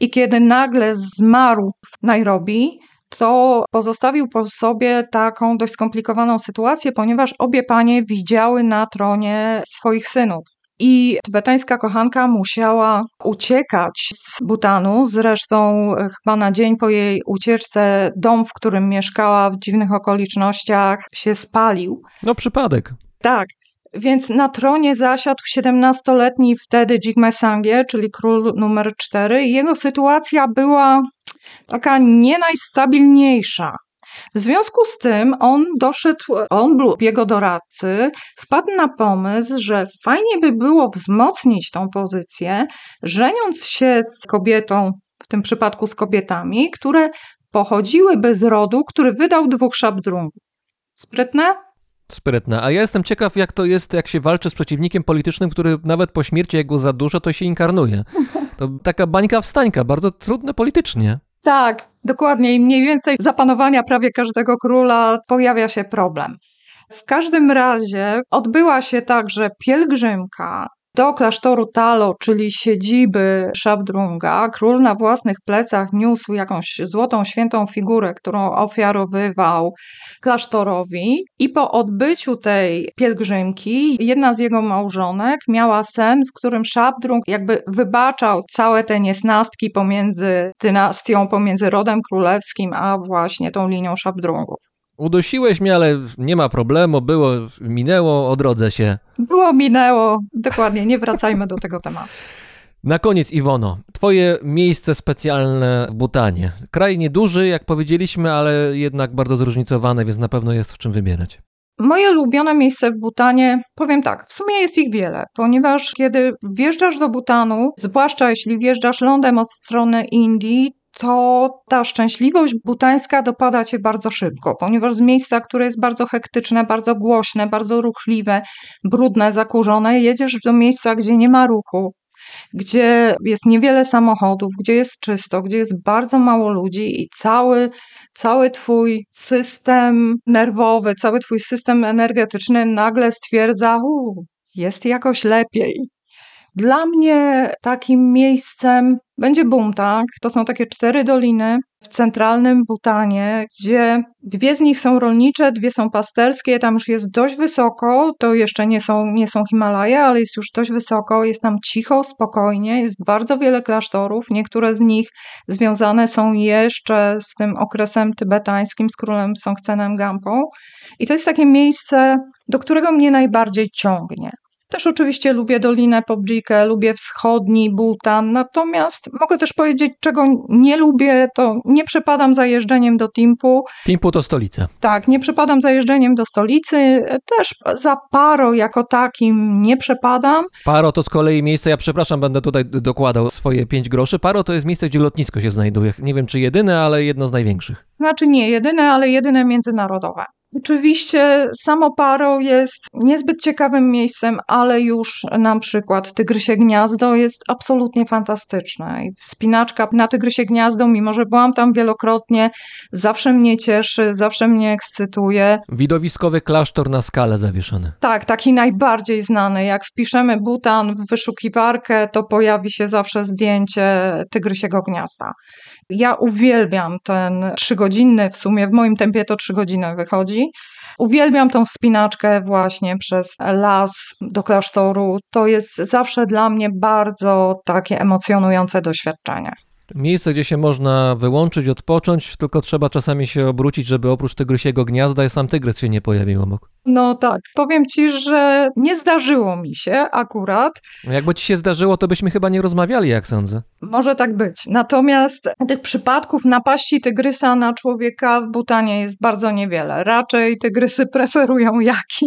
I 0.00 0.10
kiedy 0.10 0.40
nagle 0.40 0.96
zmarł 0.96 1.70
w 1.86 2.02
Nairobi, 2.02 2.78
to 3.08 3.64
pozostawił 3.70 4.28
po 4.28 4.50
sobie 4.50 5.04
taką 5.12 5.56
dość 5.56 5.72
skomplikowaną 5.72 6.38
sytuację, 6.38 6.92
ponieważ 6.92 7.34
obie 7.38 7.62
panie 7.62 8.02
widziały 8.02 8.62
na 8.62 8.86
tronie 8.86 9.62
swoich 9.66 10.08
synów. 10.08 10.55
I 10.78 11.18
tybetańska 11.24 11.78
kochanka 11.78 12.28
musiała 12.28 13.04
uciekać 13.24 14.08
z 14.12 14.38
Butanu. 14.42 15.06
Zresztą 15.06 15.90
e, 15.96 16.08
chyba 16.08 16.36
na 16.36 16.52
dzień 16.52 16.76
po 16.76 16.88
jej 16.88 17.22
ucieczce 17.26 18.12
dom, 18.16 18.44
w 18.44 18.52
którym 18.52 18.88
mieszkała 18.88 19.50
w 19.50 19.58
dziwnych 19.58 19.92
okolicznościach, 19.92 20.98
się 21.12 21.34
spalił. 21.34 22.02
No 22.22 22.34
przypadek. 22.34 22.94
Tak. 23.18 23.48
Więc 23.94 24.28
na 24.28 24.48
tronie 24.48 24.94
zasiadł 24.94 25.42
17-letni 25.56 26.56
wtedy 26.56 26.98
Jigme 26.98 27.32
Sangye, 27.32 27.84
czyli 27.84 28.10
król 28.10 28.52
numer 28.56 28.92
4. 28.96 29.44
I 29.44 29.52
jego 29.52 29.74
sytuacja 29.74 30.48
była 30.48 31.02
taka 31.66 31.98
nie 31.98 32.38
najstabilniejsza. 32.38 33.76
W 34.34 34.38
związku 34.38 34.84
z 34.84 34.98
tym 34.98 35.34
on 35.40 35.64
doszedł, 35.80 36.24
on 36.50 36.78
lub 36.78 37.02
jego 37.02 37.26
doradcy 37.26 38.10
wpadł 38.36 38.70
na 38.76 38.88
pomysł, 38.88 39.54
że 39.58 39.86
fajnie 40.04 40.38
by 40.40 40.52
było 40.52 40.90
wzmocnić 40.94 41.70
tą 41.70 41.88
pozycję, 41.88 42.66
żeniąc 43.02 43.64
się 43.64 44.00
z 44.02 44.26
kobietą, 44.26 44.92
w 45.22 45.26
tym 45.26 45.42
przypadku 45.42 45.86
z 45.86 45.94
kobietami, 45.94 46.70
które 46.70 47.08
pochodziłyby 47.50 48.34
z 48.34 48.42
rodu, 48.42 48.84
który 48.84 49.12
wydał 49.12 49.48
dwóch 49.48 49.76
szabdrungów. 49.76 50.42
Sprytne? 50.94 51.54
Sprytne. 52.12 52.62
A 52.62 52.70
ja 52.70 52.80
jestem 52.80 53.04
ciekaw, 53.04 53.36
jak 53.36 53.52
to 53.52 53.64
jest, 53.64 53.92
jak 53.92 54.08
się 54.08 54.20
walczy 54.20 54.50
z 54.50 54.54
przeciwnikiem 54.54 55.04
politycznym, 55.04 55.50
który 55.50 55.78
nawet 55.84 56.10
po 56.10 56.22
śmierci, 56.22 56.56
jak 56.56 56.66
go 56.66 56.78
za 56.78 56.92
dużo, 56.92 57.20
to 57.20 57.32
się 57.32 57.44
inkarnuje. 57.44 58.04
To 58.56 58.68
taka 58.82 59.06
bańka 59.06 59.40
wstańka, 59.40 59.84
bardzo 59.84 60.10
trudne 60.10 60.54
politycznie. 60.54 61.18
Tak, 61.46 61.88
dokładnie. 62.04 62.54
I 62.54 62.60
mniej 62.60 62.82
więcej 62.82 63.16
za 63.20 63.32
panowania 63.32 63.82
prawie 63.82 64.10
każdego 64.10 64.56
króla 64.56 65.18
pojawia 65.26 65.68
się 65.68 65.84
problem. 65.84 66.36
W 66.92 67.04
każdym 67.04 67.50
razie 67.50 68.20
odbyła 68.30 68.82
się 68.82 69.02
także 69.02 69.50
pielgrzymka 69.66 70.66
do 70.96 71.12
klasztoru 71.12 71.66
Talo, 71.66 72.14
czyli 72.20 72.52
siedziby 72.52 73.50
Szabdrunga. 73.56 74.48
Król 74.48 74.82
na 74.82 74.94
własnych 74.94 75.36
plecach 75.44 75.88
niósł 75.92 76.34
jakąś 76.34 76.80
złotą 76.82 77.24
świętą 77.24 77.66
figurę, 77.66 78.14
którą 78.14 78.52
ofiarowywał 78.52 79.72
klasztorowi. 80.22 81.24
I 81.38 81.48
po 81.48 81.70
odbyciu 81.70 82.36
tej 82.36 82.88
pielgrzymki 82.96 84.06
jedna 84.06 84.34
z 84.34 84.38
jego 84.38 84.62
małżonek 84.62 85.40
miała 85.48 85.84
sen, 85.84 86.22
w 86.28 86.32
którym 86.38 86.64
Szabdrung 86.64 87.22
jakby 87.28 87.62
wybaczał 87.66 88.42
całe 88.50 88.84
te 88.84 89.00
niesnastki 89.00 89.70
pomiędzy 89.70 90.52
dynastią, 90.62 91.28
pomiędzy 91.28 91.70
rodem 91.70 92.00
królewskim, 92.10 92.72
a 92.72 92.98
właśnie 92.98 93.50
tą 93.50 93.68
linią 93.68 93.96
Szabdrungów. 93.96 94.75
Udusiłeś 94.96 95.60
mnie, 95.60 95.74
ale 95.74 96.00
nie 96.18 96.36
ma 96.36 96.48
problemu, 96.48 97.00
było, 97.00 97.30
minęło, 97.60 98.30
odrodzę 98.30 98.70
się. 98.70 98.98
Było, 99.18 99.52
minęło, 99.52 100.18
dokładnie, 100.32 100.86
nie 100.86 100.98
wracajmy 100.98 101.46
do 101.46 101.56
tego 101.56 101.80
tematu. 101.80 102.08
Na 102.84 102.98
koniec, 102.98 103.32
Iwono, 103.32 103.78
twoje 103.92 104.38
miejsce 104.42 104.94
specjalne 104.94 105.86
w 105.90 105.94
Butanie. 105.94 106.52
Kraj 106.70 106.98
nieduży, 106.98 107.46
jak 107.46 107.64
powiedzieliśmy, 107.64 108.32
ale 108.32 108.52
jednak 108.72 109.14
bardzo 109.14 109.36
zróżnicowane, 109.36 110.04
więc 110.04 110.18
na 110.18 110.28
pewno 110.28 110.52
jest 110.52 110.72
w 110.72 110.78
czym 110.78 110.92
wybierać. 110.92 111.38
Moje 111.78 112.10
ulubione 112.10 112.54
miejsce 112.54 112.90
w 112.90 112.98
Butanie, 112.98 113.62
powiem 113.74 114.02
tak, 114.02 114.26
w 114.28 114.32
sumie 114.32 114.54
jest 114.54 114.78
ich 114.78 114.92
wiele, 114.92 115.24
ponieważ 115.34 115.92
kiedy 115.92 116.32
wjeżdżasz 116.56 116.98
do 116.98 117.08
Butanu, 117.08 117.70
zwłaszcza 117.78 118.30
jeśli 118.30 118.58
wjeżdżasz 118.58 119.00
lądem 119.00 119.38
od 119.38 119.50
strony 119.50 120.04
Indii, 120.04 120.72
to 120.98 121.48
ta 121.68 121.84
szczęśliwość 121.84 122.54
butańska 122.64 123.22
dopada 123.22 123.64
cię 123.64 123.78
bardzo 123.78 124.10
szybko, 124.10 124.54
ponieważ 124.60 124.94
z 124.94 125.00
miejsca, 125.00 125.40
które 125.40 125.64
jest 125.64 125.80
bardzo 125.80 126.06
hektyczne, 126.06 126.64
bardzo 126.64 126.94
głośne, 126.94 127.46
bardzo 127.46 127.80
ruchliwe, 127.80 128.42
brudne, 128.84 129.32
zakurzone, 129.32 130.00
jedziesz 130.00 130.36
do 130.44 130.52
miejsca, 130.52 130.94
gdzie 130.94 131.16
nie 131.16 131.28
ma 131.28 131.46
ruchu, 131.46 131.92
gdzie 132.54 133.16
jest 133.24 133.46
niewiele 133.46 133.84
samochodów, 133.84 134.50
gdzie 134.60 134.74
jest 134.74 135.00
czysto, 135.00 135.42
gdzie 135.42 135.56
jest 135.56 135.82
bardzo 135.82 136.18
mało 136.18 136.52
ludzi 136.52 137.02
i 137.02 137.08
cały, 137.16 137.70
cały 138.14 138.50
twój 138.50 139.06
system 139.10 140.14
nerwowy, 140.26 140.94
cały 140.94 141.18
twój 141.18 141.40
system 141.40 141.84
energetyczny 141.84 142.66
nagle 142.66 143.12
stwierdza, 143.12 143.78
u, 143.84 144.24
jest 144.54 144.84
jakoś 144.84 145.24
lepiej. 145.24 145.95
Dla 146.56 146.86
mnie 146.86 147.52
takim 147.62 148.12
miejscem 148.12 148.98
będzie 149.18 149.44
Bumtang. 149.44 150.06
To 150.22 150.30
są 150.30 150.44
takie 150.44 150.66
cztery 150.66 151.04
doliny 151.04 151.58
w 151.82 151.88
centralnym 151.88 152.62
Butanie, 152.68 153.46
gdzie 153.50 154.02
dwie 154.22 154.56
z 154.56 154.60
nich 154.60 154.80
są 154.80 154.98
rolnicze, 154.98 155.52
dwie 155.52 155.70
są 155.70 155.90
pasterskie. 155.90 156.58
Tam 156.58 156.74
już 156.74 156.88
jest 156.88 157.10
dość 157.10 157.36
wysoko. 157.36 158.10
To 158.18 158.34
jeszcze 158.34 158.66
nie 158.66 158.80
są, 158.80 159.12
nie 159.12 159.28
są 159.28 159.42
Himalaje, 159.50 160.00
ale 160.00 160.20
jest 160.20 160.36
już 160.36 160.46
dość 160.54 160.72
wysoko. 160.72 161.24
Jest 161.24 161.42
tam 161.42 161.56
cicho, 161.64 162.04
spokojnie. 162.04 162.82
Jest 162.82 163.04
bardzo 163.06 163.38
wiele 163.38 163.62
klasztorów. 163.62 164.26
Niektóre 164.30 164.74
z 164.74 164.80
nich 164.80 165.08
związane 165.48 166.08
są 166.08 166.32
jeszcze 166.32 167.18
z 167.20 167.34
tym 167.34 167.56
okresem 167.56 168.12
tybetańskim, 168.14 168.90
z 168.90 168.96
królem 168.96 169.36
Songtsenem 169.36 169.96
Gampą. 169.96 170.42
I 170.98 171.06
to 171.06 171.12
jest 171.12 171.24
takie 171.24 171.46
miejsce, 171.46 172.16
do 172.48 172.58
którego 172.58 172.92
mnie 172.92 173.10
najbardziej 173.10 173.70
ciągnie. 173.70 174.30
Też 174.68 174.86
oczywiście 174.86 175.32
lubię 175.32 175.60
Dolinę 175.60 176.02
Pobrikę, 176.02 176.66
lubię 176.66 176.94
wschodni 176.94 177.74
Butan, 177.74 178.32
natomiast 178.32 179.08
mogę 179.20 179.38
też 179.38 179.52
powiedzieć, 179.52 179.92
czego 180.00 180.26
nie 180.48 180.76
lubię, 180.76 181.28
to 181.34 181.54
nie 181.64 181.84
przepadam 181.84 182.34
za 182.34 182.46
jeżdżeniem 182.46 182.96
do 182.96 183.08
Timpu. 183.08 183.64
Timpu 183.84 184.10
to 184.12 184.22
stolica. 184.22 184.66
Tak, 184.80 185.08
nie 185.08 185.20
przepadam 185.20 185.60
za 185.60 185.70
jeżdżeniem 185.70 186.14
do 186.14 186.24
stolicy, 186.26 187.04
też 187.36 187.54
za 187.72 187.96
Paro 188.10 188.54
jako 188.54 188.84
takim 188.84 189.62
nie 189.62 189.76
przepadam. 189.76 190.44
Paro 190.64 190.92
to 190.92 191.02
z 191.02 191.08
kolei 191.08 191.42
miejsce, 191.42 191.70
ja 191.70 191.76
przepraszam, 191.76 192.20
będę 192.20 192.40
tutaj 192.40 192.64
dokładał 192.64 193.30
swoje 193.30 193.66
5 193.66 193.88
groszy. 193.88 194.18
Paro 194.18 194.44
to 194.44 194.52
jest 194.52 194.66
miejsce, 194.66 194.88
gdzie 194.88 194.98
lotnisko 194.98 195.40
się 195.40 195.50
znajduje. 195.50 195.92
Nie 195.98 196.14
wiem 196.14 196.26
czy 196.26 196.40
jedyne, 196.40 196.80
ale 196.80 197.04
jedno 197.04 197.28
z 197.28 197.32
największych. 197.32 197.86
Znaczy 198.00 198.26
nie 198.26 198.50
jedyne, 198.50 198.82
ale 198.82 199.08
jedyne 199.08 199.44
międzynarodowe. 199.44 200.24
Oczywiście 200.58 201.48
samo 201.60 201.94
Paro 201.94 202.40
jest 202.40 202.86
niezbyt 202.94 203.42
ciekawym 203.42 203.90
miejscem, 203.90 204.38
ale 204.46 204.80
już 204.80 205.26
na 205.38 205.58
przykład 205.58 206.14
Tygrysie 206.14 206.56
Gniazdo 206.56 207.14
jest 207.14 207.42
absolutnie 207.48 208.06
fantastyczne. 208.06 209.04
I 209.04 209.12
wspinaczka 209.20 209.88
na 209.92 210.08
Tygrysie 210.08 210.44
Gniazdo, 210.44 210.88
mimo 210.88 211.12
że 211.12 211.26
byłam 211.26 211.52
tam 211.52 211.72
wielokrotnie, 211.72 212.50
zawsze 212.92 213.32
mnie 213.32 213.56
cieszy, 213.56 214.14
zawsze 214.14 214.48
mnie 214.48 214.72
ekscytuje. 214.72 215.58
Widowiskowy 215.68 216.40
klasztor 216.40 216.90
na 216.90 217.02
skale 217.02 217.38
zawieszony. 217.38 217.92
Tak, 218.00 218.24
taki 218.24 218.52
najbardziej 218.52 219.22
znany. 219.22 219.64
Jak 219.64 219.84
wpiszemy 219.84 220.36
Butan 220.40 220.94
w 220.94 221.10
wyszukiwarkę, 221.10 222.08
to 222.12 222.24
pojawi 222.24 222.70
się 222.70 222.88
zawsze 222.88 223.24
zdjęcie 223.24 224.12
Tygrysiego 224.30 224.82
Gniazda. 224.82 225.32
Ja 225.90 226.14
uwielbiam 226.14 226.98
ten 227.02 227.52
trzygodzinny, 227.56 228.30
w 228.30 228.36
sumie 228.36 228.68
w 228.68 228.72
moim 228.72 228.96
tempie 228.96 229.24
to 229.24 229.36
trzy 229.36 229.54
godziny 229.54 229.96
wychodzi. 229.96 230.50
Uwielbiam 230.98 231.50
tą 231.50 231.66
wspinaczkę 231.66 232.40
właśnie 232.40 232.98
przez 232.98 233.36
las 233.38 233.92
do 234.20 234.42
klasztoru. 234.42 235.18
To 235.30 235.46
jest 235.46 235.76
zawsze 235.76 236.26
dla 236.26 236.50
mnie 236.50 236.68
bardzo 236.74 237.60
takie 237.64 238.00
emocjonujące 238.00 238.82
doświadczenie. 238.82 239.52
Miejsce, 239.94 240.32
gdzie 240.32 240.44
się 240.44 240.56
można 240.56 241.14
wyłączyć, 241.14 241.68
odpocząć, 241.68 242.36
tylko 242.36 242.60
trzeba 242.60 242.90
czasami 242.90 243.26
się 243.26 243.48
obrócić, 243.48 243.86
żeby 243.86 244.10
oprócz 244.10 244.34
tygrysiego 244.34 244.84
gniazda 244.84 245.28
sam 245.28 245.48
tygrys 245.48 245.78
się 245.78 245.88
nie 245.88 246.00
pojawił 246.00 246.42
obok. 246.42 246.70
No 246.86 247.14
tak, 247.14 247.40
powiem 247.54 247.86
ci, 247.86 248.12
że 248.20 248.70
nie 248.76 248.96
zdarzyło 248.96 249.56
mi 249.56 249.74
się 249.74 249.92
akurat. 249.92 250.72
No 251.04 251.12
Jakby 251.12 251.34
ci 251.34 251.44
się 251.44 251.56
zdarzyło, 251.56 251.96
to 251.96 252.08
byśmy 252.08 252.30
chyba 252.30 252.48
nie 252.48 252.62
rozmawiali, 252.62 253.08
jak 253.08 253.26
sądzę. 253.26 253.62
Może 253.80 254.14
tak 254.14 254.36
być. 254.36 254.66
Natomiast 254.66 255.48
tych 255.68 255.80
przypadków 255.80 256.44
napaści 256.44 257.00
tygrysa 257.00 257.56
na 257.56 257.74
człowieka 257.74 258.40
w 258.40 258.50
Butanie 258.50 259.00
jest 259.00 259.20
bardzo 259.20 259.50
niewiele. 259.50 260.04
Raczej 260.04 260.58
tygrysy 260.58 261.06
preferują 261.12 261.80
jaki. 261.80 262.26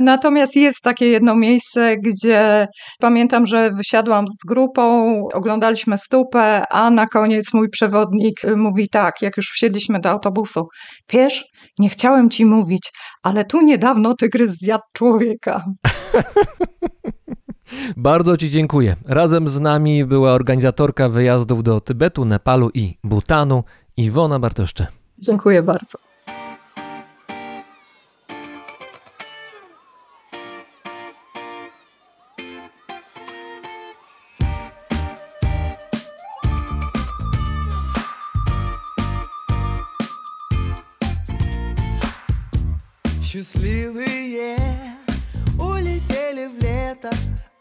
Natomiast 0.00 0.56
jest 0.56 0.80
takie 0.82 1.08
jedno 1.08 1.34
miejsce, 1.34 1.96
gdzie 1.96 2.66
pamiętam, 3.00 3.46
że 3.46 3.70
wysiadłam 3.70 4.28
z 4.28 4.46
grupą, 4.48 5.14
oglądaliśmy 5.32 5.98
stupę, 5.98 6.62
a 6.70 6.90
na 6.90 7.06
koniec 7.06 7.54
mój 7.54 7.68
przewodnik 7.68 8.42
mówi 8.56 8.88
tak, 8.88 9.22
jak 9.22 9.36
już 9.36 9.46
wsiedliśmy 9.46 10.00
do 10.00 10.10
autobusu. 10.10 10.66
Wiesz, 11.10 11.44
nie 11.78 11.88
chciałem 11.88 12.30
ci 12.30 12.44
mówić, 12.44 12.92
ale 13.22 13.44
tu 13.44 13.60
niedawno 13.60 14.14
tygrys 14.14 14.50
zjadł 14.50 14.84
człowieka. 14.94 15.64
Bardzo 17.96 18.36
Ci 18.36 18.50
dziękuję. 18.50 18.96
Razem 19.06 19.48
z 19.48 19.60
nami 19.60 20.04
była 20.04 20.32
organizatorka 20.32 21.08
wyjazdów 21.08 21.62
do 21.62 21.80
Tybetu, 21.80 22.24
Nepalu 22.24 22.70
i 22.74 22.98
Butanu, 23.04 23.64
Iwona 23.96 24.38
Bartoszcze. 24.38 24.86
Dziękuję 25.18 25.62
bardzo. 25.62 26.13
Счастливые 43.34 44.56
улетели 45.58 46.46
в 46.46 46.56
лето, 46.62 47.10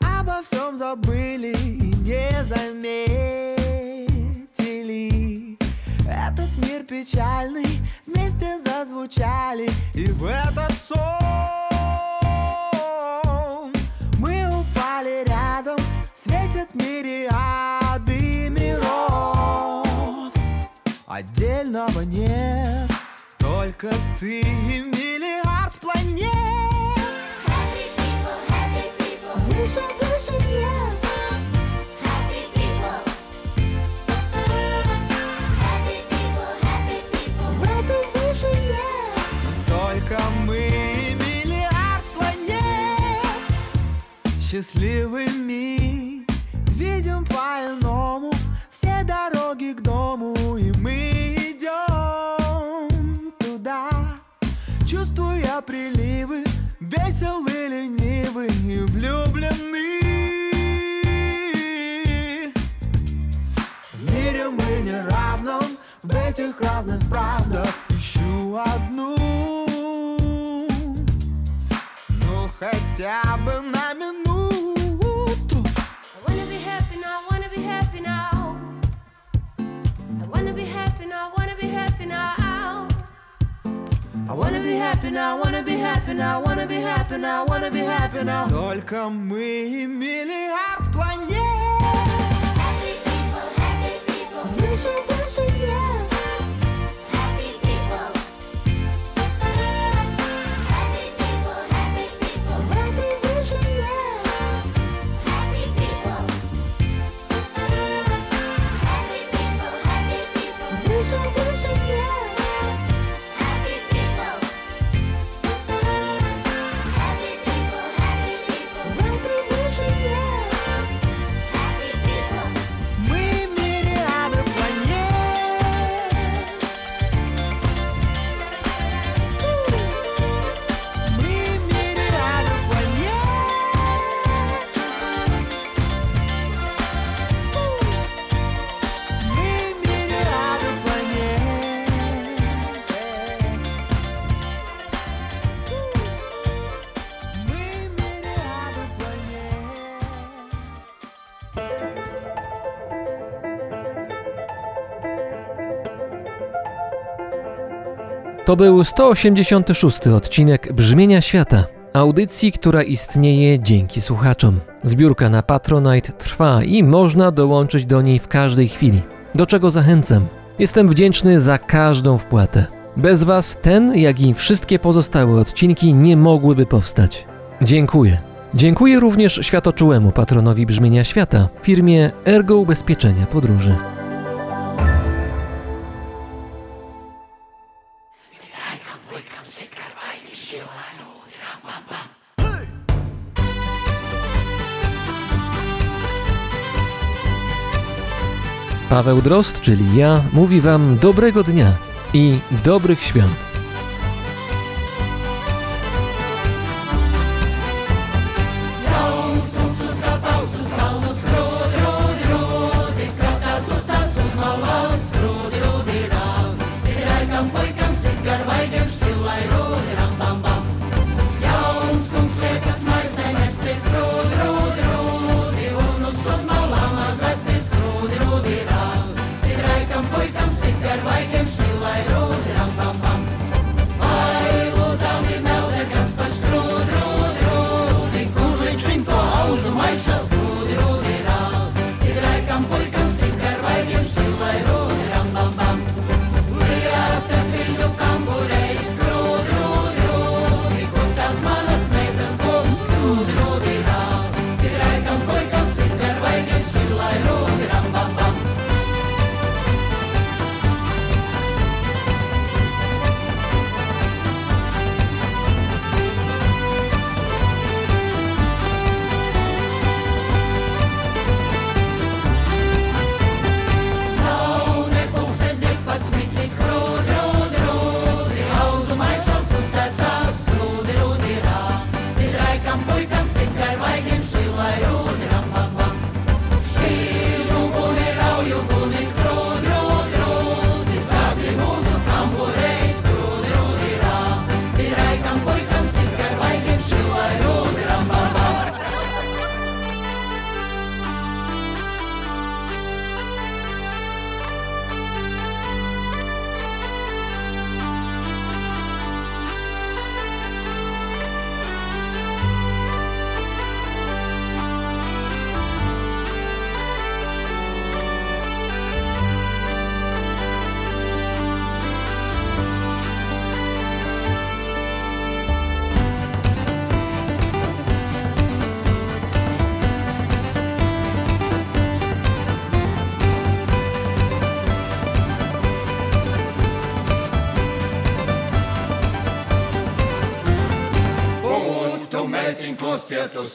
обо 0.02 0.44
всем 0.44 0.78
забыли 0.78 1.56
и 1.58 1.96
не 1.96 2.44
заметили. 2.44 2.78
Этот 6.08 6.56
мир 6.60 6.84
печальный 6.84 7.80
вместе 8.06 8.60
зазвучали, 8.64 9.68
и 9.96 10.10
в 10.10 10.26
этот 10.26 10.74
сон 10.88 11.02
мы 14.20 14.46
упали 14.50 15.24
рядом, 15.28 15.80
светят 16.14 16.76
мириады 16.76 18.48
миров. 18.50 20.32
Отдельного 21.08 22.02
нет, 22.02 22.92
только 23.40 23.92
ты 24.20 24.42
и 24.42 24.93
Счастливыми. 44.54 46.28
Видим 46.68 47.26
по-иному 47.26 48.32
Все 48.70 49.04
дороги 49.04 49.74
к 49.74 49.82
дому 49.82 50.36
И 50.58 50.72
мы 50.74 51.56
идем 51.56 53.32
туда. 53.40 53.90
Чувствуя 54.86 55.60
приливы 55.62 56.44
Веселы, 56.80 57.68
ленивы 57.68 58.46
и 58.46 58.82
влюблены. 58.82 59.54
В 63.92 64.12
мире 64.14 64.50
мы 64.50 64.82
не 64.84 65.02
равном 65.02 65.64
В 66.04 66.16
этих 66.30 66.62
разных 66.62 67.00
правдах. 67.10 67.74
Ищу 67.90 68.56
одну. 68.64 69.18
Ну 72.20 72.50
хотя 72.60 73.36
бы 73.38 73.60
на 73.62 73.94
I 84.33 84.33
wanna 84.33 84.61
be 84.61 84.73
happy 84.75 85.11
now, 85.11 85.39
wanna 85.39 85.63
be 85.63 85.73
happy 85.73 86.15
now, 86.15 86.41
wanna 86.43 86.67
be 86.67 86.77
happy 86.77 87.19
now, 87.19 87.45
wanna 87.45 87.71
be 87.71 87.81
happy 87.81 88.25
now 88.25 88.49
Только 88.49 89.09
мы 89.11 89.67
и 89.67 89.87
миллиард 89.87 90.91
планет 90.93 91.37
Happy 92.57 92.95
people, 93.05 93.47
happy 93.57 93.93
people. 94.07 94.45
Выше, 94.57 94.89
выше 95.09 95.43
небес. 95.53 96.02
To 158.54 158.58
był 158.58 158.84
186 158.84 160.08
odcinek 160.08 160.74
Brzmienia 160.74 161.22
Świata, 161.22 161.66
audycji, 161.94 162.52
która 162.52 162.84
istnieje 162.84 163.60
dzięki 163.60 164.02
słuchaczom. 164.02 164.60
Zbiórka 164.84 165.30
na 165.30 165.44
Patronite 165.44 166.12
trwa 166.12 166.64
i 166.64 166.84
można 166.84 167.32
dołączyć 167.32 167.86
do 167.86 168.02
niej 168.02 168.20
w 168.20 168.28
każdej 168.28 168.68
chwili, 168.68 169.02
do 169.36 169.46
czego 169.46 169.72
zachęcam. 169.72 170.26
Jestem 170.60 170.90
wdzięczny 170.90 171.42
za 171.42 171.58
każdą 171.58 172.18
wpłatę. 172.18 172.66
Bez 172.98 173.24
Was 173.24 173.58
ten, 173.62 173.98
jak 173.98 174.22
i 174.22 174.34
wszystkie 174.34 174.80
pozostałe 174.80 175.42
odcinki 175.42 175.94
nie 175.94 176.18
mogłyby 176.18 176.66
powstać. 176.66 177.26
Dziękuję. 177.62 178.18
Dziękuję 178.54 179.00
również 179.00 179.40
światoczułemu 179.42 180.12
patronowi 180.12 180.66
Brzmienia 180.66 181.04
Świata, 181.04 181.48
firmie 181.62 182.12
Ergo 182.26 182.58
Ubezpieczenia 182.58 183.26
Podróży. 183.26 183.76
Paweł 198.90 199.22
Drozd, 199.22 199.62
czyli 199.62 199.98
ja, 199.98 200.24
mówi 200.34 200.62
Wam 200.62 200.98
dobrego 200.98 201.44
dnia 201.44 201.72
i 202.14 202.40
dobrych 202.64 203.04
świąt. 203.04 203.53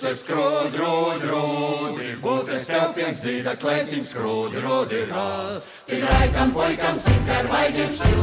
es 0.08 0.22
skrūdu, 0.24 0.78
rūdu, 0.78 1.28
rūdu, 1.30 2.06
būt 2.22 2.52
es 2.56 2.64
tev 2.68 2.94
pie 2.96 3.10
zīda 3.22 3.56
klētim 3.60 4.04
skrūdu, 4.04 4.62
rūdu, 4.64 5.02
rūdu. 5.10 5.58
Tik 5.88 6.06
laikam, 6.06 6.54
poikam, 6.56 7.02
simt 7.04 7.36
ar 7.38 7.52
vaigiem 7.52 7.92
šķiet. 7.98 8.17